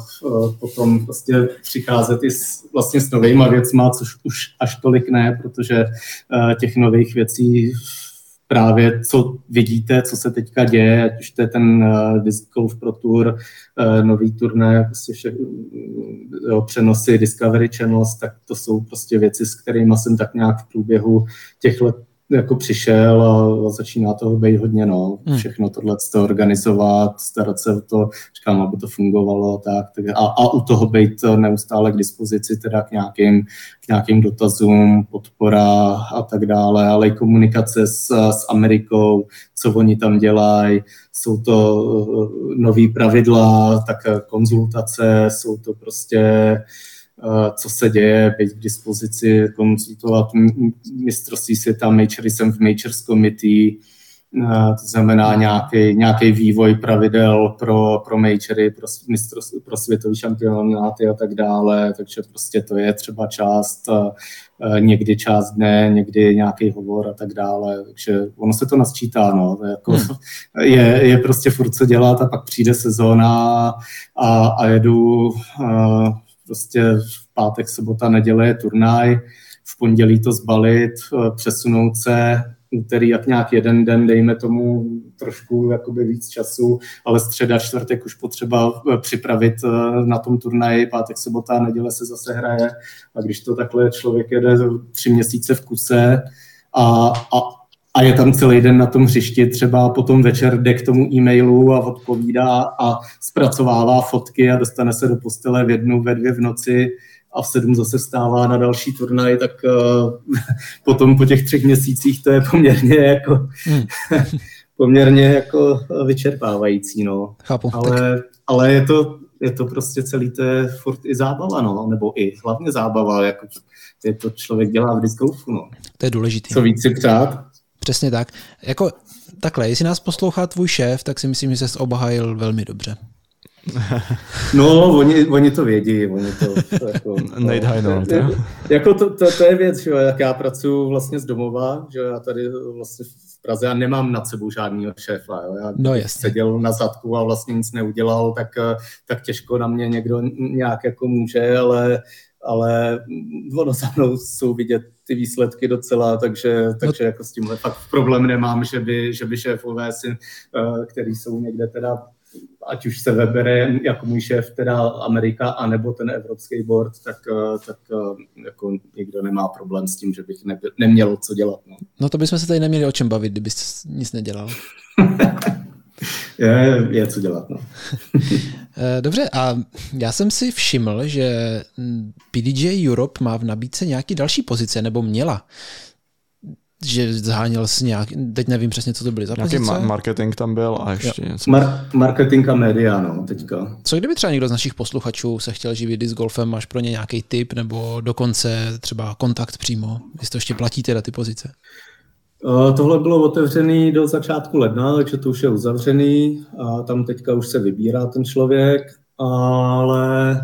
potom 0.60 1.06
prostě 1.06 1.50
přicházet 1.62 2.24
i 2.24 2.32
s, 2.32 2.72
vlastně 2.74 3.02
s 3.02 3.12
novýma 3.12 3.48
věcma, 3.48 3.90
což 3.90 4.10
už 4.24 4.36
až 4.60 4.76
tolik 4.76 5.10
ne, 5.10 5.40
protože 5.42 5.86
eh, 5.86 6.56
těch 6.56 6.76
nových 6.76 7.16
věcí 7.16 7.74
právě 8.48 9.02
co 9.10 9.38
vidíte, 9.50 10.02
co 10.02 10.18
se 10.18 10.32
teďka 10.32 10.66
děje, 10.66 11.04
ať 11.04 11.20
už 11.20 11.32
to 11.32 11.42
je 11.42 11.48
ten 11.48 11.84
uh, 11.84 12.24
Disc 12.24 12.50
Golf 12.54 12.80
Pro 12.80 12.92
Tour, 12.92 13.28
uh, 13.28 14.06
nový 14.06 14.32
turné, 14.32 14.84
prostě 14.84 15.14
vše, 15.14 15.34
jo, 16.50 16.62
přenosy 16.62 17.18
Discovery 17.18 17.70
Channels, 17.78 18.16
tak 18.16 18.34
to 18.46 18.56
jsou 18.56 18.82
prostě 18.82 19.20
věci, 19.20 19.46
s 19.46 19.56
kterými 19.56 19.98
jsem 19.98 20.18
tak 20.18 20.34
nějak 20.34 20.58
v 20.60 20.70
průběhu 20.72 21.26
těch 21.60 21.82
let 21.82 21.96
jako 22.32 22.56
přišel 22.56 23.24
a 23.24 23.70
začíná 23.70 24.14
toho 24.14 24.38
být 24.38 24.58
hodně, 24.58 24.86
no, 24.86 25.20
hmm. 25.26 25.38
všechno 25.38 25.70
tohle 25.70 25.98
to 26.12 26.24
organizovat, 26.24 27.20
starat 27.20 27.60
se 27.60 27.76
o 27.76 27.82
to, 27.82 28.10
říkám, 28.38 28.62
aby 28.62 28.78
to 28.78 28.88
fungovalo, 28.88 29.58
tak, 29.58 29.86
tak. 29.96 30.06
A, 30.10 30.26
a 30.26 30.54
u 30.54 30.62
toho 30.62 30.86
být 30.86 31.14
neustále 31.36 31.92
k 31.92 31.96
dispozici 31.96 32.58
teda 32.58 32.82
k 32.82 32.92
nějakým, 32.92 33.42
k 33.86 33.88
nějakým 33.88 34.22
dotazům, 34.22 35.08
podpora 35.12 35.96
a 35.96 36.22
tak 36.22 36.46
dále, 36.46 36.88
ale 36.88 37.08
i 37.08 37.12
komunikace 37.12 37.88
s, 37.88 38.08
s 38.32 38.46
Amerikou, 38.50 39.28
co 39.56 39.74
oni 39.74 39.96
tam 39.96 40.18
dělají, 40.18 40.82
jsou 41.12 41.42
to 41.42 41.84
uh, 41.84 42.32
nový 42.58 42.88
pravidla, 42.88 43.84
tak 43.88 44.28
konzultace, 44.28 45.26
jsou 45.30 45.58
to 45.58 45.74
prostě 45.74 46.58
co 47.56 47.70
se 47.70 47.90
děje, 47.90 48.36
být 48.38 48.54
k 48.54 48.60
dispozici, 48.60 49.48
konzultovat 49.56 50.28
mistrovství 50.94 51.56
světa, 51.56 51.90
majory 51.90 52.30
jsem 52.30 52.52
v 52.52 52.60
Majors 52.60 53.02
Committee, 53.02 53.72
to 54.82 54.88
znamená 54.88 55.36
nějaký, 55.36 55.96
nějaký 55.96 56.32
vývoj 56.32 56.76
pravidel 56.76 57.56
pro, 57.60 58.00
pro 58.06 58.18
majory, 58.18 58.72
pro, 58.72 58.88
pro 59.66 59.78
světový 59.78 60.16
šampionáty 60.16 61.08
a 61.08 61.14
tak 61.14 61.36
dále, 61.36 61.94
takže 61.98 62.22
prostě 62.30 62.62
to 62.62 62.78
je 62.78 62.94
třeba 62.94 63.28
část, 63.28 63.90
někdy 64.80 65.18
část 65.18 65.52
dne, 65.52 65.90
někdy 65.94 66.36
nějaký 66.36 66.72
hovor 66.72 67.08
a 67.10 67.14
tak 67.14 67.34
dále, 67.34 67.84
takže 67.86 68.20
ono 68.36 68.54
se 68.54 68.66
to 68.66 68.78
nasčítá, 68.78 69.34
no, 69.34 69.56
to 69.56 69.66
je, 69.66 69.72
jako, 69.72 69.92
hmm. 69.92 70.16
je, 70.62 71.08
je 71.08 71.18
prostě 71.18 71.50
furt 71.50 71.76
co 71.76 71.86
dělat 71.86 72.22
a 72.22 72.28
pak 72.28 72.46
přijde 72.46 72.74
sezóna 72.74 73.74
a, 74.16 74.48
a 74.48 74.68
jedu 74.68 75.30
prostě 76.46 76.82
v 76.84 77.34
pátek, 77.34 77.70
sobota, 77.70 78.10
neděle 78.10 78.48
je 78.48 78.56
turnaj, 78.56 79.20
v 79.66 79.78
pondělí 79.78 80.20
to 80.20 80.32
zbalit, 80.32 80.92
přesunout 81.36 81.98
se, 81.98 82.44
úterý 82.74 83.10
jak 83.10 83.28
nějak 83.28 83.54
jeden 83.54 83.86
den, 83.86 84.08
dejme 84.08 84.36
tomu 84.36 84.86
trošku 85.16 85.70
jakoby 85.72 86.04
víc 86.04 86.30
času, 86.30 86.80
ale 87.06 87.20
středa, 87.20 87.60
čtvrtek 87.60 88.06
už 88.06 88.14
potřeba 88.14 88.84
eh, 88.94 88.98
připravit 88.98 89.54
eh, 89.64 89.70
na 90.06 90.20
tom 90.20 90.38
turnaji, 90.38 90.88
pátek, 90.88 91.18
sobota, 91.18 91.60
neděle 91.60 91.92
se 91.92 92.06
zase 92.06 92.34
hraje. 92.34 92.70
A 93.16 93.22
když 93.22 93.40
to 93.40 93.56
takhle 93.56 93.92
člověk 93.92 94.32
jede 94.32 94.58
tři 94.92 95.14
měsíce 95.14 95.56
v 95.56 95.66
kuse 95.66 96.22
a, 96.74 97.08
a, 97.10 97.63
a 97.94 98.02
je 98.02 98.14
tam 98.14 98.34
celý 98.34 98.62
den 98.62 98.78
na 98.78 98.86
tom 98.86 99.06
hřišti, 99.06 99.48
třeba 99.48 99.90
potom 99.90 100.22
večer 100.22 100.62
jde 100.62 100.74
k 100.74 100.86
tomu 100.86 101.14
e-mailu 101.14 101.74
a 101.74 101.80
odpovídá 101.80 102.64
a 102.80 103.00
zpracovává 103.22 104.02
fotky 104.02 104.52
a 104.52 104.58
dostane 104.58 104.94
se 104.94 105.08
do 105.08 105.16
postele 105.16 105.66
v 105.66 105.70
jednu, 105.70 106.04
ve 106.04 106.16
dvě 106.16 106.32
v 106.32 106.40
noci, 106.40 106.90
a 107.34 107.42
v 107.42 107.48
sedm 107.48 107.76
zase 107.76 108.00
stává 108.00 108.48
na 108.48 108.58
další 108.58 108.94
turnaj, 108.94 109.38
tak 109.38 109.52
uh, 109.64 110.14
potom 110.86 111.18
po 111.18 111.26
těch 111.26 111.46
třech 111.46 111.64
měsících 111.64 112.24
to 112.24 112.32
je 112.32 112.42
poměrně 112.52 112.96
jako 112.96 113.48
hmm. 113.66 113.84
poměrně 114.78 115.24
jako 115.24 115.80
vyčerpávající, 116.06 117.04
no. 117.04 117.36
Chápu. 117.44 117.70
Ale, 117.74 118.18
tak... 118.18 118.26
ale 118.48 118.74
je 118.74 118.86
to, 118.86 119.20
je 119.42 119.52
to 119.52 119.66
prostě 119.66 120.04
celý, 120.04 120.32
to 120.32 120.44
je 120.44 120.68
furt 120.68 121.00
i 121.06 121.16
zábava, 121.16 121.62
no, 121.62 121.88
nebo 121.90 122.22
i 122.22 122.34
hlavně 122.46 122.72
zábava, 122.72 123.26
jako 123.26 123.48
je 124.06 124.14
to 124.14 124.30
člověk 124.30 124.72
dělá 124.72 124.98
v 124.98 125.02
disc 125.02 125.18
golfu, 125.18 125.52
no. 125.52 125.70
To 125.98 126.06
je 126.06 126.10
důležitý. 126.10 126.54
Co 126.54 126.62
víc 126.62 126.82
si 126.82 126.90
přát. 126.90 127.53
Přesně 127.84 128.12
tak. 128.12 128.32
Jako 128.62 128.92
takhle, 129.40 129.70
jestli 129.70 129.86
nás 129.86 130.00
poslouchá 130.00 130.48
tvůj 130.48 130.68
šéf, 130.68 131.04
tak 131.04 131.20
si 131.20 131.28
myslím, 131.28 131.56
že 131.56 131.68
jsi 131.68 131.80
obhájil 131.80 132.36
velmi 132.36 132.66
dobře. 132.66 132.98
No, 134.54 134.98
oni, 134.98 135.26
oni 135.26 135.52
to 135.52 135.66
vědí, 135.66 136.08
oni 136.08 136.32
to, 136.32 136.78
to 136.80 136.88
jako, 136.88 137.16
no, 137.40 138.06
to, 138.06 138.16
jako 138.70 138.94
to, 138.94 139.10
to, 139.10 139.32
to, 139.38 139.44
je 139.44 139.56
věc, 139.56 139.78
že 139.78 139.92
jak 139.92 140.20
já 140.20 140.34
pracuji 140.34 140.90
vlastně 140.90 141.20
z 141.20 141.26
domova, 141.26 141.88
že 141.94 142.00
já 142.00 142.20
tady 142.20 142.50
vlastně 142.76 143.06
v 143.06 143.42
Praze 143.42 143.66
já 143.66 143.74
nemám 143.74 144.12
nad 144.12 144.28
sebou 144.28 144.52
žádného 144.52 144.94
šéfa, 144.98 145.42
jo. 145.46 145.56
já 145.64 145.74
no, 145.78 145.94
seděl 146.06 146.60
na 146.60 146.72
zadku 146.72 147.18
a 147.18 147.24
vlastně 147.24 147.54
nic 147.54 147.72
neudělal, 147.72 148.34
tak, 148.34 148.48
tak 149.08 149.22
těžko 149.22 149.58
na 149.58 149.68
mě 149.68 149.88
někdo 149.88 150.22
nějak 150.38 150.84
jako 150.84 151.08
může, 151.08 151.58
ale 151.58 152.04
ale 152.46 153.00
ono 153.58 153.74
za 153.74 153.88
mnou 153.98 154.18
jsou 154.18 154.54
vidět 154.54 154.82
ty 155.08 155.16
výsledky 155.16 155.68
docela, 155.68 156.18
takže, 156.18 156.68
takže 156.80 157.04
jako 157.04 157.24
s 157.24 157.32
tímhle 157.32 157.58
fakt 157.58 157.90
problém 157.90 158.28
nemám, 158.28 158.64
že 158.64 158.80
by, 158.80 159.14
že 159.14 159.26
by 159.26 159.38
šéfové, 159.38 159.92
si, 159.92 160.08
eh, 160.08 160.86
který 160.86 161.16
jsou 161.16 161.40
někde 161.40 161.68
teda 161.68 161.98
ať 162.68 162.86
už 162.86 163.02
se 163.02 163.12
vybere 163.12 163.80
jako 163.84 164.06
můj 164.06 164.22
šéf 164.22 164.52
teda 164.56 164.82
Amerika, 164.90 165.50
anebo 165.50 165.94
ten 165.94 166.10
evropský 166.10 166.64
board, 166.64 166.94
tak, 167.04 167.16
eh, 167.32 167.60
tak 167.66 167.78
eh, 167.92 168.42
jako 168.46 168.78
nikdo 168.98 169.22
nemá 169.22 169.48
problém 169.48 169.88
s 169.88 169.96
tím, 169.96 170.14
že 170.14 170.24
bych 170.24 170.46
ne, 170.46 170.60
neměl 170.80 171.18
co 171.18 171.34
dělat. 171.34 171.60
No. 171.68 171.78
no 172.02 172.10
to 172.10 172.18
bychom 172.18 172.40
se 172.40 172.48
tady 172.48 172.60
neměli 172.60 172.86
o 172.86 172.92
čem 172.92 173.10
bavit, 173.10 173.32
kdybys 173.32 173.86
nic 173.90 174.14
nedělal. 174.14 174.50
je, 176.38 176.88
je 176.92 177.08
co 177.08 177.20
dělat. 177.20 177.50
No. 177.50 177.58
Eh, 178.78 179.02
dobře, 179.02 179.30
a 179.34 179.58
já 179.98 180.12
jsem 180.12 180.32
si 180.32 180.52
všiml, 180.52 181.08
že 181.08 181.64
PDJ 182.32 182.90
Europe 182.90 183.24
má 183.24 183.38
v 183.38 183.44
nabídce 183.44 183.86
nějaký 183.86 184.16
další 184.16 184.42
pozice, 184.42 184.82
nebo 184.82 185.02
měla 185.02 185.46
že 186.86 187.14
zháněl 187.14 187.68
s 187.68 187.82
nějak, 187.82 188.10
teď 188.36 188.48
nevím 188.48 188.70
přesně, 188.70 188.94
co 188.94 189.04
to 189.04 189.12
byly 189.12 189.26
za 189.26 189.34
Nějaký 189.38 189.58
pozice. 189.58 189.74
Ma- 189.74 189.86
marketing 189.86 190.36
tam 190.36 190.56
byl 190.56 190.78
a 190.82 190.92
ještě 190.92 191.22
jo. 191.22 191.30
něco. 191.32 191.52
Mar- 191.52 191.88
marketing 191.94 192.50
a 192.50 192.56
média, 192.56 193.02
no, 193.02 193.26
teďka. 193.28 193.78
Co 193.84 193.98
kdyby 193.98 194.16
třeba 194.16 194.32
někdo 194.32 194.48
z 194.48 194.52
našich 194.52 194.74
posluchačů 194.74 195.40
se 195.40 195.52
chtěl 195.52 195.74
živit 195.74 195.98
disc 195.98 196.14
golfem, 196.14 196.50
máš 196.50 196.66
pro 196.66 196.80
ně 196.80 196.90
nějaký 196.90 197.22
tip 197.22 197.54
nebo 197.54 198.02
dokonce 198.02 198.78
třeba 198.80 199.16
kontakt 199.16 199.58
přímo, 199.58 200.02
jestli 200.22 200.32
to 200.32 200.38
ještě 200.38 200.54
platí 200.54 200.84
teda 200.84 201.02
ty 201.02 201.12
pozice? 201.12 201.52
Uh, 202.46 202.76
tohle 202.76 203.00
bylo 203.00 203.24
otevřené 203.24 203.92
do 203.92 204.08
začátku 204.08 204.58
ledna, 204.58 204.96
takže 204.96 205.18
to 205.18 205.30
už 205.30 205.44
je 205.44 205.50
uzavřený 205.50 206.46
a 206.60 206.82
tam 206.82 207.06
teďka 207.06 207.34
už 207.34 207.48
se 207.48 207.60
vybírá 207.60 208.06
ten 208.06 208.26
člověk, 208.26 208.82
ale 209.18 210.40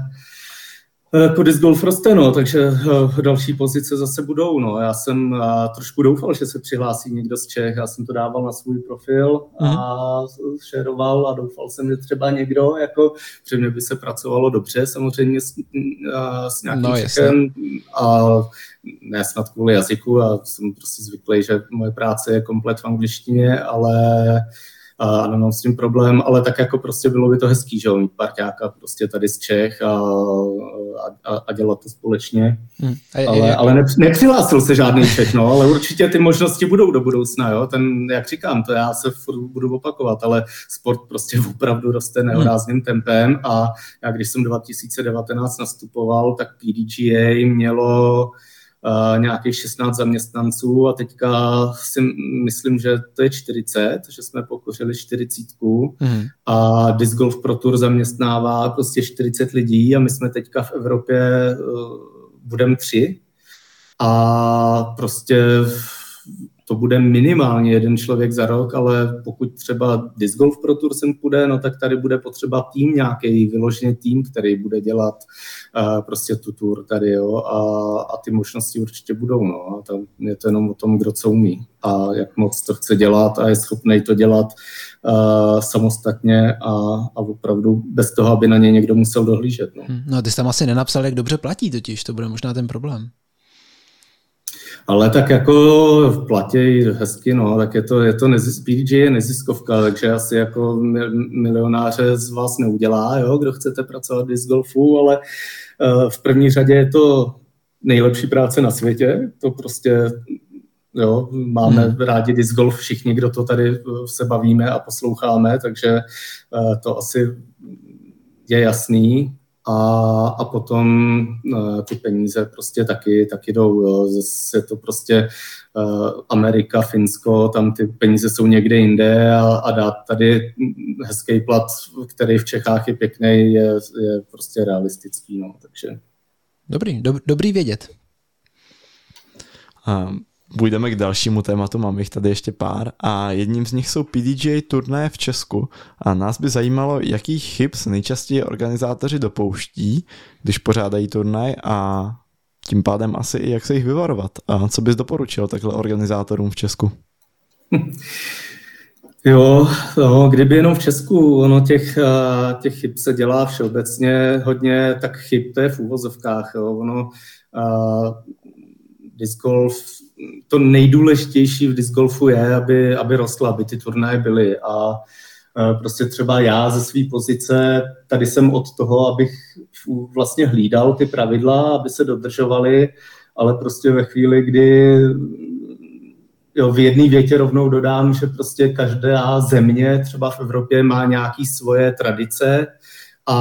jako 1.13 1.43
disc 1.43 1.59
golf 1.59 1.83
roste, 1.83 2.15
no, 2.15 2.31
takže 2.31 2.71
eh, 3.17 3.21
další 3.21 3.53
pozice 3.53 3.97
zase 3.97 4.21
budou. 4.21 4.59
No. 4.59 4.79
Já 4.79 4.93
jsem 4.93 5.33
a 5.33 5.67
trošku 5.67 6.03
doufal, 6.03 6.33
že 6.33 6.45
se 6.45 6.59
přihlásí 6.59 7.13
někdo 7.13 7.37
z 7.37 7.47
Čech, 7.47 7.75
já 7.77 7.87
jsem 7.87 8.05
to 8.05 8.13
dával 8.13 8.43
na 8.43 8.51
svůj 8.51 8.79
profil 8.79 9.41
a 9.61 10.21
šeroval 10.69 11.27
a 11.27 11.33
doufal 11.33 11.69
jsem, 11.69 11.89
že 11.89 11.97
třeba 11.97 12.31
někdo, 12.31 12.77
jako, 12.77 13.13
že 13.49 13.57
mě 13.57 13.69
by 13.69 13.81
se 13.81 13.95
pracovalo 13.95 14.49
dobře, 14.49 14.87
samozřejmě 14.87 15.41
s, 15.41 15.53
a, 16.15 16.49
s 16.49 16.63
nějakým 16.63 16.83
no, 16.83 16.97
Čechem 16.97 17.47
a 18.01 18.27
ne 19.01 19.23
snad 19.25 19.49
kvůli 19.49 19.73
jazyku 19.73 20.21
a 20.21 20.39
jsem 20.43 20.73
prostě 20.73 21.03
zvyklý, 21.03 21.43
že 21.43 21.61
moje 21.71 21.91
práce 21.91 22.33
je 22.33 22.41
komplet 22.41 22.79
v 22.79 22.85
angličtině, 22.85 23.59
ale 23.59 23.91
a 24.99 25.27
nemám 25.27 25.51
s 25.51 25.61
tím 25.61 25.75
problém, 25.75 26.21
ale 26.25 26.41
tak 26.41 26.59
jako 26.59 26.77
prostě 26.77 27.09
bylo 27.09 27.29
by 27.29 27.37
to 27.37 27.47
hezký, 27.47 27.79
že 27.79 27.89
jo, 27.89 27.97
mít 27.97 28.11
parťáka 28.15 28.69
prostě 28.69 29.07
tady 29.07 29.29
z 29.29 29.39
Čech 29.39 29.81
a, 29.81 30.01
a, 31.25 31.35
a 31.47 31.53
dělat 31.53 31.83
to 31.83 31.89
společně. 31.89 32.57
Hmm. 32.79 32.95
A 33.15 33.19
je, 33.19 33.27
ale, 33.27 33.55
ale 33.55 33.73
ne, 33.73 33.85
nepřihlásil 33.97 34.61
se 34.61 34.75
žádný 34.75 35.09
Čech, 35.15 35.33
no, 35.33 35.47
ale 35.47 35.67
určitě 35.67 36.09
ty 36.09 36.19
možnosti 36.19 36.65
budou 36.65 36.91
do 36.91 37.01
budoucna, 37.01 37.51
jo, 37.51 37.67
ten, 37.67 38.07
jak 38.11 38.27
říkám, 38.27 38.63
to 38.63 38.73
já 38.73 38.93
se 38.93 39.11
furt 39.11 39.39
budu 39.39 39.75
opakovat, 39.75 40.23
ale 40.23 40.45
sport 40.69 40.99
prostě 41.09 41.39
opravdu 41.49 41.91
roste 41.91 42.23
nehorázným 42.23 42.75
hmm. 42.77 42.83
tempem 42.83 43.39
a 43.43 43.67
já 44.03 44.11
když 44.11 44.29
jsem 44.29 44.43
2019 44.43 45.57
nastupoval, 45.57 46.35
tak 46.35 46.47
PDGA 46.57 47.47
mělo 47.53 48.31
nějakých 49.17 49.55
16 49.55 49.95
zaměstnanců 49.95 50.87
a 50.87 50.93
teďka 50.93 51.29
si 51.73 52.01
myslím, 52.43 52.79
že 52.79 52.97
to 53.15 53.23
je 53.23 53.29
40, 53.29 54.01
že 54.09 54.21
jsme 54.21 54.43
pokořili 54.43 54.95
40 54.95 55.41
mm. 55.61 56.25
a 56.45 56.91
Disc 56.91 57.13
Golf 57.13 57.41
Pro 57.41 57.55
Tour 57.55 57.77
zaměstnává 57.77 58.69
prostě 58.69 59.01
40 59.01 59.51
lidí 59.51 59.95
a 59.95 59.99
my 59.99 60.09
jsme 60.09 60.29
teďka 60.29 60.63
v 60.63 60.71
Evropě 60.71 61.19
uh, 61.59 61.97
budeme 62.43 62.75
tři 62.75 63.19
a 63.99 64.83
prostě 64.83 65.45
to 66.69 66.75
bude 66.75 66.99
minimálně 66.99 67.71
jeden 67.71 67.97
člověk 67.97 68.31
za 68.31 68.45
rok, 68.45 68.75
ale 68.75 69.21
pokud 69.23 69.53
třeba 69.53 70.11
Disc 70.17 70.37
Golf 70.37 70.61
Pro 70.61 70.75
Tour 70.75 70.93
sem 70.93 71.13
půjde, 71.13 71.47
no 71.47 71.59
tak 71.59 71.73
tady 71.79 71.97
bude 71.97 72.17
potřeba 72.17 72.69
tým 72.73 72.91
nějaký, 72.95 73.47
vyložený 73.47 73.95
tým, 73.95 74.23
který 74.23 74.55
bude 74.55 74.81
dělat 74.81 75.15
uh, 75.15 76.01
prostě 76.01 76.35
tu 76.35 76.51
tour 76.51 76.85
tady, 76.85 77.11
jo, 77.11 77.35
a, 77.35 77.59
a 78.01 78.17
ty 78.17 78.31
možnosti 78.31 78.79
určitě 78.79 79.13
budou, 79.13 79.43
no, 79.43 79.79
a 79.79 79.81
tam 79.81 80.05
je 80.19 80.35
to 80.35 80.47
jenom 80.47 80.69
o 80.69 80.73
tom, 80.73 80.97
kdo 80.97 81.11
co 81.11 81.29
umí 81.29 81.67
a 81.83 82.13
jak 82.13 82.37
moc 82.37 82.61
to 82.61 82.73
chce 82.73 82.95
dělat 82.95 83.39
a 83.39 83.49
je 83.49 83.55
schopný 83.55 84.01
to 84.01 84.13
dělat 84.13 84.47
uh, 85.05 85.59
samostatně 85.59 86.53
a, 86.53 86.71
a 87.15 87.19
opravdu 87.19 87.83
bez 87.85 88.13
toho, 88.13 88.29
aby 88.29 88.47
na 88.47 88.57
ně 88.57 88.71
někdo 88.71 88.95
musel 88.95 89.25
dohlížet. 89.25 89.75
No. 89.75 89.83
Hm, 89.89 90.01
no 90.07 90.21
ty 90.21 90.31
jsi 90.31 90.35
tam 90.35 90.47
asi 90.47 90.65
nenapsal, 90.65 91.05
jak 91.05 91.15
dobře 91.15 91.37
platí 91.37 91.71
totiž, 91.71 92.03
to 92.03 92.13
bude 92.13 92.27
možná 92.27 92.53
ten 92.53 92.67
problém. 92.67 93.09
Ale 94.87 95.09
tak 95.09 95.29
jako 95.29 95.53
v 96.09 96.27
platě 96.27 96.59
hezky, 96.93 97.33
no, 97.33 97.57
tak 97.57 97.75
je 97.75 97.83
to, 97.83 98.01
je 98.01 98.13
to 98.13 98.27
nezis, 98.27 98.59
PDG 98.59 98.91
je 98.91 99.09
neziskovka, 99.09 99.81
takže 99.81 100.11
asi 100.11 100.35
jako 100.35 100.79
milionáře 101.31 102.17
z 102.17 102.31
vás 102.31 102.57
neudělá, 102.57 103.19
jo, 103.19 103.37
kdo 103.37 103.51
chcete 103.51 103.83
pracovat 103.83 104.27
v 104.27 104.47
golfu, 104.47 104.99
ale 104.99 105.17
uh, 105.17 106.09
v 106.09 106.21
první 106.21 106.49
řadě 106.49 106.73
je 106.73 106.89
to 106.89 107.35
nejlepší 107.83 108.27
práce 108.27 108.61
na 108.61 108.71
světě, 108.71 109.31
to 109.41 109.51
prostě 109.51 110.11
Jo, 110.93 111.29
máme 111.31 111.81
hmm. 111.81 111.97
rádi 111.97 112.33
disc 112.33 112.53
golf 112.53 112.77
všichni, 112.77 113.13
kdo 113.13 113.29
to 113.29 113.43
tady 113.43 113.69
eh, 113.69 113.81
se 114.05 114.25
bavíme 114.25 114.69
a 114.69 114.79
posloucháme, 114.79 115.59
takže 115.59 115.99
uh, 116.49 116.75
to 116.83 116.97
asi 116.97 117.35
je 118.49 118.59
jasný 118.59 119.38
a, 119.69 120.27
a 120.27 120.45
potom 120.45 121.27
uh, 121.53 121.81
ty 121.81 121.95
peníze 121.95 122.45
prostě 122.45 122.83
taky, 122.83 123.25
taky 123.25 123.53
jdou. 123.53 123.81
Jo. 123.81 124.07
Zase 124.07 124.61
to 124.61 124.75
prostě 124.75 125.27
uh, 125.73 126.21
Amerika, 126.29 126.81
Finsko, 126.81 127.49
tam 127.49 127.73
ty 127.73 127.87
peníze 127.87 128.29
jsou 128.29 128.47
někde 128.47 128.75
jinde 128.75 129.35
a, 129.35 129.55
a 129.55 129.71
dát 129.71 129.93
tady 130.07 130.53
hezký 131.05 131.41
plat, 131.41 131.63
který 132.07 132.37
v 132.37 132.45
Čechách 132.45 132.87
je 132.87 132.95
pěkný, 132.95 133.53
je, 133.53 133.73
je 134.01 134.21
prostě 134.31 134.65
realistický. 134.65 135.39
No. 135.39 135.55
Takže... 135.61 135.99
Dobrý, 136.69 137.01
do, 137.01 137.13
dobrý 137.25 137.51
vědět. 137.51 137.89
Um, 139.87 140.25
Půjdeme 140.57 140.91
k 140.91 140.95
dalšímu 140.95 141.41
tématu, 141.41 141.77
mám 141.77 141.99
jich 141.99 142.09
tady 142.09 142.29
ještě 142.29 142.51
pár 142.51 142.91
a 142.99 143.31
jedním 143.31 143.65
z 143.65 143.71
nich 143.71 143.89
jsou 143.89 144.03
PDJ 144.03 144.61
turné 144.61 145.09
v 145.09 145.17
Česku 145.17 145.69
a 146.01 146.13
nás 146.13 146.41
by 146.41 146.49
zajímalo, 146.49 146.99
jakých 147.03 147.43
chyb 147.43 147.71
se 147.73 147.89
nejčastěji 147.89 148.43
organizátoři 148.43 149.19
dopouští, 149.19 150.05
když 150.43 150.57
pořádají 150.57 151.07
turnaj 151.07 151.55
a 151.63 152.11
tím 152.67 152.83
pádem 152.83 153.15
asi 153.15 153.37
i 153.37 153.49
jak 153.49 153.65
se 153.65 153.75
jich 153.75 153.85
vyvarovat. 153.85 154.31
A 154.47 154.67
co 154.67 154.81
bys 154.81 154.95
doporučil 154.95 155.47
takhle 155.47 155.73
organizátorům 155.73 156.49
v 156.49 156.55
Česku? 156.55 156.91
Jo, 159.25 159.67
no, 159.97 160.29
kdyby 160.29 160.55
jenom 160.55 160.75
v 160.75 160.79
Česku, 160.79 161.41
ono 161.41 161.61
těch, 161.61 161.97
eh, 161.97 162.55
těch 162.61 162.79
chyb 162.79 162.91
se 162.95 163.13
dělá 163.13 163.45
všeobecně 163.45 164.41
hodně, 164.45 164.95
tak 165.01 165.17
chyb 165.17 165.43
to 165.55 165.61
je 165.61 165.69
v 165.69 165.79
úvozovkách. 165.79 166.51
Jo. 166.55 166.77
Ono, 166.77 167.09
uh, 167.55 168.13
disc 169.15 169.37
golf, 169.37 169.75
to 170.47 170.59
nejdůležitější 170.59 171.67
v 171.67 171.73
disc 171.73 171.91
golfu 171.91 172.29
je, 172.29 172.55
aby, 172.55 172.95
aby 172.95 173.15
rostla, 173.15 173.49
aby 173.49 173.65
ty 173.65 173.77
turnaje 173.77 174.17
byly. 174.17 174.59
A 174.59 174.95
prostě 175.79 176.05
třeba 176.05 176.39
já 176.39 176.69
ze 176.69 176.81
své 176.81 177.01
pozice, 177.09 177.81
tady 178.07 178.25
jsem 178.25 178.53
od 178.53 178.75
toho, 178.77 179.07
abych 179.13 179.31
vlastně 180.15 180.47
hlídal 180.47 180.93
ty 180.93 181.05
pravidla, 181.05 181.61
aby 181.61 181.89
se 181.89 182.05
dodržovaly, 182.05 182.89
ale 183.35 183.57
prostě 183.57 183.91
ve 183.91 184.03
chvíli, 184.03 184.41
kdy 184.41 184.97
jo, 186.55 186.71
v 186.71 186.79
jedné 186.79 187.09
větě 187.09 187.37
rovnou 187.37 187.69
dodám, 187.69 188.13
že 188.13 188.27
prostě 188.27 188.69
každá 188.69 189.41
země 189.41 190.01
třeba 190.05 190.29
v 190.29 190.39
Evropě 190.39 190.83
má 190.83 191.05
nějaký 191.05 191.45
svoje 191.45 191.91
tradice 191.91 192.67
a, 193.25 193.35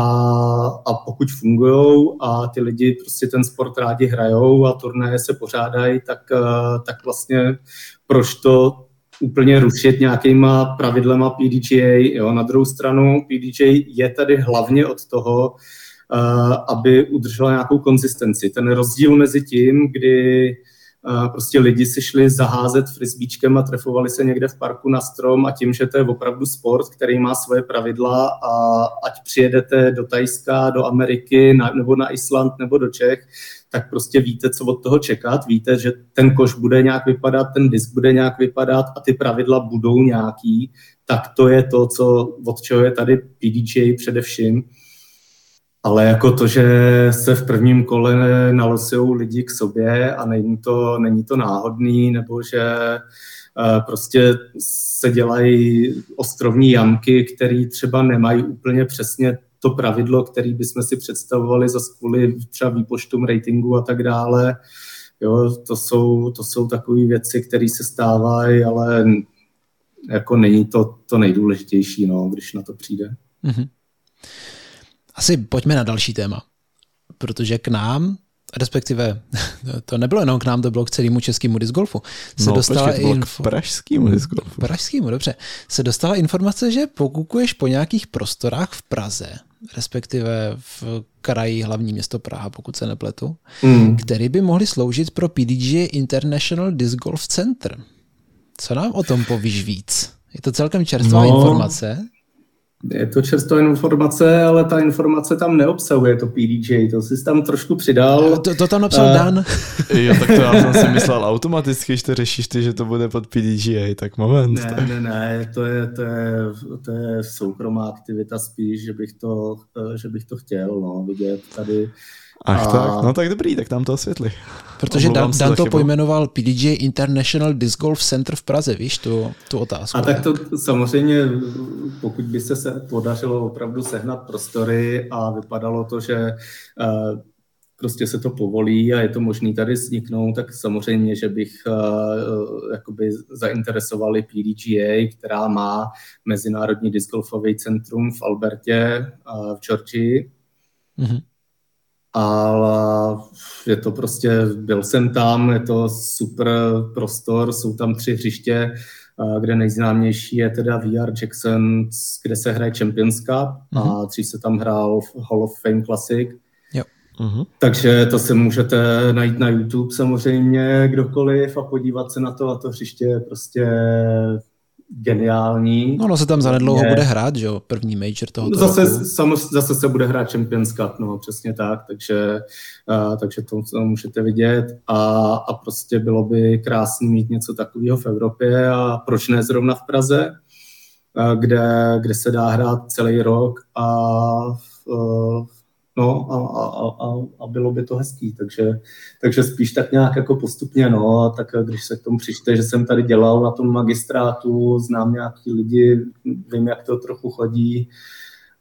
a 0.87 0.95
pokud 0.95 1.29
fungují 1.41 2.09
a 2.21 2.47
ty 2.47 2.61
lidi 2.61 2.93
prostě 2.93 3.27
ten 3.27 3.45
sport 3.45 3.79
rádi 3.79 4.07
hrajou 4.07 4.67
a 4.67 4.73
turnaje 4.73 5.19
se 5.19 5.35
pořádají, 5.35 6.01
tak, 6.07 6.19
eh, 6.33 6.79
tak 6.87 7.05
vlastně 7.05 7.59
proč 8.07 8.35
to 8.35 8.85
úplně 9.21 9.61
rušit 9.61 10.01
nějakýma 10.01 10.65
pravidlema 10.65 11.31
PDGA. 11.31 12.15
Jo. 12.15 12.33
Na 12.33 12.43
druhou 12.43 12.65
stranu 12.65 13.21
PDGA 13.21 13.85
je 13.89 14.11
tady 14.11 14.37
hlavně 14.37 14.87
od 14.87 15.07
toho, 15.07 15.51
uh, 15.51 16.55
aby 16.69 17.09
udržela 17.09 17.51
nějakou 17.51 17.79
konzistenci. 17.79 18.51
Ten 18.51 18.73
rozdíl 18.73 19.17
mezi 19.17 19.43
tím, 19.43 19.93
kdy 19.93 20.57
prostě 21.33 21.61
lidi 21.61 21.87
si 21.87 22.03
šli 22.03 22.31
zaházet 22.31 22.89
frisbíčkem 22.89 23.59
a 23.59 23.63
trefovali 23.63 24.11
se 24.11 24.25
někde 24.25 24.49
v 24.49 24.59
parku 24.59 24.89
na 24.89 25.01
strom 25.01 25.47
a 25.47 25.51
tím, 25.51 25.73
že 25.73 25.87
to 25.87 25.99
je 25.99 26.05
opravdu 26.05 26.47
sport, 26.47 26.89
který 26.89 27.19
má 27.19 27.35
svoje 27.35 27.63
pravidla 27.63 28.29
a 28.29 28.85
ať 29.07 29.23
přijedete 29.25 29.91
do 29.91 30.07
Tajska, 30.07 30.71
do 30.71 30.85
Ameriky 30.85 31.55
na, 31.55 31.71
nebo 31.75 31.97
na 31.97 32.13
Island 32.13 32.53
nebo 32.59 32.79
do 32.79 32.89
Čech, 32.89 33.27
tak 33.71 33.91
prostě 33.91 34.21
víte, 34.21 34.51
co 34.51 34.65
od 34.65 34.83
toho 34.83 34.99
čekat, 34.99 35.47
víte, 35.47 35.79
že 35.79 35.93
ten 36.13 36.35
koš 36.35 36.55
bude 36.55 36.83
nějak 36.83 37.07
vypadat, 37.07 37.47
ten 37.55 37.69
disk 37.69 37.95
bude 37.95 38.13
nějak 38.13 38.39
vypadat 38.39 38.87
a 38.97 39.01
ty 39.01 39.15
pravidla 39.15 39.61
budou 39.61 40.03
nějaký, 40.03 40.73
tak 41.07 41.23
to 41.37 41.49
je 41.49 41.63
to, 41.63 41.87
co, 41.87 42.25
od 42.47 42.61
čeho 42.61 42.85
je 42.85 42.91
tady 42.91 43.17
PDJ 43.17 43.95
především 43.97 44.63
ale 45.83 46.05
jako 46.05 46.33
to, 46.33 46.47
že 46.47 46.65
se 47.11 47.35
v 47.35 47.47
prvním 47.47 47.85
kole 47.85 48.17
nalosují 48.53 49.19
lidi 49.19 49.43
k 49.43 49.51
sobě 49.51 50.15
a 50.15 50.27
není 50.27 50.57
to, 50.57 50.99
není 50.99 51.25
to 51.25 51.37
náhodný, 51.37 52.11
nebo 52.11 52.43
že 52.43 52.77
uh, 53.59 53.85
prostě 53.87 54.35
se 54.59 55.11
dělají 55.11 55.95
ostrovní 56.17 56.71
jamky, 56.71 57.25
které 57.25 57.67
třeba 57.67 58.03
nemají 58.03 58.43
úplně 58.43 58.85
přesně 58.85 59.39
to 59.61 59.71
pravidlo, 59.71 60.25
který 60.25 60.55
bychom 60.55 60.83
si 60.83 60.97
představovali 60.97 61.69
za 61.69 61.79
kvůli 61.99 62.37
třeba 62.51 62.71
výpočtům 62.71 63.25
ratingu 63.25 63.77
a 63.77 63.83
tak 63.83 64.03
dále. 64.03 64.57
Jo, 65.21 65.57
to 65.67 65.77
jsou, 65.77 66.31
to 66.31 66.45
jsou 66.45 66.69
takové 66.69 67.05
věci, 67.05 67.43
které 67.43 67.69
se 67.69 67.85
stávají, 67.85 68.65
ale 68.65 69.05
jako 70.11 70.37
není 70.37 70.65
to 70.65 70.95
to 71.07 71.19
nejdůležitější, 71.19 72.07
no, 72.07 72.29
když 72.29 72.55
na 72.55 72.63
to 72.63 72.75
přijde. 72.75 73.17
Mm-hmm. 73.45 73.69
Asi 75.19 75.37
pojďme 75.37 75.75
na 75.75 75.83
další 75.83 76.15
téma, 76.15 76.43
protože 77.19 77.59
k 77.59 77.69
nám, 77.69 78.17
respektive 78.57 79.23
to 79.85 79.99
nebylo 79.99 80.21
jenom 80.21 80.39
k 80.39 80.45
nám, 80.45 80.63
to 80.63 80.71
bylo 80.71 80.85
k 80.85 80.91
celému 80.91 81.21
českému 81.21 81.59
discgolfu, 81.59 82.03
se 82.37 82.51
no, 82.51 82.57
dostala 82.57 82.87
počkej, 82.87 83.05
to 83.05 83.11
info... 83.11 83.43
k 83.43 83.45
pražskému 83.45 84.09
discgolfu. 84.09 84.61
Pražskému, 84.61 85.11
dobře. 85.11 85.35
Se 85.69 85.83
dostala 85.83 86.15
informace, 86.17 86.73
že 86.73 86.87
pokukuješ 86.87 87.53
po 87.53 87.67
nějakých 87.67 88.07
prostorách 88.07 88.73
v 88.73 88.83
Praze, 88.83 89.39
respektive 89.77 90.57
v 90.57 90.85
kraji 91.21 91.63
hlavní 91.63 91.93
město 91.93 92.19
Praha, 92.19 92.51
pokud 92.51 92.77
se 92.77 92.87
nepletu, 92.87 93.37
mm. 93.63 93.97
který 93.97 94.29
by 94.29 94.41
mohly 94.41 94.67
sloužit 94.67 95.11
pro 95.11 95.29
PDG 95.29 95.73
International 95.93 96.73
Disc 96.73 96.95
Golf 96.95 97.29
Center. 97.29 97.81
Co 98.57 98.75
nám 98.75 98.93
o 98.93 99.03
tom 99.03 99.25
povíš 99.25 99.65
víc? 99.65 100.11
Je 100.35 100.41
to 100.41 100.53
celkem 100.53 100.87
čerstvá 100.87 101.23
no, 101.23 101.37
informace. 101.37 102.09
Je 102.85 103.07
to 103.07 103.23
čerstvá 103.23 103.61
informace, 103.61 104.43
ale 104.43 104.65
ta 104.65 104.79
informace 104.79 105.37
tam 105.37 105.57
neobsahuje 105.57 106.17
to 106.17 106.27
PDJ, 106.27 106.91
to 106.91 107.03
jsi 107.03 107.25
tam 107.25 107.43
trošku 107.43 107.77
přidal. 107.77 108.37
To, 108.39 108.55
to 108.55 108.69
tam 108.69 108.81
napsal 108.81 109.07
uh, 109.07 109.13
Dan. 109.13 109.45
jo, 109.95 110.15
tak 110.19 110.27
to 110.27 110.33
já 110.33 110.53
jsem 110.53 110.75
si 110.75 110.89
myslel 110.93 111.25
automaticky, 111.25 111.97
že 111.97 112.03
to 112.03 112.15
řešíš 112.15 112.49
ty, 112.49 112.63
že 112.63 112.73
to 112.73 112.85
bude 112.85 113.09
pod 113.09 113.27
PDGA, 113.27 113.95
tak 113.95 114.19
moment. 114.19 114.55
Ne, 114.55 114.75
tak. 114.77 114.89
ne, 114.89 115.01
ne, 115.01 115.51
to 115.55 115.65
je, 115.65 115.87
to, 115.87 116.03
je, 116.03 116.33
to 116.85 116.93
je 116.93 117.25
soukromá 117.25 117.89
aktivita 117.89 118.39
spíš, 118.39 118.85
že 118.85 118.93
bych 118.93 119.13
to, 119.13 119.57
že 119.97 120.09
bych 120.09 120.25
to 120.25 120.37
chtěl 120.37 120.81
no, 120.81 121.05
vidět 121.09 121.41
tady 121.57 121.91
Ach 122.45 122.67
a... 122.67 122.73
tak, 122.73 123.05
no 123.05 123.13
tak 123.13 123.29
dobrý, 123.29 123.57
tak 123.57 123.69
tam 123.69 123.85
to 123.85 123.93
osvětli. 123.93 124.33
Protože 124.81 125.09
Dan, 125.09 125.31
Dan 125.39 125.55
to 125.55 125.67
pojmenoval 125.67 126.29
PDJ 126.29 126.75
International 126.81 127.55
Disc 127.55 127.79
Golf 127.79 128.03
Center 128.03 128.37
v 128.37 128.43
Praze, 128.43 128.75
víš, 128.75 128.99
tu, 128.99 129.33
tu 129.51 129.59
otázku. 129.59 129.99
A 129.99 130.03
tak 130.03 130.23
to 130.23 130.35
samozřejmě, 130.59 131.29
pokud 132.01 132.25
by 132.25 132.41
se, 132.41 132.57
se 132.57 132.87
podařilo 132.89 133.47
opravdu 133.47 133.83
sehnat 133.83 134.27
prostory 134.27 135.09
a 135.11 135.31
vypadalo 135.31 135.85
to, 135.85 136.01
že 136.01 136.33
uh, 136.81 137.19
prostě 137.77 138.07
se 138.07 138.19
to 138.19 138.31
povolí 138.31 138.95
a 138.95 139.01
je 139.01 139.09
to 139.09 139.21
možné 139.21 139.53
tady 139.53 139.73
vzniknout, 139.73 140.35
tak 140.35 140.53
samozřejmě, 140.53 141.17
že 141.17 141.29
bych 141.29 141.53
uh, 141.67 142.73
jakoby 142.73 143.11
zainteresovali 143.31 144.23
PDGA, 144.23 145.19
která 145.19 145.49
má 145.49 145.87
Mezinárodní 146.25 146.91
discgolfový 146.91 147.57
centrum 147.57 148.11
v 148.13 148.23
Albertě 148.23 149.07
uh, 149.35 149.57
v 149.57 149.61
Georgii. 149.61 150.31
Mm-hmm 150.99 151.21
ale 152.13 153.17
je 153.67 153.77
to 153.77 153.93
prostě, 153.93 154.47
byl 154.55 154.83
jsem 154.83 155.13
tam, 155.13 155.51
je 155.51 155.61
to 155.61 155.89
super 155.89 156.49
prostor, 156.95 157.53
jsou 157.53 157.77
tam 157.77 157.95
tři 157.95 158.15
hřiště, 158.15 158.75
kde 159.41 159.57
nejznámější 159.57 160.37
je 160.37 160.51
teda 160.51 160.77
VR 160.79 161.13
Jackson, 161.23 161.89
kde 162.23 162.37
se 162.37 162.53
hraje 162.53 162.73
Champions 162.79 163.21
Cup 163.21 163.29
mm-hmm. 163.29 163.81
a 163.81 163.99
mhm. 163.99 164.07
dřív 164.07 164.27
se 164.27 164.39
tam 164.39 164.59
hrál 164.59 165.01
Hall 165.31 165.45
of 165.45 165.61
Fame 165.63 165.83
Classic. 165.83 166.29
Jo. 166.75 166.83
Mm-hmm. 167.21 167.47
Takže 167.59 168.07
to 168.07 168.19
se 168.19 168.35
můžete 168.35 169.13
najít 169.13 169.39
na 169.39 169.49
YouTube 169.49 169.95
samozřejmě 169.95 170.89
kdokoliv 170.93 171.57
a 171.57 171.63
podívat 171.63 172.13
se 172.13 172.21
na 172.21 172.33
to 172.33 172.49
a 172.49 172.59
to 172.59 172.69
hřiště 172.69 173.05
je 173.05 173.21
prostě 173.21 173.67
geniální. 174.91 175.97
No, 175.97 176.09
no 176.09 176.17
se 176.17 176.27
tam 176.27 176.43
zanedlouho 176.43 176.85
je... 176.85 176.89
bude 176.89 177.03
hrát, 177.03 177.37
že 177.37 177.47
jo, 177.47 177.63
první 177.67 177.97
major 177.97 178.31
toho 178.33 178.51
zase, 178.55 179.05
Sam, 179.05 179.37
zase 179.37 179.75
se 179.75 179.89
bude 179.89 180.07
hrát 180.07 180.33
Champions 180.33 180.73
Cup, 180.73 180.99
no, 180.99 181.19
přesně 181.19 181.53
tak, 181.53 181.85
takže, 181.87 182.41
uh, 183.09 183.17
takže 183.17 183.43
to, 183.43 183.63
to 183.73 183.81
můžete 183.81 184.23
vidět 184.23 184.79
a, 184.87 185.35
a 185.35 185.55
prostě 185.55 185.99
bylo 185.99 186.25
by 186.25 186.59
krásné 186.59 187.09
mít 187.09 187.31
něco 187.31 187.55
takového 187.55 187.97
v 187.97 188.07
Evropě 188.07 188.71
a 188.71 188.97
proč 189.07 189.29
ne 189.29 189.43
zrovna 189.43 189.75
v 189.75 189.87
Praze, 189.87 190.33
uh, 191.15 191.33
kde, 191.33 191.99
kde 192.01 192.15
se 192.15 192.31
dá 192.31 192.49
hrát 192.49 192.91
celý 192.91 193.23
rok 193.23 193.61
a 193.75 193.95
uh, 194.87 195.47
no 195.99 196.33
a, 196.33 196.37
a, 196.37 197.09
a, 197.09 197.27
a 197.45 197.47
bylo 197.47 197.73
by 197.73 197.85
to 197.85 197.97
hezký, 197.97 198.33
takže, 198.33 198.81
takže 199.21 199.43
spíš 199.43 199.73
tak 199.73 199.93
nějak 199.93 200.17
jako 200.17 200.37
postupně, 200.37 200.91
no, 200.91 201.21
a 201.21 201.31
tak 201.31 201.55
když 201.65 201.85
se 201.85 201.97
k 201.97 202.03
tomu 202.03 202.19
přičte, 202.19 202.57
že 202.57 202.63
jsem 202.63 202.87
tady 202.87 203.03
dělal 203.03 203.43
na 203.43 203.51
tom 203.51 203.73
magistrátu, 203.73 204.79
znám 204.79 205.13
nějaký 205.13 205.53
lidi, 205.53 206.01
vím, 206.53 206.69
jak 206.69 206.83
to 206.83 206.97
trochu 206.97 207.31
chodí, 207.31 207.89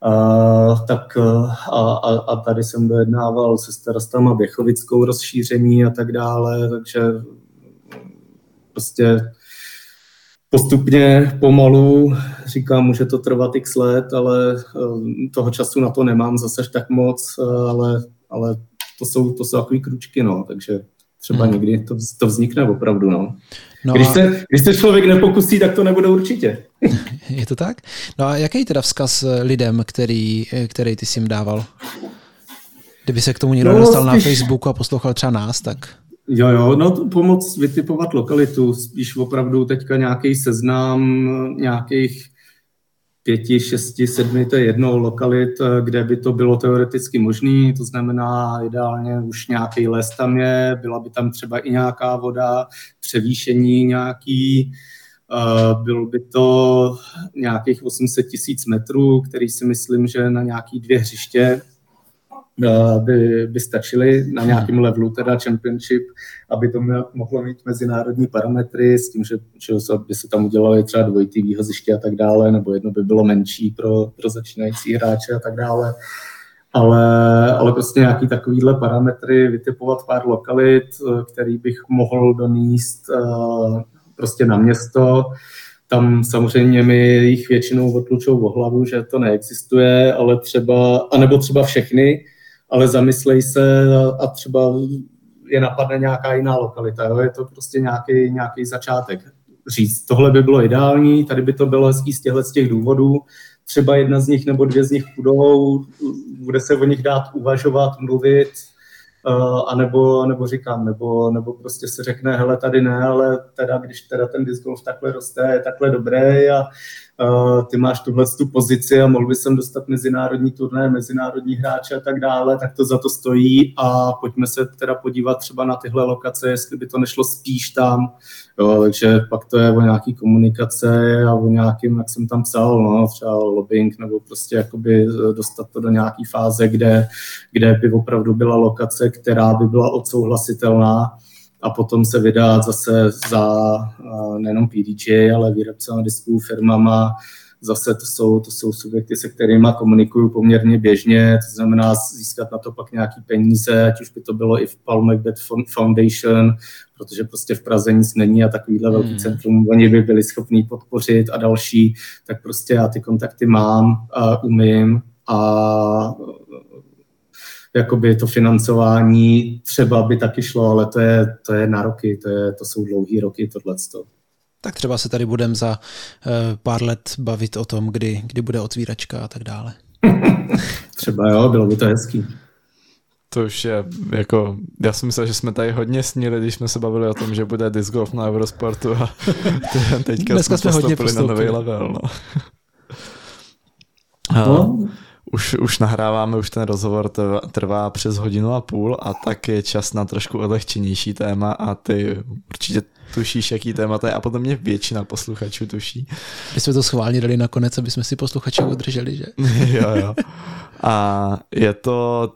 Uh, 0.06 0.86
tak 0.88 1.18
a, 1.18 1.94
a, 1.94 2.18
a 2.18 2.36
tady 2.36 2.64
jsem 2.64 2.88
dojednával 2.88 3.58
se 3.58 3.74
starostama 3.74 4.36
Běchovickou 4.36 5.06
rozšíření 5.06 5.86
a 5.86 5.90
tak 5.90 6.12
dále, 6.12 6.70
takže 6.70 7.02
prostě 8.74 9.32
postupně, 10.50 11.32
pomalu, 11.40 12.14
říkám, 12.46 12.86
může 12.86 13.06
to 13.06 13.18
trvat 13.18 13.56
x 13.56 13.76
let, 13.76 14.14
ale 14.14 14.56
eh, 14.58 15.30
toho 15.34 15.52
času 15.52 15.80
na 15.80 15.90
to 15.90 16.04
nemám 16.04 16.38
zase 16.38 16.64
tak 16.74 16.90
moc, 16.90 17.36
eh, 17.40 17.70
ale, 17.70 18.04
ale 18.30 18.56
to 19.00 19.06
jsou, 19.06 19.34
to 19.34 19.46
jsou 19.46 19.58
takové 19.58 19.80
kručky, 19.80 20.24
no, 20.24 20.44
takže 20.48 20.82
třeba 21.22 21.44
hmm. 21.44 21.54
někdy 21.54 21.84
to, 21.84 21.98
to 22.20 22.28
vznikne 22.28 22.70
opravdu, 22.70 23.10
no. 23.10 23.36
no 23.86 23.94
když, 23.94 24.08
a... 24.08 24.14
se, 24.14 24.46
když 24.50 24.64
se 24.64 24.74
člověk 24.74 25.06
nepokusí, 25.06 25.60
tak 25.60 25.76
to 25.76 25.84
nebude 25.84 26.08
určitě. 26.08 26.64
Je 27.30 27.46
to 27.46 27.56
tak? 27.56 27.82
No 28.20 28.26
a 28.26 28.38
jaký 28.38 28.66
teda 28.66 28.82
vzkaz 28.82 29.26
lidem, 29.42 29.84
který, 29.86 30.46
který 30.68 30.96
ty 30.96 31.06
jsi 31.06 31.20
jim 31.20 31.28
dával? 31.28 31.66
Kdyby 33.04 33.22
se 33.22 33.34
k 33.34 33.40
tomu 33.40 33.54
někdo 33.54 33.72
no, 33.72 33.80
dostal 33.80 34.04
spíš... 34.04 34.26
na 34.26 34.30
Facebooku 34.30 34.70
a 34.70 34.74
poslouchal 34.74 35.14
třeba 35.14 35.32
nás, 35.32 35.62
tak... 35.62 35.90
Jo, 36.30 36.48
jo, 36.48 36.76
no 36.76 37.10
pomoc 37.10 37.58
vytipovat 37.58 38.14
lokalitu, 38.14 38.74
spíš 38.74 39.18
opravdu 39.18 39.66
teďka 39.66 39.98
nějaký 39.98 40.36
seznam 40.36 41.28
nějakých 41.58 42.30
pěti, 43.24 43.60
šesti, 43.60 44.08
sedmi, 44.08 44.46
to 44.46 44.56
je 44.56 44.66
jednou 44.66 44.98
lokalit, 44.98 45.50
kde 45.84 46.04
by 46.04 46.18
to 46.18 46.34
bylo 46.34 46.58
teoreticky 46.58 47.20
možné, 47.20 47.74
to 47.78 47.86
znamená 47.86 48.60
ideálně 48.66 49.20
už 49.20 49.48
nějaký 49.48 49.88
les 49.88 50.18
tam 50.18 50.38
je, 50.38 50.80
byla 50.82 51.00
by 51.00 51.10
tam 51.10 51.32
třeba 51.32 51.60
i 51.60 51.72
nějaká 51.72 52.16
voda, 52.16 52.66
převýšení 53.00 53.86
nějaký, 53.86 54.72
bylo 55.84 56.06
by 56.06 56.20
to 56.20 56.96
nějakých 57.36 57.84
800 57.86 58.28
tisíc 58.28 58.66
metrů, 58.66 59.22
který 59.22 59.50
si 59.50 59.66
myslím, 59.66 60.08
že 60.08 60.30
na 60.30 60.44
nějaký 60.44 60.80
dvě 60.80 61.00
hřiště 61.00 61.62
by, 63.00 63.48
by 63.48 63.60
stačily 63.60 64.32
na 64.32 64.46
nějakém 64.46 64.80
levelu, 64.80 65.10
teda 65.10 65.38
championship, 65.44 66.04
aby 66.50 66.70
to 66.70 66.82
mohlo 67.14 67.44
mít 67.44 67.58
mezinárodní 67.66 68.28
parametry 68.28 69.00
s 69.00 69.10
tím, 69.10 69.24
že, 69.24 69.38
že 69.60 69.74
by 70.08 70.16
se 70.16 70.28
tam 70.28 70.46
udělali 70.46 70.84
třeba 70.84 71.04
dvojitý 71.04 71.42
výhoziště 71.42 71.94
a 71.94 71.98
tak 71.98 72.16
dále, 72.16 72.52
nebo 72.52 72.74
jedno 72.74 72.92
by 72.92 73.04
bylo 73.04 73.24
menší 73.24 73.72
pro, 73.72 74.06
pro 74.22 74.30
začínající 74.30 74.94
hráče 74.94 75.34
a 75.34 75.40
tak 75.40 75.56
dále. 75.56 75.94
Ale, 76.74 77.52
ale 77.54 77.74
prostě 77.74 78.00
nějaký 78.00 78.28
takovýhle 78.28 78.80
parametry, 78.80 79.48
vytipovat 79.48 80.06
pár 80.08 80.28
lokalit, 80.28 80.84
který 81.34 81.58
bych 81.58 81.78
mohl 81.90 82.34
doníst 82.34 83.04
prostě 84.16 84.46
na 84.46 84.58
město, 84.58 85.26
tam 85.90 86.24
samozřejmě 86.24 86.84
mi 86.84 86.98
jich 87.08 87.50
většinou 87.50 87.94
odlučou 87.94 88.40
o 88.40 88.60
hlavu, 88.60 88.86
že 88.86 89.04
to 89.04 89.20
neexistuje, 89.20 90.14
ale 90.14 90.40
třeba, 90.40 90.98
anebo 90.98 91.38
třeba 91.38 91.64
všechny, 91.64 92.26
ale 92.70 92.88
zamyslej 92.88 93.42
se 93.42 93.86
a 94.20 94.28
třeba 94.28 94.74
je 95.50 95.62
napadne 95.62 96.00
nějaká 96.00 96.34
jiná 96.34 96.56
lokalita. 96.56 97.06
Jo? 97.08 97.18
Je 97.18 97.30
to 97.30 97.46
prostě 97.46 97.80
nějaký, 97.80 98.32
nějaký 98.32 98.66
začátek. 98.66 99.20
Říct, 99.68 100.06
tohle 100.06 100.32
by 100.32 100.44
bylo 100.44 100.64
ideální, 100.64 101.26
tady 101.26 101.42
by 101.42 101.54
to 101.54 101.66
bylo 101.66 101.88
hezký 101.88 102.14
z 102.14 102.22
z 102.42 102.52
těch 102.52 102.70
důvodů, 102.70 103.14
třeba 103.66 103.96
jedna 103.96 104.20
z 104.20 104.28
nich 104.28 104.46
nebo 104.46 104.66
dvě 104.66 104.84
z 104.84 104.92
nich 104.92 105.04
půjdou, 105.16 105.84
bude 106.40 106.60
se 106.60 106.76
o 106.76 106.86
nich 106.86 107.04
dát 107.04 107.24
uvažovat, 107.34 108.00
mluvit, 108.00 108.52
uh, 109.28 109.70
anebo, 109.70 110.26
nebo 110.26 110.48
říkám, 110.48 110.86
nebo, 110.86 111.32
nebo 111.32 111.54
prostě 111.54 111.88
se 111.88 112.04
řekne, 112.04 112.38
hele, 112.38 112.58
tady 112.58 112.82
ne, 112.82 113.04
ale 113.04 113.40
teda, 113.54 113.78
když 113.78 114.02
teda 114.02 114.28
ten 114.28 114.46
disc 114.46 114.64
golf 114.64 114.84
takhle 114.84 115.12
roste, 115.12 115.52
je 115.54 115.60
takhle 115.60 115.90
dobré 115.92 116.50
a 116.50 116.64
ty 117.70 117.78
máš 117.78 118.00
tuhle 118.00 118.26
tu 118.38 118.48
pozici 118.48 119.02
a 119.02 119.08
mohl 119.08 119.28
by 119.28 119.36
sem 119.36 119.56
dostat 119.56 119.88
mezinárodní 119.88 120.52
turné, 120.52 120.90
mezinárodní 120.90 121.56
hráče 121.56 121.96
a 121.96 122.00
tak 122.00 122.20
dále, 122.20 122.58
tak 122.58 122.76
to 122.76 122.86
za 122.86 122.98
to 122.98 123.10
stojí. 123.10 123.74
A 123.78 124.14
pojďme 124.14 124.48
se 124.48 124.66
teda 124.66 124.96
podívat 124.96 125.36
třeba 125.36 125.66
na 125.66 125.76
tyhle 125.76 126.04
lokace, 126.04 126.50
jestli 126.50 126.78
by 126.78 126.88
to 126.88 126.98
nešlo 126.98 127.24
spíš 127.24 127.70
tam, 127.70 128.12
jo, 128.60 128.82
takže 128.82 129.20
pak 129.30 129.46
to 129.46 129.58
je 129.58 129.72
o 129.72 129.82
nějaký 129.82 130.16
komunikace 130.16 131.24
a 131.24 131.34
o 131.34 131.48
nějakým, 131.48 131.98
jak 131.98 132.10
jsem 132.10 132.28
tam 132.28 132.44
psal, 132.44 132.84
no, 132.84 133.08
třeba 133.08 133.36
lobbying, 133.36 134.00
nebo 134.00 134.20
prostě 134.20 134.56
jakoby 134.56 135.08
dostat 135.36 135.70
to 135.70 135.80
do 135.80 135.90
nějaký 135.90 136.26
fáze, 136.26 136.68
kde, 136.68 137.08
kde 137.52 137.74
by 137.74 137.92
opravdu 137.92 138.34
byla 138.34 138.56
lokace, 138.56 139.10
která 139.10 139.54
by 139.54 139.68
byla 139.68 139.94
odsouhlasitelná, 139.94 141.18
a 141.68 141.70
potom 141.70 142.06
se 142.06 142.20
vydat 142.20 142.64
zase 142.64 143.12
za 143.30 143.78
nejenom 144.38 144.70
PDJ, 144.70 145.32
ale 145.32 145.54
výrobcema 145.54 146.02
disků, 146.02 146.40
firmama, 146.40 147.12
zase 147.62 147.94
to 147.94 148.06
jsou, 148.06 148.40
to 148.40 148.52
jsou 148.52 148.74
subjekty, 148.74 149.16
se 149.16 149.30
kterými 149.30 149.68
komunikuju 149.78 150.30
poměrně 150.30 150.78
běžně, 150.78 151.40
to 151.50 151.56
znamená 151.56 151.94
získat 151.96 152.52
na 152.52 152.58
to 152.58 152.72
pak 152.72 152.92
nějaký 152.92 153.22
peníze, 153.28 153.84
ať 153.84 154.02
už 154.02 154.10
by 154.10 154.22
to 154.22 154.34
bylo 154.34 154.64
i 154.64 154.68
v 154.68 154.76
Paul 154.76 155.06
Macbeth 155.06 155.42
Foundation, 155.74 156.56
protože 156.98 157.24
prostě 157.24 157.56
v 157.56 157.64
Praze 157.64 157.94
nic 157.94 158.16
není 158.16 158.44
a 158.44 158.50
takovýhle 158.50 158.92
velký 158.92 159.10
hmm. 159.10 159.20
centrum 159.20 159.68
oni 159.70 159.90
by 159.90 160.02
byli 160.02 160.24
schopní 160.24 160.64
podpořit 160.64 161.30
a 161.30 161.38
další, 161.38 161.94
tak 162.28 162.44
prostě 162.44 162.74
já 162.74 162.88
ty 162.88 163.02
kontakty 163.02 163.46
mám 163.46 164.08
a 164.14 164.44
umím 164.44 165.02
a 165.28 166.14
jakoby 167.78 168.16
to 168.16 168.28
financování 168.28 169.62
třeba 169.66 170.04
by 170.04 170.18
taky 170.18 170.44
šlo, 170.44 170.72
ale 170.72 170.86
to 170.86 171.00
je, 171.00 171.38
to 171.46 171.54
je 171.54 171.68
na 171.68 171.82
roky, 171.82 172.20
to, 172.24 172.30
je, 172.30 172.54
to 172.54 172.66
jsou 172.66 172.86
dlouhý 172.86 173.20
roky 173.20 173.48
tohleto. 173.48 174.04
Tak 174.62 174.76
třeba 174.76 174.98
se 174.98 175.10
tady 175.10 175.26
budeme 175.26 175.56
za 175.56 175.70
uh, 175.70 176.34
pár 176.64 176.84
let 176.84 177.16
bavit 177.20 177.58
o 177.58 177.66
tom, 177.66 177.88
kdy, 177.88 178.22
kdy 178.26 178.42
bude 178.42 178.60
otvíračka 178.60 179.20
a 179.20 179.28
tak 179.28 179.44
dále. 179.44 179.74
třeba 180.96 181.30
jo, 181.30 181.50
bylo 181.50 181.66
by 181.66 181.76
to 181.76 181.86
hezký. 181.86 182.26
To 183.30 183.46
už 183.46 183.66
je 183.66 183.86
jako, 184.12 184.58
já 184.84 184.94
jsem 184.94 185.08
myslel, 185.08 185.26
že 185.26 185.34
jsme 185.34 185.52
tady 185.52 185.72
hodně 185.72 186.04
snili, 186.04 186.40
když 186.40 186.56
jsme 186.56 186.68
se 186.68 186.80
bavili 186.80 187.08
o 187.08 187.14
tom, 187.14 187.36
že 187.36 187.46
bude 187.46 187.70
disc 187.70 187.92
golf 187.92 188.14
na 188.14 188.28
Eurosportu 188.28 188.94
a 188.94 189.10
teďka 190.04 190.34
Dneska 190.34 190.58
jsme, 190.58 190.72
jsme 190.72 190.82
hodně 190.82 190.96
na 191.16 191.22
nový 191.22 191.50
level. 191.50 191.94
No. 191.94 192.10
no 194.36 194.88
už, 195.32 195.54
už 195.54 195.80
nahráváme, 195.80 196.38
už 196.38 196.50
ten 196.50 196.64
rozhovor 196.64 197.12
trvá 197.52 197.90
přes 197.90 198.18
hodinu 198.18 198.54
a 198.54 198.62
půl 198.62 198.98
a 199.02 199.14
tak 199.14 199.48
je 199.48 199.64
čas 199.64 199.94
na 199.94 200.06
trošku 200.06 200.40
odlehčenější 200.40 201.14
téma 201.14 201.52
a 201.52 201.76
ty 201.76 202.18
určitě 202.50 202.82
tušíš, 203.14 203.52
jaký 203.52 203.74
téma 203.74 203.98
to 203.98 204.08
je 204.08 204.14
a 204.14 204.22
potom 204.22 204.42
mě 204.42 204.56
většina 204.56 205.04
posluchačů 205.04 205.68
tuší. 205.68 206.08
My 206.56 206.62
jsme 206.62 206.74
to 206.74 206.84
schválně 206.84 207.22
dali 207.22 207.38
nakonec, 207.38 207.78
aby 207.78 207.92
jsme 207.92 208.04
si 208.04 208.16
posluchače 208.16 208.64
udrželi, 208.64 209.16
že? 209.16 209.26
jo, 209.78 209.96
jo. 209.96 210.16
A 210.84 211.40
je 211.56 211.74
to 211.74 212.32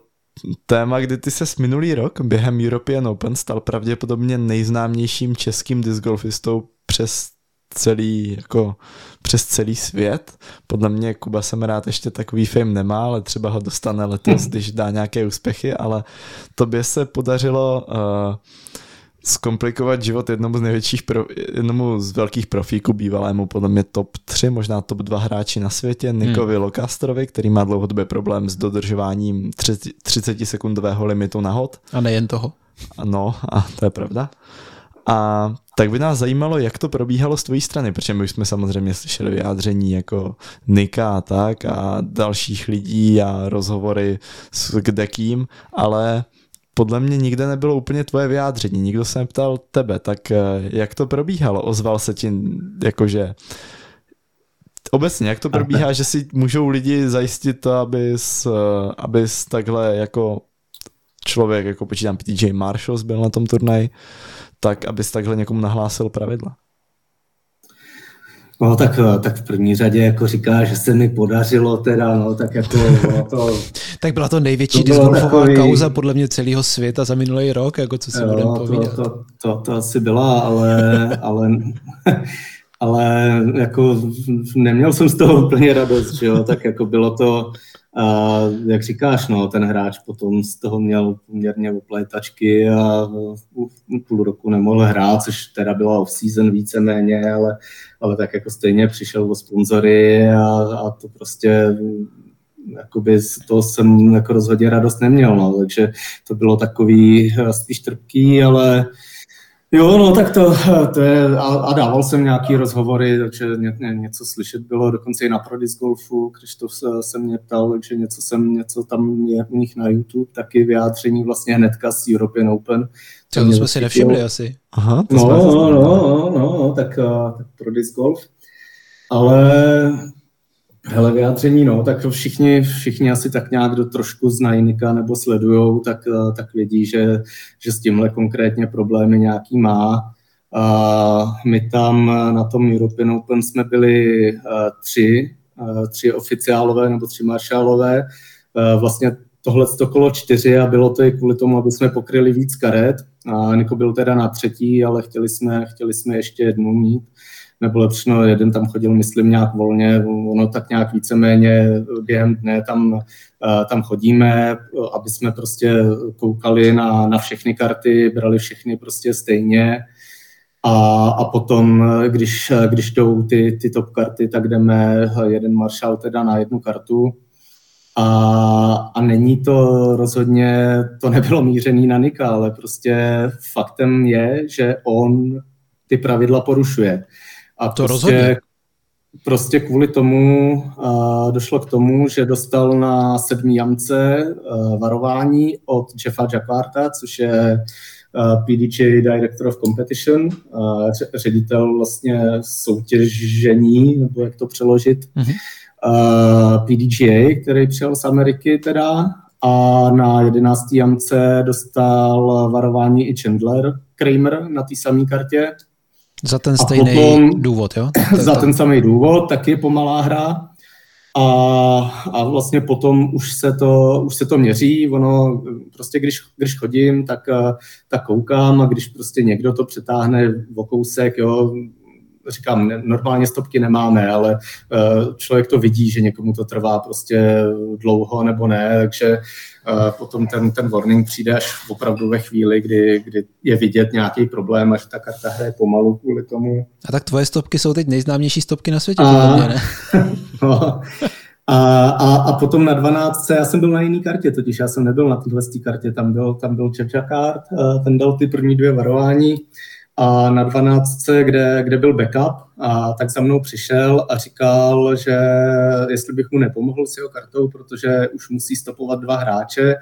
téma, 0.66 1.00
kdy 1.00 1.16
ty 1.16 1.30
se 1.30 1.44
minulý 1.58 1.94
rok 1.94 2.20
během 2.20 2.60
European 2.60 3.06
Open 3.06 3.36
stal 3.36 3.60
pravděpodobně 3.60 4.38
nejznámějším 4.38 5.36
českým 5.36 5.80
discgolfistou 5.80 6.68
přes 6.86 7.28
celý, 7.74 8.36
jako 8.36 8.76
přes 9.22 9.46
celý 9.46 9.76
svět. 9.76 10.38
Podle 10.66 10.88
mě 10.88 11.14
Kuba 11.14 11.42
jsem 11.42 11.62
rád 11.62 11.86
ještě 11.86 12.10
takový 12.10 12.46
fame 12.46 12.72
nemá, 12.72 13.04
ale 13.04 13.20
třeba 13.20 13.50
ho 13.50 13.60
dostane 13.60 14.04
letos, 14.04 14.42
když 14.42 14.72
dá 14.72 14.90
nějaké 14.90 15.26
úspěchy, 15.26 15.74
ale 15.74 16.04
tobě 16.54 16.84
se 16.84 17.04
podařilo 17.04 17.86
uh, 17.88 17.94
zkomplikovat 19.24 20.02
život 20.02 20.30
jednomu 20.30 20.58
z 20.58 20.60
největších, 20.60 21.02
pro, 21.02 21.26
jednomu 21.54 22.00
z 22.00 22.12
velkých 22.12 22.46
profíků, 22.46 22.92
bývalému 22.92 23.46
podle 23.46 23.68
mě 23.68 23.82
top 23.82 24.18
3, 24.24 24.50
možná 24.50 24.80
top 24.80 24.98
2 24.98 25.18
hráči 25.18 25.60
na 25.60 25.70
světě, 25.70 26.12
Nikovi 26.12 26.54
hmm. 26.54 26.62
Lokastrovi, 26.62 27.26
který 27.26 27.50
má 27.50 27.64
dlouhodobě 27.64 28.04
problém 28.04 28.48
s 28.48 28.56
dodržováním 28.56 29.50
30 30.02 30.46
sekundového 30.46 31.06
limitu 31.06 31.40
na 31.40 31.50
hod. 31.50 31.80
A 31.92 32.00
nejen 32.00 32.26
toho. 32.26 32.52
No, 33.04 33.34
a 33.52 33.66
to 33.78 33.84
je 33.84 33.90
pravda. 33.90 34.30
A 35.06 35.54
tak 35.76 35.90
by 35.90 35.98
nás 35.98 36.18
zajímalo, 36.18 36.58
jak 36.58 36.78
to 36.78 36.88
probíhalo 36.88 37.36
z 37.36 37.42
tvojí 37.42 37.60
strany, 37.60 37.92
protože 37.92 38.14
my 38.14 38.28
jsme 38.28 38.44
samozřejmě 38.44 38.94
slyšeli 38.94 39.30
vyjádření 39.30 39.92
jako 39.92 40.36
Nika 40.66 41.16
a 41.16 41.20
tak 41.20 41.64
a 41.64 41.98
dalších 42.00 42.68
lidí 42.68 43.22
a 43.22 43.48
rozhovory 43.48 44.18
s 44.52 44.74
kdekým, 44.74 45.46
ale 45.72 46.24
podle 46.74 47.00
mě 47.00 47.16
nikde 47.16 47.46
nebylo 47.46 47.76
úplně 47.76 48.04
tvoje 48.04 48.28
vyjádření, 48.28 48.80
nikdo 48.80 49.04
se 49.04 49.18
neptal 49.18 49.58
tebe, 49.70 49.98
tak 49.98 50.30
eh, 50.30 50.38
jak 50.62 50.94
to 50.94 51.06
probíhalo? 51.06 51.62
Ozval 51.62 51.98
se 51.98 52.14
ti 52.14 52.32
jakože 52.84 53.34
obecně, 54.90 55.28
jak 55.28 55.38
to 55.40 55.50
probíhá, 55.50 55.92
že 55.92 56.04
si 56.04 56.28
můžou 56.32 56.68
lidi 56.68 57.08
zajistit 57.08 57.60
to, 57.60 57.72
abys, 57.72 58.46
eh, 58.46 58.50
abys 58.98 59.44
takhle 59.44 59.96
jako 59.96 60.42
člověk, 61.24 61.66
jako 61.66 61.86
počítám 61.86 62.16
PTJ 62.16 62.52
Marshalls 62.52 63.02
byl 63.02 63.20
na 63.20 63.30
tom 63.30 63.46
turnaji, 63.46 63.90
tak 64.62 64.84
abys 64.84 65.10
takhle 65.10 65.36
někomu 65.36 65.60
nahlásil 65.60 66.08
pravidla? 66.08 66.56
No 68.60 68.76
tak, 68.76 69.00
tak 69.22 69.36
v 69.36 69.42
první 69.42 69.76
řadě 69.76 69.98
jako 69.98 70.26
říká, 70.26 70.64
že 70.64 70.76
se 70.76 70.94
mi 70.94 71.08
podařilo 71.08 71.76
teda, 71.76 72.16
no 72.16 72.34
tak 72.34 72.54
jako 72.54 72.76
no, 73.10 73.24
to... 73.30 73.58
tak 74.00 74.14
byla 74.14 74.28
to 74.28 74.40
největší 74.40 74.84
takový... 74.84 75.56
kauza 75.56 75.90
podle 75.90 76.14
mě 76.14 76.28
celého 76.28 76.62
světa 76.62 77.04
za 77.04 77.14
minulý 77.14 77.52
rok, 77.52 77.78
jako 77.78 77.98
co 77.98 78.10
si 78.10 78.18
budeme 78.24 78.58
povídat. 78.58 78.96
To, 78.96 79.02
to, 79.02 79.24
to, 79.42 79.60
to 79.60 79.72
asi 79.72 80.00
byla, 80.00 80.40
ale, 80.40 81.08
ale, 81.22 81.48
ale 82.80 83.32
jako 83.54 84.02
neměl 84.56 84.92
jsem 84.92 85.08
z 85.08 85.16
toho 85.16 85.46
úplně 85.46 85.72
radost, 85.72 86.12
že 86.12 86.26
jo, 86.26 86.44
tak 86.44 86.64
jako 86.64 86.86
bylo 86.86 87.16
to, 87.16 87.52
a 87.96 88.38
jak 88.66 88.82
říkáš, 88.82 89.28
no, 89.28 89.48
ten 89.48 89.64
hráč 89.64 89.98
potom 89.98 90.44
z 90.44 90.56
toho 90.56 90.80
měl 90.80 91.16
poměrně 91.26 91.72
oplétačky 91.72 92.68
a 92.68 93.08
půl 94.08 94.24
roku 94.24 94.50
nemohl 94.50 94.80
hrát, 94.80 95.22
což 95.22 95.46
teda 95.46 95.74
byla 95.74 95.98
off-season 95.98 96.50
víceméně, 96.50 97.32
ale, 97.32 97.58
ale 98.00 98.16
tak 98.16 98.34
jako 98.34 98.50
stejně 98.50 98.88
přišel 98.88 99.30
o 99.30 99.34
sponzory 99.34 100.28
a, 100.28 100.46
a 100.86 100.90
to 100.90 101.08
prostě 101.08 101.76
jakoby 102.76 103.20
z 103.20 103.38
toho 103.38 103.62
jsem 103.62 104.14
jako 104.14 104.32
rozhodně 104.32 104.70
radost 104.70 105.00
neměl, 105.00 105.36
no, 105.36 105.58
takže 105.58 105.92
to 106.28 106.34
bylo 106.34 106.56
takový 106.56 107.34
spíš 107.50 107.80
trpký, 107.80 108.42
ale 108.42 108.86
Jo, 109.74 109.98
no 109.98 110.14
tak 110.14 110.34
to, 110.34 110.54
to 110.94 111.00
je, 111.00 111.38
a, 111.38 111.42
a 111.42 111.72
dával 111.72 112.02
jsem 112.02 112.24
nějaký 112.24 112.56
rozhovory, 112.56 113.18
takže 113.18 113.46
ně, 113.46 113.76
ně, 113.80 113.94
něco 113.94 114.24
slyšet 114.24 114.62
bylo, 114.62 114.90
dokonce 114.90 115.24
i 115.24 115.28
na 115.28 115.38
Prodis 115.38 115.78
Golfu, 115.78 116.32
když 116.38 116.54
to 116.54 116.68
se, 116.68 116.86
se 117.00 117.18
mě 117.18 117.38
ptal, 117.38 117.70
takže 117.70 117.96
něco 117.96 118.22
jsem, 118.22 118.52
něco 118.52 118.84
tam 118.84 119.26
je 119.26 119.44
u 119.44 119.58
nich 119.58 119.76
na 119.76 119.88
YouTube, 119.88 120.32
taky 120.32 120.64
vyjádření 120.64 121.24
vlastně 121.24 121.54
hnedka 121.54 121.92
z 121.92 122.08
European 122.14 122.48
Open. 122.48 122.88
To, 123.34 123.44
to 123.44 123.52
jsme 123.52 123.68
si 123.68 123.80
nevšimli 123.80 124.22
asi. 124.22 124.56
Aha, 124.72 125.04
to 125.08 125.16
no, 125.16 125.28
no, 125.28 125.70
no, 125.70 126.30
no, 126.30 126.58
no, 126.58 126.72
tak, 126.72 126.96
tak 127.38 127.46
Prodis 127.58 127.94
Golf. 127.94 128.20
Ale 129.10 129.92
Hele, 130.86 131.12
vyjádření, 131.12 131.64
no, 131.64 131.82
tak 131.82 132.06
všichni, 132.06 132.62
všichni 132.62 133.10
asi 133.10 133.30
tak 133.30 133.50
nějak, 133.50 133.72
kdo 133.72 133.84
trošku 133.84 134.30
znají 134.30 134.62
Nika 134.62 134.92
nebo 134.92 135.16
sledujou, 135.16 135.80
tak, 135.80 136.00
eh, 136.06 136.32
tak 136.36 136.54
vědí, 136.54 136.86
že, 136.86 137.22
že 137.58 137.72
s 137.72 137.80
tímhle 137.80 138.08
konkrétně 138.08 138.66
problémy 138.66 139.18
nějaký 139.18 139.58
má. 139.58 140.12
A 140.54 141.24
my 141.46 141.68
tam 141.70 142.06
na 142.34 142.44
tom 142.44 142.72
European 142.72 143.10
Open 143.10 143.42
jsme 143.42 143.64
byli 143.64 144.32
uh, 144.32 144.40
tři, 144.82 145.36
tři 145.90 146.12
oficiálové 146.12 146.90
nebo 146.90 147.06
tři 147.06 147.24
maršálové. 147.24 148.06
Vlastně 148.80 149.16
tohle 149.44 149.66
to 149.78 149.86
kolo 149.86 150.10
čtyři 150.10 150.58
a 150.58 150.66
bylo 150.66 150.94
to 150.94 151.02
i 151.02 151.12
kvůli 151.12 151.36
tomu, 151.36 151.58
aby 151.58 151.70
jsme 151.70 151.88
pokryli 151.88 152.32
víc 152.32 152.56
karet. 152.56 152.96
A 153.26 153.54
Niko 153.54 153.76
byl 153.76 153.92
teda 153.92 154.14
na 154.14 154.28
třetí, 154.28 154.84
ale 154.84 155.02
chtěli 155.02 155.28
jsme, 155.28 155.66
chtěli 155.66 155.94
jsme 155.94 156.16
ještě 156.16 156.42
jednu 156.42 156.72
mít. 156.72 157.02
Nebo 157.62 157.78
lepšino, 157.78 158.24
jeden 158.24 158.50
tam 158.50 158.66
chodil, 158.66 158.94
myslím, 158.94 159.30
nějak 159.30 159.54
volně, 159.54 160.04
ono 160.30 160.48
tak 160.48 160.70
nějak 160.70 160.92
víceméně 160.92 161.84
během 162.02 162.34
dne 162.34 162.62
tam, 162.66 163.00
tam 163.70 163.82
chodíme, 163.82 164.56
aby 164.94 165.10
jsme 165.10 165.32
prostě 165.32 165.84
koukali 166.16 166.72
na, 166.72 167.06
na 167.06 167.18
všechny 167.18 167.54
karty, 167.54 168.12
brali 168.14 168.38
všechny 168.38 168.76
prostě 168.76 169.14
stejně. 169.14 169.78
A, 170.62 171.08
a 171.08 171.24
potom, 171.24 171.84
když, 172.08 172.52
když 172.70 172.90
jdou 172.90 173.22
ty, 173.22 173.58
ty 173.62 173.70
top 173.70 173.90
karty, 173.90 174.28
tak 174.28 174.48
jdeme 174.48 175.10
jeden 175.26 175.54
maršál 175.54 175.96
teda 175.96 176.22
na 176.22 176.38
jednu 176.38 176.60
kartu 176.60 177.12
a, 177.96 178.90
a 178.94 179.00
není 179.00 179.42
to 179.42 179.56
rozhodně, 179.96 180.76
to 181.00 181.10
nebylo 181.10 181.42
mířený 181.42 181.86
na 181.86 181.98
Nika, 181.98 182.28
ale 182.28 182.50
prostě 182.50 183.22
faktem 183.52 184.06
je, 184.06 184.48
že 184.48 184.76
on 184.84 185.38
ty 185.86 185.98
pravidla 185.98 186.40
porušuje. 186.40 187.04
A 187.62 187.68
to 187.68 187.86
prostě, 187.86 187.92
rozhodně. 187.92 188.36
Prostě 189.24 189.60
kvůli 189.60 189.88
tomu 189.88 190.52
uh, 190.78 191.32
došlo 191.32 191.58
k 191.58 191.70
tomu, 191.70 192.08
že 192.08 192.26
dostal 192.26 192.78
na 192.78 193.18
sedmý 193.18 193.54
jamce 193.54 194.24
uh, 194.24 194.78
varování 194.78 195.58
od 195.66 195.86
Jeffa 196.04 196.28
Jacquarta, 196.32 196.90
což 196.90 197.18
je 197.18 197.64
uh, 198.14 198.44
PDJ 198.44 199.02
Director 199.02 199.46
of 199.46 199.56
Competition, 199.56 200.28
uh, 200.50 200.90
ředitel 201.14 201.76
vlastně 201.76 202.30
soutěžení, 202.40 203.96
nebo 203.96 204.22
jak 204.22 204.36
to 204.36 204.46
přeložit. 204.46 204.98
Mm-hmm 205.16 205.34
uh, 205.86 206.66
PDGA, 206.66 207.40
který 207.42 207.66
přijel 207.66 207.96
z 207.96 208.04
Ameriky 208.04 208.58
teda 208.58 209.04
a 209.42 209.90
na 209.90 210.22
11. 210.22 210.72
jamce 210.72 211.42
dostal 211.46 212.50
varování 212.50 213.08
i 213.08 213.16
Chandler 213.16 213.72
Kramer 213.94 214.48
na 214.48 214.62
té 214.62 214.76
samé 214.76 215.04
kartě. 215.04 215.52
Za 216.22 216.38
ten 216.38 216.56
stejný 216.56 216.94
potom, 216.94 217.30
důvod, 217.42 217.76
jo? 217.76 217.90
za 218.16 218.34
ten 218.34 218.54
samý 218.54 218.80
důvod, 218.80 219.28
taky 219.28 219.56
pomalá 219.56 220.00
hra. 220.00 220.48
A, 221.16 221.24
a 222.12 222.24
vlastně 222.24 222.60
potom 222.60 223.14
už 223.14 223.32
se 223.32 223.52
to, 223.52 224.02
už 224.06 224.14
se 224.14 224.26
to 224.26 224.38
měří, 224.38 224.88
ono 224.88 225.42
prostě 225.72 226.00
když, 226.00 226.20
když 226.36 226.58
chodím, 226.58 227.06
tak, 227.06 227.20
tak 227.88 228.06
koukám 228.06 228.60
a 228.60 228.66
když 228.66 228.86
prostě 228.86 229.22
někdo 229.22 229.52
to 229.52 229.64
přetáhne 229.64 230.34
o 230.54 230.64
kousek, 230.64 231.18
jo, 231.18 231.54
říkám, 232.28 232.72
normálně 232.82 233.26
stopky 233.26 233.60
nemáme, 233.60 234.08
ale 234.08 234.32
uh, 234.32 235.14
člověk 235.16 235.46
to 235.46 235.58
vidí, 235.58 235.90
že 235.90 236.00
někomu 236.00 236.32
to 236.32 236.44
trvá 236.44 236.78
prostě 236.78 237.44
dlouho 237.76 238.24
nebo 238.24 238.46
ne, 238.46 238.78
takže 238.78 239.18
uh, 239.72 239.90
potom 239.90 240.26
ten, 240.26 240.50
ten 240.50 240.68
warning 240.68 241.06
přijde 241.06 241.36
až 241.36 241.54
opravdu 241.68 242.08
ve 242.08 242.18
chvíli, 242.18 242.60
kdy, 242.60 243.02
kdy 243.04 243.24
je 243.42 243.56
vidět 243.56 243.92
nějaký 243.92 244.26
problém 244.26 244.72
a 244.72 244.76
že 244.76 244.88
ta 244.88 244.98
karta 244.98 245.30
hraje 245.30 245.54
pomalu 245.58 245.96
kvůli 245.96 246.22
tomu. 246.22 246.66
A 246.88 246.92
tak 246.92 247.04
tvoje 247.04 247.26
stopky 247.26 247.58
jsou 247.58 247.74
teď 247.74 247.88
nejznámější 247.88 248.40
stopky 248.40 248.70
na 248.70 248.80
světě, 248.80 249.02
a, 249.02 249.36
mě, 249.36 249.48
ne? 249.48 249.62
no, 250.42 250.80
a, 251.46 251.88
a, 251.88 252.16
a 252.16 252.32
potom 252.32 252.64
na 252.64 252.74
12. 252.74 253.30
já 253.30 253.44
jsem 253.44 253.60
byl 253.60 253.70
na 253.70 253.80
jiný 253.80 254.02
kartě, 254.02 254.30
totiž 254.30 254.58
já 254.58 254.68
jsem 254.68 254.84
nebyl 254.84 255.08
na 255.08 255.16
téhle 255.16 255.42
kartě, 255.64 255.92
tam 255.92 256.12
byl, 256.12 256.34
tam 256.34 256.56
byl 256.56 256.70
Jeff 256.78 256.94
Jacquard, 256.94 257.42
ten 257.84 257.98
dal 257.98 258.12
ty 258.18 258.26
první 258.26 258.56
dvě 258.56 258.72
varování 258.72 259.36
a 259.96 260.30
na 260.30 260.44
12, 260.44 261.06
kde, 261.22 261.62
kde 261.64 261.78
byl 261.78 261.94
backup, 261.94 262.36
a 262.60 262.92
tak 262.92 263.10
za 263.10 263.20
mnou 263.20 263.40
přišel 263.40 264.06
a 264.10 264.16
říkal, 264.16 264.96
že 264.96 265.18
jestli 265.90 266.12
bych 266.12 266.26
mu 266.32 266.38
nepomohl 266.38 266.86
s 266.86 266.96
jeho 266.96 267.08
kartou, 267.08 267.48
protože 267.48 268.08
už 268.14 268.30
musí 268.30 268.56
stopovat 268.56 269.00
dva 269.00 269.16
hráče 269.16 269.74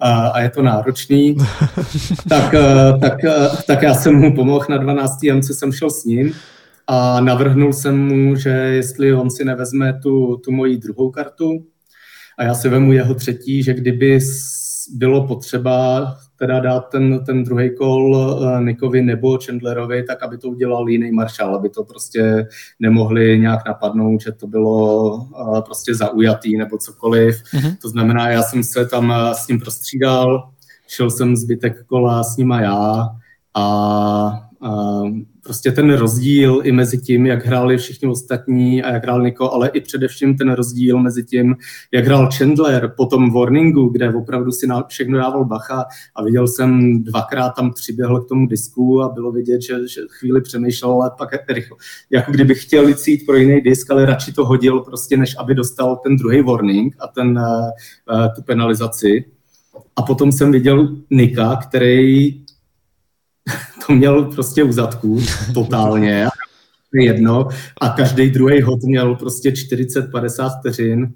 a, 0.00 0.28
a 0.28 0.40
je 0.40 0.50
to 0.50 0.62
náročný, 0.62 1.36
tak, 2.28 2.54
tak, 3.00 3.18
tak 3.66 3.82
já 3.82 3.94
jsem 3.94 4.14
mu 4.14 4.34
pomohl 4.34 4.66
na 4.68 4.76
12. 4.76 5.22
jamce, 5.22 5.54
jsem 5.54 5.72
šel 5.72 5.90
s 5.90 6.04
ním 6.04 6.32
a 6.86 7.20
navrhnul 7.20 7.72
jsem 7.72 8.08
mu, 8.08 8.36
že 8.36 8.50
jestli 8.50 9.14
on 9.14 9.30
si 9.30 9.44
nevezme 9.44 10.00
tu, 10.02 10.36
tu 10.36 10.52
moji 10.52 10.76
druhou 10.76 11.10
kartu 11.10 11.64
a 12.38 12.44
já 12.44 12.54
si 12.54 12.68
vemu 12.68 12.92
jeho 12.92 13.14
třetí, 13.14 13.62
že 13.62 13.74
kdyby 13.74 14.20
bylo 14.90 15.26
potřeba 15.26 16.06
teda 16.36 16.60
dát 16.60 16.80
ten, 16.80 17.24
ten 17.24 17.44
druhý 17.44 17.76
kol 17.76 18.16
uh, 18.16 18.60
Nikovi 18.60 19.02
nebo 19.02 19.38
Chandlerovi, 19.46 20.02
tak 20.02 20.22
aby 20.22 20.38
to 20.38 20.48
udělal 20.48 20.88
jiný 20.88 21.12
maršál, 21.12 21.56
aby 21.56 21.68
to 21.68 21.84
prostě 21.84 22.46
nemohli 22.80 23.38
nějak 23.38 23.66
napadnout, 23.66 24.20
že 24.20 24.32
to 24.32 24.46
bylo 24.46 25.14
uh, 25.16 25.60
prostě 25.60 25.94
zaujatý 25.94 26.56
nebo 26.56 26.78
cokoliv. 26.78 27.42
Mm-hmm. 27.42 27.76
To 27.82 27.88
znamená, 27.88 28.28
já 28.28 28.42
jsem 28.42 28.64
se 28.64 28.86
tam 28.86 29.10
uh, 29.10 29.32
s 29.32 29.48
ním 29.48 29.60
prostřídal, 29.60 30.48
šel 30.88 31.10
jsem 31.10 31.36
zbytek 31.36 31.86
kola 31.86 32.24
s 32.24 32.36
ním 32.36 32.52
a 32.52 32.60
já 32.60 33.08
a 33.54 34.32
prostě 35.44 35.72
ten 35.72 35.92
rozdíl 35.94 36.60
i 36.64 36.72
mezi 36.72 36.98
tím, 36.98 37.26
jak 37.26 37.46
hráli 37.46 37.78
všichni 37.78 38.08
ostatní 38.08 38.82
a 38.82 38.92
jak 38.92 39.02
hrál 39.02 39.22
Niko, 39.22 39.52
ale 39.52 39.68
i 39.68 39.80
především 39.80 40.36
ten 40.36 40.52
rozdíl 40.52 40.98
mezi 40.98 41.24
tím, 41.24 41.56
jak 41.92 42.04
hrál 42.04 42.28
Chandler 42.38 42.92
po 42.96 43.06
tom 43.06 43.32
warningu, 43.32 43.88
kde 43.88 44.14
opravdu 44.14 44.52
si 44.52 44.66
na 44.66 44.82
všechno 44.88 45.18
dával 45.18 45.44
bacha 45.44 45.84
a 46.14 46.24
viděl 46.24 46.48
jsem 46.48 47.02
dvakrát 47.04 47.50
tam 47.50 47.72
přiběhl 47.72 48.20
k 48.20 48.28
tomu 48.28 48.46
disku 48.46 49.02
a 49.02 49.08
bylo 49.08 49.32
vidět, 49.32 49.62
že, 49.62 49.88
že 49.88 50.00
chvíli 50.08 50.40
přemýšlel, 50.40 50.92
ale 50.92 51.10
pak 51.18 51.28
rychle. 51.48 51.76
Jako 52.10 52.32
kdyby 52.32 52.54
chtěl 52.54 52.88
jít 52.88 53.26
pro 53.26 53.36
jiný 53.36 53.60
disk, 53.60 53.90
ale 53.90 54.06
radši 54.06 54.32
to 54.32 54.44
hodil 54.44 54.80
prostě, 54.80 55.16
než 55.16 55.36
aby 55.38 55.54
dostal 55.54 55.96
ten 55.96 56.16
druhý 56.16 56.42
warning 56.42 56.96
a 57.00 57.06
ten, 57.06 57.38
uh, 57.38 58.34
tu 58.36 58.42
penalizaci. 58.42 59.24
A 59.96 60.02
potom 60.02 60.32
jsem 60.32 60.52
viděl 60.52 60.96
Nika, 61.10 61.56
který 61.56 62.43
to 63.86 63.92
měl 63.92 64.24
prostě 64.24 64.62
u 64.62 64.72
zadku 64.72 65.20
totálně, 65.54 66.26
jedno, 66.94 67.48
a 67.80 67.88
každý 67.88 68.30
druhý 68.30 68.62
hod 68.62 68.82
měl 68.82 69.14
prostě 69.14 69.50
40-50 69.50 70.50
vteřin. 70.60 71.12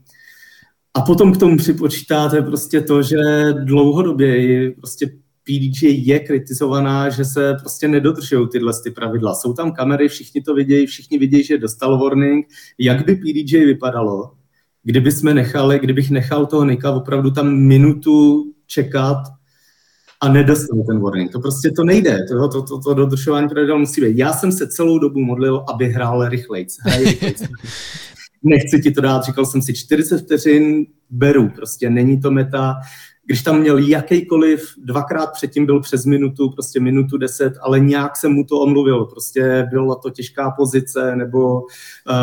A 0.95 1.01
potom 1.01 1.33
k 1.33 1.37
tomu 1.37 1.57
připočítáte 1.57 2.43
prostě 2.43 2.81
to, 2.81 3.03
že 3.03 3.17
dlouhodobě 3.65 4.71
prostě 4.71 5.07
PDJ 5.45 5.89
je 5.89 6.19
kritizovaná, 6.19 7.09
že 7.09 7.25
se 7.25 7.55
prostě 7.61 7.89
nedodržují 7.89 8.49
tyhle 8.49 8.73
ty 8.85 8.91
pravidla. 8.91 9.35
Jsou 9.35 9.53
tam 9.53 9.73
kamery, 9.73 10.09
všichni 10.09 10.43
to 10.43 10.55
vidějí, 10.55 10.87
všichni 10.87 11.19
vidějí, 11.19 11.45
že 11.45 11.59
dostal 11.59 11.99
warning. 11.99 12.47
Jak 12.79 13.07
by 13.07 13.17
PDJ 13.17 13.65
vypadalo, 13.65 14.31
kdyby 14.83 15.13
jsme 15.13 15.35
nechali, 15.35 15.79
kdybych 15.79 16.11
nechal 16.11 16.47
toho 16.47 16.65
Nika 16.65 16.91
opravdu 16.91 17.31
tam 17.31 17.57
minutu 17.57 18.45
čekat 18.67 19.19
a 20.21 20.29
nedostal 20.29 20.85
ten 20.87 21.01
warning. 21.01 21.33
To 21.33 21.41
prostě 21.41 21.71
to 21.71 21.85
nejde. 21.85 22.27
To, 22.29 22.49
to, 22.49 22.63
to, 22.63 22.79
to 22.79 22.95
dodržování 22.95 23.49
pravidel 23.49 23.79
musí 23.79 24.01
být. 24.01 24.19
Já 24.19 24.33
jsem 24.33 24.53
se 24.53 24.69
celou 24.69 24.99
dobu 24.99 25.21
modlil, 25.21 25.65
aby 25.69 25.89
hrál 25.89 26.29
rychlejc. 26.29 26.77
rychlejc. 26.99 27.43
Nechci 28.43 28.81
ti 28.81 28.91
to 28.91 29.01
dát, 29.01 29.25
říkal 29.25 29.47
jsem 29.47 29.63
si 29.63 29.75
40 29.75 30.19
vteřin, 30.19 30.87
beru, 31.11 31.49
prostě 31.49 31.91
není 31.91 32.21
to 32.21 32.31
meta, 32.31 32.77
když 33.29 33.43
tam 33.43 33.61
měl 33.61 33.79
jakýkoliv, 33.79 34.75
dvakrát 34.85 35.33
předtím 35.33 35.67
byl 35.67 35.81
přes 35.81 36.05
minutu, 36.05 36.51
prostě 36.51 36.81
minutu 36.81 37.19
deset, 37.19 37.53
ale 37.61 37.81
nějak 37.81 38.17
jsem 38.17 38.33
mu 38.33 38.45
to 38.45 38.61
omluvil, 38.61 39.05
prostě 39.05 39.67
byla 39.71 39.95
to 39.95 40.11
těžká 40.11 40.51
pozice, 40.51 41.17
nebo 41.17 41.61
uh, 41.61 41.63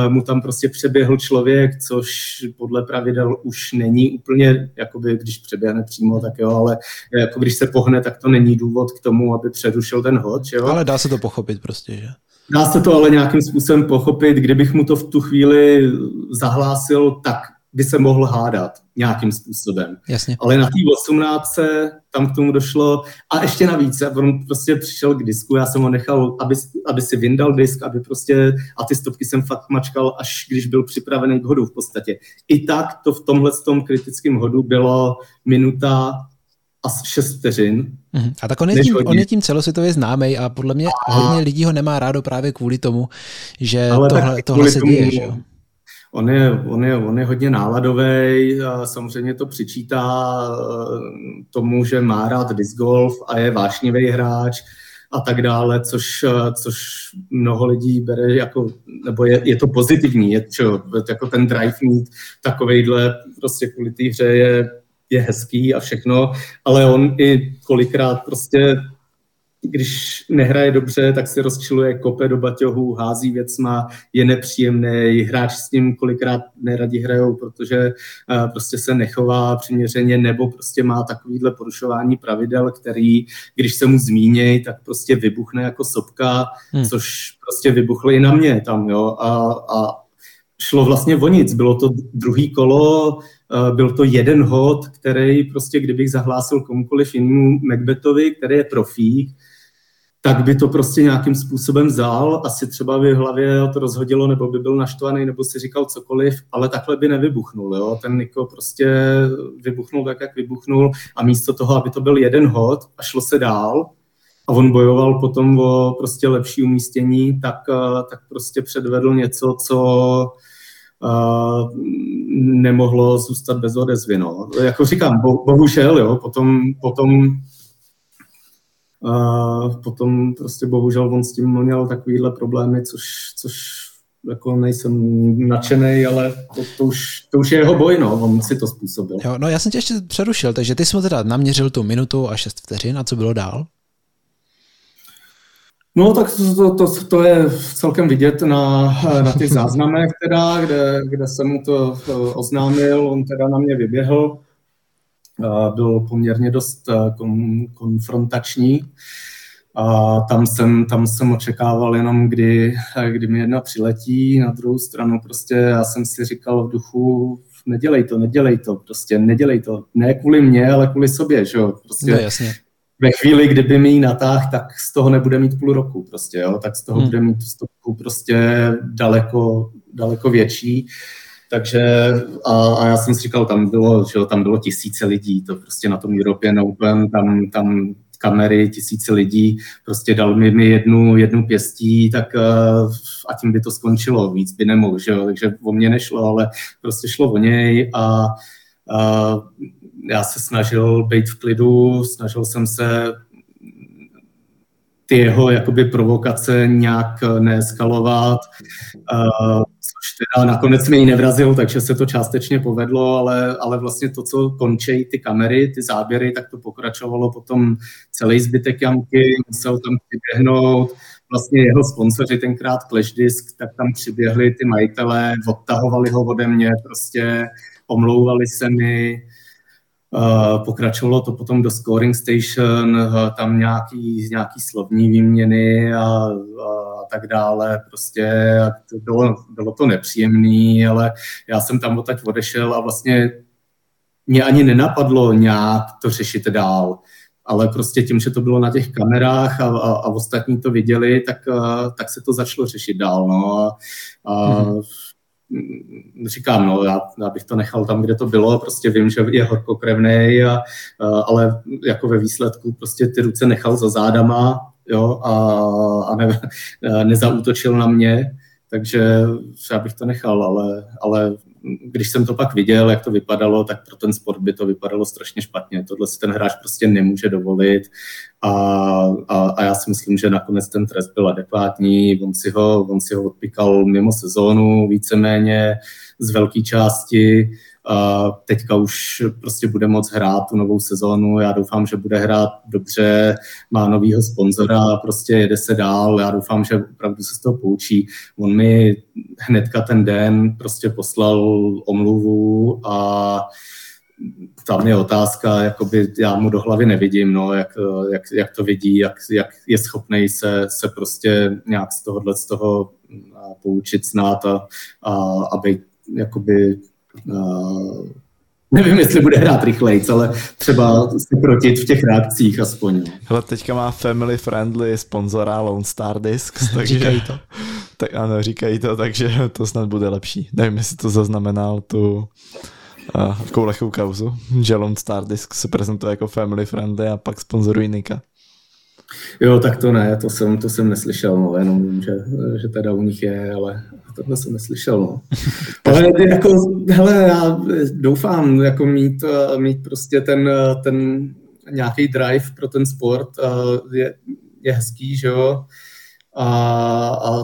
mu 0.09 0.21
tam 0.21 0.41
prostě 0.41 0.69
přeběhl 0.69 1.17
člověk, 1.17 1.71
což 1.87 2.11
podle 2.57 2.83
pravidel 2.83 3.37
už 3.43 3.73
není 3.73 4.11
úplně, 4.11 4.69
jakoby 4.75 5.17
když 5.17 5.37
přeběhne 5.37 5.83
přímo, 5.83 6.19
tak 6.19 6.33
jo, 6.37 6.49
ale 6.49 6.77
jako 7.19 7.39
když 7.39 7.55
se 7.55 7.67
pohne, 7.67 8.01
tak 8.01 8.17
to 8.17 8.29
není 8.29 8.55
důvod 8.55 8.91
k 8.91 9.03
tomu, 9.03 9.35
aby 9.35 9.49
přerušil 9.49 10.03
ten 10.03 10.17
hod, 10.17 10.41
jo. 10.53 10.65
Ale 10.65 10.85
dá 10.85 10.97
se 10.97 11.09
to 11.09 11.17
pochopit 11.17 11.61
prostě, 11.61 11.95
že? 11.95 12.07
Dá 12.51 12.65
se 12.65 12.81
to 12.81 12.95
ale 12.95 13.09
nějakým 13.09 13.41
způsobem 13.41 13.83
pochopit, 13.83 14.37
kdybych 14.37 14.73
mu 14.73 14.85
to 14.85 14.95
v 14.95 15.09
tu 15.09 15.21
chvíli 15.21 15.91
zahlásil, 16.39 17.11
tak 17.11 17.39
by 17.75 17.83
se 17.83 17.99
mohl 17.99 18.25
hádat 18.25 18.71
nějakým 18.95 19.31
způsobem. 19.31 19.97
Jasně. 20.09 20.37
Ale 20.39 20.57
na 20.57 20.65
té 20.65 20.71
18 21.09 21.59
tam 22.11 22.31
k 22.31 22.35
tomu 22.35 22.51
došlo 22.51 23.03
a 23.29 23.41
ještě 23.41 23.67
navíc, 23.67 24.03
on 24.15 24.45
prostě 24.45 24.75
přišel 24.75 25.15
k 25.15 25.23
disku, 25.23 25.55
já 25.55 25.65
jsem 25.65 25.81
ho 25.81 25.89
nechal, 25.89 26.37
aby, 26.41 26.55
aby 26.87 27.01
si 27.01 27.17
vyndal 27.17 27.53
disk, 27.53 27.83
aby 27.83 27.99
prostě, 27.99 28.53
a 28.77 28.83
ty 28.83 28.95
stopky 28.95 29.25
jsem 29.25 29.41
fakt 29.41 29.69
mačkal, 29.69 30.15
až 30.19 30.45
když 30.49 30.67
byl 30.67 30.83
připravený 30.83 31.39
k 31.39 31.45
hodu 31.45 31.65
v 31.65 31.73
podstatě. 31.73 32.19
I 32.47 32.65
tak 32.65 32.85
to 33.03 33.13
v 33.13 33.25
tomhle 33.25 33.51
tom 33.65 33.81
kritickém 33.81 34.35
hodu 34.35 34.63
bylo 34.63 35.15
minuta 35.45 36.13
a 36.85 37.03
6 37.03 37.37
vteřin. 37.37 37.97
Mhm. 38.13 38.33
A 38.41 38.47
tak 38.47 38.61
on 38.61 38.69
je, 38.69 38.83
tím, 38.83 38.97
on 39.05 39.17
je 39.17 39.25
tím 39.25 39.41
celosvětově 39.41 39.93
známý 39.93 40.37
a 40.37 40.49
podle 40.49 40.73
mě 40.73 40.87
a... 41.07 41.13
hodně 41.13 41.43
lidí 41.43 41.65
ho 41.65 41.71
nemá 41.71 41.99
rádo 41.99 42.21
právě 42.21 42.51
kvůli 42.51 42.77
tomu, 42.77 43.09
že 43.59 43.89
Ale 43.89 44.09
tohle, 44.09 44.43
tohle 44.43 44.71
se 44.71 44.79
děje. 44.79 45.11
Že 45.11 45.21
jo? 45.21 45.37
On 46.15 46.29
je, 46.29 46.51
on, 46.51 46.83
je, 46.83 46.95
on 46.95 47.19
je 47.19 47.25
hodně 47.25 47.49
náladový 47.49 48.61
a 48.61 48.85
samozřejmě 48.85 49.33
to 49.33 49.45
přičítá 49.45 50.37
eh, 50.49 51.43
tomu, 51.49 51.85
že 51.85 52.01
má 52.01 52.29
rád 52.29 52.53
disc 52.53 52.77
golf 52.77 53.13
a 53.27 53.39
je 53.39 53.51
vášnivý 53.51 54.09
hráč 54.09 54.61
a 55.11 55.19
tak 55.19 55.41
dále, 55.41 55.81
což, 55.81 56.23
eh, 56.23 56.53
což 56.53 56.75
mnoho 57.29 57.65
lidí 57.65 58.01
bere 58.01 58.35
jako, 58.35 58.67
nebo 59.05 59.25
je, 59.25 59.41
je 59.43 59.55
to 59.55 59.67
pozitivní, 59.67 60.31
je 60.31 60.41
čo, 60.41 60.81
jako 61.09 61.27
ten 61.27 61.47
drive 61.47 61.75
mít 61.81 62.09
takovejhle 62.43 63.15
prostě 63.39 63.67
kvůli 63.67 63.91
té 63.91 64.03
hře 64.03 64.25
je 64.25 64.69
je 65.09 65.21
hezký 65.21 65.73
a 65.73 65.79
všechno, 65.79 66.31
ale 66.65 66.85
on 66.85 67.15
i 67.19 67.53
kolikrát 67.63 68.15
prostě 68.25 68.75
když 69.67 70.25
nehraje 70.29 70.71
dobře, 70.71 71.13
tak 71.13 71.27
se 71.27 71.41
rozčiluje, 71.41 71.99
kope 71.99 72.27
do 72.27 72.37
baťohu, 72.37 72.93
hází 72.93 73.31
věcma, 73.31 73.87
je 74.13 74.25
nepříjemný, 74.25 75.21
hráč 75.21 75.51
s 75.51 75.71
ním 75.71 75.95
kolikrát 75.95 76.41
neradi 76.61 76.99
hrajou, 76.99 77.35
protože 77.35 77.77
uh, 77.87 78.51
prostě 78.51 78.77
se 78.77 78.95
nechová 78.95 79.55
přiměřeně 79.55 80.17
nebo 80.17 80.51
prostě 80.51 80.83
má 80.83 81.03
takovýhle 81.03 81.51
porušování 81.51 82.17
pravidel, 82.17 82.71
který, 82.71 83.25
když 83.55 83.75
se 83.75 83.85
mu 83.85 83.97
zmíněj, 83.97 84.63
tak 84.63 84.75
prostě 84.85 85.15
vybuchne 85.15 85.63
jako 85.63 85.83
sopka, 85.83 86.45
hmm. 86.71 86.85
což 86.85 87.31
prostě 87.45 87.71
vybuchlo 87.71 88.11
i 88.11 88.19
na 88.19 88.35
mě 88.35 88.61
tam, 88.65 88.89
jo, 88.89 89.15
a, 89.19 89.51
a 89.51 90.05
šlo 90.61 90.85
vlastně 90.85 91.15
o 91.15 91.27
nic. 91.27 91.53
Bylo 91.53 91.75
to 91.75 91.89
druhý 92.13 92.51
kolo, 92.51 93.19
byl 93.75 93.91
to 93.91 94.03
jeden 94.03 94.43
hod, 94.43 94.87
který 94.87 95.43
prostě, 95.43 95.79
kdybych 95.79 96.11
zahlásil 96.11 96.61
komukoliv 96.61 97.15
jinému 97.15 97.59
Macbethovi, 97.59 98.35
který 98.35 98.55
je 98.55 98.63
profík, 98.63 99.29
tak 100.25 100.43
by 100.43 100.55
to 100.55 100.67
prostě 100.67 101.03
nějakým 101.03 101.35
způsobem 101.35 101.87
vzal, 101.87 102.41
asi 102.45 102.67
třeba 102.67 102.99
by 102.99 103.13
v 103.13 103.17
hlavě 103.17 103.67
to 103.73 103.79
rozhodilo, 103.79 104.27
nebo 104.27 104.47
by 104.47 104.59
byl 104.59 104.75
naštvaný, 104.75 105.25
nebo 105.25 105.43
si 105.43 105.59
říkal 105.59 105.85
cokoliv, 105.85 106.33
ale 106.51 106.69
takhle 106.69 106.97
by 106.97 107.07
nevybuchnul. 107.07 107.75
Jo? 107.75 107.99
Ten 108.01 108.17
Niko 108.17 108.45
prostě 108.45 108.95
vybuchnul 109.63 110.05
tak, 110.05 110.17
jak 110.21 110.35
vybuchnul 110.35 110.91
a 111.15 111.23
místo 111.23 111.53
toho, 111.53 111.75
aby 111.75 111.89
to 111.89 112.01
byl 112.01 112.17
jeden 112.17 112.47
hod 112.47 112.79
a 112.97 113.03
šlo 113.03 113.21
se 113.21 113.39
dál, 113.39 113.89
a 114.47 114.51
on 114.51 114.71
bojoval 114.71 115.19
potom 115.19 115.59
o 115.59 115.95
prostě 115.99 116.27
lepší 116.27 116.63
umístění, 116.63 117.39
tak, 117.39 117.55
tak 118.09 118.19
prostě 118.29 118.61
předvedl 118.61 119.15
něco, 119.15 119.57
co 119.67 119.77
uh, 121.03 121.69
nemohlo 122.37 123.17
zůstat 123.17 123.57
bez 123.57 123.77
odezvy. 123.77 124.17
No. 124.17 124.49
Jako 124.63 124.85
říkám, 124.85 125.21
bo, 125.21 125.43
bohužel, 125.45 125.97
jo, 125.97 126.15
potom, 126.15 126.61
potom 126.81 127.09
a 127.19 127.35
potom 129.83 130.33
prostě 130.33 130.67
bohužel 130.67 131.13
on 131.13 131.23
s 131.23 131.33
tím 131.33 131.63
měl 131.63 131.87
takovýhle 131.87 132.31
problémy, 132.31 132.83
což, 132.83 133.01
což 133.35 133.53
jako 134.29 134.55
nejsem 134.55 134.93
nadšený, 135.47 136.05
ale 136.05 136.33
to, 136.55 136.61
to, 136.77 136.83
už, 136.83 137.21
to 137.31 137.39
už 137.39 137.51
je 137.51 137.59
jeho 137.59 137.75
boj, 137.75 137.97
no, 137.99 138.13
on 138.23 138.41
si 138.41 138.55
to 138.55 138.67
způsobil. 138.67 139.17
Jo, 139.25 139.37
no 139.37 139.49
já 139.49 139.59
jsem 139.59 139.71
tě 139.71 139.77
ještě 139.77 139.93
přerušil, 140.07 140.53
takže 140.53 140.75
ty 140.75 140.85
jsi 140.85 140.97
mu 140.97 141.01
teda 141.01 141.23
naměřil 141.23 141.69
tu 141.69 141.83
minutu 141.83 142.29
a 142.29 142.37
šest 142.37 142.61
vteřin 142.61 142.97
a 142.97 143.03
co 143.03 143.15
bylo 143.15 143.33
dál? 143.33 143.65
No 145.95 146.13
tak 146.13 146.35
to, 146.35 146.55
to, 146.55 146.75
to, 146.75 147.05
to 147.05 147.23
je 147.23 147.49
celkem 147.73 148.07
vidět 148.07 148.41
na, 148.41 148.93
na 149.21 149.31
těch 149.31 149.49
záznamech 149.53 150.09
teda, 150.23 150.65
kde, 150.65 151.01
kde 151.09 151.27
jsem 151.27 151.47
mu 151.47 151.63
to 151.65 151.97
oznámil, 152.35 153.07
on 153.07 153.23
teda 153.23 153.47
na 153.47 153.57
mě 153.57 153.75
vyběhl, 153.75 154.37
byl 155.75 155.99
poměrně 155.99 156.51
dost 156.51 156.89
eh, 156.89 156.93
konfrontační. 157.73 158.81
A 159.77 160.19
tam 160.21 160.47
jsem, 160.47 160.85
tam 160.85 161.07
jsem 161.07 161.31
očekával 161.31 161.95
jenom, 161.95 162.29
kdy, 162.29 162.73
eh, 162.97 163.11
kdy 163.11 163.27
mi 163.27 163.39
jedna 163.39 163.61
přiletí, 163.61 164.39
na 164.39 164.51
druhou 164.51 164.77
stranu 164.77 165.19
prostě 165.23 165.53
já 165.53 165.83
jsem 165.83 166.05
si 166.05 166.25
říkal 166.25 166.67
v 166.67 166.71
duchu, 166.71 167.39
nedělej 167.65 168.03
to, 168.03 168.17
nedělej 168.17 168.57
to, 168.57 168.75
prostě 168.75 169.19
nedělej 169.19 169.61
to, 169.61 169.83
ne 169.93 170.13
kvůli 170.13 170.41
mně, 170.41 170.71
ale 170.71 170.87
kvůli 170.87 171.07
sobě, 171.07 171.45
že 171.45 171.57
jo, 171.57 171.73
prostě 171.83 172.11
no, 172.11 172.17
jasně. 172.17 172.53
ve 173.01 173.11
chvíli, 173.11 173.47
kdyby 173.47 173.77
mi 173.77 173.89
ji 173.89 173.99
natáh, 173.99 174.51
tak 174.51 174.79
z 174.79 174.93
toho 174.93 175.09
nebude 175.09 175.39
mít 175.39 175.59
půl 175.59 175.73
roku 175.73 176.03
prostě, 176.03 176.37
jo, 176.37 176.59
tak 176.63 176.75
z 176.75 176.85
toho 176.85 176.99
hmm. 176.99 177.07
bude 177.07 177.21
mít 177.21 177.41
stopku 177.41 177.95
prostě 177.95 178.69
daleko, 178.81 179.71
daleko 179.93 180.29
větší. 180.29 180.87
Takže 181.55 182.13
a, 182.45 182.75
a 182.75 182.87
já 182.87 182.97
jsem 182.97 183.15
si 183.15 183.21
říkal, 183.21 183.45
tam 183.45 183.69
bylo, 183.69 184.05
že 184.05 184.25
tam 184.29 184.43
bylo 184.43 184.57
tisíce 184.57 185.05
lidí, 185.05 185.43
to 185.43 185.55
prostě 185.55 185.89
na 185.89 185.97
tom 185.97 186.19
European 186.19 186.59
Open, 186.59 187.09
tam, 187.09 187.49
tam 187.49 187.95
kamery, 188.17 188.69
tisíce 188.69 189.13
lidí, 189.13 189.57
prostě 189.85 190.15
dal 190.15 190.35
mi, 190.35 190.51
mi 190.51 190.65
jednu, 190.65 191.17
jednu 191.17 191.47
pěstí, 191.47 192.09
tak 192.09 192.33
uh, 192.35 192.91
a 193.29 193.33
tím 193.41 193.51
by 193.51 193.61
to 193.61 193.71
skončilo, 193.71 194.33
víc 194.33 194.51
by 194.51 194.65
nemohl, 194.65 194.99
že 194.99 195.11
jo? 195.11 195.25
takže 195.25 195.51
o 195.63 195.71
mě 195.71 195.89
nešlo, 195.89 196.23
ale 196.25 196.49
prostě 196.81 197.07
šlo 197.07 197.31
o 197.31 197.37
něj 197.37 197.89
a 197.93 198.25
uh, 198.25 199.43
já 200.09 200.23
se 200.23 200.39
snažil 200.39 201.03
být 201.03 201.29
v 201.29 201.39
klidu, 201.39 202.03
snažil 202.03 202.45
jsem 202.45 202.67
se 202.67 203.13
ty 205.05 205.17
jeho 205.17 205.51
jakoby 205.51 205.85
provokace 205.85 206.67
nějak 206.67 207.23
neeskalovat, 207.39 208.39
uh, 209.13 209.63
což 209.63 209.74
teda 210.35 210.45
nakonec 210.45 210.89
mi 210.89 210.97
ji 210.97 211.05
nevrazil, 211.05 211.55
takže 211.55 211.81
se 211.81 211.95
to 211.95 212.05
částečně 212.05 212.59
povedlo, 212.59 213.17
ale, 213.17 213.57
ale 213.57 213.77
vlastně 213.79 214.09
to, 214.09 214.23
co 214.23 214.49
končí 214.49 215.05
ty 215.05 215.19
kamery, 215.19 215.71
ty 215.75 215.81
záběry, 215.81 216.31
tak 216.31 216.49
to 216.49 216.57
pokračovalo 216.57 217.31
potom 217.31 217.75
celý 218.11 218.39
zbytek 218.39 218.81
jamky, 218.81 219.35
musel 219.47 219.79
tam 219.79 219.97
přiběhnout, 220.07 220.93
vlastně 221.31 221.65
jeho 221.65 221.83
sponsoři 221.83 222.37
tenkrát 222.37 222.79
Clash 222.89 223.13
Disc, 223.13 223.57
tak 223.57 223.69
tam 223.77 223.93
přiběhli 223.93 224.51
ty 224.51 224.65
majitelé, 224.65 225.33
odtahovali 225.47 226.09
ho 226.09 226.23
ode 226.23 226.47
mě, 226.47 226.71
prostě 226.83 227.45
omlouvali 227.87 228.47
se 228.47 228.69
mi, 228.69 229.21
pokračovalo 230.65 231.21
to 231.21 231.31
potom 231.31 231.61
do 231.61 231.71
Scoring 231.71 232.15
Station, 232.15 233.09
tam 233.37 233.59
nějaký, 233.59 234.27
nějaký 234.31 234.59
slovní 234.59 235.09
výměny 235.09 235.93
a, 235.93 236.05
a 236.05 237.05
tak 237.11 237.27
dále. 237.27 237.81
Prostě 237.87 238.55
to 238.89 238.97
bylo, 238.99 239.35
bylo 239.49 239.71
to 239.71 239.85
nepříjemné, 239.85 240.87
ale 240.89 241.11
já 241.49 241.61
jsem 241.61 241.79
tam 241.79 241.97
odtaď 241.99 242.21
odešel 242.25 242.73
a 242.73 242.79
vlastně 242.79 243.31
mě 244.27 244.43
ani 244.43 244.63
nenapadlo 244.63 245.33
nějak 245.33 245.83
to 246.01 246.09
řešit 246.09 246.47
dál. 246.47 246.99
Ale 247.47 247.67
prostě 247.67 248.03
tím, 248.03 248.19
že 248.19 248.31
to 248.31 248.41
bylo 248.41 248.59
na 248.59 248.71
těch 248.71 248.91
kamerách 248.91 249.61
a, 249.61 249.65
a, 249.65 249.91
a 249.91 250.07
ostatní 250.07 250.61
to 250.61 250.71
viděli, 250.71 251.21
tak, 251.21 251.37
tak 251.97 252.09
se 252.09 252.21
to 252.21 252.33
začalo 252.33 252.67
řešit 252.67 252.93
dál. 252.93 253.27
No. 253.27 253.57
A, 253.61 253.77
a 254.25 254.63
mm-hmm 254.63 254.81
říkám, 256.27 256.65
no, 256.65 256.83
já, 256.83 257.01
já 257.21 257.29
bych 257.29 257.43
to 257.43 257.55
nechal 257.55 257.85
tam, 257.85 258.01
kde 258.01 258.15
to 258.15 258.25
bylo, 258.25 258.59
prostě 258.59 258.89
vím, 258.89 259.09
že 259.09 259.25
je 259.31 259.43
horkokrevný, 259.43 260.43
a, 260.43 260.63
ale 261.27 261.61
jako 261.87 262.07
ve 262.07 262.17
výsledku 262.17 262.73
prostě 262.73 263.07
ty 263.07 263.21
ruce 263.21 263.45
nechal 263.45 263.77
za 263.77 263.89
zádama, 263.89 264.59
jo, 264.87 265.19
a, 265.23 265.33
a 266.11 266.15
ne, 266.15 266.41
nezautočil 267.03 267.77
na 267.77 267.87
mě, 267.87 268.31
takže 268.69 269.21
já 269.71 269.79
bych 269.79 269.93
to 269.93 270.05
nechal, 270.05 270.43
ale, 270.43 270.85
ale 271.01 271.37
když 271.85 272.11
jsem 272.11 272.25
to 272.25 272.33
pak 272.33 272.53
viděl, 272.53 272.89
jak 272.89 273.03
to 273.03 273.11
vypadalo, 273.11 273.63
tak 273.63 273.85
pro 273.85 273.95
ten 273.95 274.13
sport 274.13 274.39
by 274.39 274.53
to 274.53 274.65
vypadalo 274.65 275.05
strašně 275.05 275.41
špatně. 275.41 275.83
Tohle 275.83 276.07
si 276.07 276.19
ten 276.19 276.31
hráč 276.31 276.51
prostě 276.61 276.87
nemůže 276.87 277.29
dovolit 277.29 277.83
a, 278.41 278.51
a, 279.27 279.49
a 279.49 279.63
já 279.63 279.75
si 279.75 279.89
myslím, 279.89 280.17
že 280.17 280.29
nakonec 280.29 280.67
ten 280.67 280.85
trest 280.85 281.11
byl 281.15 281.27
adekvátní. 281.27 282.21
On 282.21 282.33
si 282.33 282.49
ho, 282.49 282.83
on 282.83 283.01
si 283.01 283.15
ho 283.15 283.23
odpíkal 283.23 283.85
mimo 283.85 284.11
sezónu 284.11 284.87
víceméně 284.87 285.75
z 286.19 286.31
velké 286.31 286.61
části 286.61 287.49
teďka 288.45 288.75
už 288.75 289.23
prostě 289.41 289.67
bude 289.67 289.87
moc 289.87 290.11
hrát 290.11 290.43
tu 290.49 290.57
novou 290.57 290.79
sezónu. 290.79 291.39
Já 291.39 291.51
doufám, 291.51 291.85
že 291.85 291.97
bude 291.97 292.19
hrát 292.19 292.49
dobře, 292.67 293.35
má 293.71 293.89
novýho 293.89 294.21
sponzora, 294.21 294.97
prostě 294.97 295.33
jede 295.33 295.57
se 295.57 295.75
dál. 295.75 296.19
Já 296.19 296.31
doufám, 296.31 296.63
že 296.63 296.83
opravdu 296.93 297.23
se 297.23 297.35
z 297.35 297.39
toho 297.39 297.57
poučí. 297.57 298.07
On 298.37 298.55
mi 298.55 298.95
hnedka 299.39 299.81
ten 299.81 300.05
den 300.05 300.55
prostě 300.57 300.89
poslal 300.89 301.39
omluvu 301.85 302.81
a 302.87 303.39
tam 304.67 304.87
je 304.87 304.95
otázka, 304.95 305.63
jakoby 305.63 306.13
já 306.19 306.35
mu 306.35 306.49
do 306.49 306.61
hlavy 306.61 306.85
nevidím, 306.85 307.33
no, 307.33 307.53
jak, 307.53 307.77
jak, 308.11 308.21
jak 308.33 308.55
to 308.55 308.63
vidí, 308.63 308.97
jak, 308.97 309.13
jak 309.31 309.47
je 309.67 309.77
schopný 309.77 310.29
se, 310.29 310.67
se 310.69 310.89
prostě 310.95 311.61
nějak 311.67 311.93
z 311.93 312.03
tohohle 312.03 312.35
z 312.35 312.45
toho 312.45 312.91
poučit, 313.63 314.05
snát 314.05 314.45
a, 314.45 314.67
a, 315.01 315.13
a 315.51 315.57
být 315.57 315.81
jakoby 316.15 316.79
nevím, 318.71 318.99
jestli 318.99 319.21
bude 319.21 319.37
hrát 319.37 319.63
rychleji, 319.63 320.05
ale 320.11 320.33
třeba 320.57 321.09
si 321.09 321.37
krotit 321.41 321.79
v 321.79 321.85
těch 321.85 322.03
reakcích 322.03 322.59
aspoň. 322.59 323.03
Hele, 323.25 323.41
teďka 323.41 323.73
má 323.73 323.91
family 323.91 324.37
friendly 324.37 324.97
sponzora 324.97 325.61
Lone 325.61 325.83
Star 325.83 326.21
Discs, 326.21 326.71
takže... 326.73 326.93
Říkají 326.93 327.21
to. 327.21 327.39
Tak 327.97 328.13
ano, 328.13 328.43
říkají 328.43 328.79
to, 328.79 328.95
takže 328.95 329.31
to 329.51 329.67
snad 329.67 329.89
bude 329.89 330.09
lepší. 330.09 330.49
Nevím, 330.53 330.77
jestli 330.77 330.97
to 330.97 331.09
zaznamenal 331.09 331.81
tu 331.81 332.27
uh, 333.15 333.43
takovou 333.43 333.65
lehkou 333.65 333.91
kauzu, 333.91 334.33
že 334.61 334.75
Lone 334.75 334.95
Star 334.95 335.25
Disc 335.25 335.53
se 335.53 335.67
prezentuje 335.67 336.09
jako 336.09 336.27
family 336.27 336.65
friendly 336.65 337.07
a 337.07 337.17
pak 337.17 337.41
sponzorují 337.41 337.87
Nika. 337.87 338.21
Jo, 339.39 339.59
tak 339.59 339.77
to 339.77 339.91
ne, 339.91 340.17
to 340.17 340.29
jsem, 340.29 340.57
to 340.57 340.69
jsem 340.69 340.89
neslyšel, 340.89 341.37
no, 341.37 341.57
jenom 341.57 341.83
vím, 341.83 342.01
že, 342.01 342.11
že 342.61 342.67
teda 342.67 342.93
u 342.93 343.01
nich 343.01 343.23
je, 343.23 343.53
ale 343.53 343.83
tohle 344.15 344.37
jsem 344.37 344.53
neslyšel, 344.53 344.99
no. 344.99 345.21
Ale 345.85 346.11
jako, 346.29 346.55
hele, 346.89 347.13
já 347.27 347.59
doufám, 347.91 348.61
jako 348.61 348.85
mít, 348.85 349.23
mít 349.57 349.83
prostě 349.83 350.21
ten, 350.21 350.49
ten 350.83 351.29
nějaký 351.71 352.07
drive 352.07 352.45
pro 352.55 352.67
ten 352.67 352.85
sport 352.85 353.29
je, 353.93 354.13
je 354.61 354.73
hezký, 354.73 355.17
že 355.17 355.27
jo, 355.27 355.65
a, 356.35 356.47
a 357.09 357.43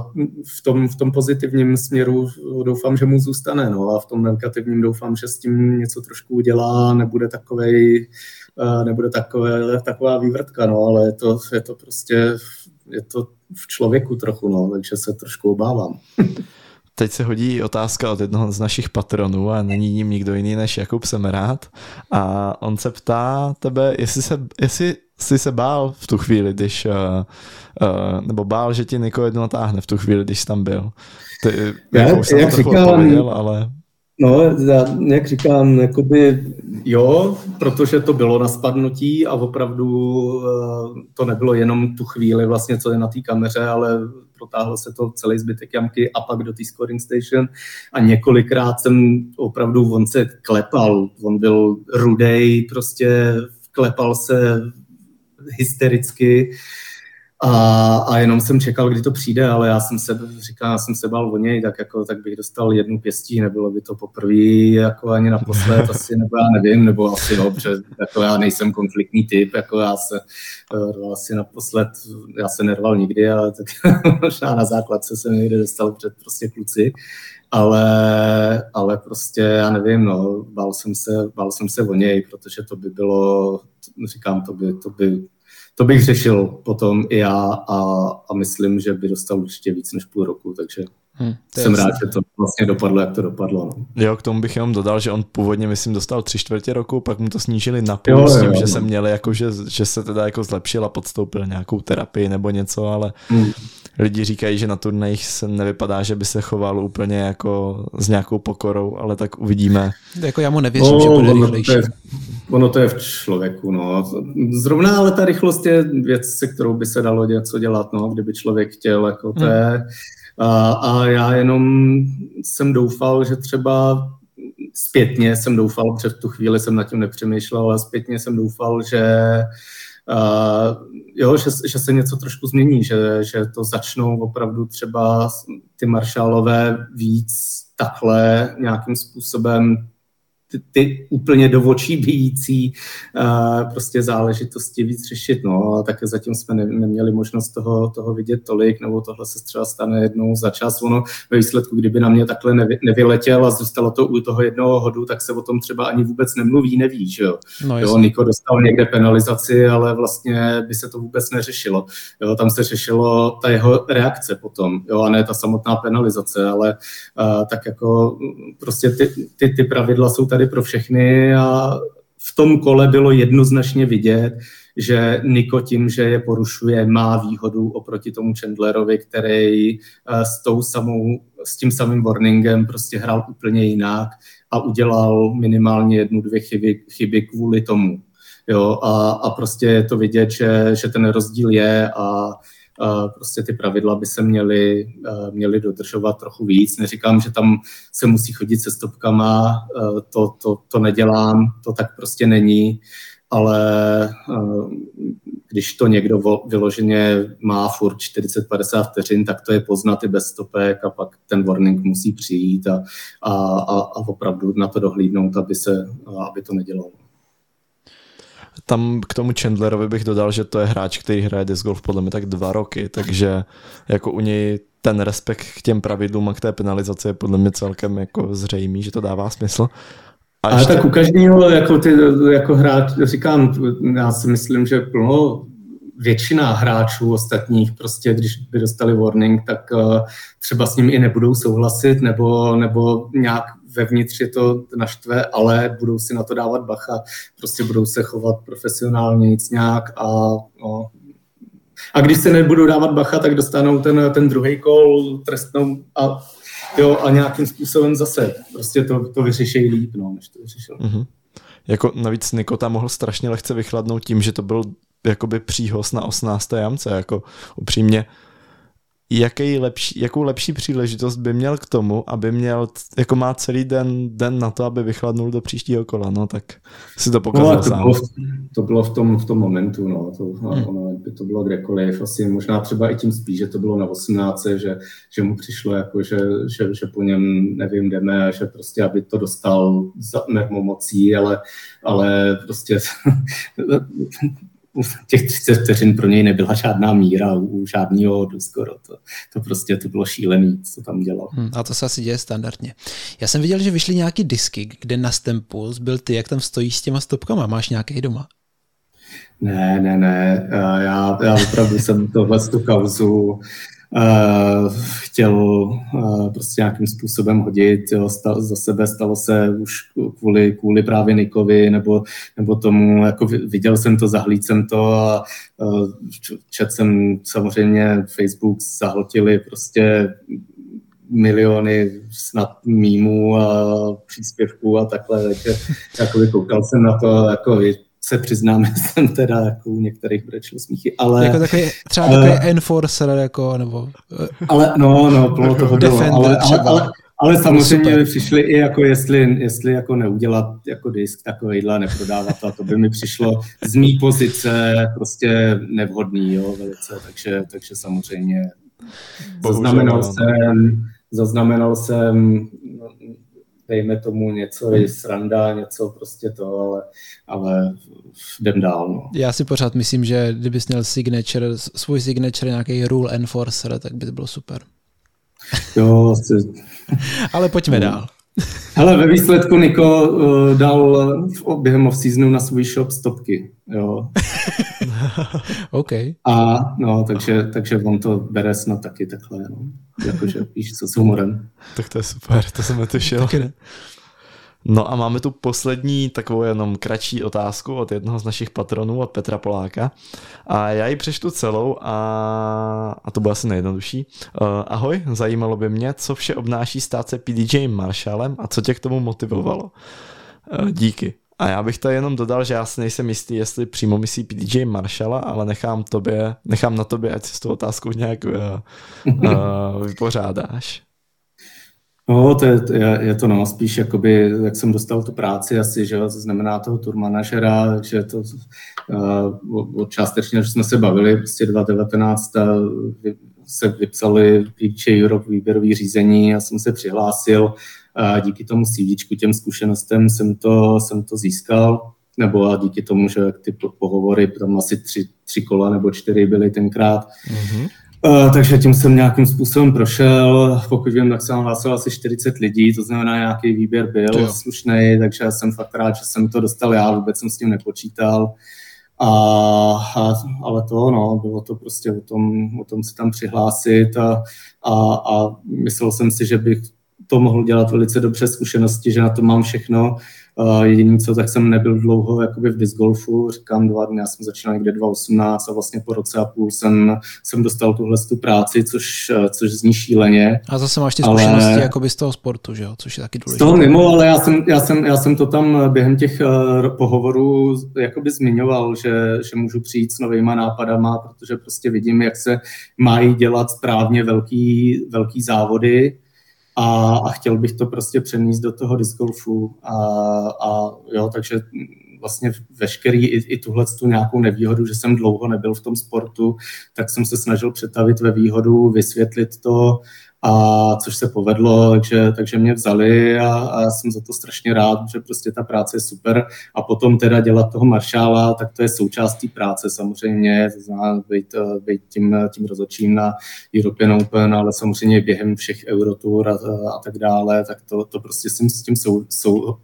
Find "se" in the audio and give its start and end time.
14.98-15.14, 17.12-17.24, 22.78-22.92, 24.22-24.40, 25.40-25.52, 44.78-44.94, 50.08-50.26, 54.16-54.62, 60.00-60.20, 60.96-61.08, 69.98-70.20, 72.48-72.64, 80.96-81.12, 81.70-81.82, 98.68-98.82, 99.86-100.04, 105.26-105.48, 106.26-106.42, 116.26-116.48, 116.86-117.02, 131.80-131.94, 149.26-149.44, 155.22-155.34, 160.76-160.90, 162.50-162.64, 194.06-194.22, 197.92-198.08, 198.58-198.72, 215.56-215.90, 247.86-248.04, 252.18-252.34, 301.74-301.86, 319.16-319.50, 338.06-338.18, 407.10-407.18, 430.64-430.78, 433.46-433.68, 436.60-436.72, 462.84-462.96, 492.18-492.40, 507.06-507.18, 510.98-511.08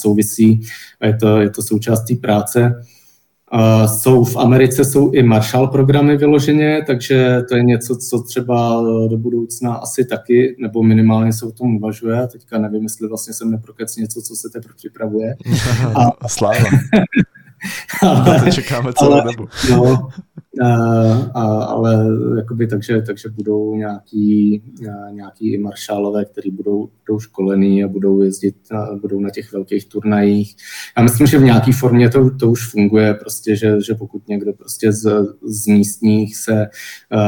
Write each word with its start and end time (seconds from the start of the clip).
souvisí 0.00 0.60
a 1.00 1.06
je 1.06 1.16
to, 1.16 1.40
je 1.40 1.50
to 1.50 1.62
součástí 1.62 2.16
práce. 2.16 2.82
Uh, 3.54 3.86
jsou 3.86 4.24
v 4.24 4.36
Americe 4.36 4.84
jsou 4.84 5.10
i 5.10 5.22
Marshall 5.22 5.66
programy 5.66 6.16
vyloženě, 6.16 6.84
takže 6.86 7.42
to 7.48 7.56
je 7.56 7.62
něco, 7.62 7.96
co 7.96 8.22
třeba 8.22 8.82
do 9.10 9.16
budoucna 9.16 9.74
asi 9.74 10.04
taky, 10.04 10.56
nebo 10.58 10.82
minimálně 10.82 11.32
se 11.32 11.46
o 11.46 11.52
tom 11.52 11.76
uvažuje. 11.76 12.26
Teďka 12.26 12.58
nevím, 12.58 12.82
jestli 12.82 13.08
vlastně 13.08 13.34
jsem 13.34 13.50
neprokec 13.50 13.96
něco, 13.96 14.22
co 14.22 14.34
se 14.36 14.48
teprve 14.52 14.74
připravuje. 14.76 15.34
A, 15.94 16.28
Sláva. 16.28 16.54
ale, 18.02 18.40
to 18.40 18.50
čekáme 18.50 18.92
celou 18.92 19.12
ale, 19.12 19.22
dobu. 19.22 19.48
No, 19.70 20.08
a, 20.60 21.64
ale 21.64 22.06
jakoby 22.36 22.66
takže, 22.66 23.02
takže 23.02 23.28
budou 23.28 23.74
nějaký, 23.74 24.62
nějaký 25.10 25.58
maršálové, 25.58 26.24
kteří 26.24 26.50
budou, 26.50 26.88
budou 27.06 27.18
školený 27.18 27.84
a 27.84 27.88
budou 27.88 28.20
jezdit, 28.22 28.54
a 28.72 28.94
budou 29.00 29.20
na 29.20 29.30
těch 29.30 29.52
velkých 29.52 29.88
turnajích. 29.88 30.56
Já 30.96 31.02
myslím, 31.02 31.26
že 31.26 31.38
v 31.38 31.42
nějaké 31.42 31.72
formě 31.72 32.08
to, 32.08 32.30
to 32.30 32.50
už 32.50 32.70
funguje, 32.70 33.14
prostě, 33.14 33.56
že, 33.56 33.80
že 33.80 33.94
pokud 33.94 34.28
někdo 34.28 34.52
prostě 34.52 34.92
z, 34.92 35.26
z 35.42 35.66
místních 35.66 36.36
se 36.36 36.66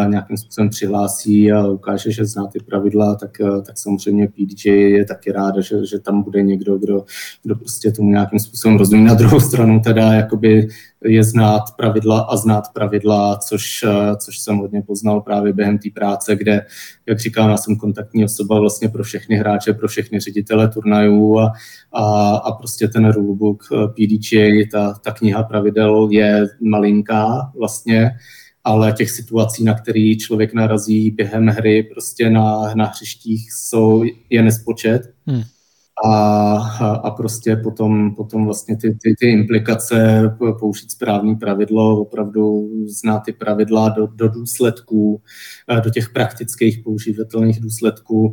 nějakým 0.08 0.36
způsobem 0.36 0.70
přihlásí 0.70 1.52
a 1.52 1.66
ukáže, 1.66 2.12
že 2.12 2.24
zná 2.24 2.46
ty 2.46 2.58
pravidla, 2.66 3.14
tak, 3.14 3.30
tak 3.66 3.78
samozřejmě 3.78 4.28
PDJ 4.28 4.70
je 4.70 5.04
taky 5.04 5.32
ráda, 5.32 5.60
že, 5.60 5.86
že 5.86 5.98
tam 5.98 6.22
bude 6.22 6.42
někdo, 6.42 6.78
kdo, 6.78 7.04
kdo 7.42 7.56
prostě 7.56 7.92
tomu 7.92 8.10
nějakým 8.10 8.38
způsobem 8.38 8.76
rozumí. 8.76 9.04
Na 9.04 9.14
druhou 9.14 9.40
stranu 9.40 9.80
teda 9.80 10.12
jakoby 10.12 10.68
je 11.04 11.24
znát 11.24 11.62
pravidla 11.76 12.20
a 12.20 12.36
znát 12.36 12.64
pravidla 12.74 13.13
pravidla, 13.14 13.36
což, 13.36 13.82
uh, 13.82 14.16
což 14.16 14.38
jsem 14.38 14.56
hodně 14.56 14.82
poznal 14.82 15.20
právě 15.20 15.52
během 15.52 15.78
té 15.78 15.88
práce, 15.94 16.36
kde, 16.36 16.66
jak 17.08 17.20
říkám, 17.20 17.50
já 17.50 17.56
jsem 17.56 17.76
kontaktní 17.76 18.24
osoba 18.24 18.60
vlastně 18.60 18.88
pro 18.88 19.04
všechny 19.04 19.36
hráče, 19.36 19.72
pro 19.72 19.88
všechny 19.88 20.20
ředitele 20.20 20.68
turnajů 20.68 21.38
a, 21.38 21.52
a, 21.92 22.36
a 22.36 22.52
prostě 22.52 22.88
ten 22.88 23.08
rulebook 23.08 23.62
PDGA, 23.70 24.66
ta, 24.72 24.94
ta 25.04 25.12
kniha 25.12 25.42
pravidel 25.42 26.08
je 26.10 26.46
malinká 26.60 27.52
vlastně, 27.58 28.10
ale 28.64 28.92
těch 28.92 29.10
situací, 29.10 29.64
na 29.64 29.74
který 29.74 30.18
člověk 30.18 30.54
narazí 30.54 31.10
během 31.10 31.46
hry 31.46 31.82
prostě 31.82 32.30
na, 32.30 32.74
na 32.74 32.84
hřištích 32.86 33.52
jsou, 33.52 34.04
je 34.30 34.42
nespočet. 34.42 35.02
Hmm 35.26 35.42
a, 36.04 36.56
a 37.04 37.10
prostě 37.10 37.56
potom, 37.56 38.14
potom 38.14 38.44
vlastně 38.44 38.76
ty, 38.76 38.98
ty, 39.02 39.14
ty 39.18 39.30
implikace, 39.30 40.22
použít 40.60 40.90
správný 40.90 41.36
pravidlo, 41.36 42.00
opravdu 42.00 42.70
znát 42.86 43.18
ty 43.18 43.32
pravidla 43.32 43.88
do, 43.88 44.06
do 44.06 44.28
důsledků, 44.28 45.20
do 45.84 45.90
těch 45.90 46.08
praktických 46.10 46.78
používatelných 46.84 47.60
důsledků 47.60 48.32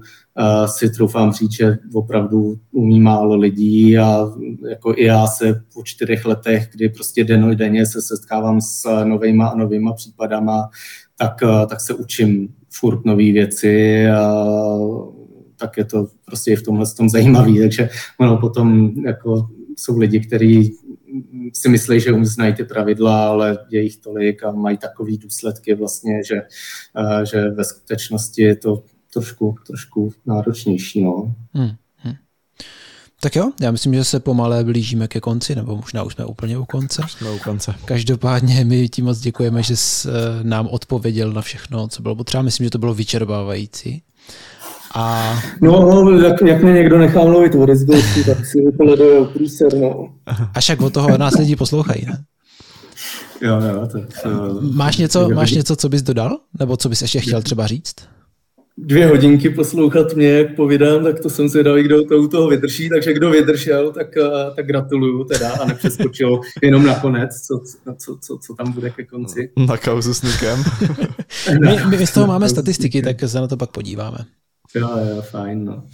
si 0.66 0.90
troufám 0.90 1.32
říct, 1.34 1.52
že 1.52 1.78
opravdu 1.94 2.60
umí 2.72 3.00
málo 3.02 3.36
lidí 3.36 3.98
a 3.98 4.28
jako 4.70 4.94
i 4.98 5.06
já 5.06 5.28
se 5.28 5.64
po 5.74 5.84
čtyřech 5.84 6.26
letech, 6.26 6.70
kdy 6.74 6.90
prostě 6.90 7.24
denně 7.24 7.86
se 7.86 8.02
setkávám 8.02 8.62
s 8.62 9.04
novejma 9.04 9.48
a 9.48 9.56
novýma 9.56 9.94
případama, 9.94 10.70
tak, 11.18 11.36
tak 11.70 11.82
se 11.82 11.94
učím 11.94 12.54
furt 12.70 13.06
nové 13.06 13.32
věci 13.32 14.08
a 14.08 14.34
tak 15.62 15.78
je 15.78 15.86
to 15.86 16.08
prostě 16.26 16.52
i 16.52 16.56
v 16.56 16.64
tomhle 16.64 16.86
tom 16.98 17.10
zajímavý. 17.10 17.60
Takže 17.60 17.90
ono 18.20 18.38
potom 18.38 18.92
jako 19.06 19.50
jsou 19.78 19.98
lidi, 19.98 20.20
kteří 20.20 20.78
si 21.54 21.70
myslí, 21.70 22.00
že 22.00 22.12
znají 22.22 22.54
ty 22.54 22.64
pravidla, 22.64 23.28
ale 23.28 23.58
je 23.70 23.82
jich 23.82 23.98
tolik 23.98 24.44
a 24.44 24.52
mají 24.52 24.78
takový 24.78 25.18
důsledky 25.18 25.76
vlastně, 25.76 26.24
že, 26.24 26.42
že 27.32 27.50
ve 27.50 27.64
skutečnosti 27.64 28.42
je 28.42 28.56
to 28.56 28.84
trošku, 29.14 29.56
trošku 29.68 30.14
náročnější. 30.26 31.04
No. 31.04 31.36
Hmm. 31.54 31.72
hmm. 31.98 32.16
Tak 33.22 33.36
jo, 33.36 33.52
já 33.62 33.72
myslím, 33.72 33.94
že 33.94 34.04
se 34.04 34.20
pomalé 34.20 34.64
blížíme 34.64 35.08
ke 35.08 35.20
konci, 35.20 35.56
nebo 35.56 35.76
možná 35.76 36.04
už 36.04 36.14
jsme 36.14 36.26
úplně 36.26 36.58
u 36.58 36.66
konce. 36.66 37.02
Jsme 37.08 37.32
u 37.32 37.40
konce. 37.40 37.76
Každopádně 37.86 38.66
my 38.66 38.90
ti 38.90 39.02
moc 39.02 39.20
děkujeme, 39.20 39.64
že 39.64 39.76
jsi 39.76 40.10
eh, 40.10 40.12
nám 40.44 40.68
odpověděl 40.68 41.34
na 41.34 41.42
všechno, 41.42 41.88
co 41.88 42.02
bylo 42.02 42.16
potřeba. 42.16 42.44
Myslím, 42.44 42.66
že 42.66 42.70
to 42.70 42.78
bylo 42.78 42.94
vyčerpávající. 42.94 44.04
A... 44.96 45.36
No, 45.62 46.12
jak, 46.24 46.42
jak 46.42 46.64
mě 46.64 46.74
někdo 46.74 46.98
nechá 46.98 47.24
mluvit 47.24 47.56
o 47.56 47.66
Rizgolsku, 47.66 48.24
tak 48.26 48.46
si 48.46 48.62
vypoleduje 48.62 49.26
průser, 49.26 49.74
no. 49.74 50.14
A 50.54 50.60
však 50.60 50.82
od 50.82 50.94
toho 50.94 51.18
nás 51.18 51.34
lidi 51.38 51.56
poslouchají, 51.56 52.06
ne? 52.06 52.24
Jo, 53.42 53.62
jo, 53.74 53.88
tak... 53.92 54.04
Uh, 54.26 54.76
máš, 54.76 54.98
něco, 54.98 55.30
máš 55.30 55.52
něco, 55.52 55.76
co 55.76 55.90
bys 55.90 56.02
dodal? 56.02 56.38
Nebo 56.60 56.78
co 56.78 56.90
bys 56.90 57.02
ještě 57.02 57.20
chtěl 57.20 57.42
třeba 57.42 57.68
říct? 57.68 57.96
Dvě 58.78 59.08
hodinky 59.08 59.50
poslouchat 59.50 60.14
mě, 60.16 60.28
jak 60.28 60.56
povídám, 60.56 61.04
tak 61.04 61.20
to 61.20 61.30
jsem 61.30 61.50
zvědavý, 61.50 61.84
kdo 61.84 62.06
to 62.06 62.18
u 62.18 62.28
toho 62.28 62.50
vydrží, 62.50 62.90
takže 62.90 63.14
kdo 63.14 63.30
vydržel, 63.30 63.92
tak, 63.92 64.18
eh, 64.18 64.56
tak 64.56 64.66
gratuluju 64.66 65.24
teda 65.24 65.52
a 65.52 65.66
nepřeskočil 65.66 66.40
jenom 66.64 66.86
nakonec, 66.86 67.30
co, 67.48 67.62
co, 67.98 68.18
co, 68.22 68.38
co 68.38 68.54
tam 68.54 68.72
bude 68.72 68.90
ke 68.90 69.06
konci. 69.06 69.52
Na 69.68 69.78
kauzu 69.78 70.14
s 70.14 70.22
Nikem. 70.22 70.64
my, 71.62 71.98
my 71.98 72.08
z 72.08 72.12
toho 72.12 72.28
máme 72.28 72.50
statistiky, 72.50 73.02
tak 73.02 73.20
se 73.26 73.40
na 73.40 73.48
to 73.48 73.58
pak 73.58 73.72
podíváme. 73.72 74.18
Jo, 74.76 74.90
jo, 75.10 75.22
fajn, 75.22 75.66
no. 75.66 75.88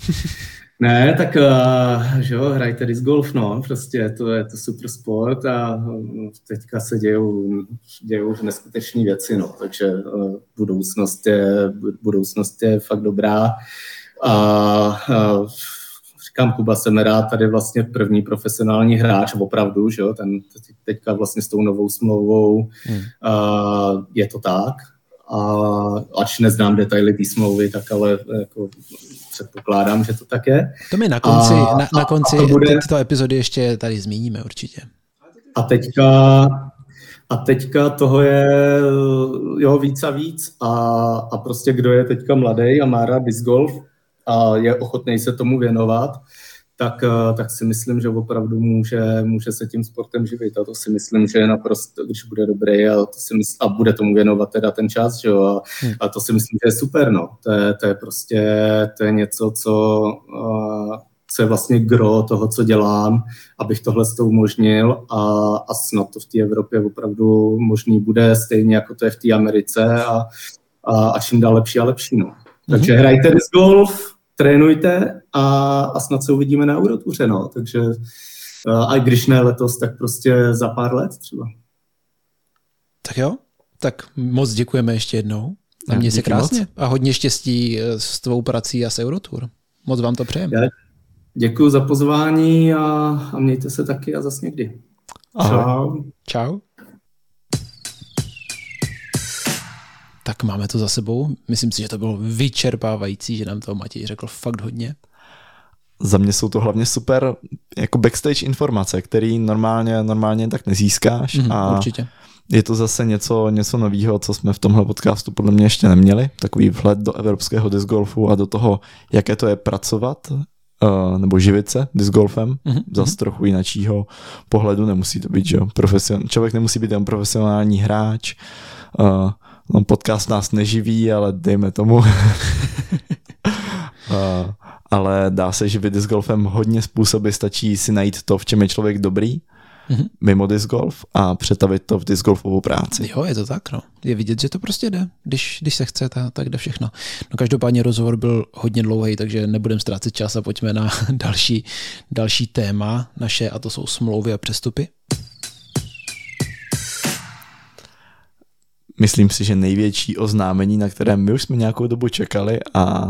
Ne, 0.80 1.16
tak 1.18 1.36
uh, 1.36 2.22
že 2.22 2.36
jo, 2.36 2.50
hrajte 2.50 2.86
disc 2.86 3.04
golf, 3.04 3.34
no, 3.34 3.62
prostě 3.68 4.10
to 4.10 4.32
je 4.32 4.46
to 4.46 4.58
super 4.58 4.88
sport 4.88 5.46
a 5.46 5.76
hm, 5.76 6.30
teďka 6.48 6.80
se 6.80 6.98
dějou, 6.98 7.50
dějou 8.04 8.36
neskutečné 8.42 9.04
věci, 9.04 9.38
no, 9.38 9.56
takže 9.60 9.94
uh, 9.94 10.36
budoucnost, 10.58 11.28
je, 11.28 11.74
budoucnost 12.02 12.64
je 12.64 12.80
fakt 12.80 13.02
dobrá 13.02 13.50
a 14.24 14.88
uh, 15.10 15.50
říkám, 16.28 16.54
Kuba 16.54 16.76
Semera 16.76 17.22
tady 17.22 17.48
vlastně 17.48 17.84
první 17.84 18.22
profesionální 18.22 18.96
hráč, 18.96 19.34
opravdu, 19.34 19.90
že 19.90 20.02
jo, 20.02 20.14
ten 20.14 20.40
teďka 20.84 21.14
vlastně 21.14 21.42
s 21.42 21.48
tou 21.48 21.62
novou 21.62 21.90
smlouvou 21.90 22.70
hmm. 22.84 22.98
uh, 22.98 24.06
je 24.14 24.28
to 24.28 24.40
tak, 24.40 24.76
a 25.30 25.60
ač 26.22 26.40
neznám 26.40 26.76
detaily 26.76 27.14
té 27.14 27.26
smlouvy, 27.26 27.70
tak 27.70 27.92
ale 27.92 28.20
jako 28.40 28.70
předpokládám, 29.32 30.04
že 30.04 30.14
to 30.14 30.26
tak 30.26 30.48
je. 30.48 30.74
To 30.92 30.98
my 30.98 31.08
na 31.08 31.20
konci, 31.20 31.54
a, 31.54 31.78
na, 31.78 31.88
na 31.94 32.06
konci 32.06 32.38
to 32.38 32.48
bude... 32.48 32.68
této 32.68 32.96
epizody 32.96 33.36
ještě 33.36 33.78
tady 33.78 34.00
zmíníme 34.00 34.44
určitě. 34.44 34.82
A 35.56 35.62
teďka, 35.62 36.42
a 37.30 37.38
teďka 37.38 37.90
toho 37.90 38.22
je 38.22 38.80
jo, 39.58 39.78
víc 39.78 40.04
a 40.04 40.10
víc 40.10 40.56
a, 40.62 40.70
a 41.32 41.38
prostě 41.38 41.74
kdo 41.74 41.94
je 41.94 42.04
teďka 42.04 42.36
mladý 42.36 42.82
a 42.82 42.86
má 42.86 43.06
rád 43.06 43.24
disc 43.24 43.44
golf 43.44 43.72
a 44.26 44.56
je 44.58 44.76
ochotný 44.76 45.20
se 45.20 45.34
tomu 45.34 45.60
věnovat, 45.60 46.12
tak, 46.80 47.04
eh, 47.04 47.34
tak 47.38 47.52
si 47.52 47.66
myslím, 47.66 48.00
že 48.00 48.10
opravdu 48.10 48.60
může, 48.60 49.02
může 49.24 49.52
se 49.52 49.68
tím 49.68 49.84
sportem 49.84 50.26
živit. 50.26 50.58
A 50.58 50.64
to 50.64 50.76
si 50.76 50.92
myslím, 50.92 51.28
že 51.28 51.40
je 51.40 51.48
naprosto, 51.48 52.06
když 52.06 52.24
bude 52.24 52.46
dobrý 52.46 52.88
a, 52.88 52.96
to 52.96 53.20
si 53.20 53.38
mysl, 53.38 53.58
a 53.60 53.68
bude 53.68 53.94
tomu 53.94 54.16
věnovat 54.16 54.52
teda 54.52 54.72
ten 54.72 54.90
čas, 54.90 55.22
že 55.22 55.28
jo, 55.30 55.44
a, 55.44 55.62
hmm. 55.82 55.94
a 56.00 56.10
to 56.10 56.20
si 56.20 56.34
myslím, 56.34 56.58
že 56.64 56.68
je 56.68 56.80
super, 56.80 57.12
no. 57.12 57.30
To 57.44 57.52
je, 57.52 57.74
to 57.74 57.86
je 57.86 57.96
prostě, 57.96 58.70
to 58.98 59.04
je 59.04 59.12
něco, 59.12 59.52
co, 59.52 60.04
uh, 60.34 60.96
co 61.28 61.42
je 61.42 61.46
vlastně 61.46 61.80
gro 61.80 62.24
toho, 62.24 62.48
co 62.48 62.64
dělám, 62.64 63.24
abych 63.58 63.80
tohle 63.80 64.06
s 64.06 64.16
tou 64.16 64.28
umožnil 64.28 65.06
a, 65.10 65.22
a 65.70 65.74
snad 65.74 66.12
to 66.14 66.20
v 66.20 66.26
té 66.26 66.40
Evropě 66.40 66.86
opravdu 66.86 67.58
možný 67.60 68.00
bude, 68.00 68.36
stejně 68.36 68.76
jako 68.76 68.96
to 68.96 69.06
je 69.06 69.12
v 69.12 69.16
té 69.16 69.32
Americe 69.32 70.04
a, 70.04 70.26
a, 70.84 71.10
a 71.10 71.20
čím 71.20 71.42
dál 71.42 71.54
lepší 71.54 71.80
a 71.80 71.84
lepší, 71.84 72.18
no. 72.18 72.34
Takže 72.70 72.94
hmm. 72.94 73.00
hrajte 73.00 73.32
golf, 73.54 74.17
trénujte 74.38 75.22
a, 75.34 75.80
a 75.84 76.00
snad 76.00 76.24
se 76.24 76.32
uvidíme 76.32 76.66
na 76.66 76.78
Eurotuře, 76.78 77.28
no. 77.28 77.48
Takže 77.48 77.80
a 78.88 78.98
když 78.98 79.28
ne 79.28 79.42
letos, 79.42 79.78
tak 79.78 79.98
prostě 79.98 80.54
za 80.54 80.70
pár 80.70 80.94
let 80.94 81.12
třeba. 81.20 81.46
Tak 83.02 83.18
jo, 83.18 83.36
tak 83.80 84.08
moc 84.16 84.54
děkujeme 84.54 84.94
ještě 84.94 85.18
jednou. 85.18 85.56
A 85.90 85.96
mě 85.96 86.12
se 86.12 86.22
krásně. 86.22 86.60
Moc. 86.60 86.70
A 86.76 86.86
hodně 86.86 87.14
štěstí 87.14 87.80
e, 87.80 88.00
s 88.00 88.20
tvou 88.20 88.42
prací 88.42 88.86
a 88.86 88.90
s 88.90 89.00
Eurotour. 89.00 89.50
Moc 89.86 90.02
vám 90.02 90.16
to 90.16 90.26
přejeme. 90.26 90.70
Děkuji 91.34 91.70
za 91.70 91.82
pozvání 91.82 92.74
a, 92.74 92.84
a 93.34 93.40
mějte 93.40 93.70
se 93.70 93.84
taky 93.84 94.16
a 94.16 94.22
zase 94.22 94.46
někdy. 94.46 94.82
Ahoj. 95.36 96.04
Čau. 96.28 96.50
Čau. 96.50 96.60
Tak 100.28 100.44
máme 100.44 100.68
to 100.68 100.80
za 100.80 100.88
sebou. 100.88 101.30
Myslím 101.48 101.72
si, 101.72 101.82
že 101.82 101.88
to 101.88 101.98
bylo 101.98 102.18
vyčerpávající, 102.18 103.38
že 103.38 103.46
nám 103.46 103.60
to 103.60 103.76
Matěj 103.76 104.06
řekl 104.08 104.28
fakt 104.28 104.62
hodně. 104.62 104.96
Za 106.02 106.18
mě 106.18 106.34
jsou 106.34 106.50
to 106.50 106.60
hlavně 106.60 106.86
super 106.86 107.36
jako 107.78 107.98
backstage 107.98 108.46
informace, 108.46 109.02
který 109.02 109.40
normálně, 109.40 110.04
normálně 110.04 110.48
tak 110.48 110.68
nezískáš. 110.68 111.34
Mm, 111.34 111.52
a 111.52 111.72
určitě. 111.72 112.08
Je 112.50 112.64
to 112.64 112.76
zase 112.76 113.06
něco, 113.06 113.50
něco 113.50 113.78
nového, 113.78 114.20
co 114.20 114.34
jsme 114.34 114.54
v 114.54 114.60
tomhle 114.60 114.86
podcastu 114.86 115.32
podle 115.32 115.52
mě 115.52 115.66
ještě 115.66 115.88
neměli. 115.88 116.30
Takový 116.40 116.70
vhled 116.70 117.00
do 117.00 117.14
evropského 117.14 117.70
disc 117.70 117.86
golfu 117.86 118.30
a 118.30 118.36
do 118.36 118.48
toho, 118.48 118.80
jaké 119.14 119.36
to 119.36 119.48
je 119.48 119.56
pracovat 119.56 120.34
Uh, 120.84 121.18
nebo 121.18 121.40
živit 121.40 121.70
se 121.70 121.88
disc 121.94 122.10
golfem, 122.10 122.56
mm-hmm. 122.66 122.84
zase 122.96 123.16
trochu 123.16 123.46
jináčího 123.46 124.06
pohledu, 124.50 124.86
nemusí 124.86 125.20
to 125.20 125.30
být, 125.30 125.46
že 125.46 125.58
profesion... 125.74 126.24
člověk 126.30 126.54
nemusí 126.54 126.80
být 126.80 126.92
jen 126.92 127.06
profesionální 127.06 127.78
hráč, 127.78 128.36
uh, 129.00 129.32
No, 129.70 129.84
podcast 129.84 130.30
nás 130.30 130.52
neživí, 130.52 131.12
ale 131.12 131.34
dejme 131.34 131.72
tomu. 131.72 131.96
uh, 131.96 132.06
ale 134.92 135.26
dá 135.30 135.52
se 135.52 135.70
živit 135.70 135.94
disc 135.94 136.08
golfem 136.08 136.44
hodně 136.44 136.82
způsoby, 136.82 137.30
stačí 137.30 137.78
si 137.78 137.92
najít 137.92 138.24
to, 138.24 138.38
v 138.38 138.46
čem 138.46 138.62
je 138.62 138.68
člověk 138.68 138.98
dobrý, 138.98 139.42
mm-hmm. 139.90 140.08
mimo 140.22 140.48
disc 140.48 140.66
golf 140.66 141.06
a 141.14 141.36
přetavit 141.36 141.84
to 141.86 142.00
v 142.00 142.06
disc 142.06 142.24
golfovou 142.24 142.62
práci. 142.62 143.10
Jo, 143.10 143.24
je 143.24 143.36
to 143.36 143.46
tak, 143.46 143.72
no. 143.72 143.82
Je 144.04 144.16
vidět, 144.16 144.42
že 144.42 144.50
to 144.50 144.60
prostě 144.60 144.90
jde. 144.90 145.08
Když, 145.24 145.58
když 145.62 145.76
se 145.76 145.86
chce, 145.86 146.10
tak, 146.10 146.34
tak 146.34 146.50
jde 146.50 146.58
všechno. 146.58 146.92
No 147.32 147.38
každopádně 147.38 147.84
rozhovor 147.84 148.18
byl 148.18 148.46
hodně 148.54 148.84
dlouhý, 148.84 149.16
takže 149.16 149.48
nebudeme 149.48 149.80
ztrácet 149.80 150.14
čas 150.14 150.36
a 150.36 150.42
pojďme 150.42 150.74
na 150.74 150.90
další, 151.10 151.66
další 152.12 152.48
téma 152.48 153.12
naše 153.20 153.50
a 153.50 153.60
to 153.60 153.70
jsou 153.70 153.88
smlouvy 153.88 154.34
a 154.34 154.38
přestupy. 154.38 154.88
Myslím 159.00 159.30
si, 159.30 159.44
že 159.44 159.56
největší 159.56 160.18
oznámení, 160.18 160.78
na 160.78 160.90
které 160.90 161.18
my 161.18 161.34
už 161.34 161.44
jsme 161.44 161.56
nějakou 161.56 161.88
dobu 161.88 162.10
čekali 162.10 162.60
a 162.74 163.06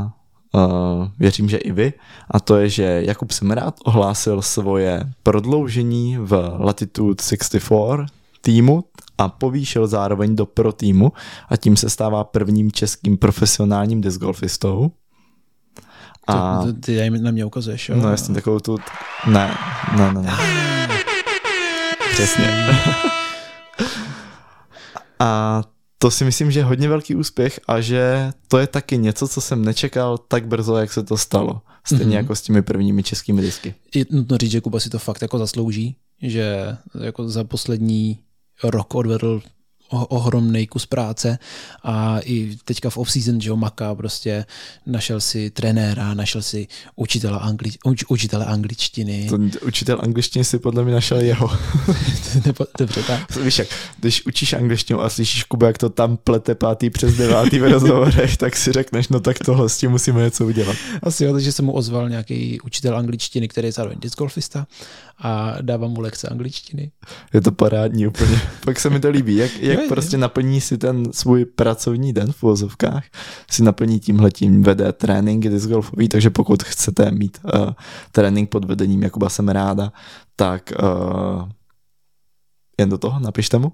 uh, 0.52 1.08
věřím, 1.20 1.50
že 1.50 1.58
i 1.58 1.72
vy, 1.72 1.94
a 2.32 2.40
to 2.40 2.56
je, 2.56 2.70
že 2.70 3.02
Jakub 3.06 3.32
Semrát 3.32 3.76
ohlásil 3.84 4.42
svoje 4.42 5.14
prodloužení 5.24 6.18
v 6.18 6.56
Latitude 6.60 7.24
64 7.24 7.66
týmu 8.42 8.84
a 9.18 9.30
povýšil 9.30 9.88
zároveň 9.88 10.36
do 10.36 10.46
pro 10.46 10.72
týmu 10.72 11.12
a 11.50 11.58
tím 11.58 11.78
se 11.78 11.90
stává 11.90 12.24
prvním 12.24 12.72
českým 12.72 13.18
profesionálním 13.18 14.02
discgolfistou. 14.02 14.92
A... 16.28 16.64
To, 16.64 16.74
ty 16.74 17.10
na 17.10 17.32
mě 17.32 17.46
ukazuješ, 17.46 17.90
jo? 17.90 17.96
No 17.96 18.10
jasně, 18.10 18.36
takovou 18.36 18.60
tu... 18.60 18.78
Ne, 19.28 19.58
ne, 19.98 20.14
ne, 20.14 20.22
ne. 20.22 20.38
Přesně. 22.14 22.68
A 25.20 25.64
to 26.00 26.12
si 26.12 26.26
myslím, 26.26 26.52
že 26.52 26.60
je 26.60 26.64
hodně 26.64 26.90
velký 26.90 27.16
úspěch 27.16 27.60
a 27.68 27.82
že 27.82 28.32
to 28.48 28.58
je 28.58 28.68
taky 28.68 28.98
něco, 28.98 29.28
co 29.28 29.42
jsem 29.42 29.66
nečekal 29.66 30.18
tak 30.18 30.48
brzo, 30.48 30.78
jak 30.78 30.94
se 30.94 31.04
to 31.04 31.18
stalo. 31.18 31.62
Stejně 31.86 32.06
mm-hmm. 32.06 32.18
jako 32.18 32.36
s 32.36 32.42
těmi 32.42 32.62
prvními 32.62 33.04
českými 33.04 33.42
disky. 33.42 33.76
Je 33.96 34.06
nutno 34.12 34.38
říct, 34.38 34.52
že 34.52 34.62
Kuba 34.62 34.80
si 34.80 34.90
to 34.90 35.00
fakt 35.00 35.22
jako 35.22 35.38
zaslouží, 35.38 35.96
že 36.22 36.78
jako 37.04 37.30
za 37.30 37.44
poslední 37.44 38.20
rok 38.64 38.96
odvedl 38.96 39.42
ohromný 39.90 40.68
kus 40.68 40.86
práce 40.86 41.40
a 41.84 42.20
i 42.24 42.58
teďka 42.66 42.90
v 42.90 42.98
off-season, 42.98 43.42
že 43.42 43.54
maká, 43.54 43.96
prostě 43.96 44.46
našel 44.86 45.22
si 45.22 45.50
trenéra, 45.50 46.14
našel 46.14 46.42
si 46.42 46.68
učitele, 46.96 47.40
angli, 47.40 47.72
uč, 47.86 48.04
učitele 48.08 48.46
angličtiny. 48.46 49.28
To 49.30 49.38
učitel 49.68 50.00
angličtiny 50.04 50.46
si 50.46 50.60
podle 50.60 50.84
mě 50.84 50.94
našel 50.94 51.20
jeho. 51.20 51.52
Dobře, 52.80 53.04
tak. 53.04 53.36
Víš 53.44 53.60
jak, 53.60 53.68
když 54.00 54.26
učíš 54.26 54.54
angličtinu 54.54 55.02
a 55.02 55.10
slyšíš 55.10 55.44
Kuba, 55.44 55.68
jak 55.68 55.78
to 55.78 55.90
tam 55.90 56.18
plete 56.18 56.56
pátý 56.56 56.90
přes 56.90 57.16
devátý 57.16 57.60
v 57.60 57.72
rozhovorech, 57.72 58.38
tak 58.38 58.56
si 58.56 58.72
řekneš, 58.72 59.08
no 59.08 59.20
tak 59.20 59.40
tohle 59.40 59.70
s 59.70 59.78
tím 59.78 59.92
musíme 59.92 60.24
něco 60.24 60.46
udělat. 60.46 60.76
Asi 61.04 61.24
jo, 61.24 61.34
takže 61.34 61.52
se 61.52 61.62
mu 61.62 61.72
ozval 61.72 62.10
nějaký 62.10 62.62
učitel 62.62 62.98
angličtiny, 62.98 63.48
který 63.48 63.68
je 63.68 63.72
zároveň 63.72 64.00
discgolfista 64.00 64.68
a 65.20 65.56
dávám 65.62 65.92
mu 65.92 66.02
lekce 66.02 66.28
angličtiny. 66.28 66.92
Je 67.34 67.42
to 67.42 67.52
parádní 67.52 68.08
úplně. 68.08 68.42
Pak 68.66 68.80
se 68.80 68.90
mi 68.90 69.00
to 69.00 69.10
líbí, 69.10 69.36
jak, 69.36 69.52
jak 69.60 69.77
je, 69.82 69.88
prostě 69.88 70.16
je. 70.16 70.20
naplní 70.20 70.62
si 70.62 70.78
ten 70.78 71.14
svůj 71.14 71.46
pracovní 71.46 72.14
den 72.14 72.32
v 72.32 72.42
vozovkách, 72.42 73.04
si 73.52 73.64
naplní 73.64 74.00
tímhletím, 74.00 74.64
vede 74.64 74.94
tréninky 74.94 75.50
disc 75.50 75.68
golfový, 75.68 76.10
takže 76.10 76.30
pokud 76.30 76.64
chcete 76.64 77.12
mít 77.12 77.38
uh, 77.44 77.74
trénink 78.12 78.50
pod 78.50 78.66
vedením 78.66 79.04
Jakuba 79.04 79.28
ráda, 79.48 79.92
tak 80.36 80.74
uh, 80.84 81.50
jen 82.80 82.90
do 82.90 82.98
toho, 82.98 83.20
napište 83.20 83.58
mu. 83.58 83.72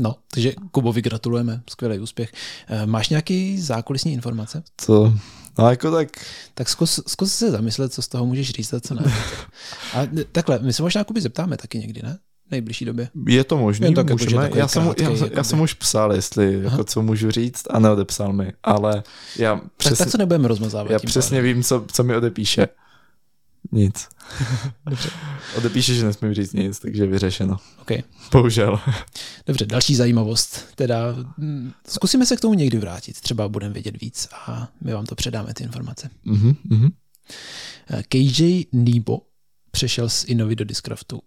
No, 0.00 0.16
takže 0.34 0.52
Kubovi 0.70 1.02
gratulujeme, 1.02 1.62
skvělý 1.70 1.98
úspěch. 1.98 2.32
Eh, 2.68 2.86
máš 2.86 3.08
nějaký 3.08 3.60
zákulisní 3.60 4.12
informace? 4.12 4.62
Co? 4.76 5.14
No 5.58 5.70
jako 5.70 5.90
tak... 5.90 6.08
Tak 6.54 6.68
zkus, 6.68 7.00
zkus 7.06 7.34
se 7.34 7.50
zamyslet, 7.50 7.92
co 7.92 8.02
z 8.02 8.08
toho 8.08 8.26
můžeš 8.26 8.50
říct 8.50 8.72
a 8.72 8.80
co 8.80 8.94
ne. 8.94 9.02
A 9.94 9.98
takhle, 10.32 10.58
my 10.58 10.72
se 10.72 10.82
možná 10.82 11.04
Kuby 11.04 11.20
zeptáme 11.20 11.56
taky 11.56 11.78
někdy, 11.78 12.02
ne? 12.02 12.18
Nejbližší 12.50 12.84
době. 12.84 13.08
Je 13.28 13.44
to 13.44 13.58
možné, 13.58 13.92
tak 13.92 14.10
jako, 14.10 14.24
můžeme. 14.24 14.50
Já, 14.54 14.68
jsem, 14.68 14.94
já, 14.98 15.10
já 15.32 15.44
jsem 15.44 15.60
už 15.60 15.74
psal, 15.74 16.12
jestli 16.12 16.62
jako 16.62 16.84
co 16.84 17.02
můžu 17.02 17.30
říct 17.30 17.62
a 17.70 17.78
neodepsal 17.78 18.32
mi, 18.32 18.52
ale 18.62 19.02
já 19.36 19.60
přesně... 19.76 19.96
Tak, 19.96 19.98
tak 19.98 20.12
co 20.12 20.18
nebudeme 20.18 20.48
rozmazávat. 20.48 20.90
Já 20.90 20.98
přesně 20.98 21.38
pádem. 21.38 21.54
vím, 21.54 21.62
co, 21.62 21.84
co 21.92 22.04
mi 22.04 22.16
odepíše. 22.16 22.68
Nic. 23.72 24.08
Dobře. 24.90 25.10
Odepíše, 25.56 25.94
že 25.94 26.04
nesmím 26.04 26.34
říct 26.34 26.52
nic, 26.52 26.78
takže 26.78 27.06
vyřešeno. 27.06 27.56
Okay. 27.80 28.02
Bohužel. 28.32 28.80
Dobře, 29.46 29.66
další 29.66 29.96
zajímavost. 29.96 30.64
Teda 30.74 31.16
mm, 31.36 31.72
zkusíme 31.88 32.26
se 32.26 32.36
k 32.36 32.40
tomu 32.40 32.54
někdy 32.54 32.78
vrátit. 32.78 33.20
Třeba 33.20 33.48
budeme 33.48 33.74
vědět 33.74 34.00
víc 34.00 34.28
a 34.46 34.68
my 34.80 34.92
vám 34.92 35.06
to 35.06 35.14
předáme, 35.14 35.54
ty 35.54 35.64
informace. 35.64 36.10
Mm-hmm, 36.26 36.56
mm-hmm. 36.70 36.90
KJ 38.08 38.64
Nebo 38.72 39.20
přešel 39.70 40.08
z 40.08 40.24
Innovy 40.24 40.56
do 40.56 40.64
Discraftu. 40.64 41.22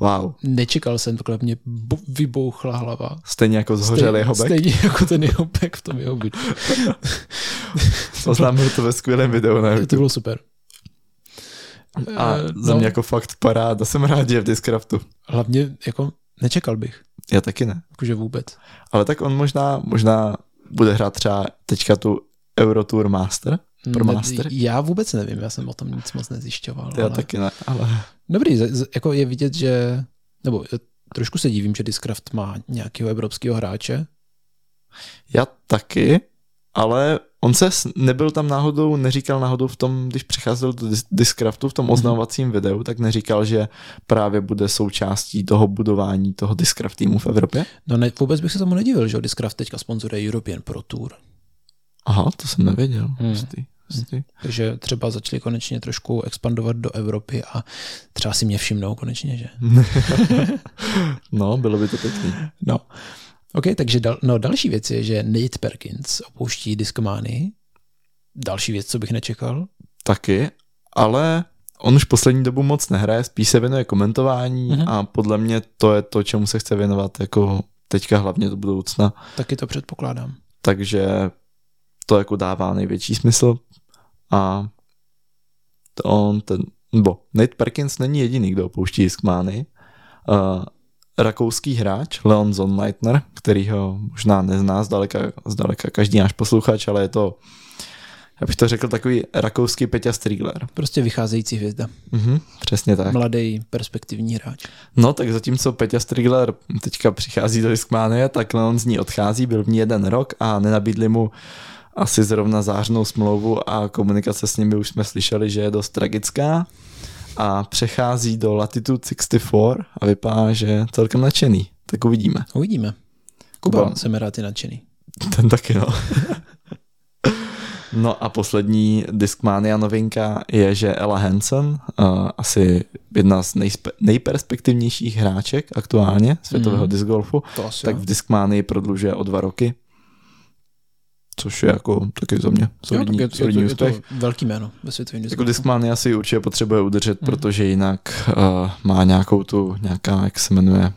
Wow. 0.00 0.32
Nečekal 0.42 0.98
jsem, 0.98 1.16
takhle 1.16 1.38
mě 1.42 1.56
vybouchla 2.08 2.76
hlava. 2.76 3.16
Stejně 3.24 3.56
jako 3.56 3.76
zhořel 3.76 4.16
jeho 4.16 4.34
back? 4.34 4.46
Stejně 4.46 4.74
jako 4.82 5.06
ten 5.06 5.22
jeho 5.22 5.44
back 5.44 5.76
v 5.76 5.82
tom 5.82 5.98
jeho 5.98 6.16
videu. 6.16 6.40
Oznámil 8.26 8.70
to 8.70 8.82
ve 8.82 8.92
skvělém 8.92 9.30
videu 9.30 9.60
na 9.60 9.70
YouTube. 9.70 9.86
To 9.86 9.96
bylo 9.96 10.08
super. 10.08 10.38
A 12.16 12.36
uh, 12.36 12.42
za 12.62 12.72
no, 12.72 12.76
mě 12.76 12.86
jako 12.86 13.02
fakt 13.02 13.36
paráda, 13.38 13.84
jsem 13.84 14.04
rád, 14.04 14.28
že 14.28 14.40
v 14.40 14.44
Discraftu. 14.44 15.00
Hlavně 15.28 15.76
jako 15.86 16.12
nečekal 16.42 16.76
bych. 16.76 17.00
Já 17.32 17.40
taky 17.40 17.66
ne. 17.66 17.82
Jakože 17.90 18.14
vůbec. 18.14 18.44
Ale 18.92 19.04
tak 19.04 19.20
on 19.20 19.36
možná, 19.36 19.80
možná 19.84 20.36
bude 20.70 20.92
hrát 20.92 21.14
třeba 21.14 21.46
teďka 21.66 21.96
tu 21.96 22.20
Eurotour 22.60 23.08
Master, 23.08 23.58
pro 23.92 24.04
ne, 24.04 24.12
Master. 24.12 24.48
Já 24.50 24.80
vůbec 24.80 25.12
nevím, 25.12 25.38
já 25.38 25.50
jsem 25.50 25.68
o 25.68 25.74
tom 25.74 25.90
nic 25.90 26.12
moc 26.12 26.28
nezjišťoval. 26.28 26.92
Já 26.96 27.04
ale... 27.04 27.16
taky 27.16 27.38
ne, 27.38 27.50
ale... 27.66 27.88
Dobrý, 28.28 28.60
jako 28.94 29.12
je 29.12 29.24
vidět, 29.26 29.54
že, 29.54 30.04
nebo 30.44 30.64
trošku 31.14 31.38
se 31.38 31.50
divím, 31.50 31.74
že 31.74 31.82
Discraft 31.82 32.32
má 32.32 32.56
nějakého 32.68 33.10
evropského 33.10 33.56
hráče. 33.56 34.06
Já 35.34 35.46
taky, 35.66 36.20
ale 36.74 37.20
on 37.40 37.54
se 37.54 37.70
nebyl 37.96 38.30
tam 38.30 38.48
náhodou, 38.48 38.96
neříkal 38.96 39.40
náhodou 39.40 39.66
v 39.66 39.76
tom, 39.76 40.08
když 40.08 40.22
přicházel 40.22 40.72
do 40.72 40.88
Discraftu 41.10 41.68
v 41.68 41.72
tom 41.72 41.84
mhm. 41.84 41.92
oznamovacím 41.92 42.50
videu, 42.50 42.82
tak 42.82 42.98
neříkal, 42.98 43.44
že 43.44 43.68
právě 44.06 44.40
bude 44.40 44.68
součástí 44.68 45.44
toho 45.44 45.68
budování 45.68 46.34
toho 46.34 46.54
Discraft 46.54 46.96
týmu 46.96 47.18
v 47.18 47.26
Evropě? 47.26 47.66
No 47.86 47.96
ne, 47.96 48.12
vůbec 48.20 48.40
bych 48.40 48.52
se 48.52 48.58
tomu 48.58 48.74
nedivil, 48.74 49.08
že 49.08 49.20
Discraft 49.20 49.56
teďka 49.56 49.78
sponzoruje 49.78 50.28
European 50.28 50.62
Pro 50.62 50.82
Tour. 50.82 51.12
Aha, 52.06 52.30
to 52.36 52.48
jsem 52.48 52.64
nevěděl. 52.64 53.08
Hmm. 53.18 53.34
Hustý. 53.90 54.22
Takže 54.42 54.76
třeba 54.76 55.10
začali 55.10 55.40
konečně 55.40 55.80
trošku 55.80 56.22
expandovat 56.22 56.76
do 56.76 56.90
Evropy 56.92 57.42
a 57.44 57.64
třeba 58.12 58.34
si 58.34 58.44
mě 58.44 58.58
všimnou 58.58 58.94
konečně, 58.94 59.36
že? 59.36 59.48
no, 61.32 61.56
bylo 61.56 61.78
by 61.78 61.88
to 61.88 61.96
pěkný. 61.96 62.32
No. 62.66 62.80
OK, 63.54 63.64
takže 63.76 64.00
dal, 64.00 64.18
no, 64.22 64.38
další 64.38 64.68
věc 64.68 64.90
je, 64.90 65.02
že 65.02 65.22
Nate 65.22 65.58
Perkins 65.60 66.20
opouští 66.20 66.76
Discmany. 66.76 67.52
Další 68.36 68.72
věc, 68.72 68.86
co 68.86 68.98
bych 68.98 69.10
nečekal. 69.10 69.66
Taky, 70.02 70.50
ale 70.96 71.44
on 71.78 71.94
už 71.94 72.04
poslední 72.04 72.44
dobu 72.44 72.62
moc 72.62 72.88
nehraje, 72.88 73.24
spíš 73.24 73.48
se 73.48 73.60
věnuje 73.60 73.84
komentování 73.84 74.70
mm-hmm. 74.70 74.84
a 74.88 75.02
podle 75.02 75.38
mě 75.38 75.62
to 75.76 75.94
je 75.94 76.02
to, 76.02 76.22
čemu 76.22 76.46
se 76.46 76.58
chce 76.58 76.76
věnovat 76.76 77.20
jako 77.20 77.60
teďka 77.88 78.18
hlavně 78.18 78.48
do 78.48 78.56
budoucna. 78.56 79.12
Taky 79.36 79.56
to 79.56 79.66
předpokládám. 79.66 80.34
Takže 80.62 81.06
to 82.08 82.18
jako 82.18 82.36
dává 82.36 82.74
největší 82.74 83.14
smysl 83.14 83.58
a 84.30 84.68
to 85.94 86.02
on 86.02 86.40
ten, 86.40 86.62
bo 86.92 87.22
Nate 87.34 87.54
Perkins 87.56 87.98
není 87.98 88.20
jediný, 88.20 88.50
kdo 88.50 88.66
opouští 88.66 89.02
Discmany. 89.02 89.66
Uh, 90.28 90.64
rakouský 91.18 91.74
hráč 91.74 92.20
Leon 92.24 92.54
Zonleitner, 92.54 93.22
který 93.34 93.68
ho 93.68 93.98
možná 94.00 94.42
nezná 94.42 94.84
zdaleka, 94.84 95.18
zdaleka 95.46 95.90
každý 95.90 96.18
náš 96.18 96.32
posluchač, 96.32 96.88
ale 96.88 97.02
je 97.02 97.08
to 97.08 97.38
já 98.40 98.46
bych 98.46 98.56
to 98.56 98.68
řekl 98.68 98.88
takový 98.88 99.22
rakouský 99.34 99.86
Peťa 99.86 100.12
Strigler. 100.12 100.66
Prostě 100.74 101.02
vycházející 101.02 101.56
hvězda. 101.56 101.86
Mhm, 102.12 102.40
přesně 102.60 102.96
tak. 102.96 103.12
Mladý, 103.12 103.60
perspektivní 103.70 104.34
hráč. 104.34 104.64
No, 104.96 105.12
tak 105.12 105.32
zatímco 105.32 105.72
Peťa 105.72 106.00
Strigler 106.00 106.54
teďka 106.82 107.10
přichází 107.10 107.62
do 107.62 107.68
Discmania, 107.68 108.28
tak 108.28 108.54
Leon 108.54 108.78
z 108.78 108.84
ní 108.84 108.98
odchází, 108.98 109.46
byl 109.46 109.64
v 109.64 109.68
ní 109.68 109.78
jeden 109.78 110.04
rok 110.04 110.34
a 110.40 110.58
nenabídli 110.58 111.08
mu 111.08 111.30
asi 111.98 112.24
zrovna 112.24 112.62
zářnou 112.62 113.04
smlouvu 113.04 113.70
a 113.70 113.88
komunikace 113.88 114.46
s 114.46 114.56
nimi 114.56 114.76
už 114.76 114.88
jsme 114.88 115.04
slyšeli, 115.04 115.50
že 115.50 115.60
je 115.60 115.70
dost 115.70 115.88
tragická 115.88 116.66
a 117.36 117.64
přechází 117.64 118.36
do 118.36 118.54
Latitude 118.54 119.08
64 119.08 119.44
a 120.00 120.06
vypadá, 120.06 120.52
že 120.52 120.86
celkem 120.92 121.20
nadšený. 121.20 121.66
Tak 121.86 122.04
uvidíme. 122.04 122.44
Uvidíme. 122.54 122.94
Kuba, 123.60 123.82
Kuba 123.82 123.96
jsem 123.96 124.14
rád 124.14 124.38
je 124.38 124.44
nadšený. 124.44 124.82
Ten 125.36 125.48
taky, 125.48 125.74
no. 125.74 125.86
no 127.92 128.24
a 128.24 128.28
poslední 128.28 129.04
Discmania 129.12 129.76
novinka 129.76 130.44
je, 130.52 130.74
že 130.74 130.94
Ella 130.94 131.18
Hansen, 131.18 131.66
uh, 131.66 131.78
asi 132.38 132.84
jedna 133.16 133.42
z 133.42 133.54
nejspe- 133.54 133.92
nejperspektivnějších 134.00 135.16
hráček 135.16 135.70
aktuálně 135.76 136.38
světového 136.42 136.84
mm. 136.84 136.88
disc 136.88 137.04
golfu, 137.04 137.42
tak 137.82 137.96
v 137.96 138.04
Discmanii 138.04 138.62
prodlužuje 138.62 139.14
o 139.14 139.22
dva 139.22 139.40
roky 139.40 139.74
což 141.38 141.62
je 141.62 141.68
jako 141.68 142.08
taky 142.20 142.42
za 142.42 142.50
mě 142.50 142.68
solidní, 142.84 143.18
jo, 143.18 143.28
tak 143.28 143.32
je, 143.32 143.38
solidní 143.38 143.62
je, 143.62 143.68
to, 143.68 143.72
úspěch. 143.72 143.94
Je 143.94 144.00
to 144.00 144.20
velký 144.20 144.46
jméno 144.46 144.70
ve 144.84 144.92
světovém 144.92 145.24
Jako 145.30 145.44
Discmania 145.44 145.92
asi 145.92 146.14
určitě 146.14 146.40
potřebuje 146.40 146.80
udržet, 146.80 147.22
hmm. 147.22 147.26
protože 147.26 147.64
jinak 147.64 148.30
uh, 148.36 148.70
má 148.84 149.04
nějakou 149.04 149.44
tu, 149.44 149.76
nějaká, 149.82 150.24
jak 150.24 150.38
se 150.38 150.54
jmenuje, 150.54 150.92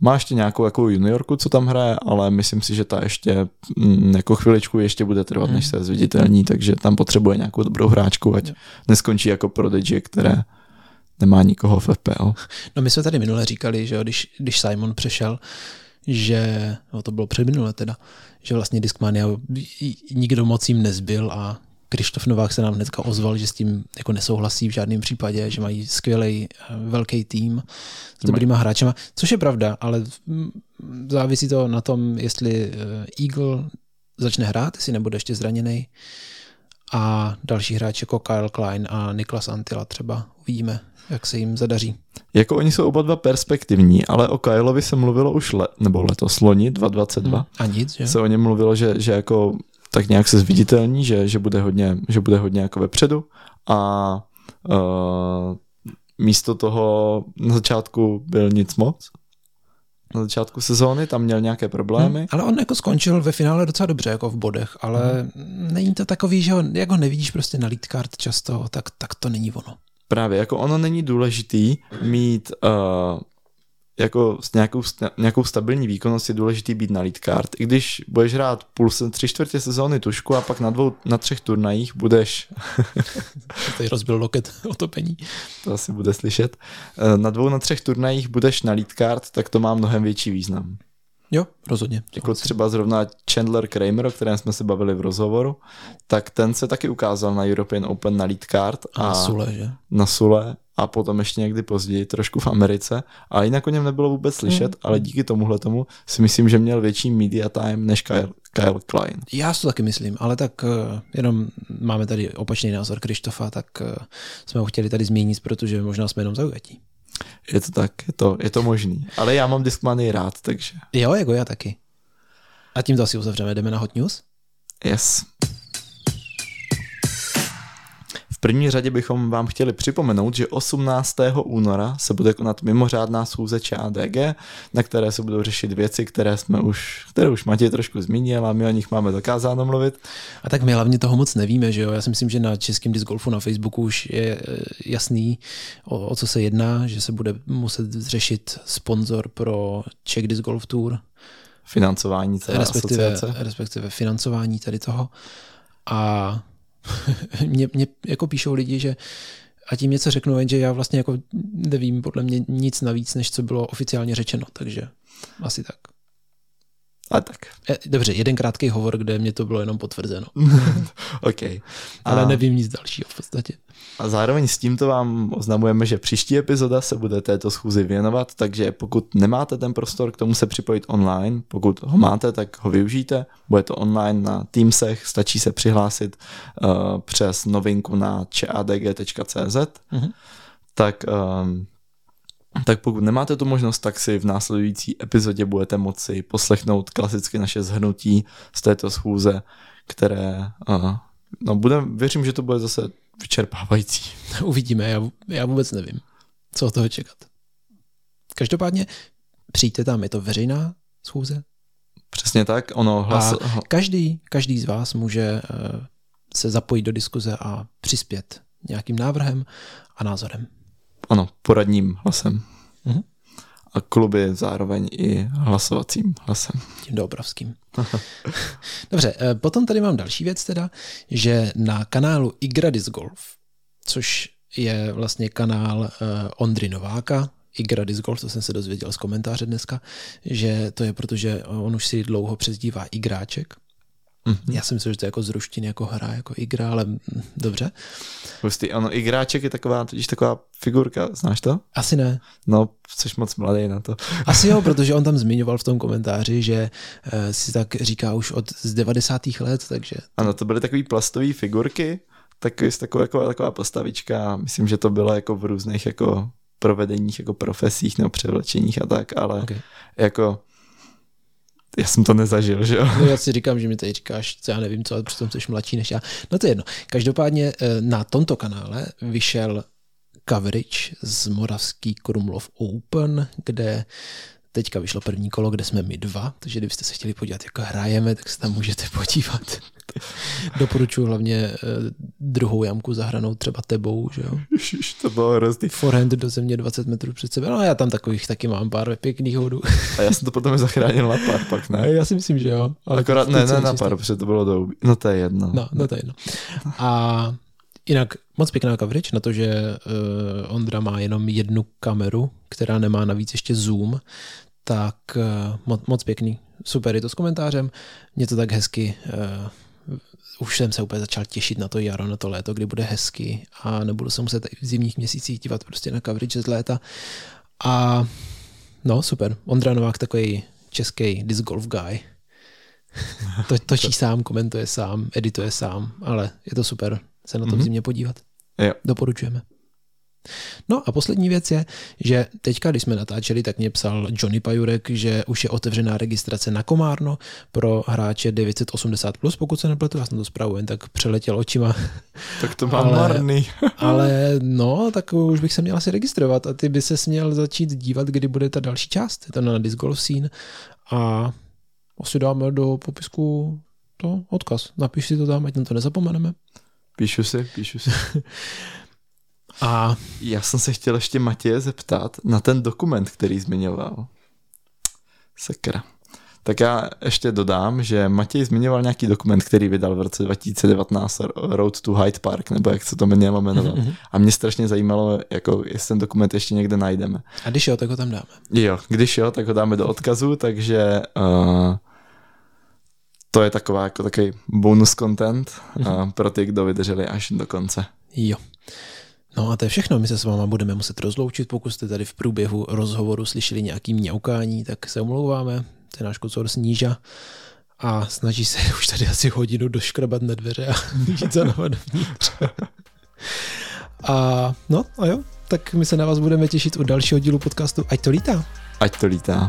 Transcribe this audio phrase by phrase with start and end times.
[0.00, 4.16] má ještě nějakou jako juniorku, co tam hraje, ale myslím si, že ta ještě mm,
[4.16, 5.54] jako chviličku ještě bude trvat, hmm.
[5.54, 8.54] než se zviditelní, takže tam potřebuje nějakou dobrou hráčku, ať jo.
[8.88, 10.42] neskončí jako Prodigy, které
[11.20, 12.32] nemá nikoho v FPL.
[12.76, 15.38] No my jsme tady minule říkali, že jo, když, když Simon přešel,
[16.08, 17.96] že, no to bylo předminule teda,
[18.42, 19.26] že vlastně Discmania
[20.14, 24.12] nikdo moc jim nezbyl a Krištof Novák se nám hnedka ozval, že s tím jako
[24.12, 27.62] nesouhlasí v žádném případě, že mají skvělý eh, velký tým
[28.22, 30.04] s dobrýma hráčema, což je pravda, ale
[31.10, 33.64] závisí to na tom, jestli eh, Eagle
[34.18, 35.86] začne hrát, jestli nebude ještě zraněný
[36.92, 40.26] a další hráči jako Kyle Klein a Niklas Antila třeba.
[40.40, 40.80] Uvidíme,
[41.10, 41.96] jak se jim zadaří.
[42.34, 46.40] Jako oni jsou oba dva perspektivní, ale o Kylovi se mluvilo už le, nebo letos
[46.40, 47.38] loni 2022.
[47.38, 47.46] Hmm.
[47.58, 48.06] A nic, že?
[48.06, 49.56] Se o něm mluvilo, že, že jako
[49.90, 53.24] tak nějak se zviditelní, že, že, bude hodně, že bude hodně jako vepředu
[53.68, 54.22] a
[54.68, 55.56] uh,
[56.18, 59.10] místo toho na začátku byl nic moc.
[60.14, 62.18] Na začátku sezóny tam měl nějaké problémy.
[62.18, 65.68] Hmm, ale on jako skončil ve finále docela dobře jako v bodech, ale hmm.
[65.72, 69.14] není to takový, že ho, jak ho nevidíš prostě na lead card často, tak, tak
[69.14, 69.76] to není ono.
[70.08, 73.20] Právě, jako ono není důležitý mít uh,
[73.98, 74.82] jako s nějakou,
[75.18, 77.50] nějakou stabilní výkonnost je důležitý být na lead card.
[77.58, 81.40] I když budeš hrát půl, tři čtvrtě sezóny tušku a pak na dvou, na třech
[81.40, 82.48] turnajích budeš...
[83.76, 85.16] Tady rozbil loket otopení.
[85.64, 86.56] To asi bude slyšet.
[86.98, 90.30] Eh, na dvou, na třech turnajích budeš na lead card, tak to má mnohem větší
[90.30, 90.76] význam.
[91.30, 92.02] Jo, rozhodně.
[92.16, 95.56] Jako třeba zrovna Chandler Kramer, o kterém jsme se bavili v rozhovoru,
[96.06, 98.86] tak ten se taky ukázal na European Open na lead card.
[98.96, 99.70] A, a na Sule, že?
[99.90, 104.10] Na Sule a potom ještě někdy později trošku v Americe a jinak o něm nebylo
[104.10, 104.80] vůbec slyšet, mm.
[104.82, 109.20] ale díky tomuhle tomu si myslím, že měl větší media time než Kyle, Kyle Klein.
[109.32, 111.48] Já si to taky myslím, ale tak uh, jenom
[111.80, 113.88] máme tady opačný názor Krištofa, tak uh,
[114.46, 116.80] jsme ho chtěli tady změnit, protože možná jsme jenom zaujatí.
[117.52, 119.06] Je to tak, je to, je to možný.
[119.16, 120.72] Ale já mám Discmany rád, takže.
[120.92, 121.76] Jo, jako já taky.
[122.74, 123.54] A tím to asi uzavřeme.
[123.54, 124.22] Jdeme na Hot News?
[124.84, 125.24] Yes.
[128.30, 131.16] V první řadě bychom vám chtěli připomenout, že 18.
[131.44, 134.16] února se bude konat mimořádná schůze ČADG,
[134.74, 138.52] na které se budou řešit věci, které jsme už, které už Matěj trošku zmínil a
[138.52, 139.98] my o nich máme dokázáno mluvit.
[140.44, 141.92] A tak my hlavně toho moc nevíme, že jo?
[141.92, 145.38] Já si myslím, že na českém disc golfu na Facebooku už je eh, jasný,
[145.84, 150.66] o, o co se jedná, že se bude muset řešit sponzor pro Czech Disc Golf
[150.66, 150.98] Tour.
[151.64, 153.44] Financování celé respektive, asociace.
[153.44, 155.08] respektive financování tady toho.
[155.86, 156.42] A
[157.46, 158.96] mě, mě jako píšou lidi, že
[159.68, 161.18] a tím něco řeknu, jenže já vlastně jako
[161.52, 164.88] nevím podle mě nic navíc, než co bylo oficiálně řečeno, takže
[165.42, 165.97] asi tak.
[167.10, 167.36] A tak.
[167.70, 170.26] E, dobře, jeden krátký hovor, kde mě to bylo jenom potvrzeno.
[171.22, 171.42] OK.
[172.04, 172.28] Ale a...
[172.28, 173.54] nevím nic dalšího v podstatě.
[173.98, 178.72] A zároveň s tímto vám oznamujeme, že příští epizoda se bude této schůzi věnovat, takže
[178.72, 183.26] pokud nemáte ten prostor k tomu se připojit online, pokud ho máte, tak ho využijte.
[183.48, 186.16] Bude to online na Teamsech, stačí se přihlásit
[186.62, 189.56] uh, přes novinku na čadg.cz.
[189.56, 190.12] Mm-hmm.
[190.74, 191.04] Tak
[191.42, 191.66] um,
[192.64, 197.62] tak pokud nemáte tu možnost, tak si v následující epizodě budete moci poslechnout klasicky naše
[197.62, 199.42] zhrnutí z této schůze,
[199.86, 200.96] které, uh,
[201.40, 202.82] no budem, věřím, že to bude zase
[203.20, 204.10] vyčerpávající.
[204.44, 206.00] Uvidíme, já, já vůbec nevím,
[206.52, 207.16] co od toho čekat.
[208.34, 208.86] Každopádně
[209.52, 210.74] přijďte tam, je to veřejná
[211.06, 211.42] schůze.
[212.10, 213.32] Přesně tak, ono hlas...
[213.32, 215.80] A každý, každý z vás může uh,
[216.36, 219.44] se zapojit do diskuze a přispět nějakým návrhem
[219.96, 220.46] a názorem.
[221.08, 222.42] Ano, poradním hlasem.
[222.86, 223.02] Mm-hmm.
[223.72, 226.60] A kluby zároveň i hlasovacím hlasem.
[226.84, 227.54] Tím dobrovským.
[228.90, 230.70] Dobře, eh, potom tady mám další věc teda,
[231.10, 233.20] že na kanálu Igra Disc Golf,
[233.84, 235.88] což je vlastně kanál uh,
[236.36, 239.80] Ondry Nováka, Igra Disc Golf, to jsem se dozvěděl z komentáře dneska,
[240.24, 243.54] že to je proto, že on už si dlouho přezdívá Igráček,
[244.28, 244.52] Mm-hmm.
[244.52, 246.98] Já si myslím, že to je jako z ruštiny, jako hra, jako igra, ale mm,
[247.36, 247.70] dobře.
[248.42, 251.60] Hustý, ano, igráček je taková, totiž taková figurka, znáš to?
[251.74, 252.20] Asi ne.
[252.46, 253.96] No, jsi moc mladý na to.
[254.26, 256.70] Asi jo, protože on tam zmiňoval v tom komentáři, že
[257.12, 259.26] uh, si tak říká už od z 90.
[259.40, 259.96] let, takže...
[260.16, 262.00] Ano, to byly takové plastové figurky,
[262.38, 267.34] takový, taková, taková, taková postavička, myslím, že to bylo jako v různých jako provedeních, jako
[267.34, 269.60] profesích nebo převlečeních a tak, ale okay.
[269.96, 270.40] jako
[271.78, 272.84] já jsem to nezažil, že jo?
[272.98, 275.38] No já si říkám, že mi tady říkáš, co já nevím co, ale přitom jsi
[275.48, 276.00] mladší než já.
[276.32, 276.64] No to je jedno.
[276.86, 279.64] Každopádně eh, na tomto kanále vyšel
[280.28, 283.84] coverage z Moravský Krumlov Open, kde
[284.52, 288.14] teďka vyšlo první kolo, kde jsme my dva, takže kdybyste se chtěli podívat, jak hrajeme,
[288.14, 289.58] tak se tam můžete podívat.
[290.58, 294.38] Doporučuji hlavně uh, druhou jamku zahranou třeba tebou, že jo?
[294.52, 295.68] Ježiš, to bylo hrozný.
[295.68, 297.48] Forehand do země 20 metrů před sebe.
[297.48, 299.60] No já tam takových taky mám pár pěkných hodů.
[299.98, 301.88] A já jsem to potom zachránil na pár pak, ne?
[301.92, 302.74] Já si myslím, že jo.
[302.86, 305.50] Ale Akorát ne, ne na pár, protože to bylo do No to je jedno.
[305.54, 306.14] No, no to je jedno.
[306.78, 307.34] A
[307.88, 313.04] Jinak moc pěkná coverage na to, že uh, Ondra má jenom jednu kameru, která nemá
[313.04, 314.00] navíc ještě zoom,
[314.64, 316.38] tak uh, moc, moc pěkný.
[316.64, 317.70] Super, je to s komentářem,
[318.16, 319.48] mě to tak hezky uh,
[320.38, 323.46] už jsem se úplně začal těšit na to jaro, na to léto, kdy bude hezky
[323.62, 326.80] a nebudu se muset v zimních měsících dívat prostě na coverage z léta.
[327.64, 328.06] A
[328.84, 329.36] no, super.
[329.44, 332.00] Ondra Novák, takový český disc golf guy.
[333.48, 337.54] To, točí sám, komentuje sám, edituje sám, ale je to super se na to v
[337.54, 337.62] mhm.
[337.62, 338.20] zimě podívat.
[338.58, 338.72] Jo.
[338.84, 339.42] Doporučujeme.
[340.68, 341.66] No a poslední věc je,
[342.00, 346.50] že teďka, když jsme natáčeli, tak mě psal Johnny Pajurek, že už je otevřená registrace
[346.50, 347.18] na Komárno
[347.52, 351.76] pro hráče 980+, plus, pokud se nepletu, já jsem to zprávu jen tak přeletěl očima.
[352.40, 353.46] Tak to má ale, marný.
[353.76, 357.74] ale no, tak už bych se měl asi registrovat a ty by se směl začít
[357.74, 359.24] dívat, kdy bude ta další část.
[359.26, 360.30] Je to na Disc Golf Scene
[360.90, 361.32] a
[362.00, 363.58] asi dáme do popisku
[363.96, 364.72] to odkaz.
[364.78, 366.32] Napiš si to tam, ať to nezapomeneme.
[366.96, 367.90] Píšu si, píšu si.
[369.60, 374.06] A já jsem se chtěl ještě Matěje zeptat na ten dokument, který zmiňoval.
[375.36, 375.84] Sekra.
[376.42, 381.80] Tak já ještě dodám, že Matěj zmiňoval nějaký dokument, který vydal v roce 2019 Road
[381.80, 383.74] to Hyde Park, nebo jak se to mělo jmenovat.
[383.74, 383.94] Mm-hmm.
[384.12, 387.22] A mě strašně zajímalo, jako jestli ten dokument ještě někde najdeme.
[387.44, 388.24] A když jo, tak ho tam dáme.
[388.52, 391.76] Jo, když jo, tak ho dáme do odkazu, takže uh,
[393.30, 397.84] to je taková jako takový bonus content uh, pro ty, kdo vydrželi až do konce.
[398.16, 398.36] Jo.
[399.38, 399.98] No a to je všechno.
[399.98, 401.48] My se s váma budeme muset rozloučit.
[401.48, 405.58] Pokud jste tady v průběhu rozhovoru slyšeli nějaký mňaukání, tak se omlouváme.
[405.58, 406.96] To je náš kocor sníža
[407.78, 410.74] a snaží se už tady asi hodinu doškrabat na dveře a
[411.06, 412.32] jít za náma dovnitř.
[414.08, 415.18] a no a jo,
[415.48, 418.44] tak my se na vás budeme těšit u dalšího dílu podcastu Ať to lítá.
[418.80, 419.48] Ať to lítá.